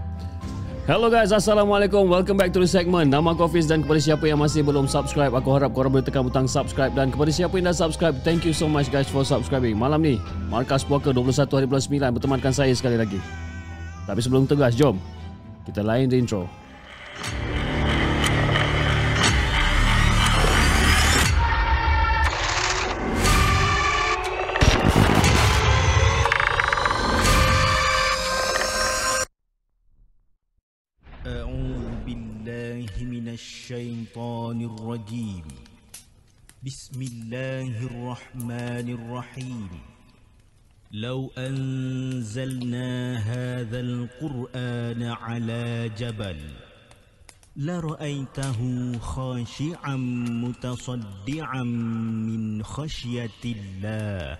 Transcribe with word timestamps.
Hello 0.89 1.13
guys, 1.13 1.29
Assalamualaikum. 1.29 2.09
Welcome 2.09 2.41
back 2.41 2.49
to 2.57 2.57
the 2.57 2.65
segment. 2.65 3.13
Nama 3.13 3.37
aku 3.37 3.45
Hafiz 3.45 3.69
dan 3.69 3.85
kepada 3.85 4.01
siapa 4.01 4.25
yang 4.25 4.41
masih 4.41 4.65
belum 4.65 4.89
subscribe, 4.89 5.29
aku 5.29 5.53
harap 5.53 5.77
korang 5.77 5.93
boleh 5.93 6.01
tekan 6.01 6.25
butang 6.25 6.49
subscribe 6.49 6.89
dan 6.97 7.13
kepada 7.13 7.29
siapa 7.29 7.53
yang 7.53 7.69
dah 7.69 7.77
subscribe, 7.77 8.17
thank 8.25 8.41
you 8.41 8.49
so 8.49 8.65
much 8.65 8.89
guys 8.89 9.05
for 9.05 9.21
subscribing. 9.21 9.77
Malam 9.77 10.01
ni, 10.01 10.17
Markas 10.49 10.81
Puaka 10.81 11.13
21 11.13 11.53
hari 11.53 11.69
bulan 11.69 11.85
9 11.85 12.17
bertemankan 12.17 12.49
saya 12.49 12.73
sekali 12.73 12.97
lagi. 12.97 13.21
Tapi 14.09 14.25
sebelum 14.25 14.49
tegas, 14.49 14.73
jom 14.73 14.97
kita 15.69 15.85
lain 15.85 16.09
the 16.09 16.17
intro. 16.17 16.49
أعوذ 31.25 32.01
بالله 32.05 32.89
من 33.05 33.27
الشيطان 33.29 34.61
الرجيم. 34.61 35.45
بسم 36.65 37.01
الله 37.01 37.85
الرحمن 37.85 38.87
الرحيم. 38.89 39.69
لو 40.91 41.31
أنزلنا 41.37 43.17
هذا 43.17 43.79
القرآن 43.79 45.03
على 45.03 45.89
جبل 45.97 46.41
لرأيته 47.55 48.59
خاشعا 48.99 49.95
متصدعا 50.41 51.63
من 51.63 52.63
خشية 52.63 53.43
الله 53.45 54.37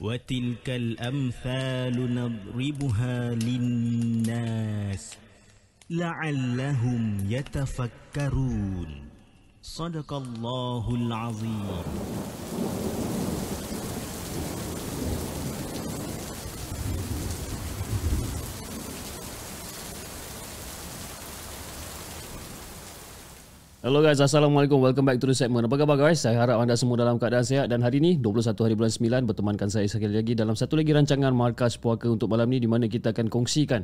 وتلك 0.00 0.70
الأمثال 0.70 2.14
نضربها 2.14 3.34
للناس 3.34 5.16
la'allahum 5.90 7.26
yatafakkarun 7.26 9.10
sadaqallahul 9.58 11.10
azim 11.10 11.66
Hello 23.80 23.98
guys, 24.04 24.22
Assalamualaikum. 24.22 24.78
Welcome 24.78 25.08
back 25.08 25.18
to 25.18 25.26
the 25.26 25.34
segment. 25.34 25.66
Apa 25.66 25.74
khabar 25.74 25.98
guys? 25.98 26.22
Saya 26.22 26.38
harap 26.38 26.62
anda 26.62 26.78
semua 26.78 27.02
dalam 27.02 27.18
keadaan 27.18 27.42
sehat 27.42 27.66
dan 27.66 27.82
hari 27.82 27.98
ini 27.98 28.14
21 28.22 28.54
hari 28.62 28.78
bulan 28.78 28.94
9 28.94 29.26
bertemankan 29.26 29.66
saya 29.66 29.90
sekali 29.90 30.14
lagi 30.14 30.38
dalam 30.38 30.54
satu 30.54 30.78
lagi 30.78 30.94
rancangan 30.94 31.34
Markas 31.34 31.74
Puaka 31.80 32.06
untuk 32.06 32.30
malam 32.30 32.46
ni 32.46 32.62
di 32.62 32.70
mana 32.70 32.86
kita 32.86 33.10
akan 33.10 33.26
kongsikan 33.26 33.82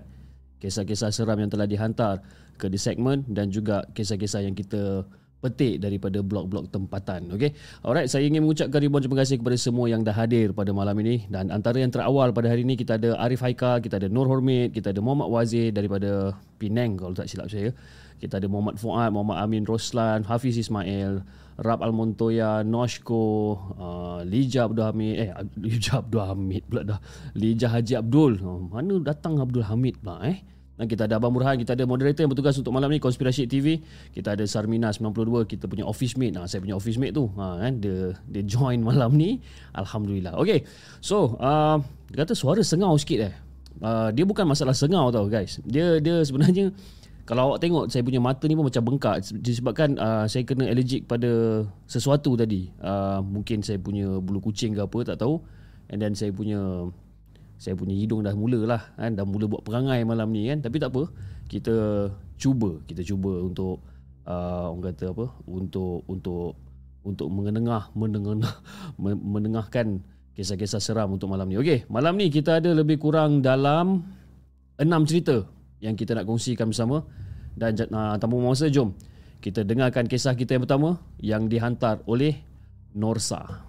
kisah-kisah 0.61 1.12
seram 1.12 1.37
yang 1.37 1.50
telah 1.53 1.69
dihantar 1.69 2.25
ke 2.56 2.67
di 2.72 2.81
segmen 2.81 3.22
dan 3.28 3.53
juga 3.53 3.84
kisah-kisah 3.93 4.44
yang 4.44 4.56
kita 4.56 5.05
petik 5.37 5.79
daripada 5.79 6.25
blog-blog 6.25 6.73
tempatan. 6.73 7.29
Okay? 7.37 7.53
Alright, 7.85 8.08
saya 8.08 8.25
ingin 8.25 8.43
mengucapkan 8.43 8.81
ribuan 8.81 9.05
terima 9.05 9.20
kasih 9.20 9.38
kepada 9.38 9.55
semua 9.61 9.87
yang 9.87 10.00
dah 10.00 10.17
hadir 10.17 10.56
pada 10.56 10.73
malam 10.73 10.97
ini 11.05 11.29
dan 11.29 11.53
antara 11.53 11.79
yang 11.79 11.93
terawal 11.93 12.32
pada 12.32 12.49
hari 12.49 12.64
ini 12.64 12.75
kita 12.75 12.97
ada 12.97 13.14
Arif 13.20 13.44
Haika, 13.44 13.79
kita 13.85 14.00
ada 14.00 14.08
Nur 14.08 14.26
Hormit, 14.26 14.73
kita 14.73 14.91
ada 14.97 15.00
Muhammad 15.05 15.29
Wazir 15.29 15.70
daripada 15.70 16.32
Penang 16.56 16.97
kalau 16.97 17.12
tak 17.12 17.29
silap 17.29 17.52
saya. 17.52 17.70
Kita 18.17 18.41
ada 18.41 18.49
Muhammad 18.49 18.81
Fuad, 18.81 19.12
Muhammad 19.12 19.44
Amin 19.44 19.69
Roslan, 19.69 20.25
Hafiz 20.25 20.56
Ismail, 20.56 21.20
Rab 21.56 21.81
Al-Montoya, 21.81 22.61
Noshko, 22.61 23.56
uh, 23.81 24.20
Lija 24.25 24.69
Abdul 24.69 24.85
Hamid, 24.85 25.14
eh 25.17 25.31
Lija 25.64 26.05
Abdul 26.05 26.20
Hamid 26.20 26.62
pula 26.69 26.82
dah. 26.85 26.99
Lija 27.32 27.73
Haji 27.73 27.94
Abdul. 27.97 28.44
Oh, 28.44 28.61
mana 28.69 29.00
datang 29.00 29.41
Abdul 29.41 29.64
Hamid 29.64 29.97
pula 30.05 30.20
eh? 30.29 30.44
Dan 30.76 30.93
kita 30.93 31.08
ada 31.08 31.17
Abang 31.17 31.32
Burhan, 31.32 31.56
kita 31.56 31.73
ada 31.73 31.88
moderator 31.88 32.20
yang 32.20 32.32
bertugas 32.37 32.53
untuk 32.61 32.69
malam 32.69 32.93
ni 32.93 33.00
Konspirasi 33.00 33.49
TV. 33.49 33.81
Kita 34.12 34.37
ada 34.37 34.44
Sarmina 34.44 34.93
92, 34.93 35.49
kita 35.49 35.64
punya 35.64 35.88
office 35.88 36.20
mate. 36.20 36.37
Nah, 36.37 36.44
saya 36.44 36.61
punya 36.61 36.76
office 36.76 37.00
mate 37.00 37.17
tu, 37.17 37.32
ha 37.41 37.64
kan 37.64 37.81
dia 37.81 38.12
dia 38.29 38.44
join 38.44 38.85
malam 38.93 39.17
ni. 39.17 39.41
Alhamdulillah. 39.73 40.37
Okay. 40.37 40.69
So, 41.00 41.41
uh, 41.41 41.81
dia 42.12 42.29
kata 42.29 42.37
suara 42.37 42.61
sengau 42.61 42.93
sikit 43.00 43.32
eh. 43.32 43.35
Uh, 43.81 44.09
dia 44.12 44.29
bukan 44.29 44.44
masalah 44.44 44.76
sengau 44.76 45.09
tau 45.09 45.25
guys. 45.32 45.64
Dia 45.64 45.97
dia 45.97 46.20
sebenarnya 46.20 46.73
kalau 47.26 47.50
awak 47.50 47.58
tengok 47.58 47.90
saya 47.90 48.06
punya 48.06 48.23
mata 48.23 48.46
ni 48.46 48.55
pun 48.55 48.70
macam 48.70 48.87
bengkak. 48.87 49.19
Disebabkan 49.43 49.99
uh, 49.99 50.31
saya 50.31 50.46
kena 50.46 50.70
allergic 50.70 51.11
pada 51.11 51.67
sesuatu 51.90 52.38
tadi. 52.38 52.70
Uh, 52.78 53.19
mungkin 53.19 53.67
saya 53.67 53.82
punya 53.82 54.23
bulu 54.23 54.38
kucing 54.38 54.78
ke 54.78 54.81
apa 54.87 55.02
tak 55.02 55.26
tahu. 55.26 55.43
And 55.90 55.99
then 55.99 56.14
saya 56.14 56.31
punya 56.31 56.87
saya 57.58 57.75
punya 57.75 57.99
hidung 57.99 58.23
dah 58.23 58.31
mula 58.31 58.62
lah 58.62 58.82
kan. 58.94 59.19
Dah 59.19 59.26
mula 59.26 59.50
buat 59.50 59.67
perangai 59.67 60.06
malam 60.06 60.31
ni 60.31 60.46
kan. 60.46 60.62
Tapi 60.62 60.78
tak 60.78 60.94
apa. 60.94 61.11
Kita 61.50 61.75
cuba. 62.38 62.78
Kita 62.87 63.02
cuba 63.02 63.43
untuk 63.43 63.82
uh, 64.31 64.70
orang 64.70 64.94
kata 64.94 65.11
apa? 65.11 65.26
Untuk 65.50 66.06
untuk 66.06 66.55
untuk 67.02 67.26
mengenengah 67.26 67.90
menengah 67.99 68.55
menengahkan 69.34 69.99
kisah-kisah 70.38 70.78
seram 70.78 71.11
untuk 71.11 71.26
malam 71.26 71.50
ni. 71.50 71.58
Okey 71.58 71.90
malam 71.90 72.14
ni 72.14 72.31
kita 72.31 72.62
ada 72.62 72.70
lebih 72.70 73.02
kurang 73.02 73.43
dalam 73.43 74.06
enam 74.78 75.02
cerita 75.02 75.56
yang 75.81 75.94
kita 75.99 76.17
nak 76.17 76.25
kongsikan 76.25 76.73
bersama 76.73 77.05
dan 77.56 77.76
uh, 77.93 78.17
tanpa 78.20 78.37
masa 78.37 78.69
jom 78.69 78.93
kita 79.40 79.62
dengarkan 79.62 80.08
kisah 80.08 80.34
kita 80.34 80.56
yang 80.56 80.64
pertama 80.64 80.99
yang 81.20 81.46
dihantar 81.46 82.00
oleh 82.11 82.34
Norsa. 82.96 83.62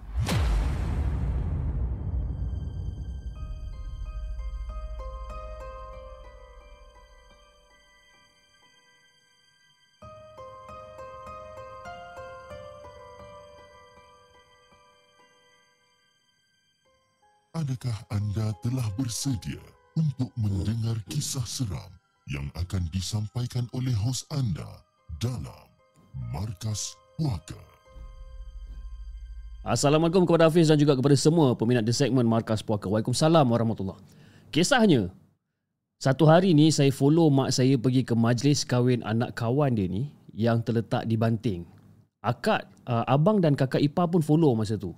Adakah 17.58 17.98
anda 18.14 18.54
telah 18.62 18.86
bersedia 18.94 19.58
untuk 19.98 20.30
mendengar 20.38 20.94
kisah 21.10 21.42
seram 21.42 21.97
yang 22.28 22.44
akan 22.60 22.84
disampaikan 22.92 23.64
oleh 23.72 23.96
hos 23.96 24.28
anda 24.28 24.84
dalam 25.16 25.64
Markas 26.28 26.92
Puaka? 27.16 27.56
Assalamualaikum 29.64 30.28
kepada 30.28 30.48
Hafiz 30.48 30.68
dan 30.68 30.76
juga 30.76 30.96
kepada 30.96 31.16
semua 31.16 31.56
peminat 31.56 31.88
di 31.88 31.92
segmen 31.92 32.28
Markas 32.28 32.60
Puaka. 32.60 32.88
Waalaikumsalam 32.88 33.48
warahmatullahi 33.48 34.00
Kisahnya, 34.48 35.12
satu 36.00 36.28
hari 36.28 36.52
ni 36.52 36.68
saya 36.68 36.92
follow 36.92 37.32
mak 37.32 37.52
saya 37.52 37.76
pergi 37.80 38.04
ke 38.04 38.12
majlis 38.16 38.64
kahwin 38.64 39.04
anak 39.04 39.32
kawan 39.36 39.76
dia 39.76 39.88
ni 39.88 40.12
yang 40.36 40.60
terletak 40.60 41.08
di 41.08 41.16
Banting. 41.16 41.64
Akak, 42.20 42.68
uh, 42.84 43.08
abang 43.08 43.40
dan 43.40 43.56
kakak 43.56 43.80
ipar 43.80 44.08
pun 44.08 44.20
follow 44.20 44.52
masa 44.52 44.76
tu. 44.76 44.92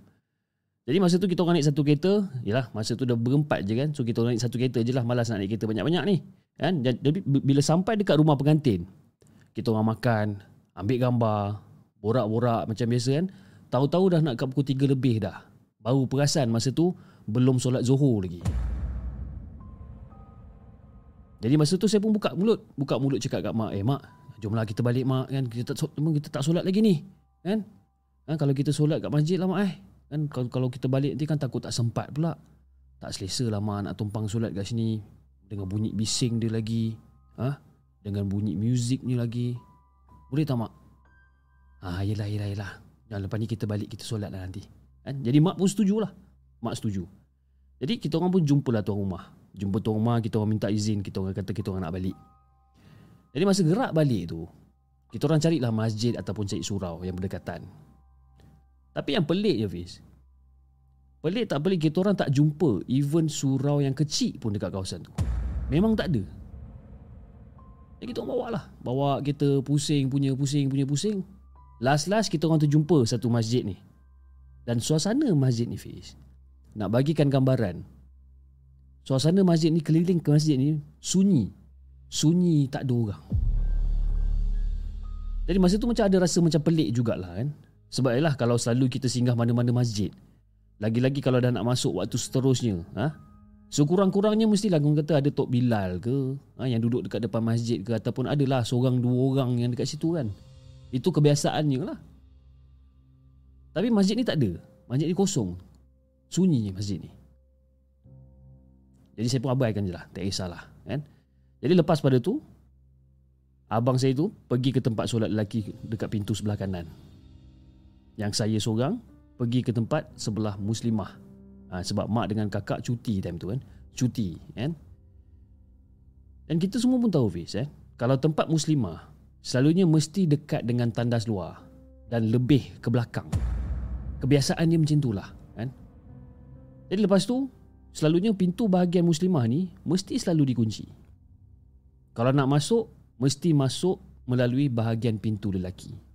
Jadi 0.90 0.98
masa 0.98 1.22
tu 1.22 1.30
kita 1.30 1.46
orang 1.46 1.62
naik 1.62 1.70
satu 1.70 1.86
kereta, 1.86 2.26
yalah 2.42 2.66
masa 2.74 2.98
tu 2.98 3.06
dah 3.06 3.14
berempat 3.14 3.62
je 3.62 3.78
kan. 3.78 3.94
So 3.94 4.02
kita 4.02 4.26
orang 4.26 4.34
naik 4.34 4.42
satu 4.42 4.58
kereta 4.58 4.82
je 4.82 4.90
lah, 4.90 5.06
malas 5.06 5.30
nak 5.30 5.38
naik 5.38 5.54
kereta 5.54 5.70
banyak-banyak 5.70 6.02
ni. 6.02 6.16
Kan? 6.58 6.82
Jadi 6.82 7.22
bila 7.22 7.62
sampai 7.62 7.94
dekat 7.94 8.18
rumah 8.18 8.34
pengantin, 8.34 8.90
kita 9.54 9.70
orang 9.70 9.94
makan, 9.94 10.42
ambil 10.74 10.98
gambar, 10.98 11.62
borak-borak 12.02 12.66
macam 12.66 12.86
biasa 12.90 13.22
kan. 13.22 13.26
Tahu-tahu 13.70 14.04
dah 14.10 14.18
nak 14.18 14.34
kat 14.34 14.50
pukul 14.50 14.66
3 14.66 14.90
lebih 14.90 15.22
dah. 15.22 15.46
Baru 15.78 16.10
perasan 16.10 16.50
masa 16.50 16.74
tu 16.74 16.90
belum 17.30 17.62
solat 17.62 17.86
Zuhur 17.86 18.26
lagi. 18.26 18.42
Jadi 21.38 21.54
masa 21.54 21.78
tu 21.78 21.86
saya 21.86 22.02
pun 22.02 22.10
buka 22.10 22.34
mulut, 22.34 22.66
buka 22.74 22.98
mulut 22.98 23.22
cakap 23.22 23.46
kat 23.46 23.54
mak, 23.54 23.78
"Eh 23.78 23.86
mak, 23.86 24.02
jomlah 24.42 24.66
kita 24.66 24.82
balik 24.82 25.06
mak 25.06 25.30
kan. 25.30 25.46
Kita 25.46 25.70
tak 25.70 25.86
kita 25.94 26.28
tak 26.34 26.42
solat 26.42 26.66
lagi 26.66 26.82
ni." 26.82 27.06
Kan? 27.46 27.62
Kan 28.26 28.36
kalau 28.42 28.50
kita 28.58 28.74
solat 28.74 28.98
kat 28.98 29.08
masjid 29.14 29.38
lah 29.38 29.46
mak 29.46 29.70
eh. 29.70 29.74
Kan 30.10 30.26
kalau 30.26 30.66
kita 30.66 30.90
balik 30.90 31.14
nanti 31.14 31.24
kan 31.24 31.38
takut 31.38 31.62
tak 31.62 31.70
sempat 31.70 32.10
pula. 32.10 32.34
Tak 32.98 33.14
selesa 33.14 33.46
mak 33.62 33.86
nak 33.86 33.94
tumpang 33.94 34.26
solat 34.26 34.50
kat 34.50 34.66
sini. 34.66 34.98
Dengan 35.46 35.70
bunyi 35.70 35.94
bising 35.94 36.42
dia 36.42 36.50
lagi. 36.50 36.98
Ha? 37.38 37.48
Dengan 38.02 38.26
bunyi 38.26 38.58
muzik 38.58 39.06
ni 39.06 39.14
lagi. 39.14 39.54
Boleh 40.28 40.42
tak 40.42 40.58
mak? 40.58 40.72
Ah, 41.80 42.02
yelah, 42.02 42.26
yelah, 42.26 42.50
yelah. 42.50 42.72
Dan 43.08 43.24
lepas 43.24 43.38
ni 43.40 43.46
kita 43.48 43.64
balik, 43.64 43.88
kita 43.88 44.04
solat 44.04 44.28
lah 44.34 44.42
nanti. 44.42 44.66
Kan? 45.06 45.22
Jadi 45.22 45.38
mak 45.38 45.56
pun 45.56 45.70
setuju 45.70 46.02
lah. 46.02 46.12
Mak 46.60 46.74
setuju. 46.76 47.06
Jadi 47.80 47.96
kita 47.96 48.20
orang 48.20 48.34
pun 48.34 48.42
jumpa 48.44 48.68
lah 48.74 48.82
tuan 48.84 49.00
rumah. 49.00 49.32
Jumpa 49.56 49.80
tuan 49.80 49.96
rumah, 49.98 50.20
kita 50.20 50.36
orang 50.36 50.58
minta 50.58 50.68
izin. 50.68 51.00
Kita 51.00 51.24
orang 51.24 51.32
kata 51.32 51.50
kita 51.56 51.72
orang 51.72 51.88
nak 51.88 51.94
balik. 51.96 52.14
Jadi 53.30 53.44
masa 53.46 53.62
gerak 53.62 53.94
balik 53.94 54.22
tu, 54.26 54.42
kita 55.14 55.22
orang 55.30 55.38
carilah 55.38 55.70
masjid 55.70 56.12
ataupun 56.18 56.44
cari 56.50 56.62
surau 56.66 57.02
yang 57.06 57.14
berdekatan. 57.14 57.62
Tapi 58.90 59.14
yang 59.14 59.24
pelik 59.26 59.56
je 59.62 59.68
Fiz 59.70 59.92
Pelik 61.20 61.52
tak 61.52 61.60
pelik 61.60 61.84
kita 61.84 62.00
orang 62.00 62.16
tak 62.16 62.32
jumpa 62.32 62.80
even 62.88 63.28
surau 63.28 63.84
yang 63.84 63.92
kecil 63.92 64.40
pun 64.40 64.56
dekat 64.56 64.72
kawasan 64.72 65.04
tu. 65.04 65.12
Memang 65.68 65.92
tak 65.92 66.08
ada. 66.08 66.24
Jadi 68.00 68.16
kita 68.16 68.24
bawa 68.24 68.56
lah. 68.56 68.64
Bawa 68.80 69.20
kita 69.20 69.60
pusing 69.60 70.08
punya 70.08 70.32
pusing 70.32 70.72
punya 70.72 70.88
pusing. 70.88 71.20
Last-last 71.84 72.32
kita 72.32 72.48
orang 72.48 72.64
terjumpa 72.64 73.04
satu 73.04 73.28
masjid 73.28 73.60
ni. 73.60 73.76
Dan 74.64 74.80
suasana 74.80 75.28
masjid 75.36 75.68
ni 75.68 75.76
Fiz. 75.76 76.16
Nak 76.72 76.88
bagikan 76.88 77.28
gambaran. 77.28 77.84
Suasana 79.04 79.44
masjid 79.44 79.68
ni 79.68 79.84
keliling 79.84 80.24
ke 80.24 80.32
masjid 80.32 80.56
ni 80.56 80.80
sunyi. 81.04 81.52
Sunyi 82.08 82.64
tak 82.72 82.88
ada 82.88 82.96
orang. 82.96 83.22
Jadi 85.44 85.58
masa 85.60 85.76
tu 85.76 85.84
macam 85.84 86.04
ada 86.08 86.16
rasa 86.16 86.40
macam 86.40 86.60
pelik 86.64 86.96
jugalah 86.96 87.36
kan. 87.36 87.52
Sebab 87.90 88.14
ialah 88.14 88.38
kalau 88.38 88.54
selalu 88.54 88.86
kita 88.86 89.10
singgah 89.10 89.34
mana-mana 89.34 89.74
masjid. 89.74 90.14
Lagi-lagi 90.80 91.20
kalau 91.20 91.44
dah 91.44 91.52
nak 91.52 91.66
masuk 91.68 92.00
waktu 92.00 92.16
seterusnya 92.16 92.80
ha? 92.96 93.12
Sekurang-kurangnya 93.68 94.48
mestilah 94.48 94.80
orang 94.80 95.04
kata 95.04 95.20
ada 95.20 95.28
Tok 95.28 95.52
Bilal 95.52 96.00
ke 96.00 96.34
ha? 96.56 96.64
Yang 96.64 96.88
duduk 96.88 97.00
dekat 97.06 97.28
depan 97.28 97.44
masjid 97.44 97.84
ke 97.84 97.92
Ataupun 97.92 98.24
adalah 98.24 98.64
seorang 98.64 98.96
dua 98.96 99.36
orang 99.36 99.60
yang 99.60 99.70
dekat 99.76 99.84
situ 99.92 100.16
kan 100.16 100.32
Itu 100.88 101.12
kebiasaannya 101.12 101.80
lah 101.84 102.00
Tapi 103.76 103.92
masjid 103.92 104.16
ni 104.16 104.24
tak 104.24 104.40
ada 104.40 104.56
Masjid 104.88 105.04
ni 105.04 105.14
kosong 105.14 105.52
Sunyi 106.32 106.72
masjid 106.72 106.96
ni 106.96 107.12
Jadi 109.20 109.26
saya 109.28 109.40
pun 109.44 109.52
abaikan 109.52 109.84
je 109.84 109.92
lah 109.92 110.08
Tak 110.16 110.24
kisahlah 110.24 110.64
kan? 110.88 111.04
Jadi 111.60 111.76
lepas 111.76 112.00
pada 112.00 112.16
tu 112.16 112.40
Abang 113.68 114.00
saya 114.00 114.16
tu 114.16 114.32
pergi 114.48 114.72
ke 114.72 114.80
tempat 114.80 115.12
solat 115.12 115.28
lelaki 115.28 115.76
Dekat 115.84 116.08
pintu 116.08 116.32
sebelah 116.32 116.56
kanan 116.56 116.88
Yang 118.20 118.32
saya 118.36 118.58
seorang 118.60 119.00
pergi 119.40 119.64
ke 119.64 119.72
tempat 119.72 120.12
sebelah 120.12 120.60
muslimah. 120.60 121.16
Ha, 121.72 121.80
sebab 121.80 122.04
mak 122.12 122.28
dengan 122.28 122.52
kakak 122.52 122.84
cuti 122.84 123.24
time 123.24 123.40
tu 123.40 123.48
kan. 123.48 123.64
Cuti 123.96 124.36
kan? 124.52 124.76
Dan 126.44 126.60
kita 126.60 126.76
semua 126.76 127.00
pun 127.00 127.08
tahu 127.08 127.32
Fiz 127.32 127.56
eh. 127.56 127.64
Kalau 127.96 128.20
tempat 128.20 128.52
muslimah 128.52 129.08
selalunya 129.40 129.88
mesti 129.88 130.28
dekat 130.28 130.68
dengan 130.68 130.92
tandas 130.92 131.24
luar 131.24 131.64
dan 132.12 132.28
lebih 132.28 132.76
ke 132.84 132.92
belakang. 132.92 133.24
Kebiasaan 134.20 134.68
dia 134.68 134.76
macam 134.76 135.00
itulah 135.00 135.28
kan? 135.56 135.72
Jadi 136.92 137.00
lepas 137.00 137.24
tu 137.24 137.48
selalunya 137.96 138.36
pintu 138.36 138.68
bahagian 138.68 139.08
muslimah 139.08 139.48
ni 139.48 139.72
mesti 139.88 140.20
selalu 140.20 140.52
dikunci. 140.52 140.84
Kalau 142.12 142.36
nak 142.36 142.52
masuk 142.52 143.16
mesti 143.16 143.56
masuk 143.56 143.96
melalui 144.28 144.68
bahagian 144.68 145.16
pintu 145.16 145.48
lelaki 145.48 146.09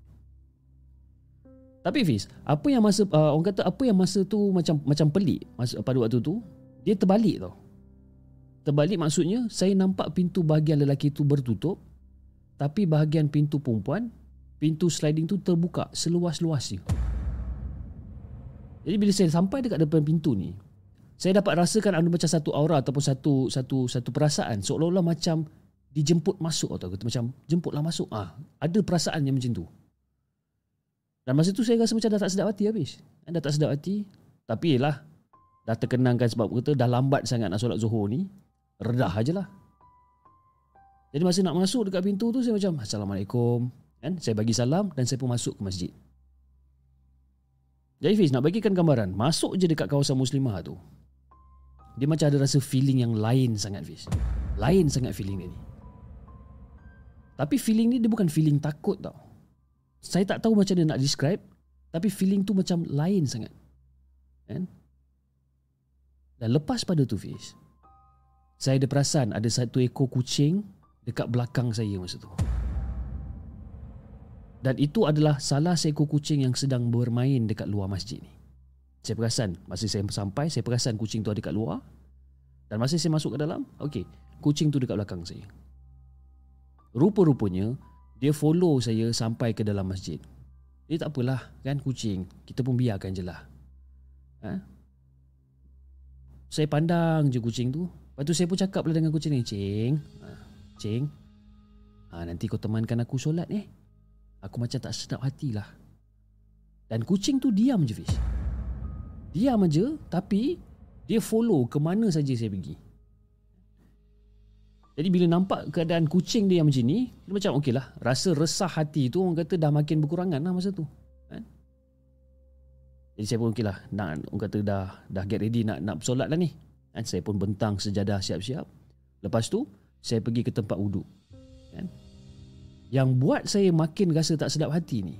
tapi 1.85 2.01
Fiz, 2.01 2.25
apa 2.41 2.65
yang 2.73 2.81
masa 2.81 3.05
uh, 3.05 3.37
orang 3.37 3.53
kata 3.53 3.61
apa 3.61 3.85
yang 3.85 3.93
masa 3.93 4.25
tu 4.25 4.49
macam 4.49 4.81
macam 4.89 5.05
pelik 5.13 5.45
masa 5.53 5.77
pada 5.85 6.01
waktu 6.01 6.17
tu, 6.17 6.41
dia 6.81 6.97
terbalik 6.97 7.45
tau. 7.45 7.53
Terbalik 8.65 8.97
maksudnya 8.97 9.45
saya 9.53 9.77
nampak 9.77 10.17
pintu 10.17 10.41
bahagian 10.41 10.81
lelaki 10.81 11.13
tu 11.13 11.21
bertutup 11.21 11.77
tapi 12.57 12.89
bahagian 12.89 13.29
pintu 13.29 13.61
perempuan, 13.61 14.09
pintu 14.57 14.89
sliding 14.89 15.29
tu 15.29 15.37
terbuka 15.37 15.85
seluas-luasnya. 15.93 16.81
Jadi 18.81 18.95
bila 18.97 19.13
saya 19.13 19.29
sampai 19.29 19.61
dekat 19.61 19.85
depan 19.85 20.01
pintu 20.01 20.33
ni, 20.33 20.57
saya 21.21 21.37
dapat 21.37 21.53
rasakan 21.61 22.01
ada 22.01 22.09
macam 22.09 22.25
satu 22.25 22.49
aura 22.57 22.81
ataupun 22.81 23.03
satu 23.05 23.33
satu 23.53 23.85
satu 23.85 24.09
perasaan 24.09 24.65
seolah-olah 24.65 25.05
macam 25.05 25.45
dijemput 25.93 26.41
masuk 26.41 26.81
atau 26.81 26.89
macam 26.97 27.29
jemputlah 27.45 27.85
masuk. 27.85 28.09
Ah, 28.09 28.33
ada 28.57 28.81
perasaan 28.81 29.21
yang 29.21 29.37
macam 29.37 29.53
tu. 29.53 29.69
Dan 31.25 31.33
masa 31.33 31.49
tu 31.49 31.65
saya 31.65 31.81
rasa 31.81 31.97
macam 31.97 32.09
dah 32.13 32.21
tak 32.21 32.31
sedap 32.31 32.47
hati 32.53 32.63
habis. 32.69 33.01
Eh, 33.25 33.33
dah 33.33 33.41
tak 33.41 33.57
sedap 33.57 33.73
hati. 33.73 34.05
Tapi 34.45 34.77
lah 34.77 35.01
dah 35.65 35.73
terkenangkan 35.73 36.29
sebab 36.29 36.53
kata 36.53 36.77
dah 36.77 36.85
lambat 36.85 37.25
sangat 37.25 37.49
nak 37.49 37.57
solat 37.57 37.81
zuhur 37.81 38.05
ni. 38.05 38.29
Redah 38.77 39.09
ajalah. 39.09 39.49
Jadi 41.09 41.23
masa 41.25 41.41
nak 41.41 41.57
masuk 41.57 41.89
dekat 41.89 42.05
pintu 42.05 42.29
tu 42.29 42.45
saya 42.45 42.53
macam 42.53 42.85
Assalamualaikum. 42.85 43.73
Kan? 44.05 44.21
Saya 44.21 44.37
bagi 44.37 44.53
salam 44.53 44.93
dan 44.93 45.09
saya 45.09 45.17
pun 45.17 45.33
masuk 45.33 45.57
ke 45.57 45.61
masjid. 45.65 45.91
Jadi 48.05 48.13
Fiz 48.21 48.29
nak 48.29 48.45
bagikan 48.45 48.77
gambaran. 48.77 49.17
Masuk 49.17 49.57
je 49.57 49.65
dekat 49.65 49.89
kawasan 49.89 50.21
muslimah 50.21 50.61
tu. 50.61 50.77
Dia 51.97 52.05
macam 52.05 52.29
ada 52.29 52.37
rasa 52.37 52.61
feeling 52.61 53.01
yang 53.01 53.17
lain 53.17 53.57
sangat 53.57 53.81
Fiz. 53.81 54.05
Lain 54.61 54.85
sangat 54.93 55.17
feeling 55.17 55.41
dia 55.41 55.49
ni. 55.49 55.59
Tapi 57.33 57.55
feeling 57.57 57.89
ni 57.89 57.97
dia 57.97 58.11
bukan 58.11 58.29
feeling 58.29 58.61
takut 58.61 59.01
tau. 59.01 59.24
Saya 60.05 60.21
tak 60.21 60.45
tahu 60.45 60.53
macam 60.53 60.77
dia 60.77 60.85
nak 60.85 61.01
describe 61.01 61.41
Tapi 61.89 62.13
feeling 62.13 62.45
tu 62.45 62.53
macam 62.53 62.85
lain 62.85 63.25
sangat. 63.25 63.49
Kan? 64.45 64.69
Dan 66.37 66.49
lepas 66.53 66.85
pada 66.85 67.01
tu 67.09 67.17
Fiz 67.17 67.57
Saya 68.61 68.77
ada 68.77 68.85
perasan 68.85 69.33
Ada 69.33 69.49
satu 69.49 69.81
ekor 69.81 70.05
kucing 70.05 70.61
Dekat 71.05 71.29
belakang 71.33 71.73
saya 71.73 71.97
masa 71.97 72.21
tu. 72.21 72.29
Dan 74.61 74.77
itu 74.77 75.09
adalah 75.09 75.41
Salah 75.41 75.73
seekor 75.73 76.05
kucing 76.05 76.45
yang 76.45 76.53
sedang 76.53 76.93
bermain 76.93 77.49
Dekat 77.49 77.65
luar 77.65 77.89
masjid 77.89 78.21
ni. 78.21 78.29
Saya 79.01 79.17
perasan 79.17 79.57
Masa 79.65 79.89
saya 79.89 80.05
sampai 80.05 80.53
Saya 80.53 80.61
perasan 80.61 81.01
kucing 81.01 81.25
tu 81.25 81.33
ada 81.33 81.41
dekat 81.41 81.53
luar. 81.53 81.81
Dan 82.69 82.77
masa 82.77 83.01
saya 83.01 83.09
masuk 83.09 83.37
ke 83.37 83.41
dalam 83.41 83.65
Okay 83.81 84.05
Kucing 84.43 84.69
tu 84.69 84.77
dekat 84.77 84.99
belakang 84.99 85.25
saya. 85.25 85.41
Rupa-rupanya 86.93 87.73
dia 88.19 88.31
follow 88.31 88.79
saya 88.79 89.11
sampai 89.11 89.51
ke 89.51 89.61
dalam 89.61 89.91
masjid. 89.91 90.19
Dia 90.85 91.01
tak 91.01 91.17
apalah 91.17 91.51
kan 91.65 91.81
kucing. 91.81 92.29
Kita 92.45 92.61
pun 92.61 92.77
biarkan 92.77 93.11
je 93.11 93.23
lah. 93.25 93.41
Ha? 94.45 94.51
Saya 96.47 96.67
pandang 96.69 97.27
je 97.27 97.41
kucing 97.41 97.73
tu. 97.73 97.89
Lepas 97.89 98.23
tu 98.23 98.31
saya 98.31 98.47
pun 98.47 98.55
cakap 98.55 98.87
lah 98.87 98.95
dengan 98.95 99.11
kucing 99.11 99.33
ni. 99.35 99.43
Cing. 99.43 99.99
Ha, 100.23 100.29
cing. 100.79 101.03
Ha, 102.13 102.23
nanti 102.23 102.47
kau 102.47 102.61
temankan 102.61 103.03
aku 103.03 103.19
solat 103.19 103.49
eh. 103.51 103.67
Aku 104.39 104.61
macam 104.61 104.79
tak 104.79 104.93
sedap 104.95 105.19
hati 105.25 105.51
lah. 105.51 105.67
Dan 106.85 107.03
kucing 107.03 107.41
tu 107.41 107.49
diam 107.49 107.83
je 107.83 107.97
Fish. 107.97 108.15
Diam 109.35 109.65
je 109.67 109.99
tapi 110.07 110.55
dia 111.09 111.19
follow 111.19 111.65
ke 111.67 111.81
mana 111.81 112.07
saja 112.13 112.31
saya 112.37 112.53
pergi. 112.53 112.84
Jadi 114.95 115.07
bila 115.11 115.25
nampak 115.27 115.75
keadaan 115.75 116.07
kucing 116.07 116.47
dia 116.47 116.63
yang 116.63 116.71
macam 116.71 116.87
ni, 116.87 117.11
dia 117.11 117.33
macam 117.35 117.59
okey 117.59 117.75
lah. 117.75 117.91
Rasa 117.99 118.31
resah 118.31 118.71
hati 118.71 119.11
tu 119.11 119.27
orang 119.27 119.43
kata 119.43 119.59
dah 119.59 119.67
makin 119.67 119.99
berkurangan 119.99 120.39
lah 120.39 120.55
masa 120.55 120.71
tu. 120.71 120.87
Kan? 121.27 121.43
Jadi 123.19 123.25
saya 123.27 123.37
pun 123.43 123.51
okey 123.51 123.65
lah. 123.67 123.75
Nak, 123.91 124.31
orang 124.31 124.41
kata 124.47 124.57
dah 124.63 124.83
dah 125.11 125.23
get 125.27 125.43
ready 125.43 125.67
nak 125.67 125.83
nak 125.83 125.99
bersolat 125.99 126.31
lah 126.31 126.39
ni. 126.39 126.55
Kan? 126.95 127.03
Saya 127.03 127.19
pun 127.19 127.35
bentang 127.35 127.75
sejadah 127.75 128.23
siap-siap. 128.23 128.63
Lepas 129.19 129.51
tu, 129.51 129.67
saya 129.99 130.23
pergi 130.23 130.47
ke 130.47 130.51
tempat 130.55 130.79
wuduk. 130.79 131.03
Kan? 131.75 131.91
Yang 132.87 133.09
buat 133.19 133.41
saya 133.51 133.75
makin 133.75 134.15
rasa 134.15 134.39
tak 134.39 134.47
sedap 134.47 134.71
hati 134.71 135.03
ni, 135.03 135.19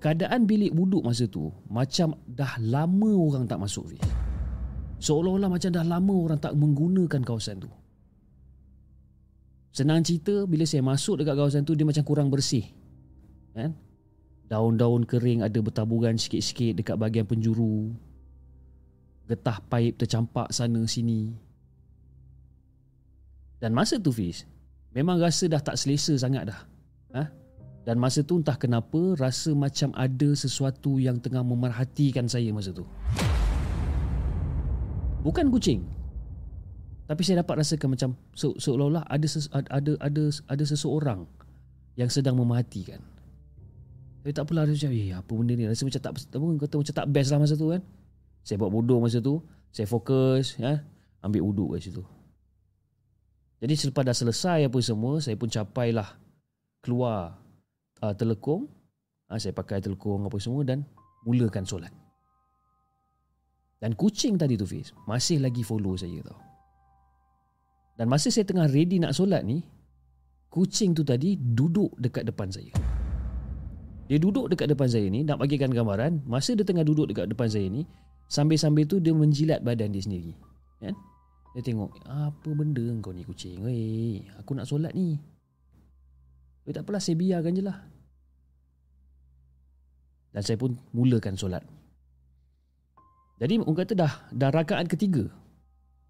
keadaan 0.00 0.48
bilik 0.48 0.72
wuduk 0.72 1.04
masa 1.04 1.28
tu 1.28 1.52
macam 1.68 2.16
dah 2.24 2.56
lama 2.56 3.10
orang 3.20 3.44
tak 3.44 3.60
masuk. 3.60 3.92
Seolah-olah 4.96 5.52
macam 5.52 5.68
dah 5.68 5.84
lama 5.84 6.14
orang 6.16 6.40
tak 6.40 6.56
menggunakan 6.56 7.20
kawasan 7.20 7.60
tu. 7.60 7.68
Senang 9.72 10.04
cerita 10.04 10.44
bila 10.44 10.68
saya 10.68 10.84
masuk 10.84 11.24
dekat 11.24 11.32
kawasan 11.32 11.64
tu 11.64 11.72
dia 11.72 11.88
macam 11.88 12.04
kurang 12.04 12.28
bersih. 12.28 12.68
Kan? 13.56 13.72
Daun-daun 14.52 15.08
kering 15.08 15.40
ada 15.40 15.58
bertaburan 15.64 16.20
sikit-sikit 16.20 16.76
dekat 16.76 17.00
bahagian 17.00 17.24
penjuru. 17.24 17.88
Getah 19.24 19.64
paip 19.72 19.96
tercampak 19.96 20.52
sana 20.52 20.84
sini. 20.84 21.32
Dan 23.64 23.72
masa 23.72 23.96
tu 23.96 24.12
Fiz, 24.12 24.44
memang 24.92 25.16
rasa 25.16 25.48
dah 25.48 25.62
tak 25.64 25.80
selesa 25.80 26.12
sangat 26.20 26.52
dah. 26.52 26.60
Ha? 27.16 27.22
Dan 27.88 27.96
masa 27.96 28.20
tu 28.20 28.44
entah 28.44 28.60
kenapa 28.60 29.16
rasa 29.16 29.56
macam 29.56 29.88
ada 29.96 30.28
sesuatu 30.36 31.00
yang 31.00 31.16
tengah 31.16 31.40
memerhatikan 31.40 32.28
saya 32.28 32.52
masa 32.52 32.76
tu. 32.76 32.84
Bukan 35.24 35.48
kucing, 35.48 35.86
tapi 37.12 37.28
saya 37.28 37.44
dapat 37.44 37.60
rasakan 37.60 37.92
macam 37.92 38.16
se- 38.32 38.56
seolah-olah 38.56 39.04
ada 39.04 39.26
ses- 39.28 39.52
ada 39.52 40.00
ada 40.00 40.22
ada 40.48 40.64
seseorang 40.64 41.28
yang 42.00 42.08
sedang 42.08 42.40
memerhatikan. 42.40 43.04
Tapi 44.24 44.32
tak 44.32 44.48
apalah 44.48 44.64
macam, 44.64 44.90
eh 44.96 45.12
apa 45.12 45.28
benda 45.28 45.52
ni? 45.52 45.68
Rasa 45.68 45.84
macam 45.84 46.00
tak, 46.00 46.12
apa 46.14 46.46
kata 46.62 46.74
macam 46.80 46.94
tak 46.94 47.06
best 47.12 47.28
lah 47.34 47.38
masa 47.42 47.54
tu 47.58 47.68
kan. 47.68 47.82
Saya 48.40 48.56
buat 48.56 48.70
bodoh 48.72 49.02
masa 49.02 49.20
tu. 49.20 49.44
Saya 49.74 49.84
fokus, 49.84 50.56
ya, 50.56 50.80
ambil 51.26 51.42
wuduk 51.42 51.74
kat 51.76 51.90
situ. 51.90 52.06
Jadi 53.58 53.74
selepas 53.74 54.06
dah 54.06 54.14
selesai 54.14 54.70
apa 54.70 54.78
semua, 54.78 55.18
saya 55.18 55.34
pun 55.34 55.50
capailah 55.50 56.06
keluar 56.80 57.34
uh, 57.98 58.14
telekung. 58.14 58.70
Uh, 59.26 59.42
saya 59.42 59.50
pakai 59.50 59.82
telekung 59.82 60.22
apa 60.22 60.38
semua 60.38 60.62
dan 60.62 60.86
mulakan 61.26 61.66
solat. 61.66 61.90
Dan 63.82 63.98
kucing 63.98 64.38
tadi 64.38 64.54
tu 64.54 64.70
Fiz, 64.70 64.94
masih 65.10 65.42
lagi 65.42 65.66
follow 65.66 65.98
saya 65.98 66.22
tau. 66.22 66.51
Dan 67.96 68.08
masa 68.08 68.32
saya 68.32 68.48
tengah 68.48 68.66
ready 68.68 68.98
nak 68.98 69.12
solat 69.12 69.44
ni, 69.44 69.62
kucing 70.48 70.96
tu 70.96 71.04
tadi 71.04 71.36
duduk 71.36 71.92
dekat 72.00 72.24
depan 72.24 72.48
saya. 72.48 72.72
Dia 74.12 74.20
duduk 74.20 74.52
dekat 74.52 74.68
depan 74.68 74.92
saya 74.92 75.08
ni 75.08 75.24
Nak 75.24 75.40
bagikan 75.40 75.72
gambaran 75.72 76.26
Masa 76.28 76.52
dia 76.52 76.66
tengah 76.66 76.84
duduk 76.84 77.08
dekat 77.08 77.32
depan 77.32 77.48
saya 77.48 77.64
ni 77.70 77.88
Sambil-sambil 78.28 78.84
tu 78.84 79.00
dia 79.00 79.16
menjilat 79.16 79.64
badan 79.64 79.88
dia 79.88 80.04
sendiri 80.04 80.36
Kan? 80.84 80.92
Dia 81.56 81.62
tengok 81.64 81.96
Apa 82.04 82.50
benda 82.52 82.84
kau 83.00 83.16
ni 83.16 83.24
kucing? 83.24 83.64
Weh 83.64 84.20
Aku 84.36 84.52
nak 84.52 84.68
solat 84.68 84.92
ni. 84.92 85.16
Eh 86.68 86.72
tak 86.76 86.84
apalah 86.86 87.02
saya 87.02 87.18
biarkan 87.18 87.56
je 87.58 87.62
lah. 87.64 87.78
Dan 90.32 90.42
saya 90.46 90.56
pun 90.56 90.78
mulakan 90.94 91.34
solat. 91.34 91.64
Jadi 93.42 93.58
orang 93.58 93.78
kata 93.82 93.92
dah 93.98 94.12
Dah 94.30 94.48
rakaat 94.54 94.86
ketiga. 94.86 95.26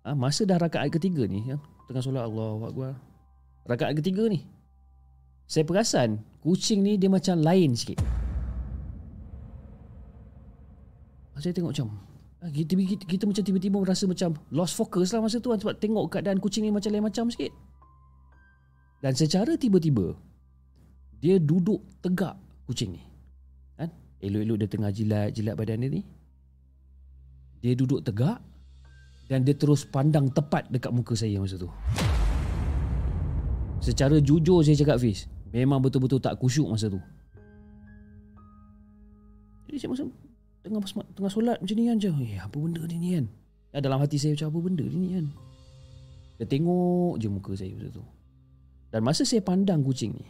Ha, 0.04 0.12
Masa 0.12 0.44
dah 0.44 0.60
rakaat 0.60 0.92
ketiga 0.92 1.24
ni 1.24 1.46
ya, 1.48 1.56
Tengah 1.90 2.02
solat 2.02 2.24
Allah 2.26 2.58
Akbar. 2.68 2.92
Rakaat 3.66 3.98
ketiga 3.98 4.26
ni. 4.26 4.46
Saya 5.46 5.66
perasan 5.66 6.22
Kucing 6.42 6.82
ni 6.82 6.98
dia 6.98 7.06
macam 7.06 7.38
lain 7.38 7.78
sikit. 7.78 8.02
Saya 11.42 11.50
tengok 11.50 11.74
macam 11.74 11.90
ah, 12.38 12.50
kita, 12.54 12.78
kita, 12.78 13.02
kita 13.02 13.24
macam 13.26 13.42
tiba-tiba 13.42 13.76
merasa 13.82 14.06
macam 14.06 14.38
Lost 14.54 14.78
focus 14.78 15.10
lah 15.10 15.26
masa 15.26 15.42
tu 15.42 15.50
kan, 15.50 15.58
Sebab 15.58 15.74
tengok 15.82 16.06
keadaan 16.06 16.38
kucing 16.38 16.62
ni 16.62 16.70
macam 16.70 16.94
lain 16.94 17.02
macam 17.02 17.26
sikit. 17.30 17.50
Dan 19.02 19.18
secara 19.18 19.58
tiba-tiba 19.58 20.14
Dia 21.18 21.42
duduk 21.42 21.82
tegak 21.98 22.38
kucing 22.66 22.94
ni. 22.94 23.02
Kan? 23.74 23.90
Elok-elok 24.22 24.56
dia 24.62 24.68
tengah 24.70 24.90
jilat-jilat 24.94 25.54
badan 25.58 25.82
dia 25.82 25.90
ni. 25.98 26.02
Dia 27.62 27.74
duduk 27.74 28.06
tegak 28.06 28.38
Dan 29.32 29.48
dia 29.48 29.56
terus 29.56 29.88
pandang 29.88 30.28
tepat 30.28 30.68
dekat 30.68 30.92
muka 30.92 31.16
saya 31.16 31.40
masa 31.40 31.56
tu. 31.56 31.72
Secara 33.80 34.20
jujur 34.20 34.60
saya 34.60 34.76
cakap 34.76 35.00
Fiz 35.00 35.24
Memang 35.56 35.80
betul-betul 35.80 36.20
tak 36.20 36.36
kusyuk 36.36 36.68
masa 36.68 36.92
tu. 36.92 37.00
Jadi 39.64 39.76
saya 39.80 39.88
masa 39.88 40.04
Tengah 40.60 40.84
tengah 41.16 41.32
solat 41.32 41.56
macam 41.64 41.74
ni 41.80 41.88
kan 41.88 41.96
je 41.96 42.12
Eh 42.12 42.36
apa 42.36 42.54
benda 42.60 42.84
ni, 42.84 43.00
ni 43.00 43.08
kan? 43.16 43.26
Ya, 43.72 43.80
Dalam 43.80 44.04
hati 44.04 44.20
saya 44.20 44.36
macam 44.36 44.52
apa 44.52 44.58
benda 44.68 44.84
ni, 44.84 44.96
ni 45.00 45.08
kan? 45.16 45.26
Dia 46.36 46.46
tengok 46.52 47.16
je 47.16 47.28
muka 47.32 47.52
saya 47.56 47.72
masa 47.72 47.88
tu. 47.88 48.04
Dan 48.92 49.00
masa 49.00 49.24
saya 49.24 49.40
pandang 49.40 49.80
kucing 49.80 50.12
ni 50.12 50.28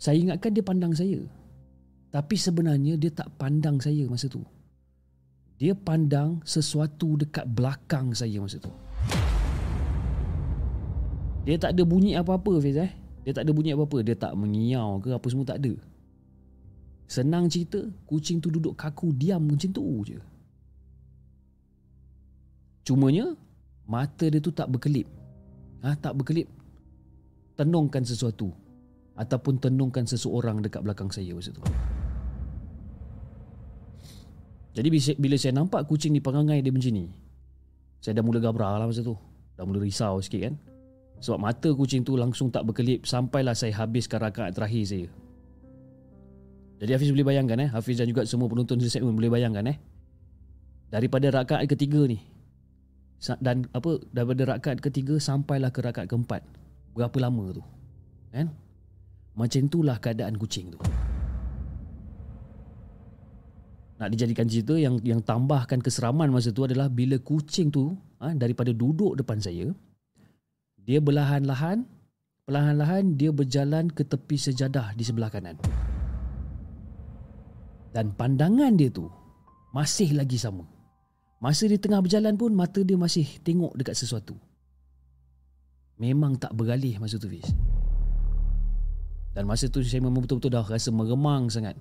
Saya 0.00 0.16
ingatkan 0.16 0.56
dia 0.56 0.64
pandang 0.64 0.96
saya. 0.96 1.20
Tapi 2.08 2.40
sebenarnya 2.40 2.96
dia 2.96 3.12
tak 3.12 3.28
pandang 3.36 3.76
saya 3.76 4.08
masa 4.08 4.32
tu 4.32 4.40
Dia 5.60 5.76
pandang 5.76 6.40
sesuatu 6.42 7.20
dekat 7.20 7.46
belakang 7.46 8.16
saya 8.16 8.40
masa 8.40 8.58
tu. 8.58 8.72
Dia 11.42 11.58
tak 11.58 11.74
ada 11.74 11.82
bunyi 11.82 12.14
apa-apa 12.14 12.62
Fiz 12.62 12.78
eh? 12.78 12.90
Dia 13.26 13.34
tak 13.34 13.46
ada 13.46 13.52
bunyi 13.54 13.74
apa-apa. 13.74 14.02
Dia 14.02 14.14
tak 14.14 14.32
mengiau 14.38 15.02
ke 15.02 15.10
apa 15.14 15.26
semua 15.26 15.46
tak 15.46 15.62
ada. 15.62 15.74
Senang 17.10 17.50
cerita 17.50 17.82
Kucing 18.08 18.40
tu 18.40 18.48
duduk 18.48 18.78
kaku 18.78 19.12
diam 19.14 19.42
macam 19.42 19.70
tu 19.70 19.84
je. 20.06 20.18
Cumanya 22.82 23.34
Mata 23.86 24.30
dia 24.30 24.38
tu 24.38 24.54
tak 24.54 24.70
berkelip. 24.70 25.10
Ha, 25.82 25.98
Tak 25.98 26.14
berkelip. 26.14 26.46
Tenungkan 27.58 28.06
sesuatu. 28.06 28.54
Ataupun 29.18 29.60
tenungkan 29.60 30.08
seseorang 30.08 30.62
dekat 30.64 30.80
belakang 30.80 31.12
saya 31.12 31.36
masa 31.36 31.52
tu 31.52 31.60
Jadi 34.72 34.88
bila 35.20 35.36
saya 35.36 35.52
nampak 35.52 35.84
kucing 35.84 36.16
ni 36.16 36.20
perangai 36.24 36.64
dia 36.64 36.72
macam 36.72 36.92
ni. 36.96 37.12
Saya 38.00 38.18
dah 38.18 38.24
mula 38.24 38.40
gabrah 38.40 38.80
lah 38.80 38.88
masa 38.88 39.04
tu. 39.04 39.14
Dah 39.54 39.68
mula 39.68 39.84
risau 39.84 40.16
sikit 40.24 40.48
kan. 40.48 40.54
Sebab 41.22 41.38
mata 41.38 41.70
kucing 41.70 42.02
tu 42.02 42.18
langsung 42.18 42.50
tak 42.50 42.66
berkelip 42.66 43.06
Sampailah 43.06 43.54
saya 43.54 43.70
habiskan 43.78 44.18
rakaat 44.26 44.56
terakhir 44.56 44.82
saya. 44.88 45.08
Jadi 46.82 46.90
Hafiz 46.98 47.14
boleh 47.14 47.26
bayangkan 47.30 47.62
eh? 47.62 47.68
Hafiz 47.70 47.94
dan 47.94 48.10
juga 48.10 48.26
semua 48.26 48.50
penonton 48.50 48.74
di 48.74 48.90
segmen 48.90 49.14
boleh 49.14 49.30
bayangkan 49.30 49.70
eh? 49.70 49.78
Daripada 50.90 51.30
rakaat 51.30 51.70
ketiga 51.70 52.04
ni 52.10 52.18
Dan 53.38 53.70
apa 53.70 54.02
Daripada 54.10 54.58
rakaat 54.58 54.82
ketiga 54.82 55.14
Sampailah 55.22 55.70
ke 55.70 55.78
rakaat 55.78 56.10
keempat. 56.10 56.42
Berapa 56.90 57.16
lama 57.22 57.54
tu? 57.54 57.62
Kan? 58.34 58.50
Macam 59.38 59.62
itulah 59.62 59.96
keadaan 60.02 60.34
kucing 60.34 60.74
tu 60.74 60.80
Nak 64.00 64.08
dijadikan 64.12 64.48
cerita 64.48 64.74
yang 64.78 65.00
yang 65.04 65.20
tambahkan 65.20 65.82
keseraman 65.82 66.32
masa 66.32 66.54
tu 66.54 66.64
adalah 66.64 66.88
bila 66.88 67.18
kucing 67.20 67.68
tu 67.68 67.92
ha, 68.22 68.32
daripada 68.32 68.72
duduk 68.72 69.18
depan 69.20 69.38
saya, 69.38 69.70
dia 70.82 70.98
berlahan-lahan 70.98 71.86
Perlahan-lahan 72.42 73.14
dia 73.14 73.30
berjalan 73.30 73.86
ke 73.86 74.02
tepi 74.02 74.34
sejadah 74.34 74.98
di 74.98 75.06
sebelah 75.06 75.30
kanan. 75.30 75.54
Dan 77.94 78.10
pandangan 78.18 78.74
dia 78.74 78.90
tu 78.90 79.06
Masih 79.70 80.12
lagi 80.18 80.36
sama. 80.36 80.66
Masa 81.38 81.70
dia 81.70 81.78
tengah 81.78 82.02
berjalan 82.02 82.34
pun 82.34 82.50
Mata 82.50 82.82
dia 82.82 82.98
masih 82.98 83.24
tengok 83.46 83.78
dekat 83.78 83.94
sesuatu. 83.94 84.34
Memang 86.02 86.34
tak 86.34 86.50
beralih 86.52 86.98
masa 86.98 87.14
tu 87.14 87.30
Fiz. 87.30 87.46
Dan 89.32 89.46
masa 89.46 89.70
tu 89.70 89.80
saya 89.86 90.02
memang 90.02 90.26
betul-betul 90.26 90.50
dah 90.50 90.66
rasa 90.66 90.90
meremang 90.90 91.46
sangat 91.46 91.78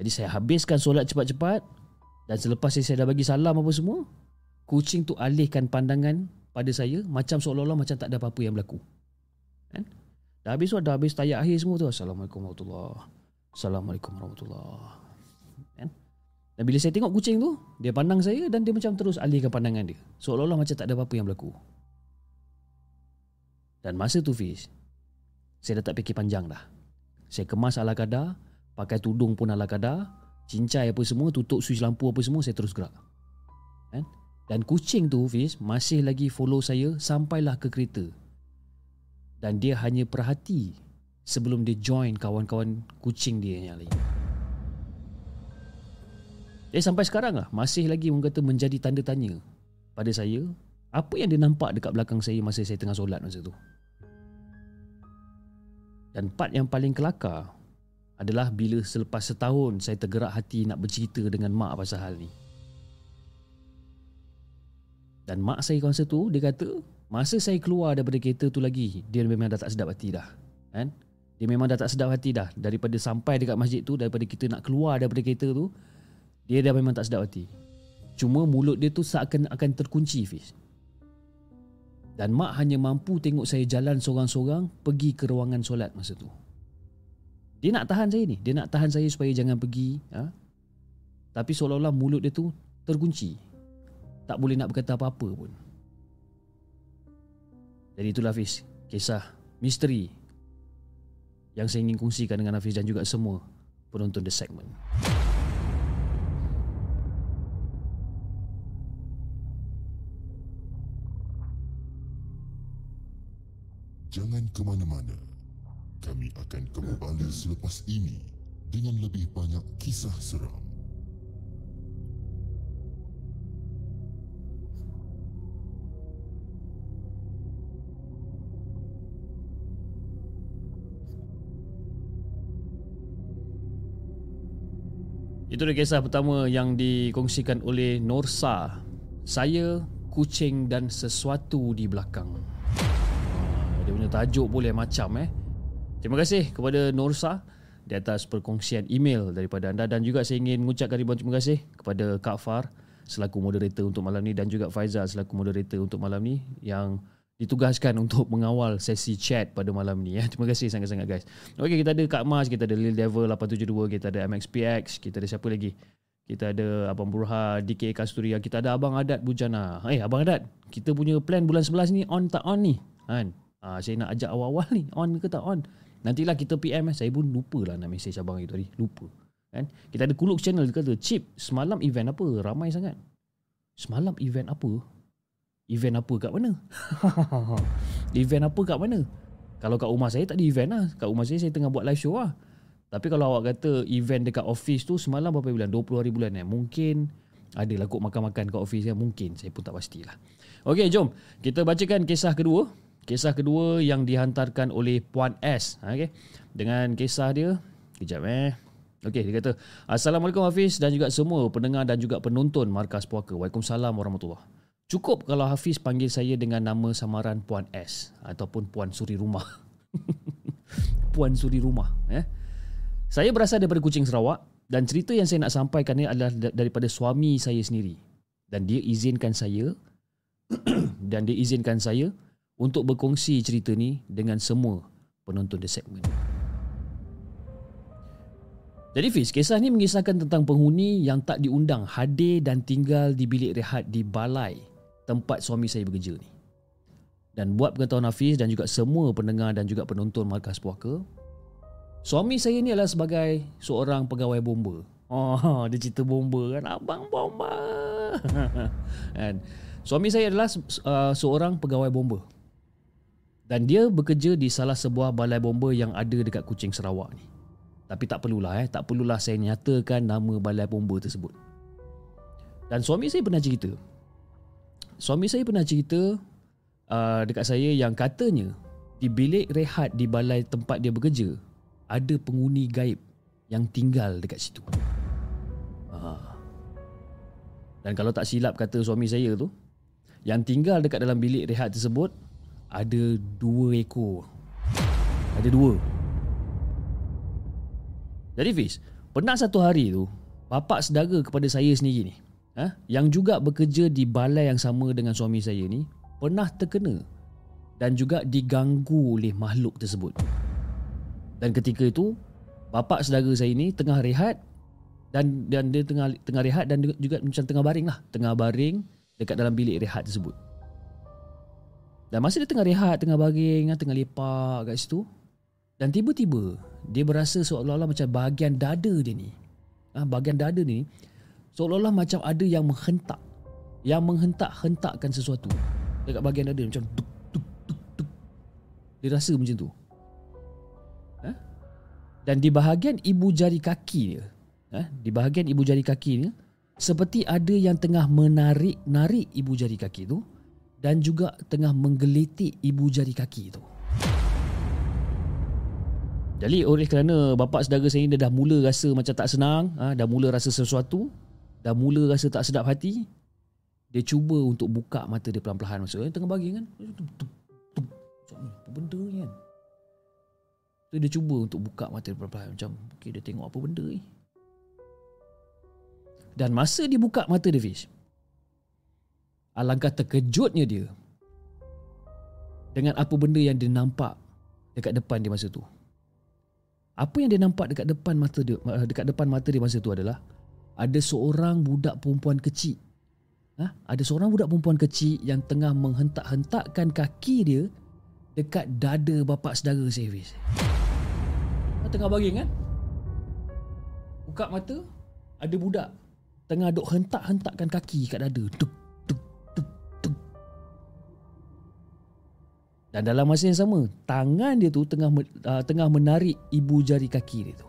Jadi 0.00 0.10
saya 0.10 0.32
habiskan 0.32 0.80
solat 0.80 1.04
cepat-cepat 1.12 1.60
Dan 2.24 2.36
selepas 2.40 2.72
saya 2.72 3.04
dah 3.04 3.08
bagi 3.08 3.20
salam 3.20 3.52
apa 3.52 3.68
semua 3.68 4.08
Kucing 4.64 5.04
tu 5.04 5.12
alihkan 5.18 5.68
pandangan 5.68 6.40
pada 6.50 6.70
saya 6.74 7.02
macam 7.06 7.38
seolah-olah 7.38 7.78
macam 7.78 7.94
tak 7.94 8.10
ada 8.10 8.18
apa-apa 8.18 8.40
yang 8.42 8.54
berlaku. 8.54 8.78
Kan? 9.70 9.86
Dah 10.42 10.54
habis 10.58 10.74
dah 10.74 10.94
habis 10.94 11.14
tayak 11.14 11.46
akhir 11.46 11.56
semua 11.62 11.78
tu. 11.78 11.86
Assalamualaikum 11.86 12.42
warahmatullahi 12.42 13.06
Assalamualaikum 13.54 14.12
warahmatullahi 14.18 14.90
kan? 15.78 15.88
Dan 16.58 16.62
bila 16.66 16.78
saya 16.78 16.92
tengok 16.94 17.12
kucing 17.14 17.42
tu, 17.42 17.56
dia 17.80 17.90
pandang 17.94 18.20
saya 18.20 18.50
dan 18.50 18.66
dia 18.66 18.74
macam 18.74 18.92
terus 18.98 19.16
alihkan 19.16 19.50
pandangan 19.50 19.90
dia. 19.90 19.98
Seolah-olah 20.22 20.58
macam 20.58 20.74
tak 20.74 20.86
ada 20.86 20.94
apa-apa 20.98 21.14
yang 21.18 21.26
berlaku. 21.26 21.50
Dan 23.80 23.96
masa 23.96 24.20
tu 24.20 24.36
Fiz, 24.36 24.68
saya 25.64 25.80
dah 25.80 25.90
tak 25.90 26.04
fikir 26.04 26.12
panjang 26.12 26.44
dah. 26.50 26.60
Saya 27.32 27.48
kemas 27.48 27.80
ala 27.80 27.96
kadar, 27.96 28.36
pakai 28.80 28.96
tudung 28.96 29.36
pun 29.36 29.52
ala 29.52 29.68
kadar, 29.68 30.08
cincai 30.48 30.88
apa 30.88 31.02
semua, 31.04 31.28
tutup 31.28 31.60
switch 31.60 31.84
lampu 31.84 32.08
apa 32.08 32.24
semua, 32.24 32.40
saya 32.40 32.56
terus 32.56 32.72
gerak. 32.72 32.96
Kan? 33.92 34.08
Dan 34.48 34.64
kucing 34.64 35.12
tu 35.12 35.28
Fiz 35.28 35.60
masih 35.60 36.00
lagi 36.00 36.32
follow 36.32 36.64
saya 36.64 36.96
sampailah 36.96 37.60
ke 37.60 37.68
kereta. 37.68 38.08
Dan 39.44 39.60
dia 39.60 39.76
hanya 39.84 40.08
perhati 40.08 40.72
sebelum 41.28 41.68
dia 41.68 41.76
join 41.76 42.16
kawan-kawan 42.16 42.80
kucing 43.04 43.44
dia 43.44 43.60
yang 43.60 43.84
lain. 43.84 43.92
Eh 46.70 46.80
sampai 46.80 47.04
sekarang 47.04 47.34
lah 47.36 47.46
masih 47.52 47.90
lagi 47.90 48.08
orang 48.08 48.30
kata 48.30 48.40
menjadi 48.46 48.78
tanda 48.78 49.02
tanya 49.02 49.34
pada 49.94 50.10
saya 50.14 50.46
apa 50.94 51.14
yang 51.18 51.26
dia 51.30 51.38
nampak 51.38 51.74
dekat 51.74 51.90
belakang 51.90 52.22
saya 52.22 52.38
masa 52.42 52.62
saya 52.62 52.78
tengah 52.78 52.94
solat 52.94 53.18
masa 53.22 53.42
tu. 53.42 53.50
Dan 56.10 56.30
part 56.34 56.50
yang 56.50 56.66
paling 56.66 56.90
kelakar 56.94 57.59
adalah 58.20 58.52
bila 58.52 58.84
selepas 58.84 59.32
setahun 59.32 59.80
saya 59.80 59.96
tergerak 59.96 60.36
hati 60.36 60.68
nak 60.68 60.76
bercerita 60.76 61.24
dengan 61.32 61.56
mak 61.56 61.80
pasal 61.80 62.04
hal 62.04 62.20
ni. 62.20 62.28
Dan 65.24 65.40
mak 65.40 65.64
saya 65.64 65.80
masa 65.80 66.04
tu 66.04 66.28
dia 66.28 66.52
kata 66.52 66.84
masa 67.08 67.40
saya 67.40 67.56
keluar 67.56 67.96
daripada 67.96 68.20
kereta 68.20 68.52
tu 68.52 68.60
lagi 68.60 69.00
dia 69.08 69.24
memang 69.24 69.48
dah 69.48 69.56
tak 69.56 69.72
sedap 69.72 69.88
hati 69.88 70.12
dah. 70.12 70.28
Kan? 70.76 70.92
Dia 71.40 71.48
memang 71.48 71.64
dah 71.72 71.80
tak 71.80 71.88
sedap 71.88 72.12
hati 72.12 72.36
dah 72.36 72.52
daripada 72.52 72.92
sampai 73.00 73.40
dekat 73.40 73.56
masjid 73.56 73.80
tu 73.80 73.96
daripada 73.96 74.28
kita 74.28 74.52
nak 74.52 74.68
keluar 74.68 75.00
daripada 75.00 75.24
kereta 75.24 75.48
tu 75.56 75.72
dia 76.44 76.60
dah 76.60 76.76
memang 76.76 76.92
tak 76.92 77.08
sedap 77.08 77.24
hati. 77.24 77.48
Cuma 78.20 78.44
mulut 78.44 78.76
dia 78.76 78.92
tu 78.92 79.00
seakan 79.00 79.48
akan 79.48 79.70
terkunci 79.72 80.28
Fiz. 80.28 80.52
Dan 82.20 82.36
mak 82.36 82.52
hanya 82.60 82.76
mampu 82.76 83.16
tengok 83.16 83.48
saya 83.48 83.64
jalan 83.64 83.96
seorang-seorang 83.96 84.68
pergi 84.84 85.16
ke 85.16 85.24
ruangan 85.24 85.64
solat 85.64 85.96
masa 85.96 86.12
tu. 86.12 86.28
Dia 87.60 87.70
nak 87.76 87.86
tahan 87.88 88.08
saya 88.08 88.24
ni. 88.24 88.40
Dia 88.40 88.56
nak 88.56 88.72
tahan 88.72 88.88
saya 88.88 89.06
supaya 89.12 89.28
jangan 89.36 89.60
pergi. 89.60 90.00
Ha? 90.16 90.24
Tapi 91.36 91.52
seolah-olah 91.52 91.92
mulut 91.92 92.24
dia 92.24 92.32
tu 92.32 92.48
terkunci 92.88 93.36
tak 94.30 94.38
boleh 94.38 94.54
nak 94.54 94.70
berkata 94.70 94.94
apa-apa 94.94 95.28
pun. 95.34 95.50
Jadi 97.98 98.08
itulah 98.14 98.30
Hafiz, 98.30 98.62
kisah 98.86 99.26
misteri 99.58 100.06
yang 101.58 101.66
saya 101.66 101.82
ingin 101.82 101.98
kongsikan 101.98 102.38
dengan 102.38 102.54
Hafiz 102.54 102.78
dan 102.78 102.86
juga 102.86 103.02
semua 103.02 103.42
penonton 103.90 104.22
The 104.22 104.30
Segment. 104.30 104.70
Jangan 114.14 114.46
ke 114.54 114.62
mana-mana. 114.62 115.14
Kami 116.00 116.32
akan 116.32 116.64
kembali 116.72 117.28
selepas 117.28 117.84
ini 117.84 118.16
dengan 118.72 118.96
lebih 119.04 119.28
banyak 119.36 119.62
kisah 119.76 120.16
seram. 120.16 120.64
Itu 135.50 135.66
dia 135.66 135.74
kisah 135.74 135.98
pertama 135.98 136.46
yang 136.46 136.78
dikongsikan 136.78 137.60
oleh 137.66 137.98
Norsa. 137.98 138.80
Saya, 139.26 139.82
kucing 140.08 140.70
dan 140.70 140.86
sesuatu 140.86 141.74
di 141.74 141.90
belakang. 141.90 142.38
Ah, 142.78 143.82
Dia 143.82 143.92
punya 143.92 144.06
tajuk 144.06 144.46
boleh 144.46 144.70
macam 144.70 145.18
eh. 145.18 145.39
Terima 146.00 146.16
kasih 146.16 146.48
kepada 146.56 146.88
Norsa 146.96 147.44
di 147.84 147.92
atas 147.92 148.24
perkongsian 148.24 148.88
email 148.88 149.36
daripada 149.36 149.68
anda 149.68 149.84
dan 149.84 150.00
juga 150.00 150.24
saya 150.24 150.40
ingin 150.40 150.64
mengucapkan 150.64 150.96
ribuan 150.96 151.20
terima 151.20 151.36
kasih 151.36 151.60
kepada 151.76 152.16
Kak 152.16 152.40
Far 152.40 152.72
selaku 153.04 153.36
moderator 153.44 153.84
untuk 153.84 154.00
malam 154.00 154.24
ni 154.24 154.32
dan 154.32 154.48
juga 154.48 154.72
Faizal 154.72 155.04
selaku 155.04 155.36
moderator 155.36 155.76
untuk 155.76 156.00
malam 156.00 156.24
ni 156.24 156.40
yang 156.64 157.04
ditugaskan 157.36 158.00
untuk 158.00 158.32
mengawal 158.32 158.80
sesi 158.80 159.12
chat 159.16 159.52
pada 159.52 159.68
malam 159.76 160.00
ni 160.00 160.16
ya. 160.16 160.24
Terima 160.32 160.48
kasih 160.48 160.72
sangat-sangat 160.72 161.04
guys. 161.04 161.24
Okey 161.60 161.84
kita 161.84 161.92
ada 161.92 162.04
Kak 162.08 162.24
Mas, 162.24 162.48
kita 162.48 162.64
ada 162.64 162.76
Lil 162.76 162.96
Devil 162.96 163.28
872, 163.28 164.00
kita 164.00 164.06
ada 164.08 164.24
MXPX, 164.24 165.04
kita 165.04 165.20
ada 165.20 165.28
siapa 165.28 165.52
lagi? 165.52 165.76
Kita 166.24 166.56
ada 166.56 166.94
Abang 166.96 167.12
Burha, 167.12 167.60
DK 167.60 167.92
Kasturia, 167.92 168.40
kita 168.40 168.64
ada 168.64 168.72
Abang 168.72 168.96
Adat 168.96 169.20
Bujana. 169.20 169.84
Eh 169.84 170.00
Abang 170.00 170.24
Adat, 170.24 170.48
kita 170.72 170.96
punya 170.96 171.20
plan 171.20 171.44
bulan 171.44 171.60
11 171.60 171.92
ni 171.92 172.02
on 172.08 172.30
tak 172.32 172.40
on 172.48 172.64
ni? 172.64 172.80
Kan? 173.04 173.36
Ah, 173.60 173.76
saya 173.84 174.00
nak 174.00 174.16
ajak 174.16 174.32
awal-awal 174.32 174.64
ni, 174.72 174.88
on 174.96 175.20
ke 175.20 175.28
tak 175.28 175.44
on? 175.44 175.60
Nantilah 176.00 176.34
kita 176.36 176.56
PM 176.56 176.88
eh. 176.90 176.96
Saya 176.96 177.12
pun 177.12 177.28
lupa 177.28 177.60
lah 177.64 177.76
nak 177.76 177.92
mesej 177.92 178.16
abang 178.20 178.40
itu 178.40 178.56
tadi. 178.56 178.66
Lupa. 178.80 179.06
Kan? 179.50 179.66
Kita 179.90 180.06
ada 180.06 180.14
Kuluk 180.14 180.38
Channel 180.38 180.64
dia 180.70 180.74
kata, 180.78 180.94
Chip, 180.94 181.34
semalam 181.34 181.82
event 181.82 182.14
apa? 182.14 182.26
Ramai 182.40 182.70
sangat. 182.70 182.94
Semalam 183.74 184.14
event 184.22 184.46
apa? 184.46 184.78
Event 185.70 186.02
apa 186.02 186.14
kat 186.18 186.30
mana? 186.34 186.50
event 188.20 188.44
apa 188.46 188.60
kat 188.62 188.78
mana? 188.78 189.06
Kalau 189.60 189.76
kat 189.76 189.90
rumah 189.90 190.08
saya 190.08 190.24
tak 190.24 190.38
ada 190.38 190.44
event 190.46 190.70
lah. 190.70 190.84
Kat 190.96 191.06
rumah 191.10 191.26
saya 191.26 191.38
saya 191.42 191.52
tengah 191.52 191.70
buat 191.70 191.84
live 191.86 191.98
show 191.98 192.16
lah. 192.16 192.32
Tapi 192.90 193.06
kalau 193.06 193.34
awak 193.34 193.54
kata 193.54 193.86
event 193.86 194.26
dekat 194.26 194.42
office 194.42 194.82
tu 194.82 194.98
semalam 194.98 195.30
berapa 195.30 195.54
bulan? 195.54 195.70
20 195.70 196.00
hari 196.00 196.10
bulan 196.10 196.32
eh. 196.34 196.46
Mungkin 196.46 197.06
adalah 197.54 197.86
kot 197.86 198.02
makan-makan 198.02 198.50
kat 198.50 198.60
office 198.60 198.86
ya. 198.90 198.94
Mungkin. 198.98 199.38
Saya 199.38 199.54
pun 199.54 199.62
tak 199.62 199.74
pastilah. 199.74 200.14
Okey, 200.66 200.90
jom. 200.90 201.14
Kita 201.38 201.62
bacakan 201.62 202.02
kisah 202.02 202.34
kedua. 202.34 202.66
Kisah 203.08 203.32
kedua 203.34 203.80
yang 203.80 204.04
dihantarkan 204.04 204.70
oleh 204.70 205.00
Puan 205.00 205.34
S. 205.40 205.80
Ha, 205.82 205.96
Okey. 205.96 206.10
Dengan 206.52 206.94
kisah 206.94 207.30
dia. 207.32 207.58
Kejap 207.96 208.22
eh. 208.26 208.52
Okey, 209.00 209.24
dia 209.24 209.40
kata, 209.40 209.56
Assalamualaikum 209.88 210.44
Hafiz 210.44 210.76
dan 210.76 210.92
juga 210.92 211.08
semua 211.08 211.48
pendengar 211.48 211.88
dan 211.88 211.96
juga 211.96 212.20
penonton 212.20 212.68
Markas 212.68 213.08
Puaka. 213.08 213.32
Waalaikumsalam 213.32 213.96
warahmatullahi 213.96 214.44
Cukup 214.90 215.24
kalau 215.24 215.46
Hafiz 215.48 215.80
panggil 215.80 216.12
saya 216.12 216.34
dengan 216.34 216.66
nama 216.66 216.90
samaran 216.92 217.40
Puan 217.46 217.64
S 217.72 218.12
ataupun 218.26 218.68
Puan 218.68 218.92
Suri 218.92 219.16
Rumah. 219.16 219.46
Puan 221.14 221.32
Suri 221.38 221.62
Rumah. 221.62 221.88
Eh? 222.10 222.26
Saya 223.06 223.30
berasal 223.30 223.62
daripada 223.62 223.80
Kuching 223.80 224.04
Sarawak 224.04 224.42
dan 224.66 224.84
cerita 224.90 225.14
yang 225.14 225.30
saya 225.30 225.46
nak 225.46 225.54
sampaikan 225.54 225.94
ini 225.96 226.10
adalah 226.10 226.34
da- 226.34 226.50
daripada 226.50 226.90
suami 226.90 227.38
saya 227.38 227.62
sendiri. 227.62 227.94
Dan 228.50 228.66
dia 228.66 228.82
izinkan 228.82 229.30
saya 229.30 229.72
dan 231.14 231.22
dia 231.22 231.38
izinkan 231.38 231.78
saya 231.78 232.10
untuk 232.60 232.84
berkongsi 232.84 233.40
cerita 233.40 233.72
ni 233.72 234.04
dengan 234.04 234.36
semua 234.36 234.84
penonton 235.24 235.56
The 235.56 235.70
Segment. 235.72 236.04
Jadi 238.90 239.08
Fiz, 239.08 239.30
kisah 239.32 239.56
ni 239.62 239.70
mengisahkan 239.72 240.26
tentang 240.26 240.44
penghuni 240.44 241.00
yang 241.06 241.22
tak 241.22 241.40
diundang 241.40 241.86
hadir 241.86 242.42
dan 242.44 242.60
tinggal 242.60 243.14
di 243.14 243.24
bilik 243.24 243.56
rehat 243.56 243.86
di 243.88 244.04
balai 244.04 244.60
tempat 245.08 245.40
suami 245.40 245.70
saya 245.70 245.86
bekerja 245.86 246.18
ni. 246.18 246.28
Dan 247.30 247.54
buat 247.54 247.78
pengetahuan 247.78 248.10
Hafiz 248.10 248.34
dan 248.34 248.50
juga 248.50 248.66
semua 248.66 249.14
pendengar 249.14 249.54
dan 249.54 249.64
juga 249.70 249.86
penonton 249.86 250.26
Markas 250.26 250.58
Puaka, 250.58 251.00
suami 252.02 252.36
saya 252.42 252.58
ni 252.58 252.74
adalah 252.74 252.90
sebagai 252.90 253.46
seorang 253.62 254.10
pegawai 254.10 254.42
bomba. 254.42 254.82
Oh, 255.06 255.64
dia 255.70 255.78
cerita 255.78 256.02
bomba 256.02 256.58
kan, 256.58 256.64
abang 256.66 257.06
bomba. 257.06 257.54
kan? 259.18 259.38
Suami 259.86 260.10
saya 260.10 260.28
adalah 260.28 260.50
uh, 260.82 261.14
seorang 261.14 261.62
pegawai 261.62 261.94
bomba. 261.94 262.26
Dan 263.50 263.66
dia 263.66 263.90
bekerja 263.90 264.38
di 264.38 264.46
salah 264.46 264.78
sebuah 264.78 265.10
balai 265.10 265.42
bomba 265.42 265.74
yang 265.74 265.90
ada 265.90 266.22
dekat 266.22 266.46
Kuching 266.46 266.70
Sarawak 266.70 267.10
ni. 267.18 267.26
Tapi 267.90 268.06
tak 268.06 268.22
perlulah 268.22 268.62
eh, 268.62 268.70
tak 268.70 268.86
perlulah 268.86 269.18
saya 269.18 269.42
nyatakan 269.42 270.06
nama 270.06 270.38
balai 270.38 270.70
bomba 270.70 271.02
tersebut. 271.02 271.34
Dan 272.70 272.86
suami 272.86 273.10
saya 273.10 273.26
pernah 273.26 273.42
cerita. 273.42 273.74
Suami 275.02 275.26
saya 275.26 275.42
pernah 275.42 275.66
cerita 275.66 276.14
uh, 276.94 277.26
dekat 277.26 277.42
saya 277.42 277.74
yang 277.74 277.90
katanya 277.98 278.54
di 279.02 279.10
bilik 279.10 279.50
rehat 279.50 279.90
di 279.98 280.06
balai 280.06 280.46
tempat 280.46 280.78
dia 280.78 280.94
bekerja 280.94 281.34
ada 281.90 282.14
penghuni 282.22 282.70
gaib 282.70 283.02
yang 283.50 283.66
tinggal 283.66 284.22
dekat 284.22 284.38
situ. 284.38 284.62
Uh. 285.90 286.22
Dan 287.82 287.98
kalau 287.98 288.14
tak 288.14 288.30
silap 288.30 288.54
kata 288.54 288.78
suami 288.86 289.10
saya 289.10 289.34
tu, 289.34 289.50
yang 290.22 290.46
tinggal 290.46 290.78
dekat 290.78 291.02
dalam 291.02 291.18
bilik 291.18 291.50
rehat 291.50 291.74
tersebut 291.74 292.14
ada 292.70 293.18
dua 293.42 293.82
ekor. 293.82 294.30
Ada 295.34 295.50
dua. 295.50 295.74
Jadi 298.38 298.50
Fiz, 298.54 298.78
pernah 299.10 299.34
satu 299.34 299.58
hari 299.58 299.90
tu, 299.90 300.06
bapak 300.46 300.86
sedara 300.86 301.18
kepada 301.20 301.50
saya 301.50 301.74
sendiri 301.74 302.08
ni, 302.08 302.14
ha, 302.56 302.72
yang 302.86 303.10
juga 303.10 303.42
bekerja 303.42 303.90
di 303.90 304.06
balai 304.06 304.48
yang 304.48 304.56
sama 304.56 304.94
dengan 304.94 305.12
suami 305.12 305.42
saya 305.42 305.66
ni, 305.66 305.84
pernah 306.22 306.46
terkena 306.46 307.02
dan 307.82 307.98
juga 307.98 308.22
diganggu 308.22 309.18
oleh 309.18 309.34
makhluk 309.34 309.76
tersebut. 309.82 310.14
Dan 311.42 311.50
ketika 311.50 311.90
itu, 311.90 312.14
bapak 312.70 313.02
sedara 313.02 313.34
saya 313.34 313.50
ni 313.50 313.74
tengah 313.74 313.98
rehat 314.00 314.38
dan 315.10 315.50
dan 315.50 315.74
dia 315.74 315.82
tengah 315.82 316.14
tengah 316.22 316.42
rehat 316.46 316.70
dan 316.70 316.86
juga 316.86 317.18
macam 317.18 317.44
tengah 317.44 317.64
baring 317.66 317.86
lah, 317.90 317.98
tengah 318.14 318.32
baring 318.38 318.86
dekat 319.18 319.36
dalam 319.36 319.52
bilik 319.58 319.82
rehat 319.82 320.06
tersebut. 320.06 320.32
Dan 322.10 322.18
masa 322.26 322.42
dia 322.42 322.48
tengah 322.50 322.66
rehat, 322.66 322.98
tengah 322.98 323.14
baring, 323.14 323.70
tengah 323.78 323.94
lepak 323.94 324.66
kat 324.66 324.74
situ, 324.74 325.06
dan 325.78 325.94
tiba-tiba 325.94 326.58
dia 326.90 327.06
berasa 327.06 327.40
seolah-olah 327.40 327.86
macam 327.86 328.10
bahagian 328.10 328.58
dada 328.58 328.94
dia 329.00 329.14
ni. 329.14 329.30
Ah, 329.94 330.04
bahagian 330.04 330.36
dada 330.36 330.60
ni 330.60 330.84
seolah-olah 331.54 331.94
macam 331.94 332.18
ada 332.26 332.42
yang 332.44 332.66
menghentak. 332.66 333.16
Yang 333.80 334.02
menghentak-hentakkan 334.12 335.08
sesuatu 335.08 335.48
dekat 336.04 336.20
bahagian 336.20 336.52
dada 336.52 336.62
macam 336.66 336.84
duk 336.92 337.10
duk 337.32 337.46
duk 337.64 337.80
duk. 337.96 338.10
Dia 339.00 339.08
rasa 339.16 339.32
macam 339.38 339.56
tu. 339.56 339.68
Ha? 341.24 341.30
Dan 342.28 342.36
di 342.44 342.52
bahagian 342.52 343.00
ibu 343.00 343.32
jari 343.32 343.56
kaki 343.56 344.02
dia, 344.12 344.24
ha? 344.76 344.84
di 344.84 345.08
bahagian 345.08 345.48
ibu 345.48 345.64
jari 345.64 345.80
kaki 345.80 346.12
ni 346.20 346.28
seperti 346.80 347.24
ada 347.24 347.52
yang 347.56 347.76
tengah 347.76 348.04
menarik-narik 348.08 349.28
ibu 349.32 349.52
jari 349.56 349.76
kaki 349.80 350.08
tu 350.08 350.20
dan 350.80 351.04
juga 351.04 351.36
tengah 351.52 351.76
menggelitik 351.76 352.56
ibu 352.64 352.88
jari 352.88 353.12
kaki 353.12 353.52
tu. 353.52 353.62
Jadi 356.40 356.64
oleh 356.64 356.88
kerana 356.88 357.36
bapa 357.36 357.60
saudara 357.60 357.84
saya 357.92 358.08
ni 358.08 358.16
dia 358.16 358.24
dah 358.24 358.32
mula 358.32 358.64
rasa 358.64 358.88
macam 358.96 359.12
tak 359.12 359.28
senang, 359.28 359.76
ha, 359.76 359.92
dah 359.92 360.08
mula 360.08 360.32
rasa 360.32 360.48
sesuatu, 360.48 361.12
dah 361.60 361.76
mula 361.76 362.08
rasa 362.08 362.32
tak 362.32 362.48
sedap 362.48 362.64
hati, 362.64 363.04
dia 363.92 364.00
cuba 364.00 364.40
untuk 364.40 364.72
buka 364.72 365.04
mata 365.04 365.28
dia 365.28 365.44
masuk. 365.44 366.00
Eh, 366.00 366.08
tengah 366.08 366.32
bagi 366.32 366.56
kan? 366.56 366.64
Ni, 366.80 366.88
apa 368.40 368.68
benda 368.72 368.96
ni 368.96 369.20
kan? 369.20 369.30
So, 370.88 370.96
dia 370.96 371.10
cuba 371.12 371.44
untuk 371.44 371.60
buka 371.60 371.92
mata 371.92 372.08
dia 372.08 372.16
pelan-pelan 372.16 372.56
macam 372.56 372.70
okay, 372.96 373.12
dia 373.12 373.20
tengok 373.20 373.44
apa 373.52 373.58
benda 373.60 373.84
ni. 373.84 374.00
Dan 376.40 376.56
masa 376.56 376.88
dia 376.88 376.96
buka 376.96 377.28
mata 377.28 377.52
dia 377.52 377.60
Fish, 377.60 377.84
alangkah 379.60 379.92
terkejutnya 379.92 380.64
dia 380.64 380.88
dengan 382.72 382.96
apa 382.96 383.12
benda 383.20 383.36
yang 383.36 383.60
dia 383.60 383.68
nampak 383.68 384.16
dekat 384.72 384.96
depan 384.96 385.20
dia 385.20 385.28
masa 385.28 385.52
tu. 385.52 385.60
Apa 386.96 387.16
yang 387.20 387.28
dia 387.28 387.40
nampak 387.40 387.76
dekat 387.76 387.84
depan 387.88 388.16
mata 388.16 388.40
dia 388.40 388.56
dekat 388.88 389.04
depan 389.12 389.28
mata 389.28 389.48
dia 389.52 389.60
masa 389.60 389.76
tu 389.76 389.92
adalah 389.92 390.16
ada 390.80 391.00
seorang 391.00 391.60
budak 391.60 392.00
perempuan 392.00 392.40
kecil. 392.40 392.80
Ha? 393.60 393.68
Ada 393.92 394.00
seorang 394.00 394.32
budak 394.32 394.48
perempuan 394.48 394.80
kecil 394.80 395.20
yang 395.20 395.44
tengah 395.44 395.76
menghentak-hentakkan 395.76 396.88
kaki 396.96 397.36
dia 397.44 397.62
dekat 398.32 398.64
dada 398.80 399.20
bapa 399.28 399.52
saudara. 399.52 399.84
Ha, 401.84 401.84
tengah 401.92 402.08
baring 402.08 402.40
kan? 402.40 402.48
Buka 404.30 404.48
mata, 404.48 404.80
ada 405.42 405.56
budak 405.60 405.88
tengah 406.48 406.72
duk 406.72 406.86
hentak-hentakkan 406.88 407.68
kaki 407.68 408.08
kat 408.08 408.24
dada. 408.24 408.44
Tuk, 408.56 408.70
Dan 412.90 413.06
dalam 413.06 413.26
masa 413.30 413.46
yang 413.46 413.58
sama, 413.58 413.86
tangan 414.02 414.58
dia 414.58 414.66
tu 414.66 414.82
tengah 414.82 415.14
uh, 415.46 415.62
tengah 415.62 415.86
menarik 415.86 416.34
ibu 416.50 416.82
jari 416.82 417.06
kaki 417.06 417.38
dia 417.46 417.54
tu. 417.54 417.68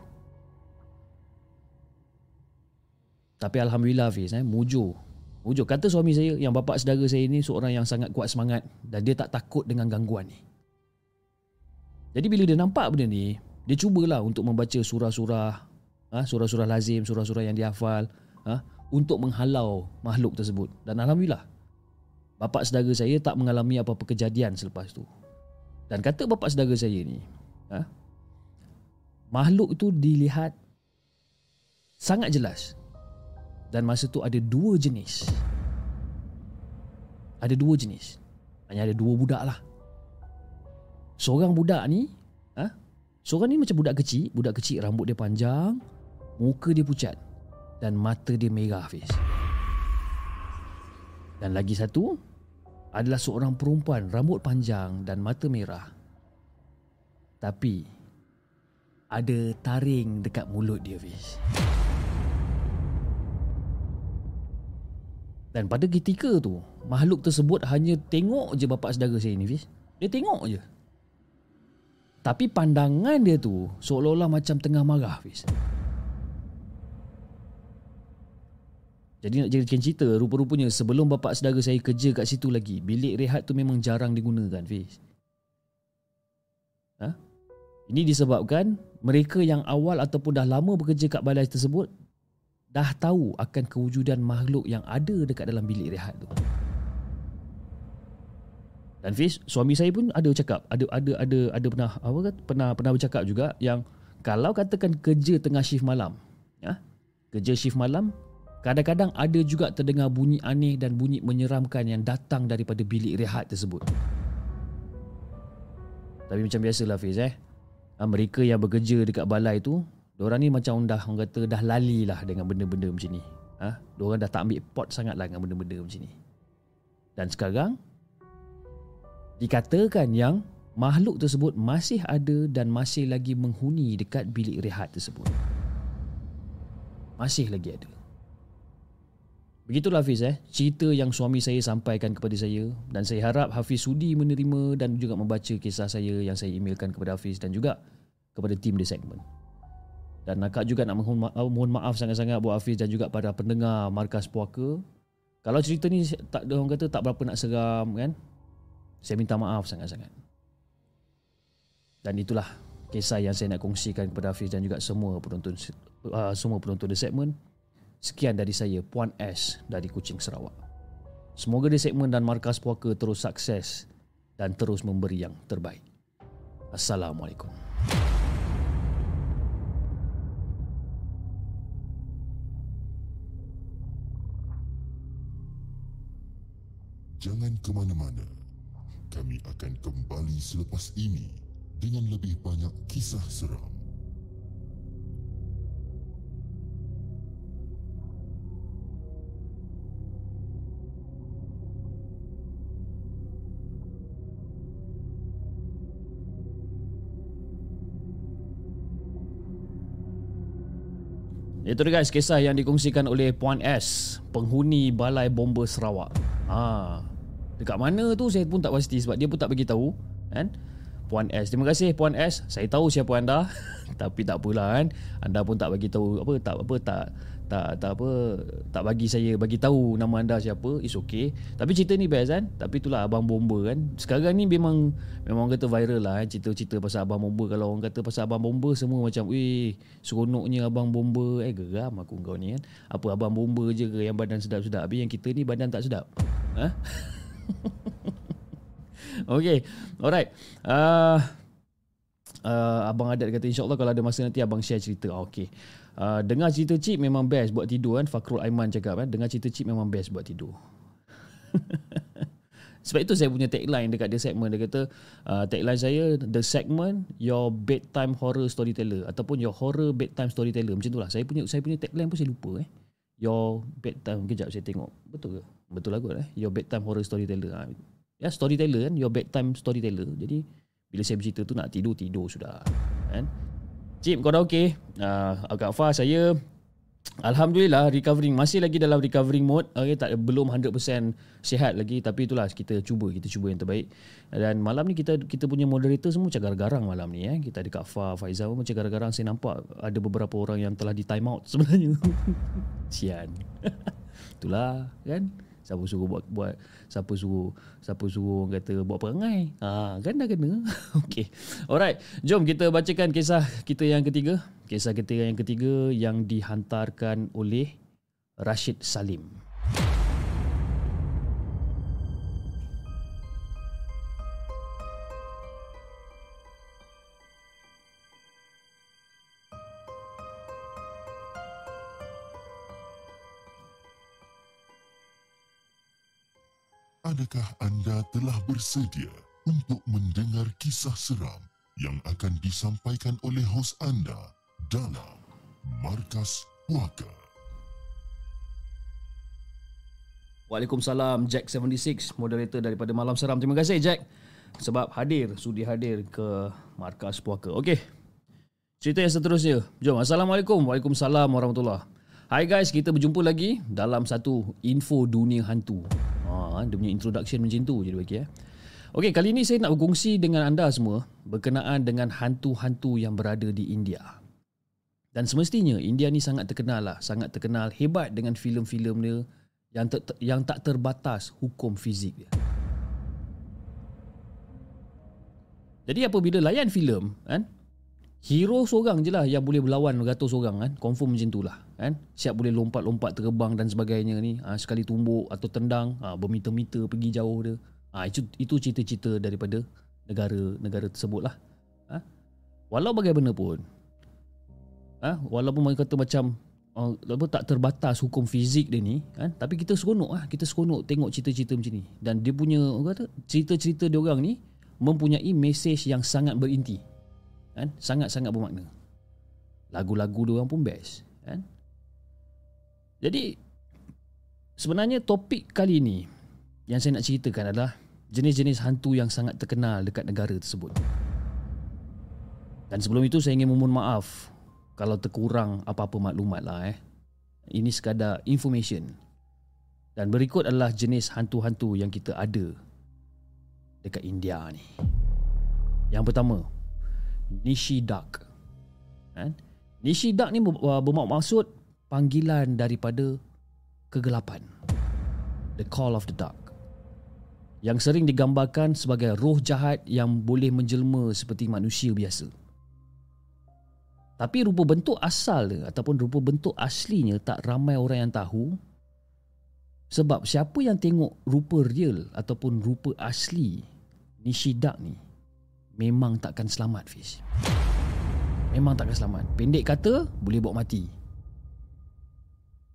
Tapi 3.38 3.58
alhamdulillah 3.58 4.10
Hafiz 4.10 4.34
eh, 4.34 4.46
mujur. 4.46 4.94
Mujur 5.42 5.66
kata 5.66 5.90
suami 5.90 6.14
saya 6.14 6.38
yang 6.38 6.54
bapa 6.54 6.78
saudara 6.78 7.06
saya 7.10 7.26
ni 7.26 7.42
seorang 7.42 7.74
yang 7.74 7.86
sangat 7.86 8.14
kuat 8.14 8.30
semangat 8.30 8.62
dan 8.86 9.02
dia 9.02 9.18
tak 9.18 9.34
takut 9.34 9.66
dengan 9.66 9.90
gangguan 9.90 10.30
ni. 10.30 10.38
Jadi 12.14 12.28
bila 12.30 12.44
dia 12.46 12.58
nampak 12.58 12.94
benda 12.94 13.10
ni, 13.10 13.38
dia 13.66 13.78
cubalah 13.78 14.22
untuk 14.22 14.46
membaca 14.46 14.78
surah-surah 14.78 15.50
ha, 16.14 16.18
surah-surah 16.28 16.68
lazim, 16.70 17.02
surah-surah 17.02 17.50
yang 17.50 17.56
dihafal 17.58 18.06
ha, 18.46 18.62
untuk 18.94 19.18
menghalau 19.18 19.90
makhluk 20.06 20.38
tersebut. 20.38 20.70
Dan 20.86 21.02
alhamdulillah 21.02 21.42
bapa 22.42 22.66
saudara 22.66 22.90
saya 22.98 23.22
tak 23.22 23.38
mengalami 23.38 23.78
apa-apa 23.78 24.02
kejadian 24.10 24.58
selepas 24.58 24.90
tu. 24.90 25.06
Dan 25.86 26.02
kata 26.02 26.26
bapa 26.26 26.50
saudara 26.50 26.74
saya 26.74 27.06
ni, 27.06 27.22
ha, 27.70 27.86
makhluk 29.30 29.78
itu 29.78 29.94
dilihat 29.94 30.58
sangat 31.94 32.34
jelas. 32.34 32.74
Dan 33.70 33.86
masa 33.86 34.10
tu 34.10 34.26
ada 34.26 34.36
dua 34.42 34.76
jenis. 34.76 35.30
Ada 37.40 37.56
dua 37.56 37.78
jenis. 37.80 38.20
Hanya 38.68 38.90
ada 38.90 38.96
dua 38.98 39.16
budak 39.16 39.42
lah. 39.48 39.58
Seorang 41.16 41.56
budak 41.56 41.86
ni, 41.88 42.12
ha? 42.60 42.68
seorang 43.24 43.54
ni 43.54 43.62
macam 43.62 43.80
budak 43.80 44.02
kecil. 44.02 44.28
Budak 44.36 44.60
kecil 44.60 44.84
rambut 44.84 45.08
dia 45.08 45.16
panjang, 45.16 45.80
muka 46.42 46.76
dia 46.76 46.84
pucat 46.84 47.16
dan 47.80 47.96
mata 47.96 48.36
dia 48.36 48.52
merah 48.52 48.84
Hafiz. 48.84 49.08
Dan 51.40 51.56
lagi 51.56 51.74
satu 51.74 52.31
adalah 52.92 53.20
seorang 53.20 53.56
perempuan 53.56 54.12
rambut 54.12 54.44
panjang 54.44 55.08
dan 55.08 55.24
mata 55.24 55.48
merah. 55.48 55.88
Tapi 57.40 57.84
ada 59.12 59.38
taring 59.60 60.24
dekat 60.24 60.48
mulut 60.48 60.80
dia 60.84 61.00
Hafiz. 61.00 61.40
Dan 65.52 65.68
pada 65.68 65.84
ketika 65.84 66.40
tu 66.40 66.64
Makhluk 66.88 67.28
tersebut 67.28 67.68
hanya 67.68 68.00
tengok 68.08 68.56
je 68.56 68.66
bapa 68.72 68.96
saudara 68.96 69.20
saya 69.20 69.36
ni 69.36 69.44
Fiz 69.44 69.68
Dia 70.00 70.08
tengok 70.08 70.48
je 70.48 70.60
Tapi 72.24 72.48
pandangan 72.48 73.20
dia 73.20 73.36
tu 73.36 73.68
Seolah-olah 73.84 74.32
macam 74.32 74.56
tengah 74.64 74.84
marah 74.88 75.20
Fiz 75.20 75.44
Jadi 79.22 79.36
nak 79.46 79.50
jadikan 79.54 79.80
cerita 79.80 80.08
Rupa-rupanya 80.18 80.68
sebelum 80.74 81.06
bapa 81.06 81.38
saudara 81.38 81.62
saya 81.62 81.78
kerja 81.78 82.10
kat 82.10 82.26
situ 82.26 82.50
lagi 82.50 82.82
Bilik 82.82 83.22
rehat 83.22 83.46
tu 83.46 83.54
memang 83.54 83.78
jarang 83.78 84.18
digunakan 84.18 84.66
Fiz 84.66 84.98
ha? 86.98 87.14
Ini 87.94 88.02
disebabkan 88.02 88.82
Mereka 89.06 89.46
yang 89.46 89.62
awal 89.70 90.02
ataupun 90.02 90.42
dah 90.42 90.46
lama 90.50 90.74
bekerja 90.74 91.06
kat 91.06 91.22
balai 91.22 91.46
tersebut 91.46 91.90
dah 92.72 92.96
tahu 92.96 93.36
akan 93.36 93.64
kewujudan 93.68 94.24
makhluk 94.24 94.64
yang 94.64 94.80
ada 94.88 95.28
dekat 95.28 95.52
dalam 95.52 95.68
bilik 95.68 95.92
rehat 95.92 96.16
tu. 96.16 96.28
Dan 99.04 99.12
Fiz, 99.12 99.44
suami 99.44 99.76
saya 99.76 99.92
pun 99.92 100.08
ada 100.16 100.30
cakap, 100.32 100.64
ada 100.72 100.88
ada 100.94 101.12
ada 101.20 101.40
ada 101.52 101.68
pernah 101.68 101.92
apa 102.00 102.20
kata 102.32 102.40
pernah 102.48 102.70
pernah 102.72 102.92
bercakap 102.96 103.24
juga 103.28 103.58
yang 103.60 103.84
kalau 104.22 104.56
katakan 104.56 104.96
kerja 105.02 105.42
tengah 105.42 105.66
shift 105.66 105.84
malam, 105.84 106.16
ya. 106.62 106.80
Kerja 107.34 107.58
shift 107.58 107.76
malam, 107.76 108.14
kadang-kadang 108.62 109.10
ada 109.14 109.40
juga 109.42 109.74
terdengar 109.74 110.10
bunyi 110.10 110.38
aneh 110.46 110.78
dan 110.78 110.98
bunyi 110.98 111.22
menyeramkan 111.22 111.86
yang 111.86 112.02
datang 112.02 112.46
daripada 112.46 112.82
bilik 112.86 113.18
rehat 113.18 113.50
tersebut. 113.50 113.82
Tapi 116.32 116.42
macam 116.48 116.60
biasalah 116.64 116.98
Fiz 117.02 117.20
eh. 117.20 117.34
Ah, 118.02 118.10
mereka 118.10 118.42
yang 118.42 118.58
bekerja 118.58 119.06
dekat 119.06 119.30
balai 119.30 119.62
tu 119.62 119.86
Diorang 120.22 120.38
ni 120.38 120.54
macam 120.54 120.86
dah 120.86 121.02
orang 121.02 121.26
kata 121.26 121.50
dah 121.50 121.66
lali 121.66 122.06
lah 122.06 122.22
dengan 122.22 122.46
benda-benda 122.46 122.94
macam 122.94 123.10
ni. 123.10 123.26
Ha? 123.58 123.74
Diorang 123.98 124.22
dah 124.22 124.30
tak 124.30 124.46
ambil 124.46 124.62
pot 124.70 124.94
sangat 124.94 125.18
lah 125.18 125.26
dengan 125.26 125.42
benda-benda 125.42 125.82
macam 125.82 125.98
ni. 125.98 126.14
Dan 127.18 127.26
sekarang 127.34 127.72
dikatakan 129.42 130.14
yang 130.14 130.46
makhluk 130.78 131.18
tersebut 131.18 131.58
masih 131.58 132.06
ada 132.06 132.46
dan 132.54 132.70
masih 132.70 133.10
lagi 133.10 133.34
menghuni 133.34 133.98
dekat 133.98 134.30
bilik 134.30 134.62
rehat 134.62 134.94
tersebut. 134.94 135.26
Masih 137.18 137.50
lagi 137.50 137.74
ada. 137.74 137.90
Begitulah 139.72 140.04
Hafiz 140.04 140.20
eh, 140.20 140.36
cerita 140.52 140.92
yang 140.92 141.16
suami 141.16 141.40
saya 141.40 141.56
sampaikan 141.64 142.12
kepada 142.12 142.36
saya 142.36 142.68
dan 142.92 143.08
saya 143.08 143.32
harap 143.32 143.56
Hafiz 143.56 143.88
sudi 143.88 144.20
menerima 144.20 144.76
dan 144.76 145.00
juga 145.00 145.16
membaca 145.16 145.56
kisah 145.56 145.88
saya 145.88 146.20
yang 146.20 146.36
saya 146.36 146.52
emailkan 146.52 146.92
kepada 146.92 147.16
Hafiz 147.16 147.40
dan 147.40 147.56
juga 147.56 147.80
kepada 148.36 148.52
tim 148.60 148.76
di 148.76 148.84
segmen. 148.84 149.16
Dan 150.28 150.44
nakak 150.44 150.68
juga 150.68 150.84
nak 150.84 151.00
mohon 151.00 151.24
maaf, 151.24 151.48
mohon 151.48 151.72
maaf 151.72 151.96
sangat-sangat 151.96 152.44
buat 152.44 152.60
Hafiz 152.60 152.84
dan 152.84 152.92
juga 152.92 153.08
pada 153.08 153.32
pendengar 153.32 153.88
Markas 153.96 154.28
Puaka. 154.28 154.84
Kalau 155.40 155.60
cerita 155.64 155.88
ni 155.88 156.04
tak 156.04 156.52
ada 156.52 156.52
orang 156.60 156.76
kata 156.76 156.92
tak 156.92 157.08
berapa 157.08 157.32
nak 157.32 157.40
seram 157.40 157.96
kan. 157.96 158.12
Saya 159.00 159.16
minta 159.16 159.40
maaf 159.40 159.72
sangat-sangat. 159.72 160.12
Dan 162.04 162.20
itulah 162.20 162.60
kisah 162.92 163.24
yang 163.24 163.32
saya 163.32 163.56
nak 163.56 163.64
kongsikan 163.64 164.12
kepada 164.12 164.36
Hafiz 164.36 164.52
dan 164.52 164.68
juga 164.68 164.84
semua 164.84 165.16
penonton 165.24 165.56
uh, 166.12 166.36
semua 166.36 166.60
penonton 166.60 166.92
di 166.92 167.00
segmen. 167.00 167.32
Sekian 168.02 168.34
dari 168.34 168.50
saya 168.50 168.82
Puan 168.82 169.14
S 169.22 169.62
dari 169.70 169.86
Kuching 169.86 170.18
Sarawak. 170.18 170.58
Semoga 171.38 171.70
di 171.70 171.78
segmen 171.78 172.10
dan 172.10 172.26
Markas 172.26 172.58
Puaka 172.58 172.98
terus 172.98 173.22
sukses 173.22 173.86
dan 174.42 174.58
terus 174.58 174.82
memberi 174.82 175.22
yang 175.22 175.38
terbaik. 175.46 175.86
Assalamualaikum. 176.74 177.54
Jangan 187.22 187.54
ke 187.62 187.70
mana-mana. 187.70 188.26
Kami 189.14 189.38
akan 189.46 189.78
kembali 189.78 190.42
selepas 190.42 190.90
ini 190.98 191.30
dengan 191.78 192.10
lebih 192.10 192.34
banyak 192.42 192.74
kisah 192.90 193.22
seram. 193.30 193.81
Itu 211.62 211.86
dia 211.86 211.94
guys 211.94 212.10
kisah 212.10 212.42
yang 212.42 212.58
dikongsikan 212.58 213.06
oleh 213.06 213.30
Puan 213.38 213.62
S, 213.62 214.18
penghuni 214.34 214.90
Balai 214.90 215.30
Bomba 215.30 215.62
Sarawak. 215.70 216.10
Ha, 216.50 217.06
Dekat 217.62 217.78
mana 217.78 218.18
tu 218.18 218.26
saya 218.34 218.42
pun 218.50 218.58
tak 218.58 218.74
pasti 218.74 218.98
sebab 218.98 219.14
dia 219.22 219.30
pun 219.30 219.38
tak 219.38 219.54
bagi 219.54 219.70
tahu 219.70 219.94
kan. 220.34 220.50
Puan 221.12 221.28
S. 221.28 221.52
Terima 221.52 221.68
kasih 221.68 221.92
Puan 221.92 222.16
S. 222.16 222.48
Saya 222.48 222.72
tahu 222.72 222.88
siapa 222.88 223.12
anda. 223.20 223.52
Tapi 224.00 224.24
tak 224.24 224.40
apalah 224.40 224.80
kan. 224.80 224.88
Anda 225.20 225.44
pun 225.44 225.60
tak 225.60 225.76
bagi 225.76 225.92
tahu 225.92 226.24
apa 226.24 226.40
tak 226.40 226.56
apa 226.64 226.76
tak 226.80 227.06
tak 227.52 227.84
tak 227.84 228.00
apa 228.00 228.40
tak 228.72 228.88
bagi 228.88 229.12
saya 229.12 229.36
bagi 229.36 229.60
tahu 229.60 230.00
nama 230.00 230.24
anda 230.24 230.40
siapa. 230.40 230.80
It's 230.80 230.96
okay. 230.96 231.36
Tapi 231.60 231.76
cerita 231.76 232.00
ni 232.00 232.08
best 232.08 232.32
kan. 232.32 232.48
Tapi 232.56 232.80
itulah 232.80 233.04
abang 233.04 233.28
bomba 233.28 233.60
kan. 233.68 233.92
Sekarang 234.00 234.40
ni 234.40 234.48
memang 234.48 234.96
memang 235.28 235.52
kata 235.52 235.68
viral 235.68 236.00
lah 236.00 236.24
kan 236.24 236.32
cerita-cerita 236.32 236.80
pasal 236.80 237.04
abang 237.04 237.20
bomba. 237.20 237.52
Kalau 237.52 237.76
orang 237.76 237.84
kata 237.84 238.00
pasal 238.00 238.32
abang 238.32 238.40
bomba 238.40 238.72
semua 238.72 239.04
macam 239.04 239.28
weh 239.28 239.76
seronoknya 240.00 240.72
abang 240.72 240.96
bomba. 240.96 241.44
Eh 241.44 241.52
geram 241.52 242.00
aku 242.00 242.24
kau 242.24 242.40
ni 242.40 242.56
kan. 242.56 242.64
Apa 242.88 243.20
abang 243.20 243.36
bomba 243.36 243.68
je 243.76 243.92
ke 243.92 244.00
yang 244.00 244.16
badan 244.16 244.40
sedap-sedap. 244.40 244.88
Habis 244.88 245.04
yang 245.04 245.12
kita 245.12 245.36
ni 245.36 245.44
badan 245.44 245.68
tak 245.68 245.84
sedap. 245.84 246.08
Ha? 246.56 246.72
okay 249.38 249.64
Alright. 250.02 250.30
Uh, 250.66 251.20
uh, 252.46 252.90
Abang 252.90 253.10
Adat 253.14 253.30
kata 253.30 253.46
InsyaAllah 253.50 253.78
kalau 253.78 253.92
ada 253.94 254.02
masa 254.02 254.26
nanti 254.26 254.42
Abang 254.42 254.62
share 254.62 254.82
cerita. 254.82 255.10
Ah, 255.14 255.22
Okay 255.26 255.50
uh, 255.98 256.22
Dengar 256.24 256.54
cerita 256.54 256.78
Cip 256.78 256.98
memang 257.02 257.28
best 257.28 257.52
buat 257.52 257.68
tidur 257.68 258.00
kan? 258.00 258.08
Fakrul 258.08 258.42
Aiman 258.42 258.72
cakap 258.72 259.00
kan 259.02 259.08
Dengar 259.10 259.28
cerita 259.28 259.50
Cip 259.52 259.68
memang 259.68 259.90
best 259.90 260.14
buat 260.14 260.24
tidur. 260.24 260.54
Sebab 262.82 263.06
itu 263.06 263.14
saya 263.14 263.30
punya 263.30 263.46
tagline 263.46 263.94
dekat 263.94 264.10
dia 264.10 264.18
segmen 264.18 264.50
Dia 264.50 264.66
kata 264.66 264.90
uh, 265.30 265.46
Tagline 265.46 265.78
saya 265.78 266.18
The 266.18 266.42
segment 266.42 267.06
Your 267.22 267.54
bedtime 267.54 268.18
horror 268.18 268.50
storyteller. 268.50 269.06
Ataupun 269.06 269.38
your 269.38 269.54
horror 269.54 269.94
bedtime 269.94 270.34
storyteller. 270.34 270.74
Macam 270.74 270.90
tu 270.90 270.98
lah 270.98 271.10
Saya 271.14 271.22
punya 271.22 271.46
saya 271.46 271.62
punya 271.62 271.78
tagline 271.78 272.10
pun 272.10 272.18
saya 272.18 272.30
lupa 272.34 272.52
eh. 272.58 272.68
Your 273.22 273.62
bedtime 273.78 274.26
Kejap 274.26 274.50
saya 274.50 274.66
tengok. 274.66 274.90
Betul 275.14 275.38
ke? 275.38 275.42
Betul 275.70 275.94
lah 275.94 276.00
kot 276.02 276.18
eh. 276.18 276.28
Your 276.34 276.50
bedtime 276.50 276.82
horror 276.82 277.06
storyteller. 277.06 277.54
Ha. 277.54 277.70
Ya 278.22 278.30
storyteller 278.30 278.88
kan 278.88 278.94
Your 278.96 279.10
bedtime 279.10 279.58
storyteller. 279.58 280.06
Jadi 280.14 280.46
Bila 280.94 281.02
saya 281.02 281.18
bercerita 281.18 281.42
tu 281.42 281.58
Nak 281.58 281.74
tidur 281.74 281.98
Tidur 281.98 282.30
sudah 282.30 282.62
kan? 283.10 283.26
Cip 284.02 284.22
kau 284.22 284.30
dah 284.30 284.42
okay 284.46 284.78
uh, 285.02 285.42
Agak 285.50 285.74
fast 285.74 286.06
saya 286.06 286.38
Alhamdulillah 287.22 287.92
recovering. 287.92 288.34
Masih 288.34 288.64
lagi 288.64 288.80
dalam 288.80 288.98
recovering 288.98 289.44
mode. 289.44 289.68
Okay, 289.76 290.00
tak 290.00 290.16
belum 290.16 290.48
100% 290.48 290.72
sihat 291.44 291.76
lagi. 291.76 292.00
Tapi 292.00 292.26
itulah 292.26 292.48
kita 292.50 292.80
cuba 292.82 293.12
kita 293.12 293.28
cuba 293.28 293.52
yang 293.52 293.60
terbaik. 293.60 293.92
Dan 294.32 294.64
malam 294.64 294.88
ni 294.90 294.96
kita 294.96 295.20
kita 295.20 295.46
punya 295.46 295.68
moderator 295.68 296.10
semua 296.10 296.32
macam 296.32 296.42
garang 296.56 296.84
malam 296.88 297.12
ni 297.12 297.28
eh. 297.28 297.38
Kita 297.44 297.62
ada 297.62 297.70
Kak 297.70 297.86
Fa 297.86 298.16
Faizal 298.16 298.56
macam 298.56 298.74
garang-garang. 298.74 299.12
Saya 299.12 299.30
nampak 299.30 299.60
ada 299.78 300.00
beberapa 300.02 300.34
orang 300.40 300.64
yang 300.66 300.74
telah 300.74 300.96
di 300.96 301.04
time 301.04 301.28
out 301.28 301.46
sebenarnya. 301.46 302.00
Sian. 302.96 303.30
Itulah 304.40 304.90
kan 305.06 305.30
Siapa 305.72 305.88
suruh 305.88 306.04
buat 306.04 306.28
buat 306.28 306.60
siapa 306.92 307.16
suruh 307.16 307.56
siapa 307.80 308.04
suruh 308.12 308.44
orang 308.44 308.60
kata 308.60 308.84
buat 308.84 309.00
perangai. 309.00 309.56
Ha 309.64 310.04
kan 310.04 310.20
dah 310.20 310.28
kena. 310.28 310.52
Okey. 311.08 311.32
Alright, 311.72 312.04
jom 312.28 312.44
kita 312.44 312.68
bacakan 312.68 313.16
kisah 313.16 313.48
kita 313.64 313.88
yang 313.88 314.04
ketiga. 314.04 314.44
Kisah 314.68 314.92
kita 314.92 315.16
yang 315.16 315.40
ketiga 315.40 315.88
yang 315.96 316.28
dihantarkan 316.28 317.32
oleh 317.32 317.72
Rashid 318.36 318.84
Salim. 318.84 319.41
Adakah 337.22 337.54
anda 337.62 338.02
telah 338.18 338.34
bersedia 338.50 339.14
untuk 339.46 339.78
mendengar 339.86 340.50
kisah 340.58 340.98
seram 340.98 341.38
yang 341.78 342.02
akan 342.10 342.34
disampaikan 342.42 343.14
oleh 343.22 343.46
hos 343.46 343.78
anda 343.78 344.34
dalam 344.74 345.22
Markas 345.86 346.50
Puaka? 346.66 347.06
Waalaikumsalam 350.50 351.30
Jack 351.30 351.46
76 351.46 352.18
moderator 352.18 352.58
daripada 352.58 352.90
Malam 352.90 353.14
Seram. 353.14 353.38
Terima 353.38 353.54
kasih 353.54 353.78
Jack 353.78 354.02
sebab 354.58 354.90
hadir 354.90 355.38
sudi 355.38 355.62
hadir 355.62 356.02
ke 356.10 356.50
markas 356.74 357.22
puaka. 357.22 357.54
Okey. 357.54 357.78
Cerita 358.82 359.06
yang 359.06 359.14
seterusnya. 359.14 359.62
Jom. 359.78 360.02
Assalamualaikum. 360.02 360.58
Waalaikumsalam 360.66 361.30
warahmatullahi. 361.30 361.86
Hai 362.34 362.50
guys, 362.50 362.74
kita 362.74 362.90
berjumpa 362.90 363.22
lagi 363.22 363.62
dalam 363.70 364.10
satu 364.10 364.58
info 364.66 365.06
dunia 365.06 365.46
hantu. 365.46 365.86
Dia 366.68 366.76
punya 366.76 366.92
introduction 366.92 367.40
macam 367.40 367.62
tu 367.64 367.76
je 367.82 367.90
dia 367.92 368.00
bagi 368.00 368.16
eh. 368.24 368.28
Okey, 368.92 369.16
kali 369.16 369.32
ini 369.32 369.48
saya 369.48 369.64
nak 369.64 369.80
berkongsi 369.80 370.20
dengan 370.20 370.44
anda 370.44 370.68
semua 370.68 371.08
berkenaan 371.24 371.88
dengan 371.88 372.12
hantu-hantu 372.12 373.00
yang 373.00 373.16
berada 373.16 373.48
di 373.48 373.72
India. 373.72 374.20
Dan 375.16 375.24
semestinya 375.24 375.80
India 375.80 376.12
ni 376.12 376.20
sangat 376.20 376.52
terkenal 376.52 376.84
lah, 376.84 376.98
sangat 377.00 377.32
terkenal 377.32 377.72
hebat 377.72 378.12
dengan 378.12 378.36
filem-filem 378.36 378.96
dia 379.00 379.16
yang 379.72 379.88
ter, 379.88 380.00
yang 380.20 380.44
tak 380.44 380.64
terbatas 380.68 381.32
hukum 381.40 381.80
fizik 381.80 382.20
dia. 382.20 382.32
Jadi 385.88 386.08
apabila 386.08 386.40
layan 386.44 386.68
filem 386.68 387.16
kan 387.24 387.48
hero 388.22 388.68
seorang 388.68 389.02
je 389.02 389.12
lah 389.12 389.26
yang 389.26 389.42
boleh 389.42 389.60
berlawan 389.64 389.98
ratus 390.04 390.32
orang 390.36 390.56
kan 390.62 390.72
confirm 390.78 391.16
macam 391.16 391.30
tu 391.32 391.42
lah 391.42 391.58
kan? 391.82 391.98
Siap 392.14 392.38
boleh 392.38 392.54
lompat-lompat 392.54 393.18
terbang 393.18 393.58
dan 393.58 393.66
sebagainya 393.66 394.22
ni. 394.22 394.38
Ha, 394.46 394.54
sekali 394.62 394.86
tumbuk 394.86 395.26
atau 395.34 395.50
tendang 395.50 395.98
ha, 396.06 396.14
bermeter-meter 396.14 396.86
pergi 396.86 397.10
jauh 397.10 397.42
dia. 397.42 397.58
Ha, 397.98 398.06
itu 398.06 398.22
itu 398.38 398.62
cerita-cerita 398.62 399.18
daripada 399.18 399.66
negara-negara 400.06 400.94
tersebut 400.94 401.26
lah. 401.26 401.36
Ha? 401.90 401.98
walau 402.72 402.96
bagaimanapun 402.96 403.60
ha? 405.04 405.20
walaupun 405.28 405.60
mereka 405.60 405.84
kata 405.84 406.00
macam 406.00 406.24
uh, 406.80 406.96
tak 407.28 407.44
terbatas 407.44 408.00
hukum 408.00 408.24
fizik 408.24 408.72
dia 408.72 408.80
ni 408.80 409.04
kan? 409.12 409.34
Tapi 409.36 409.60
kita 409.60 409.76
seronok 409.76 410.10
ah 410.16 410.24
kita 410.30 410.48
seronok 410.48 410.88
tengok 410.88 411.10
cerita-cerita 411.12 411.58
macam 411.58 411.74
ni. 411.82 411.84
Dan 412.00 412.24
dia 412.24 412.32
punya 412.32 412.62
orang 412.62 412.96
kata 412.96 413.04
cerita-cerita 413.28 413.90
dia 413.90 414.00
orang 414.00 414.22
ni 414.24 414.40
mempunyai 414.80 415.34
mesej 415.34 415.90
yang 415.90 416.06
sangat 416.06 416.38
berinti. 416.38 416.80
Kan? 417.58 417.74
Sangat-sangat 417.82 418.32
bermakna. 418.32 418.64
Lagu-lagu 419.76 420.24
dia 420.24 420.34
orang 420.40 420.48
pun 420.48 420.62
best. 420.64 421.04
Kan 421.28 421.44
jadi 423.02 423.36
sebenarnya 424.56 425.02
topik 425.04 425.52
kali 425.52 425.82
ni 425.82 426.06
yang 426.70 426.80
saya 426.80 427.02
nak 427.02 427.06
ceritakan 427.06 427.52
adalah 427.52 427.72
jenis-jenis 428.14 428.64
hantu 428.64 428.94
yang 428.96 429.10
sangat 429.10 429.36
terkenal 429.42 429.82
dekat 429.84 430.06
negara 430.06 430.38
tersebut 430.38 430.72
dan 432.72 432.80
sebelum 432.80 433.04
itu 433.04 433.20
saya 433.20 433.36
ingin 433.36 433.52
memohon 433.52 433.76
maaf 433.76 434.32
kalau 434.80 434.96
terkurang 434.96 435.60
apa-apa 435.68 436.00
maklumat 436.00 436.40
lah 436.40 436.72
eh. 436.72 436.80
Ini 437.52 437.68
sekadar 437.68 438.24
information. 438.24 438.96
Dan 439.92 440.08
berikut 440.08 440.48
adalah 440.48 440.72
jenis 440.72 441.12
hantu-hantu 441.12 441.76
yang 441.76 441.92
kita 441.92 442.16
ada 442.16 442.56
dekat 443.84 444.08
India 444.08 444.40
ni. 444.56 444.64
Yang 445.92 446.04
pertama, 446.08 446.48
Nishi 447.44 447.84
Duck. 447.84 448.24
Kan? 449.20 449.36
Nishi 449.84 450.16
Duck 450.16 450.32
ni 450.32 450.40
bermaksud 450.40 451.61
panggilan 451.92 452.56
daripada 452.56 453.20
kegelapan. 453.92 454.40
The 455.60 455.68
Call 455.68 456.00
of 456.00 456.08
the 456.08 456.16
Dark. 456.16 456.56
Yang 457.60 457.92
sering 457.92 458.08
digambarkan 458.08 458.74
sebagai 458.74 459.20
roh 459.20 459.38
jahat 459.44 459.84
yang 459.84 460.24
boleh 460.24 460.50
menjelma 460.50 461.12
seperti 461.12 461.52
manusia 461.52 461.92
biasa. 461.92 462.32
Tapi 464.18 464.48
rupa 464.48 464.64
bentuk 464.64 464.96
asal 465.04 465.68
ataupun 465.68 466.00
rupa 466.00 466.24
bentuk 466.24 466.56
aslinya 466.56 467.20
tak 467.20 467.44
ramai 467.44 467.76
orang 467.76 468.08
yang 468.08 468.14
tahu. 468.16 468.56
Sebab 469.92 470.24
siapa 470.24 470.64
yang 470.64 470.80
tengok 470.80 471.28
rupa 471.28 471.68
real 471.68 472.08
ataupun 472.16 472.64
rupa 472.64 472.96
asli 472.96 473.60
Nishidak 474.24 474.80
ni 474.80 474.96
memang 475.76 476.22
takkan 476.22 476.48
selamat 476.48 476.86
Fiz. 476.88 477.20
Memang 478.56 478.78
takkan 478.80 478.96
selamat. 478.96 479.26
Pendek 479.36 479.68
kata 479.68 480.06
boleh 480.22 480.40
bawa 480.40 480.64
mati. 480.64 481.01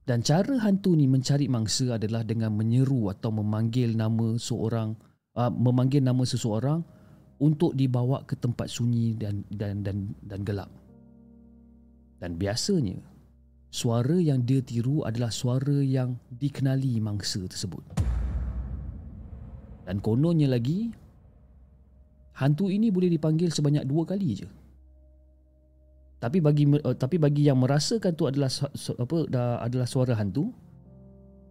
Dan 0.06 0.22
cara 0.22 0.62
hantu 0.62 0.94
ni 0.94 1.10
mencari 1.10 1.50
mangsa 1.50 1.98
adalah 1.98 2.22
dengan 2.22 2.54
menyeru 2.54 3.10
atau 3.10 3.34
memanggil 3.34 3.98
nama 3.98 4.38
seorang 4.38 4.94
uh, 5.34 5.50
memanggil 5.50 5.98
nama 5.98 6.22
seseorang 6.22 6.78
untuk 7.42 7.74
dibawa 7.74 8.22
ke 8.22 8.38
tempat 8.38 8.70
sunyi 8.70 9.18
dan 9.18 9.42
dan 9.50 9.82
dan 9.82 10.14
dan 10.22 10.46
gelap. 10.46 10.70
Dan 12.22 12.38
biasanya 12.38 13.02
suara 13.66 14.14
yang 14.22 14.46
dia 14.46 14.62
tiru 14.62 15.02
adalah 15.02 15.34
suara 15.34 15.82
yang 15.82 16.14
dikenali 16.30 17.02
mangsa 17.02 17.42
tersebut. 17.42 17.82
Dan 19.90 19.98
kononnya 19.98 20.46
lagi 20.46 20.94
hantu 22.38 22.70
ini 22.70 22.94
boleh 22.94 23.10
dipanggil 23.10 23.50
sebanyak 23.50 23.82
dua 23.82 24.06
kali 24.06 24.38
je. 24.38 24.48
Tapi 26.16 26.40
bagi 26.40 26.64
uh, 26.64 26.96
tapi 26.96 27.20
bagi 27.20 27.44
yang 27.46 27.60
merasakan 27.60 28.12
tu 28.16 28.24
adalah 28.24 28.48
su, 28.48 28.64
su, 28.72 28.96
apa 28.96 29.28
dah 29.28 29.60
adalah 29.60 29.84
suara 29.84 30.16
hantu 30.16 30.48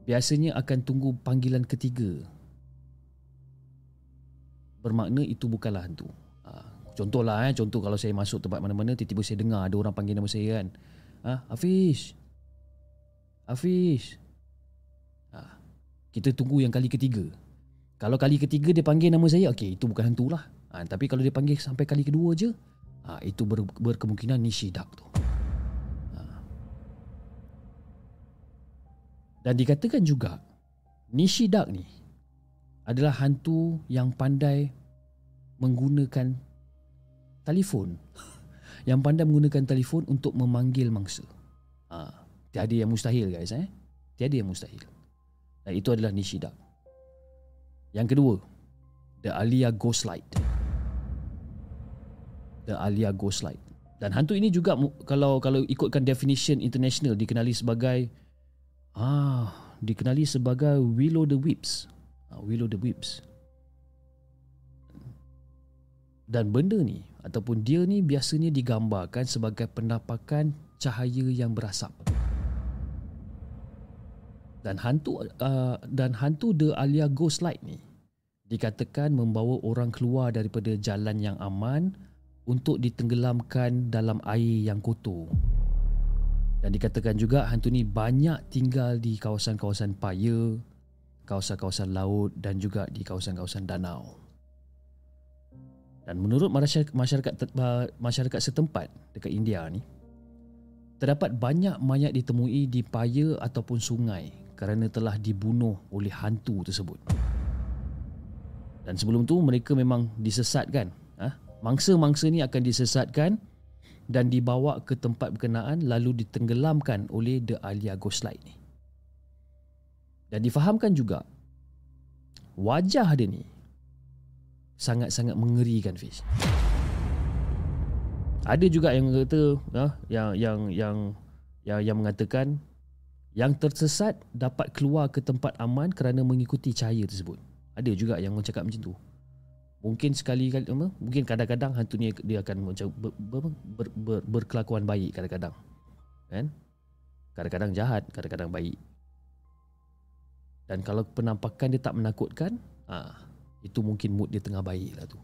biasanya 0.10 0.58
akan 0.58 0.78
tunggu 0.82 1.14
panggilan 1.22 1.66
ketiga. 1.66 2.26
Bermakna 4.82 5.26
itu 5.26 5.46
bukanlah 5.50 5.86
hantu. 5.86 6.10
Contohlah 6.96 7.52
eh, 7.52 7.54
contoh 7.54 7.84
kalau 7.84 8.00
saya 8.00 8.16
masuk 8.16 8.40
tempat 8.48 8.64
mana-mana 8.64 8.96
tiba-tiba 8.96 9.22
saya 9.22 9.38
dengar 9.44 9.68
ada 9.68 9.76
orang 9.76 9.92
panggil 9.92 10.16
nama 10.16 10.32
saya 10.32 10.64
kan. 10.64 10.68
Ha, 11.28 11.32
Hafiz. 11.52 12.16
Hafiz. 13.44 14.16
Ha, 15.36 15.44
kita 16.16 16.32
tunggu 16.32 16.64
yang 16.64 16.72
kali 16.72 16.88
ketiga. 16.88 17.28
Kalau 18.00 18.16
kali 18.16 18.40
ketiga 18.40 18.72
dia 18.72 18.84
panggil 18.84 19.12
nama 19.12 19.28
saya, 19.28 19.52
okey, 19.52 19.76
itu 19.76 19.92
bukan 19.92 20.16
hantu 20.16 20.32
lah. 20.32 20.48
Ha, 20.72 20.88
tapi 20.88 21.12
kalau 21.12 21.20
dia 21.20 21.36
panggil 21.36 21.60
sampai 21.60 21.84
kali 21.84 22.08
kedua 22.08 22.32
je, 22.32 22.56
ha, 23.06 23.22
itu 23.22 23.46
ber, 23.46 23.64
berkemungkinan 23.66 24.42
Nishidak 24.42 24.90
tu. 24.98 25.06
Ha. 26.18 26.22
Dan 29.46 29.54
dikatakan 29.54 30.02
juga, 30.02 30.42
Nishidak 31.14 31.70
ni 31.70 31.86
adalah 32.86 33.14
hantu 33.22 33.82
yang 33.90 34.14
pandai 34.14 34.70
menggunakan 35.58 36.36
telefon 37.46 37.96
yang 38.90 39.00
pandai 39.02 39.26
menggunakan 39.26 39.64
telefon 39.66 40.06
untuk 40.10 40.34
memanggil 40.34 40.90
mangsa. 40.90 41.26
Ha, 41.90 42.10
tiada 42.50 42.74
yang 42.74 42.90
mustahil 42.90 43.30
guys 43.30 43.54
eh. 43.54 43.70
Tiada 44.18 44.36
yang 44.38 44.50
mustahil. 44.50 44.82
Dan 45.66 45.74
itu 45.74 45.90
adalah 45.92 46.14
Nishida. 46.14 46.54
Yang 47.92 48.16
kedua, 48.16 48.36
The 49.26 49.32
Alia 49.34 49.74
Ghost 49.74 50.06
Light. 50.06 50.28
The 52.66 52.76
Alia 52.78 53.14
Ghost 53.14 53.46
Light. 53.46 53.62
Dan 54.02 54.12
hantu 54.12 54.36
ini 54.36 54.52
juga 54.52 54.76
kalau 55.08 55.40
kalau 55.40 55.64
ikutkan 55.66 56.04
definition 56.04 56.60
international 56.60 57.16
dikenali 57.16 57.56
sebagai 57.56 58.12
ah 58.98 59.76
dikenali 59.80 60.28
sebagai 60.28 60.82
Willow 60.82 61.24
the 61.24 61.40
Whips. 61.40 61.88
Ah, 62.28 62.44
Willow 62.44 62.68
the 62.68 62.78
Whips. 62.78 63.24
Dan 66.26 66.50
benda 66.50 66.82
ni 66.82 67.06
ataupun 67.22 67.62
dia 67.62 67.86
ni 67.86 68.02
biasanya 68.02 68.50
digambarkan 68.50 69.30
sebagai 69.30 69.70
penampakan 69.70 70.58
cahaya 70.82 71.30
yang 71.30 71.54
berasap. 71.54 71.94
Dan 74.66 74.82
hantu 74.82 75.22
uh, 75.22 75.78
dan 75.86 76.18
hantu 76.18 76.50
The 76.58 76.74
Alia 76.74 77.06
Ghost 77.06 77.46
Light 77.46 77.62
ni 77.62 77.78
dikatakan 78.50 79.14
membawa 79.14 79.62
orang 79.62 79.94
keluar 79.94 80.34
daripada 80.34 80.74
jalan 80.78 81.22
yang 81.22 81.38
aman 81.38 81.94
untuk 82.46 82.78
ditenggelamkan 82.78 83.90
dalam 83.90 84.22
air 84.26 84.70
yang 84.70 84.82
kotor. 84.82 85.30
Dan 86.62 86.74
dikatakan 86.74 87.18
juga 87.18 87.46
hantu 87.46 87.70
ni 87.70 87.86
banyak 87.86 88.50
tinggal 88.50 88.98
di 88.98 89.22
kawasan-kawasan 89.22 89.98
paya, 90.02 90.58
kawasan-kawasan 91.30 91.94
laut 91.94 92.34
dan 92.38 92.58
juga 92.58 92.90
di 92.90 93.06
kawasan-kawasan 93.06 93.70
danau. 93.70 94.18
Dan 96.06 96.22
menurut 96.22 96.54
masyarakat 96.54 96.94
masyarakat, 97.98 98.42
setempat 98.42 98.94
dekat 99.18 99.34
India 99.34 99.66
ni, 99.70 99.82
terdapat 101.02 101.34
banyak 101.34 101.82
mayat 101.82 102.14
ditemui 102.14 102.70
di 102.70 102.86
paya 102.86 103.42
ataupun 103.42 103.82
sungai 103.82 104.30
kerana 104.54 104.86
telah 104.90 105.18
dibunuh 105.18 105.82
oleh 105.90 106.14
hantu 106.14 106.62
tersebut. 106.62 106.98
Dan 108.86 108.94
sebelum 108.94 109.26
tu 109.26 109.42
mereka 109.42 109.74
memang 109.74 110.14
disesatkan. 110.22 111.05
Mangsa-mangsa 111.66 112.30
ni 112.30 112.46
akan 112.46 112.62
disesatkan 112.62 113.42
dan 114.06 114.30
dibawa 114.30 114.86
ke 114.86 114.94
tempat 114.94 115.34
berkenaan 115.34 115.82
lalu 115.82 116.22
ditenggelamkan 116.22 117.10
oleh 117.10 117.42
The 117.42 117.58
Alia 117.66 117.98
Ghost 117.98 118.22
Light 118.22 118.38
ni. 118.46 118.54
Dan 120.30 120.46
difahamkan 120.46 120.94
juga 120.94 121.26
wajah 122.54 123.18
dia 123.18 123.26
ni 123.26 123.42
sangat-sangat 124.78 125.34
mengerikan 125.34 125.98
Fiz. 125.98 126.22
Ada 128.46 128.70
juga 128.70 128.94
yang 128.94 129.10
kata 129.10 129.58
ha, 129.74 129.98
yang 130.06 130.38
yang 130.38 130.60
yang 130.70 130.98
yang 131.66 131.80
yang 131.82 131.98
mengatakan 131.98 132.62
yang 133.34 133.58
tersesat 133.58 134.22
dapat 134.38 134.70
keluar 134.70 135.10
ke 135.10 135.18
tempat 135.18 135.58
aman 135.58 135.90
kerana 135.90 136.22
mengikuti 136.22 136.78
cahaya 136.78 137.10
tersebut. 137.10 137.42
Ada 137.74 137.90
juga 137.98 138.22
yang 138.22 138.38
cakap 138.46 138.70
macam 138.70 138.94
tu. 138.94 138.94
Mungkin 139.84 140.12
sekali 140.18 140.50
kali 140.50 140.66
apa? 140.66 140.88
Mungkin 140.98 141.24
kadang-kadang 141.28 141.72
hantu 141.76 141.96
ni 142.00 142.10
dia 142.26 142.42
akan 142.42 142.74
macam 142.74 142.88
ber, 142.96 143.12
ber, 143.18 143.44
ber, 143.52 143.88
ber, 143.94 144.20
berkelakuan 144.26 144.88
baik 144.88 145.14
kadang-kadang. 145.14 145.54
Kan? 146.32 146.50
Kadang-kadang 147.36 147.72
jahat, 147.76 148.04
kadang-kadang 148.10 148.50
baik. 148.50 148.80
Dan 150.66 150.82
kalau 150.82 151.06
penampakan 151.06 151.78
dia 151.78 151.82
tak 151.82 151.94
menakutkan, 151.94 152.58
ah 152.90 153.14
itu 153.66 153.82
mungkin 153.82 154.14
mood 154.14 154.30
dia 154.30 154.42
tengah 154.42 154.62
baik 154.62 154.94
lah 154.94 155.06
tu. 155.10 155.20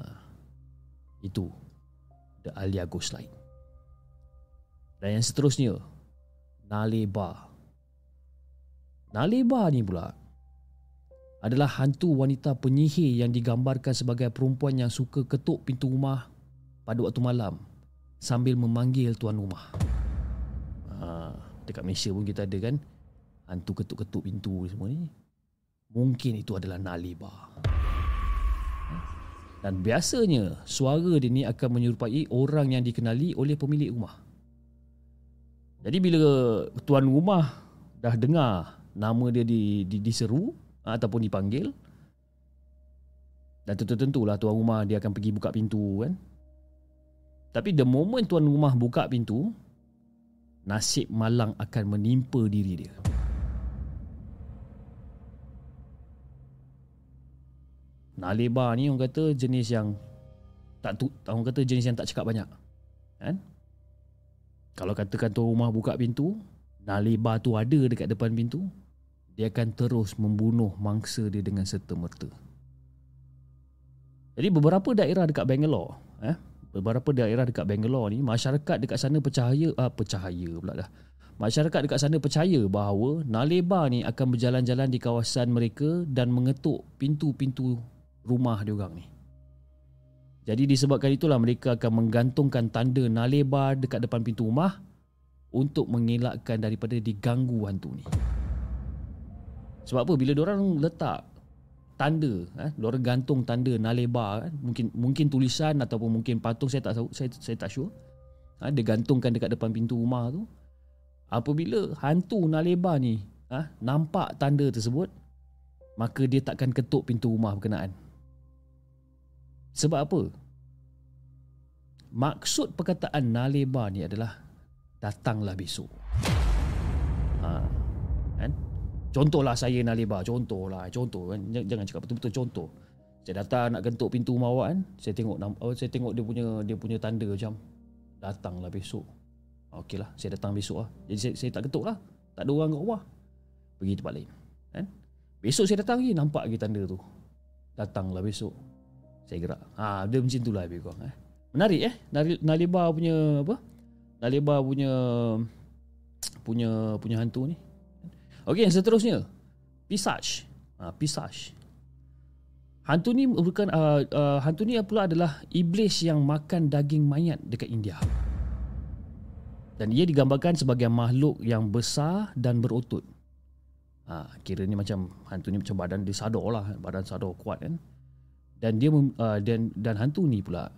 Ah. 0.00 0.20
Itu 1.20 1.52
The 2.44 2.56
Alia 2.56 2.88
Ghost 2.88 3.12
Light. 3.12 3.32
Dan 4.98 5.20
yang 5.20 5.24
seterusnya, 5.24 5.76
Naleba. 6.68 7.48
Naleba 9.12 9.68
ni 9.72 9.80
pula 9.80 10.12
adalah 11.38 11.70
hantu 11.70 12.18
wanita 12.18 12.58
penyihir 12.58 13.22
yang 13.22 13.30
digambarkan 13.30 13.94
sebagai 13.94 14.26
perempuan 14.34 14.74
yang 14.82 14.90
suka 14.90 15.22
ketuk 15.22 15.62
pintu 15.62 15.86
rumah 15.86 16.26
pada 16.82 16.98
waktu 16.98 17.22
malam 17.22 17.62
sambil 18.18 18.58
memanggil 18.58 19.14
tuan 19.14 19.38
rumah. 19.38 19.70
Ha, 20.98 21.30
dekat 21.62 21.86
Malaysia 21.86 22.10
pun 22.10 22.26
kita 22.26 22.42
ada 22.42 22.58
kan 22.58 22.74
hantu 23.46 23.82
ketuk-ketuk 23.82 24.26
pintu 24.26 24.66
semua 24.66 24.90
ni. 24.90 25.06
Mungkin 25.94 26.42
itu 26.42 26.58
adalah 26.58 26.76
Naliba. 26.76 27.30
Dan 29.58 29.82
biasanya 29.82 30.62
suara 30.62 31.18
dia 31.18 31.30
ni 31.30 31.42
akan 31.42 31.68
menyerupai 31.78 32.30
orang 32.30 32.78
yang 32.78 32.82
dikenali 32.82 33.34
oleh 33.34 33.58
pemilik 33.58 33.90
rumah. 33.90 34.14
Jadi 35.82 35.98
bila 35.98 36.18
tuan 36.86 37.06
rumah 37.06 37.62
dah 37.98 38.14
dengar 38.14 38.78
nama 38.94 39.24
dia 39.34 39.42
di, 39.42 39.82
di, 39.86 39.98
diseru, 39.98 40.54
ataupun 40.96 41.20
dipanggil 41.28 41.68
dan 43.68 43.76
tentu-tentulah 43.76 44.40
tuan 44.40 44.56
rumah 44.56 44.88
dia 44.88 44.96
akan 44.96 45.12
pergi 45.12 45.36
buka 45.36 45.52
pintu 45.52 46.00
kan 46.00 46.16
tapi 47.52 47.76
the 47.76 47.84
moment 47.84 48.24
tuan 48.24 48.48
rumah 48.48 48.72
buka 48.72 49.04
pintu 49.04 49.52
nasib 50.64 51.08
malang 51.12 51.52
akan 51.60 51.84
menimpa 51.96 52.40
diri 52.48 52.84
dia 52.84 52.94
Naleba 58.18 58.74
ni 58.74 58.90
orang 58.90 59.06
kata 59.06 59.30
jenis 59.30 59.70
yang 59.70 59.94
tak 60.82 60.98
tu, 60.98 61.06
orang 61.30 61.46
kata 61.46 61.62
jenis 61.62 61.86
yang 61.86 61.94
tak 61.94 62.10
cakap 62.10 62.26
banyak. 62.26 62.50
Kan? 63.22 63.38
Kalau 64.74 64.90
katakan 64.90 65.30
tuan 65.30 65.54
rumah 65.54 65.70
buka 65.70 65.94
pintu, 65.94 66.34
Naleba 66.82 67.38
tu 67.38 67.54
ada 67.54 67.78
dekat 67.86 68.10
depan 68.10 68.34
pintu, 68.34 68.66
dia 69.38 69.54
akan 69.54 69.70
terus 69.70 70.18
membunuh 70.18 70.74
mangsa 70.82 71.30
dia 71.30 71.38
dengan 71.38 71.62
serta-merta. 71.62 72.26
Jadi 74.34 74.48
beberapa 74.50 74.90
daerah 74.98 75.30
dekat 75.30 75.46
Bangalore, 75.46 75.94
eh, 76.26 76.34
beberapa 76.74 77.14
daerah 77.14 77.46
dekat 77.46 77.62
Bangalore 77.62 78.10
ni, 78.10 78.18
masyarakat 78.18 78.82
dekat 78.82 78.98
sana 78.98 79.22
percaya, 79.22 79.70
ah, 79.78 79.94
percaya 79.94 80.50
pula 80.58 80.74
dah. 80.74 80.90
Masyarakat 81.38 81.86
dekat 81.86 82.02
sana 82.02 82.18
percaya 82.18 82.66
bahawa 82.66 83.22
Naleba 83.22 83.86
ni 83.86 84.02
akan 84.02 84.26
berjalan-jalan 84.34 84.90
di 84.90 84.98
kawasan 84.98 85.54
mereka 85.54 86.02
dan 86.10 86.34
mengetuk 86.34 86.82
pintu-pintu 86.98 87.78
rumah 88.26 88.58
dia 88.66 88.74
orang 88.74 88.98
ni. 88.98 89.06
Jadi 90.50 90.66
disebabkan 90.66 91.14
itulah 91.14 91.38
mereka 91.38 91.78
akan 91.78 92.02
menggantungkan 92.02 92.74
tanda 92.74 93.06
Naleba 93.06 93.78
dekat 93.78 94.02
depan 94.02 94.26
pintu 94.26 94.50
rumah 94.50 94.82
untuk 95.54 95.86
mengelakkan 95.86 96.58
daripada 96.58 96.98
diganggu 96.98 97.70
hantu 97.70 97.94
ni. 97.94 98.02
Sebab 99.88 100.04
apa 100.04 100.12
bila 100.20 100.36
orang 100.44 100.76
letak 100.84 101.24
tanda 101.98 102.44
eh 102.62 102.70
orang 102.78 103.02
gantung 103.02 103.42
tanda 103.42 103.74
naleba 103.74 104.46
kan 104.46 104.52
mungkin 104.62 104.86
mungkin 104.94 105.26
tulisan 105.26 105.82
ataupun 105.82 106.20
mungkin 106.20 106.38
patung 106.38 106.70
saya 106.70 106.84
tak 106.84 107.00
tahu 107.00 107.08
saya 107.10 107.32
saya 107.32 107.56
tak 107.56 107.72
sure. 107.72 107.88
Ha, 108.60 108.68
dia 108.68 108.84
gantungkan 108.84 109.32
dekat 109.32 109.56
depan 109.56 109.72
pintu 109.72 109.96
rumah 109.96 110.28
tu. 110.28 110.44
Apabila 111.32 111.96
hantu 112.04 112.44
naleba 112.44 113.00
ni 113.00 113.24
ha, 113.48 113.72
nampak 113.80 114.36
tanda 114.36 114.68
tersebut 114.68 115.08
maka 115.96 116.22
dia 116.28 116.44
takkan 116.44 116.70
ketuk 116.70 117.08
pintu 117.08 117.32
rumah 117.32 117.56
berkenaan. 117.56 117.90
Sebab 119.72 119.98
apa? 120.04 120.20
Maksud 122.12 122.76
perkataan 122.76 123.24
naleba 123.30 123.88
ni 123.88 124.04
adalah 124.04 124.36
datanglah 125.00 125.56
besok. 125.56 125.90
Ha? 127.42 127.77
Contohlah 129.08 129.56
saya 129.56 129.80
Naliba 129.80 130.20
Contohlah. 130.20 130.84
Contoh 130.92 131.32
kan? 131.32 131.40
Jangan 131.52 131.84
cakap 131.88 132.00
betul-betul 132.04 132.32
contoh. 132.32 132.68
Saya 133.24 133.44
datang 133.44 133.76
nak 133.76 133.84
gentuk 133.84 134.08
pintu 134.08 134.36
rumah 134.36 134.48
awak 134.52 134.66
kan? 134.72 134.78
Saya 134.96 135.12
tengok 135.12 135.36
oh, 135.60 135.72
Saya 135.76 135.88
tengok 135.92 136.12
dia 136.16 136.24
punya 136.24 136.44
Dia 136.64 136.76
punya 136.76 136.96
tanda 136.96 137.28
macam 137.28 137.52
Datanglah 138.20 138.72
besok. 138.72 139.04
Okey 139.68 140.00
lah 140.00 140.08
Saya 140.16 140.36
datang 140.36 140.56
besok 140.56 140.84
lah. 140.84 140.88
Jadi 141.08 141.18
saya, 141.20 141.32
saya 141.36 141.50
tak 141.52 141.68
gentuk 141.68 141.84
lah 141.84 141.96
Tak 142.36 142.42
ada 142.44 142.50
orang 142.52 142.68
kat 142.72 142.80
rumah. 142.80 143.02
Pergi 143.80 143.94
tempat 144.00 144.12
lain 144.16 144.28
kan? 144.72 144.84
Besok 145.44 145.64
saya 145.68 145.78
datang 145.84 146.00
lagi 146.00 146.12
Nampak 146.16 146.42
lagi 146.48 146.56
tanda 146.60 146.80
tu. 146.84 146.98
Datanglah 147.76 148.24
besok. 148.24 148.52
Saya 149.28 149.38
gerak. 149.44 149.60
Ha, 149.76 150.08
Dia 150.08 150.18
macam 150.24 150.40
tu 150.40 150.52
lah 150.56 150.64
lebih 150.64 150.80
kurang 150.84 151.00
eh. 151.04 151.14
Menarik 151.52 151.80
eh? 151.84 151.94
Naliba 152.44 152.88
punya 152.92 153.44
Apa? 153.44 153.56
Naliba 154.24 154.60
punya 154.64 154.92
Punya 156.44 156.96
Punya 156.96 157.20
hantu 157.20 157.44
ni 157.44 157.67
Okey, 158.48 158.64
yang 158.64 158.72
seterusnya. 158.72 159.28
Pisage. 159.84 160.48
Ha, 160.80 160.88
pisage. 160.96 161.52
Hantu 162.88 163.12
ni 163.12 163.28
bukan 163.28 163.68
uh, 163.68 164.00
uh, 164.08 164.40
hantu 164.40 164.64
ni 164.64 164.80
pula 164.80 165.04
adalah 165.04 165.44
iblis 165.52 166.00
yang 166.00 166.24
makan 166.24 166.72
daging 166.72 167.04
mayat 167.04 167.36
dekat 167.44 167.68
India. 167.68 168.00
Dan 169.76 169.92
ia 169.92 170.08
digambarkan 170.08 170.56
sebagai 170.56 170.88
makhluk 170.88 171.36
yang 171.44 171.68
besar 171.68 172.32
dan 172.32 172.64
berotot. 172.64 173.04
Ha, 174.08 174.40
kira 174.40 174.64
ni 174.64 174.72
macam 174.72 175.12
hantu 175.28 175.52
ni 175.52 175.60
macam 175.60 175.76
badan 175.76 176.08
dia 176.08 176.16
sadar 176.16 176.48
lah, 176.48 176.64
badan 176.80 177.04
sadar 177.04 177.36
kuat 177.36 177.60
kan. 177.60 177.76
Dan 178.58 178.80
dia 178.80 178.88
uh, 178.88 179.38
dan 179.44 179.68
dan 179.76 180.00
hantu 180.00 180.24
ni 180.24 180.40
pula 180.40 180.72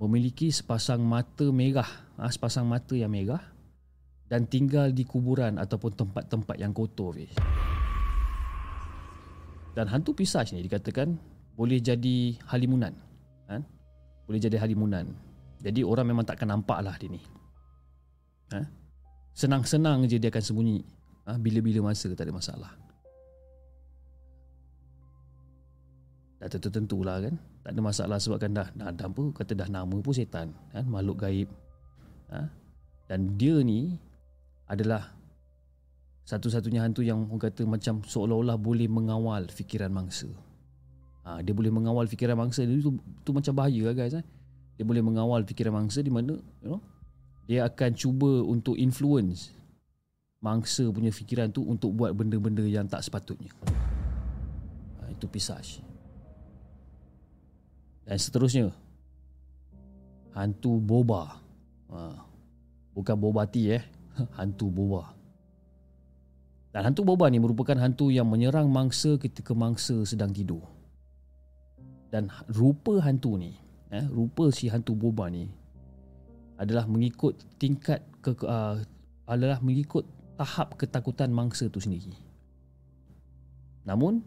memiliki 0.00 0.48
sepasang 0.48 1.04
mata 1.04 1.44
merah, 1.52 1.86
ha, 2.16 2.32
sepasang 2.32 2.64
mata 2.64 2.96
yang 2.96 3.12
merah 3.12 3.53
dan 4.34 4.50
tinggal 4.50 4.90
di 4.90 5.06
kuburan 5.06 5.62
ataupun 5.62 5.94
tempat-tempat 5.94 6.58
yang 6.58 6.74
kotor 6.74 7.14
fish. 7.14 7.38
Dan 9.78 9.86
hantu 9.86 10.10
pisaj 10.10 10.50
ni 10.50 10.66
dikatakan 10.66 11.14
boleh 11.54 11.78
jadi 11.78 12.34
halimunan. 12.50 12.90
Ha? 13.46 13.62
Boleh 14.26 14.42
jadi 14.42 14.58
halimunan. 14.58 15.06
Jadi 15.62 15.86
orang 15.86 16.10
memang 16.10 16.26
takkan 16.26 16.50
nampak 16.50 16.82
lah 16.82 16.98
dia 16.98 17.14
ni. 17.14 17.22
Ha? 18.58 18.58
Senang-senang 19.38 20.02
je 20.10 20.18
dia 20.18 20.34
akan 20.34 20.42
sembunyi. 20.42 20.82
Ha? 21.30 21.38
Bila-bila 21.38 21.94
masa 21.94 22.10
tak 22.10 22.26
ada 22.26 22.34
masalah. 22.34 22.74
Dah 26.42 26.50
tentu 26.50 27.06
lah 27.06 27.22
kan. 27.22 27.38
Tak 27.62 27.70
ada 27.70 27.80
masalah 27.86 28.18
sebabkan 28.18 28.50
dah, 28.50 28.66
dah, 28.74 28.90
dah 28.90 29.06
apa, 29.06 29.22
kata 29.30 29.54
dah 29.54 29.70
nama 29.70 29.94
pun 29.94 30.10
setan. 30.10 30.50
Ha? 30.74 30.82
Makhluk 30.82 31.22
gaib. 31.22 31.46
Ha? 32.34 32.50
Dan 33.06 33.38
dia 33.38 33.62
ni 33.62 33.94
adalah 34.64 35.12
satu-satunya 36.24 36.80
hantu 36.80 37.04
yang 37.04 37.28
orang 37.28 37.52
kata 37.52 37.68
macam 37.68 38.00
seolah-olah 38.00 38.56
boleh 38.56 38.88
mengawal 38.88 39.44
fikiran 39.52 39.92
mangsa. 39.92 40.28
Ha, 41.24 41.44
dia 41.44 41.52
boleh 41.52 41.72
mengawal 41.72 42.08
fikiran 42.08 42.36
mangsa 42.36 42.64
itu 42.64 42.96
tu 43.24 43.30
macam 43.32 43.52
bahaya 43.56 43.92
lah 43.92 43.96
guys 43.96 44.16
eh. 44.16 44.24
Dia 44.76 44.84
boleh 44.84 45.04
mengawal 45.04 45.44
fikiran 45.44 45.76
mangsa 45.76 46.00
di 46.00 46.12
mana 46.12 46.36
you 46.64 46.68
know 46.68 46.80
dia 47.44 47.68
akan 47.68 47.92
cuba 47.92 48.40
untuk 48.44 48.76
influence 48.80 49.52
mangsa 50.40 50.84
punya 50.92 51.08
fikiran 51.08 51.48
tu 51.48 51.64
untuk 51.64 51.92
buat 51.92 52.12
benda-benda 52.12 52.64
yang 52.64 52.88
tak 52.88 53.04
sepatutnya. 53.04 53.52
Ha, 55.00 55.12
itu 55.12 55.24
pisaj. 55.28 55.80
Dan 58.04 58.16
seterusnya 58.20 58.68
hantu 60.36 60.80
boba. 60.80 61.40
Ha, 61.88 62.20
bukan 62.92 63.16
bobati 63.16 63.72
eh, 63.72 63.84
hantu 64.38 64.70
boba. 64.70 65.14
Dan 66.74 66.90
hantu 66.90 67.06
boba 67.06 67.30
ni 67.30 67.38
merupakan 67.38 67.78
hantu 67.78 68.10
yang 68.10 68.26
menyerang 68.26 68.66
mangsa 68.66 69.14
ketika 69.14 69.54
mangsa 69.54 70.02
sedang 70.02 70.34
tidur. 70.34 70.62
Dan 72.10 72.30
rupa 72.50 72.98
hantu 73.02 73.38
ni, 73.38 73.54
eh, 73.94 74.06
rupa 74.10 74.50
si 74.50 74.66
hantu 74.70 74.94
boba 74.94 75.30
ni 75.30 75.46
adalah 76.58 76.86
mengikut 76.86 77.34
tingkat 77.58 78.02
ke, 78.22 78.34
uh, 78.46 78.78
adalah 79.26 79.58
mengikut 79.58 80.06
tahap 80.38 80.78
ketakutan 80.78 81.30
mangsa 81.30 81.66
tu 81.70 81.82
sendiri. 81.82 82.14
Namun 83.86 84.22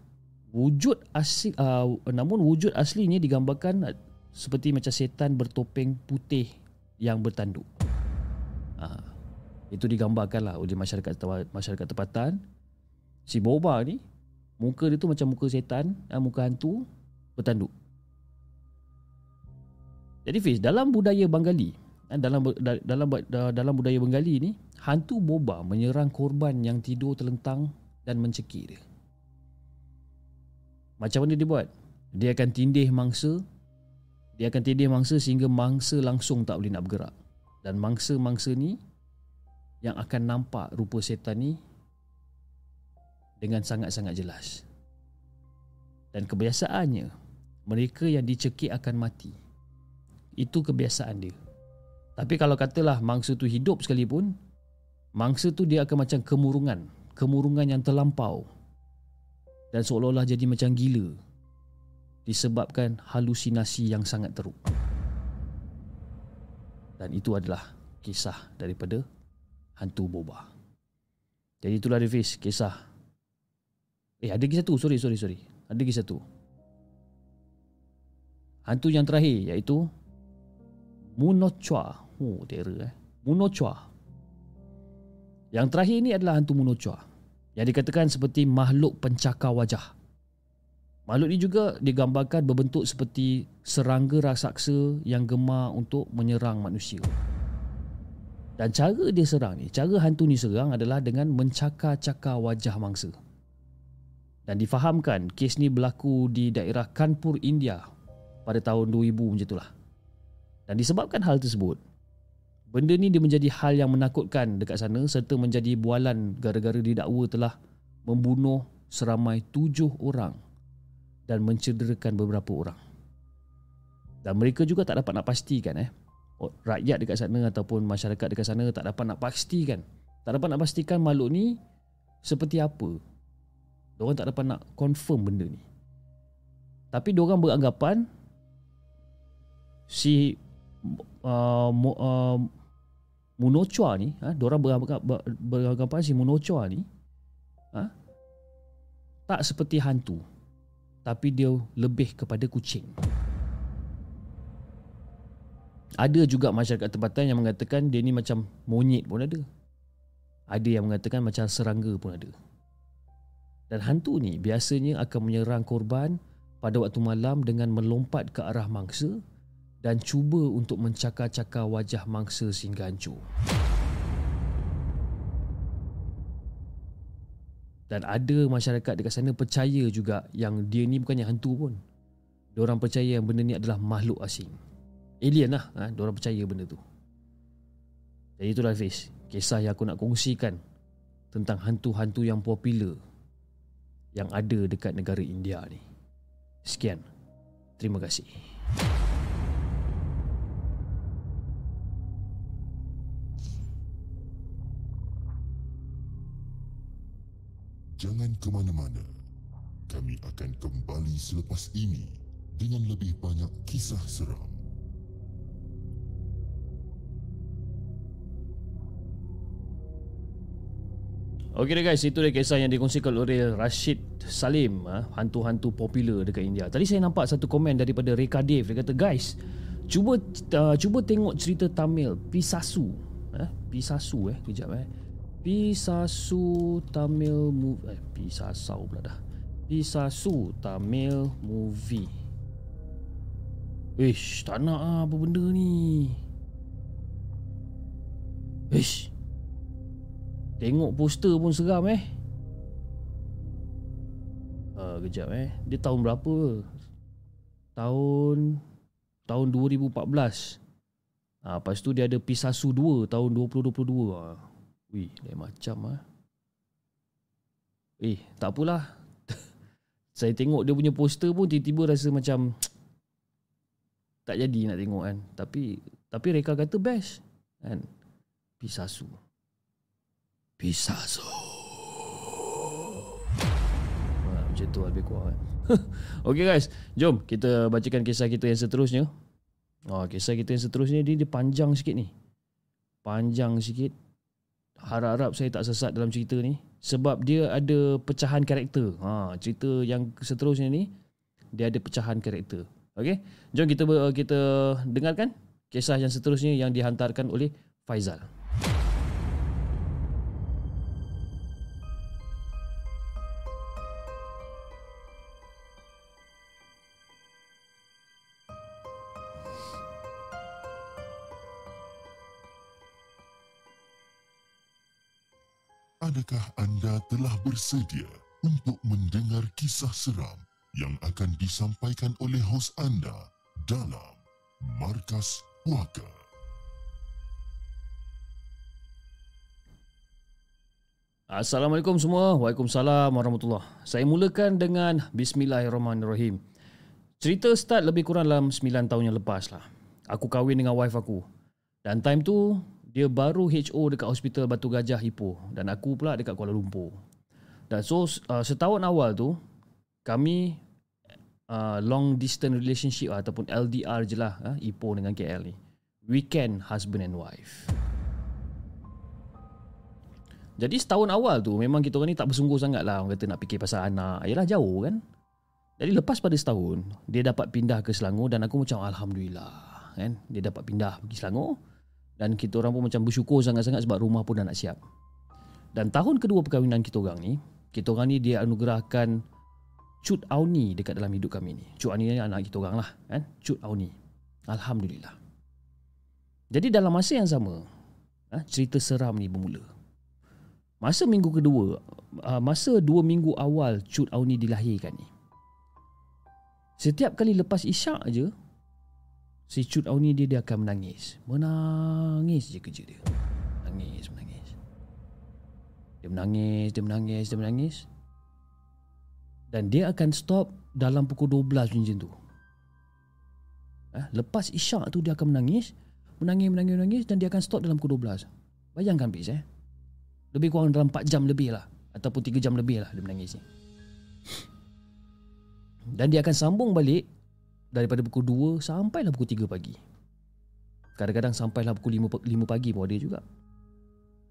wujud 0.56 1.04
asli 1.12 1.52
uh, 1.60 1.88
namun 2.08 2.40
wujud 2.44 2.72
aslinya 2.76 3.20
digambarkan 3.20 3.84
seperti 4.32 4.72
macam 4.72 4.94
setan 4.94 5.36
bertopeng 5.36 6.00
putih 6.08 6.48
yang 7.00 7.20
bertanduk. 7.20 7.66
Uh, 8.78 9.17
itu 9.74 9.86
digambarkanlah 9.86 10.56
oleh 10.60 10.76
masyarakat 10.76 11.14
masyarakat 11.52 11.88
tempatan. 11.88 12.40
Si 13.28 13.44
Boba 13.44 13.84
ni 13.84 14.00
muka 14.58 14.88
dia 14.88 14.96
tu 14.96 15.12
macam 15.12 15.36
muka 15.36 15.46
setan, 15.52 15.96
uh, 16.10 16.22
muka 16.22 16.48
hantu 16.48 16.88
bertanduk. 17.36 17.70
Jadi 20.28 20.38
Fiz, 20.44 20.58
dalam 20.60 20.92
budaya 20.92 21.24
Bengali, 21.28 21.72
Eh, 22.08 22.16
dalam 22.16 22.40
dalam 22.88 23.08
dalam 23.28 23.74
budaya 23.76 24.00
Bengali 24.00 24.40
ni 24.40 24.50
hantu 24.88 25.20
boba 25.20 25.60
menyerang 25.60 26.08
korban 26.08 26.56
yang 26.64 26.80
tidur 26.80 27.20
terlentang 27.20 27.68
dan 28.08 28.24
mencekik 28.24 28.72
dia. 28.72 28.82
Macam 30.98 31.28
mana 31.28 31.36
dia 31.36 31.44
buat? 31.44 31.68
Dia 32.16 32.32
akan 32.32 32.50
tindih 32.56 32.88
mangsa. 32.96 33.44
Dia 34.40 34.48
akan 34.48 34.62
tindih 34.64 34.88
mangsa 34.88 35.20
sehingga 35.20 35.52
mangsa 35.52 36.00
langsung 36.00 36.48
tak 36.48 36.64
boleh 36.64 36.72
nak 36.72 36.88
bergerak. 36.88 37.14
Dan 37.62 37.76
mangsa-mangsa 37.76 38.56
ni 38.56 38.80
yang 39.82 39.96
akan 39.98 40.22
nampak 40.26 40.74
rupa 40.74 40.98
setan 41.00 41.38
ni 41.38 41.54
dengan 43.38 43.62
sangat-sangat 43.62 44.14
jelas. 44.18 44.66
Dan 46.10 46.26
kebiasaannya 46.26 47.14
mereka 47.70 48.10
yang 48.10 48.26
dicekik 48.26 48.74
akan 48.74 48.96
mati. 48.98 49.36
Itu 50.34 50.66
kebiasaan 50.66 51.18
dia. 51.22 51.36
Tapi 52.18 52.34
kalau 52.40 52.58
katalah 52.58 52.98
mangsa 53.04 53.38
tu 53.38 53.46
hidup 53.46 53.86
sekalipun, 53.86 54.34
mangsa 55.14 55.54
tu 55.54 55.70
dia 55.70 55.86
akan 55.86 55.98
macam 56.02 56.20
kemurungan, 56.26 56.90
kemurungan 57.14 57.70
yang 57.70 57.82
terlampau. 57.86 58.50
Dan 59.70 59.86
seolah-olah 59.86 60.26
jadi 60.26 60.48
macam 60.50 60.74
gila 60.74 61.14
disebabkan 62.26 62.98
halusinasi 63.06 63.94
yang 63.94 64.02
sangat 64.02 64.34
teruk. 64.34 64.58
Dan 66.98 67.14
itu 67.14 67.38
adalah 67.38 67.62
kisah 68.02 68.36
daripada 68.58 69.06
hantu 69.78 70.10
boba. 70.10 70.50
Jadi 71.62 71.82
itulah 71.82 71.98
Rifis, 71.98 72.38
kisah. 72.38 72.74
Eh 74.18 74.34
ada 74.34 74.42
kisah 74.46 74.66
tu, 74.66 74.78
sorry 74.78 74.98
sorry 74.98 75.18
sorry. 75.18 75.38
Ada 75.70 75.82
kisah 75.82 76.06
tu. 76.06 76.18
Hantu 78.68 78.92
yang 78.92 79.08
terakhir 79.08 79.56
iaitu 79.56 79.88
Munochwa 81.18 82.08
Oh, 82.18 82.42
terror 82.50 82.82
eh. 82.82 82.94
Munochwa. 83.30 83.74
Yang 85.54 85.68
terakhir 85.70 85.96
ini 86.02 86.10
adalah 86.18 86.42
hantu 86.42 86.58
Munochwa. 86.58 86.98
Yang 87.54 87.66
dikatakan 87.74 88.10
seperti 88.10 88.50
makhluk 88.50 88.98
pencakar 88.98 89.54
wajah. 89.54 89.98
Makhluk 91.08 91.30
ini 91.32 91.40
juga 91.40 91.64
digambarkan 91.80 92.44
berbentuk 92.44 92.84
seperti 92.84 93.48
serangga 93.64 94.20
raksasa 94.20 95.02
yang 95.08 95.24
gemar 95.30 95.72
untuk 95.72 96.10
menyerang 96.12 96.60
manusia. 96.60 97.00
Dan 98.58 98.74
cara 98.74 99.14
dia 99.14 99.22
serang 99.22 99.62
ni, 99.62 99.70
cara 99.70 100.02
hantu 100.02 100.26
ni 100.26 100.34
serang 100.34 100.74
adalah 100.74 100.98
dengan 100.98 101.30
mencakar-cakar 101.30 102.42
wajah 102.42 102.76
mangsa. 102.82 103.14
Dan 104.50 104.58
difahamkan 104.58 105.30
kes 105.30 105.62
ni 105.62 105.70
berlaku 105.70 106.26
di 106.34 106.50
daerah 106.50 106.90
Kanpur, 106.90 107.38
India 107.46 107.86
pada 108.42 108.58
tahun 108.58 108.90
2000 108.90 109.14
macam 109.14 109.38
itulah. 109.46 109.70
Dan 110.66 110.76
disebabkan 110.82 111.22
hal 111.22 111.38
tersebut, 111.38 111.78
Benda 112.68 113.00
ni 113.00 113.08
dia 113.08 113.24
menjadi 113.24 113.48
hal 113.48 113.80
yang 113.80 113.96
menakutkan 113.96 114.60
dekat 114.60 114.76
sana 114.76 115.00
serta 115.08 115.40
menjadi 115.40 115.80
bualan 115.80 116.36
gara-gara 116.36 116.76
didakwa 116.76 117.24
telah 117.24 117.54
membunuh 118.04 118.68
seramai 118.92 119.40
tujuh 119.56 119.88
orang 120.04 120.36
dan 121.24 121.48
mencederakan 121.48 122.20
beberapa 122.20 122.52
orang. 122.52 122.80
Dan 124.20 124.36
mereka 124.36 124.68
juga 124.68 124.84
tak 124.84 125.00
dapat 125.00 125.16
nak 125.16 125.28
pastikan 125.32 125.80
eh 125.80 125.88
rakyat 126.40 126.98
dekat 127.02 127.18
sana 127.18 127.50
ataupun 127.50 127.82
masyarakat 127.84 128.28
dekat 128.30 128.46
sana 128.46 128.70
tak 128.70 128.86
dapat 128.86 129.04
nak 129.10 129.20
pastikan. 129.20 129.82
Tak 130.22 130.38
dapat 130.38 130.48
nak 130.54 130.62
pastikan 130.62 131.02
makhluk 131.02 131.34
ni 131.34 131.58
seperti 132.22 132.62
apa. 132.62 133.00
Diorang 133.98 134.18
tak 134.18 134.30
dapat 134.30 134.44
nak 134.46 134.62
confirm 134.78 135.26
benda 135.26 135.48
ni. 135.50 135.62
Tapi 136.94 137.10
diorang 137.12 137.42
beranggapan 137.42 138.06
si 139.90 140.38
uh, 141.26 141.72
uh, 141.74 142.38
Munochwa 143.38 143.94
ni, 144.02 144.18
ha, 144.18 144.34
diorang 144.34 144.58
beranggapan 145.38 146.02
si 146.02 146.12
Munochwa 146.18 146.66
ni 146.66 146.82
ha, 147.78 147.86
tak 149.30 149.46
seperti 149.46 149.78
hantu 149.78 150.18
tapi 151.06 151.32
dia 151.32 151.54
lebih 151.78 152.18
kepada 152.18 152.50
kucing. 152.52 152.84
Ada 155.98 156.30
juga 156.30 156.54
masyarakat 156.54 156.94
tempatan 156.94 157.26
yang 157.26 157.42
mengatakan 157.42 157.90
dia 157.90 158.06
ni 158.06 158.14
macam 158.14 158.46
monyet 158.70 159.10
pun 159.10 159.26
ada. 159.26 159.42
Ada 160.46 160.70
yang 160.78 160.86
mengatakan 160.86 161.26
macam 161.26 161.50
serangga 161.50 161.90
pun 161.98 162.14
ada. 162.14 162.30
Dan 163.68 163.82
hantu 163.82 164.22
ni 164.22 164.38
biasanya 164.38 165.02
akan 165.02 165.20
menyerang 165.26 165.66
korban 165.66 166.22
pada 166.62 166.78
waktu 166.78 167.02
malam 167.02 167.42
dengan 167.42 167.74
melompat 167.74 168.30
ke 168.30 168.46
arah 168.46 168.70
mangsa 168.70 169.10
dan 169.82 169.98
cuba 169.98 170.38
untuk 170.38 170.78
mencakar-cakar 170.78 171.66
wajah 171.66 172.06
mangsa 172.06 172.54
sehingga 172.54 172.86
hancur. 172.86 173.18
Dan 177.90 178.06
ada 178.06 178.46
masyarakat 178.46 178.94
dekat 179.02 179.12
sana 179.12 179.34
percaya 179.34 179.90
juga 179.90 180.30
yang 180.30 180.70
dia 180.70 180.86
ni 180.86 181.02
bukannya 181.02 181.26
hantu 181.26 181.58
pun. 181.58 181.74
Diorang 182.54 182.78
percaya 182.78 183.18
yang 183.18 183.26
benda 183.26 183.42
ni 183.42 183.58
adalah 183.58 183.82
makhluk 183.82 184.22
asing. 184.22 184.52
Alien 185.18 185.50
lah. 185.58 185.66
Ha? 185.74 185.90
Diorang 185.90 186.14
percaya 186.14 186.44
benda 186.46 186.66
tu. 186.70 186.78
Jadi 188.38 188.50
itulah 188.54 188.74
Fiz. 188.78 189.10
Kisah 189.28 189.60
yang 189.66 189.74
aku 189.76 189.84
nak 189.84 190.00
kongsikan 190.00 190.56
tentang 191.34 191.60
hantu-hantu 191.60 192.24
yang 192.24 192.40
popular 192.40 192.96
yang 194.16 194.30
ada 194.34 194.66
dekat 194.66 194.96
negara 194.96 195.22
India 195.22 195.62
ni. 195.70 195.82
Sekian. 196.66 197.02
Terima 197.78 198.02
kasih. 198.02 198.26
Jangan 207.98 208.30
ke 208.38 208.50
mana-mana. 208.54 209.02
Kami 209.90 210.22
akan 210.22 210.52
kembali 210.62 211.16
selepas 211.18 211.74
ini 211.74 212.06
dengan 212.58 212.86
lebih 212.86 213.18
banyak 213.18 213.50
kisah 213.66 214.02
seram. 214.06 214.57
Okey 221.58 221.74
deh 221.74 221.82
guys, 221.90 222.06
itu 222.06 222.22
dia 222.22 222.30
kisah 222.30 222.62
yang 222.62 222.70
dikongsikan 222.70 223.10
oleh 223.18 223.50
Rashid 223.58 223.98
Salim, 224.30 224.86
ha, 224.86 225.10
hantu-hantu 225.18 225.74
popular 225.74 226.22
dekat 226.22 226.46
India. 226.46 226.70
Tadi 226.70 226.86
saya 226.86 227.02
nampak 227.02 227.26
satu 227.26 227.50
komen 227.50 227.82
daripada 227.82 228.14
Reka 228.14 228.46
Dave. 228.46 228.70
Dia 228.70 228.86
kata, 228.86 228.94
guys, 228.94 229.34
cuba 229.90 230.22
uh, 230.54 230.78
cuba 230.78 231.02
tengok 231.02 231.34
cerita 231.34 231.66
Tamil, 231.66 232.14
Pisasu. 232.30 232.94
Eh, 233.34 233.50
Pisasu 233.74 234.30
eh, 234.30 234.38
kejap 234.46 234.70
eh. 234.78 234.86
Pisasu 235.48 236.84
Tamil 236.92 237.56
movie 237.56 237.88
eh, 237.94 238.00
Pisasau 238.12 238.84
pula 238.84 239.00
dah 239.00 239.18
Pisasu 239.64 240.52
Tamil 240.60 241.32
movie 241.40 242.10
Ish, 243.98 244.44
tak 244.46 244.60
nak 244.60 244.78
lah 244.78 244.98
apa 245.08 245.16
benda 245.16 245.42
ni 245.56 246.12
Ish 248.76 249.07
Tengok 250.58 250.92
poster 250.98 251.34
pun 251.38 251.54
seram 251.54 251.86
eh 251.86 252.02
uh, 254.74 254.98
Kejap 255.06 255.30
eh 255.34 255.50
Dia 255.70 255.78
tahun 255.78 256.02
berapa 256.02 256.66
Tahun 257.78 258.38
Tahun 259.30 259.48
2014 259.54 259.94
uh, 259.94 261.62
Lepas 261.62 261.78
tu 261.86 261.94
dia 261.94 262.10
ada 262.10 262.18
Pisasu 262.18 262.74
2 262.74 263.06
Tahun 263.06 263.30
2022 263.30 263.74
uh. 264.14 264.38
Ui, 264.88 265.12
lain 265.28 265.36
macam 265.36 265.78
ah. 265.92 266.00
Eh, 267.98 268.22
tak 268.38 268.54
apalah. 268.54 268.94
Saya 270.18 270.32
tengok 270.32 270.64
dia 270.64 270.74
punya 270.78 270.94
poster 270.94 271.34
pun 271.34 271.50
tiba-tiba 271.50 271.90
rasa 271.90 272.08
macam 272.14 272.54
tak 274.24 274.38
jadi 274.38 274.72
nak 274.72 274.78
tengok 274.78 275.04
kan. 275.04 275.18
Tapi 275.34 275.82
tapi 276.08 276.28
Reka 276.38 276.54
kata 276.54 276.78
best 276.78 277.26
kan. 277.60 277.82
Pisasu. 278.62 279.10
Pisasu. 280.58 281.22
Ha, 284.26 284.42
macam 284.42 284.68
tu 284.74 284.82
lebih 284.82 285.06
kurang 285.06 285.30
kan. 285.30 285.38
okay 286.28 286.50
guys, 286.50 286.74
jom 286.98 287.22
kita 287.22 287.70
bacakan 287.70 288.02
kisah 288.02 288.26
kita 288.26 288.50
yang 288.50 288.58
seterusnya. 288.58 289.04
Oh, 289.86 290.04
kisah 290.10 290.34
kita 290.34 290.58
yang 290.58 290.64
seterusnya 290.66 291.06
dia, 291.06 291.14
dia 291.14 291.30
panjang 291.30 291.78
sikit 291.78 291.94
ni. 291.94 292.10
Panjang 293.06 293.62
sikit. 293.62 293.94
Harap-harap 294.82 295.38
saya 295.38 295.54
tak 295.54 295.62
sesat 295.62 295.94
dalam 295.94 296.10
cerita 296.10 296.42
ni 296.42 296.58
sebab 296.82 297.22
dia 297.22 297.54
ada 297.54 298.02
pecahan 298.02 298.42
karakter. 298.42 298.98
Ha, 298.98 299.38
cerita 299.38 299.86
yang 299.86 300.10
seterusnya 300.18 300.74
ni 300.74 300.90
dia 301.54 301.70
ada 301.70 301.78
pecahan 301.78 302.18
karakter. 302.18 302.66
Okey. 302.98 303.22
Jom 303.54 303.70
kita 303.70 303.86
kita 304.10 304.40
dengarkan 304.90 305.38
kisah 305.70 306.02
yang 306.02 306.10
seterusnya 306.10 306.58
yang 306.58 306.74
dihantarkan 306.74 307.30
oleh 307.30 307.54
Faizal. 307.86 308.37
Adakah 326.28 326.60
anda 326.60 327.00
telah 327.08 327.32
bersedia 327.40 328.04
untuk 328.44 328.76
mendengar 328.84 329.48
kisah 329.56 329.96
seram 329.96 330.36
yang 330.76 330.92
akan 331.00 331.32
disampaikan 331.40 332.12
oleh 332.20 332.44
hos 332.44 332.76
anda 332.84 333.32
dalam 333.64 334.12
Markas 334.76 335.40
Puaka? 335.64 336.04
Assalamualaikum 341.32 341.96
semua. 341.96 342.36
Waalaikumsalam 342.36 343.16
warahmatullahi 343.16 343.88
Saya 343.88 344.04
mulakan 344.04 344.60
dengan 344.60 345.08
Bismillahirrahmanirrahim. 345.16 346.44
Cerita 347.24 347.56
start 347.56 347.88
lebih 347.88 348.04
kurang 348.04 348.28
dalam 348.28 348.52
9 348.52 348.92
tahun 348.92 349.04
yang 349.08 349.16
lepas 349.16 349.48
lah. 349.56 349.64
Aku 350.12 350.28
kahwin 350.28 350.60
dengan 350.60 350.76
wife 350.76 351.00
aku. 351.00 351.24
Dan 351.88 352.04
time 352.04 352.20
tu 352.20 352.60
dia 352.98 353.06
baru 353.06 353.46
HO 353.46 353.94
dekat 353.94 354.10
hospital 354.10 354.50
Batu 354.50 354.74
Gajah 354.74 354.98
Ipoh 354.98 355.54
dan 355.54 355.70
aku 355.70 355.94
pula 355.94 356.18
dekat 356.18 356.34
Kuala 356.34 356.50
Lumpur. 356.50 356.98
Dan 357.70 357.86
so 357.86 358.10
uh, 358.26 358.42
setahun 358.42 358.82
awal 358.82 359.14
tu 359.14 359.38
kami 360.02 360.58
uh, 361.46 361.78
long 361.78 362.18
distance 362.18 362.58
relationship 362.58 363.14
ataupun 363.14 363.54
LDR 363.54 364.02
je 364.02 364.18
lah 364.18 364.42
uh, 364.42 364.58
Ipoh 364.58 364.98
dengan 364.98 365.14
KL 365.14 365.46
ni. 365.46 365.54
Weekend 366.10 366.66
husband 366.66 367.06
and 367.06 367.14
wife. 367.14 367.70
Jadi 370.58 370.82
setahun 370.82 371.14
awal 371.14 371.46
tu 371.46 371.54
memang 371.54 371.86
kita 371.86 372.02
orang 372.02 372.10
ni 372.10 372.18
tak 372.18 372.34
bersungguh 372.34 372.58
sangat 372.58 372.82
lah 372.82 373.06
orang 373.06 373.14
kata 373.14 373.30
nak 373.30 373.38
fikir 373.46 373.62
pasal 373.62 373.94
anak. 373.94 374.26
Yalah 374.26 374.50
jauh 374.50 374.90
kan. 374.90 375.06
Jadi 375.78 375.94
lepas 375.94 376.18
pada 376.18 376.34
setahun 376.34 376.82
dia 377.06 377.22
dapat 377.22 377.54
pindah 377.54 377.86
ke 377.86 377.94
Selangor 377.94 378.34
dan 378.34 378.42
aku 378.42 378.66
macam 378.66 378.82
Alhamdulillah 378.82 379.54
kan. 379.94 380.18
Dia 380.34 380.50
dapat 380.50 380.66
pindah 380.66 380.98
pergi 381.06 381.22
Selangor 381.22 381.67
dan 382.18 382.34
kita 382.34 382.60
orang 382.60 382.74
pun 382.74 382.84
macam 382.90 383.02
bersyukur 383.06 383.46
sangat-sangat 383.46 383.86
sebab 383.86 384.02
rumah 384.02 384.26
pun 384.26 384.42
dah 384.42 384.46
nak 384.46 384.58
siap. 384.58 384.78
Dan 385.74 385.94
tahun 385.94 386.18
kedua 386.18 386.42
perkahwinan 386.42 386.82
kita 386.82 386.98
orang 386.98 387.22
ni, 387.22 387.34
kita 387.70 387.94
orang 387.94 388.10
ni 388.10 388.18
dia 388.18 388.42
anugerahkan 388.42 389.22
Cut 390.02 390.24
Auni 390.32 390.72
dekat 390.72 390.98
dalam 390.98 391.12
hidup 391.14 391.36
kami 391.36 391.58
ni. 391.58 391.66
Cut 391.78 391.94
Auni 391.94 392.10
ni 392.10 392.22
anak 392.22 392.48
kita 392.48 392.64
orang 392.64 392.80
lah. 392.80 392.90
Kan? 393.12 393.22
Cut 393.44 393.60
Auni. 393.62 393.92
Alhamdulillah. 394.48 395.14
Jadi 396.48 396.72
dalam 396.72 396.96
masa 396.96 397.20
yang 397.20 397.28
sama, 397.28 397.68
ha, 398.32 398.40
cerita 398.48 398.80
seram 398.80 399.20
ni 399.20 399.28
bermula. 399.28 399.60
Masa 400.80 401.04
minggu 401.04 401.28
kedua, 401.28 401.82
ha, 402.24 402.40
masa 402.40 402.80
dua 402.80 403.04
minggu 403.04 403.36
awal 403.36 403.84
Cut 403.84 404.08
Auni 404.16 404.40
dilahirkan 404.40 404.96
ni. 404.96 405.08
Setiap 406.78 407.18
kali 407.20 407.36
lepas 407.36 407.68
isyak 407.68 408.00
aja, 408.08 408.32
Si 409.48 409.64
Cut 409.64 409.88
Au 409.88 409.96
ni 409.96 410.12
dia, 410.12 410.28
dia 410.28 410.40
akan 410.44 410.68
menangis. 410.68 411.16
Menangis 411.24 412.52
je 412.52 412.60
kerja 412.60 412.84
dia. 412.84 413.00
Menangis, 413.64 414.12
menangis. 414.12 414.48
Dia 416.04 416.10
menangis, 416.12 416.68
dia 416.76 416.84
menangis, 416.84 417.26
dia 417.32 417.38
menangis. 417.40 417.76
Dan 419.48 419.72
dia 419.72 419.88
akan 419.88 420.12
stop 420.12 420.52
dalam 420.76 421.08
pukul 421.08 421.32
12 421.32 421.72
macam 421.72 421.96
tu. 421.96 422.12
Eh, 423.96 424.06
Lepas 424.12 424.52
isyak 424.52 424.92
tu 424.92 425.00
dia 425.00 425.16
akan 425.16 425.32
menangis. 425.32 425.72
Menangis, 426.18 426.50
menangis, 426.50 426.76
menangis 426.82 427.04
Dan 427.06 427.22
dia 427.22 427.30
akan 427.30 427.42
stop 427.46 427.62
dalam 427.62 427.78
pukul 427.78 427.94
12 428.02 428.26
Bayangkan 428.74 429.14
bis 429.14 429.30
eh? 429.30 429.38
Lebih 430.34 430.50
kurang 430.50 430.74
dalam 430.74 430.90
4 430.92 431.08
jam 431.08 431.24
lebih 431.24 431.56
lah. 431.56 431.66
Ataupun 431.96 432.20
3 432.20 432.44
jam 432.44 432.54
lebih 432.54 432.84
lah 432.84 432.92
dia 432.92 433.02
menangis 433.02 433.40
ni. 433.40 433.44
Dan 435.88 436.12
dia 436.12 436.20
akan 436.20 436.36
sambung 436.36 436.76
balik 436.76 437.08
daripada 437.72 438.02
pukul 438.04 438.60
2 438.60 438.64
sampailah 438.64 439.12
pukul 439.12 439.30
3 439.30 439.48
pagi. 439.48 439.76
Kadang-kadang 440.98 441.34
sampailah 441.36 441.78
pukul 441.78 442.02
5, 442.10 442.26
5 442.26 442.50
pagi 442.50 442.70
pun 442.74 442.84
ada 442.90 442.98
juga. 442.98 443.20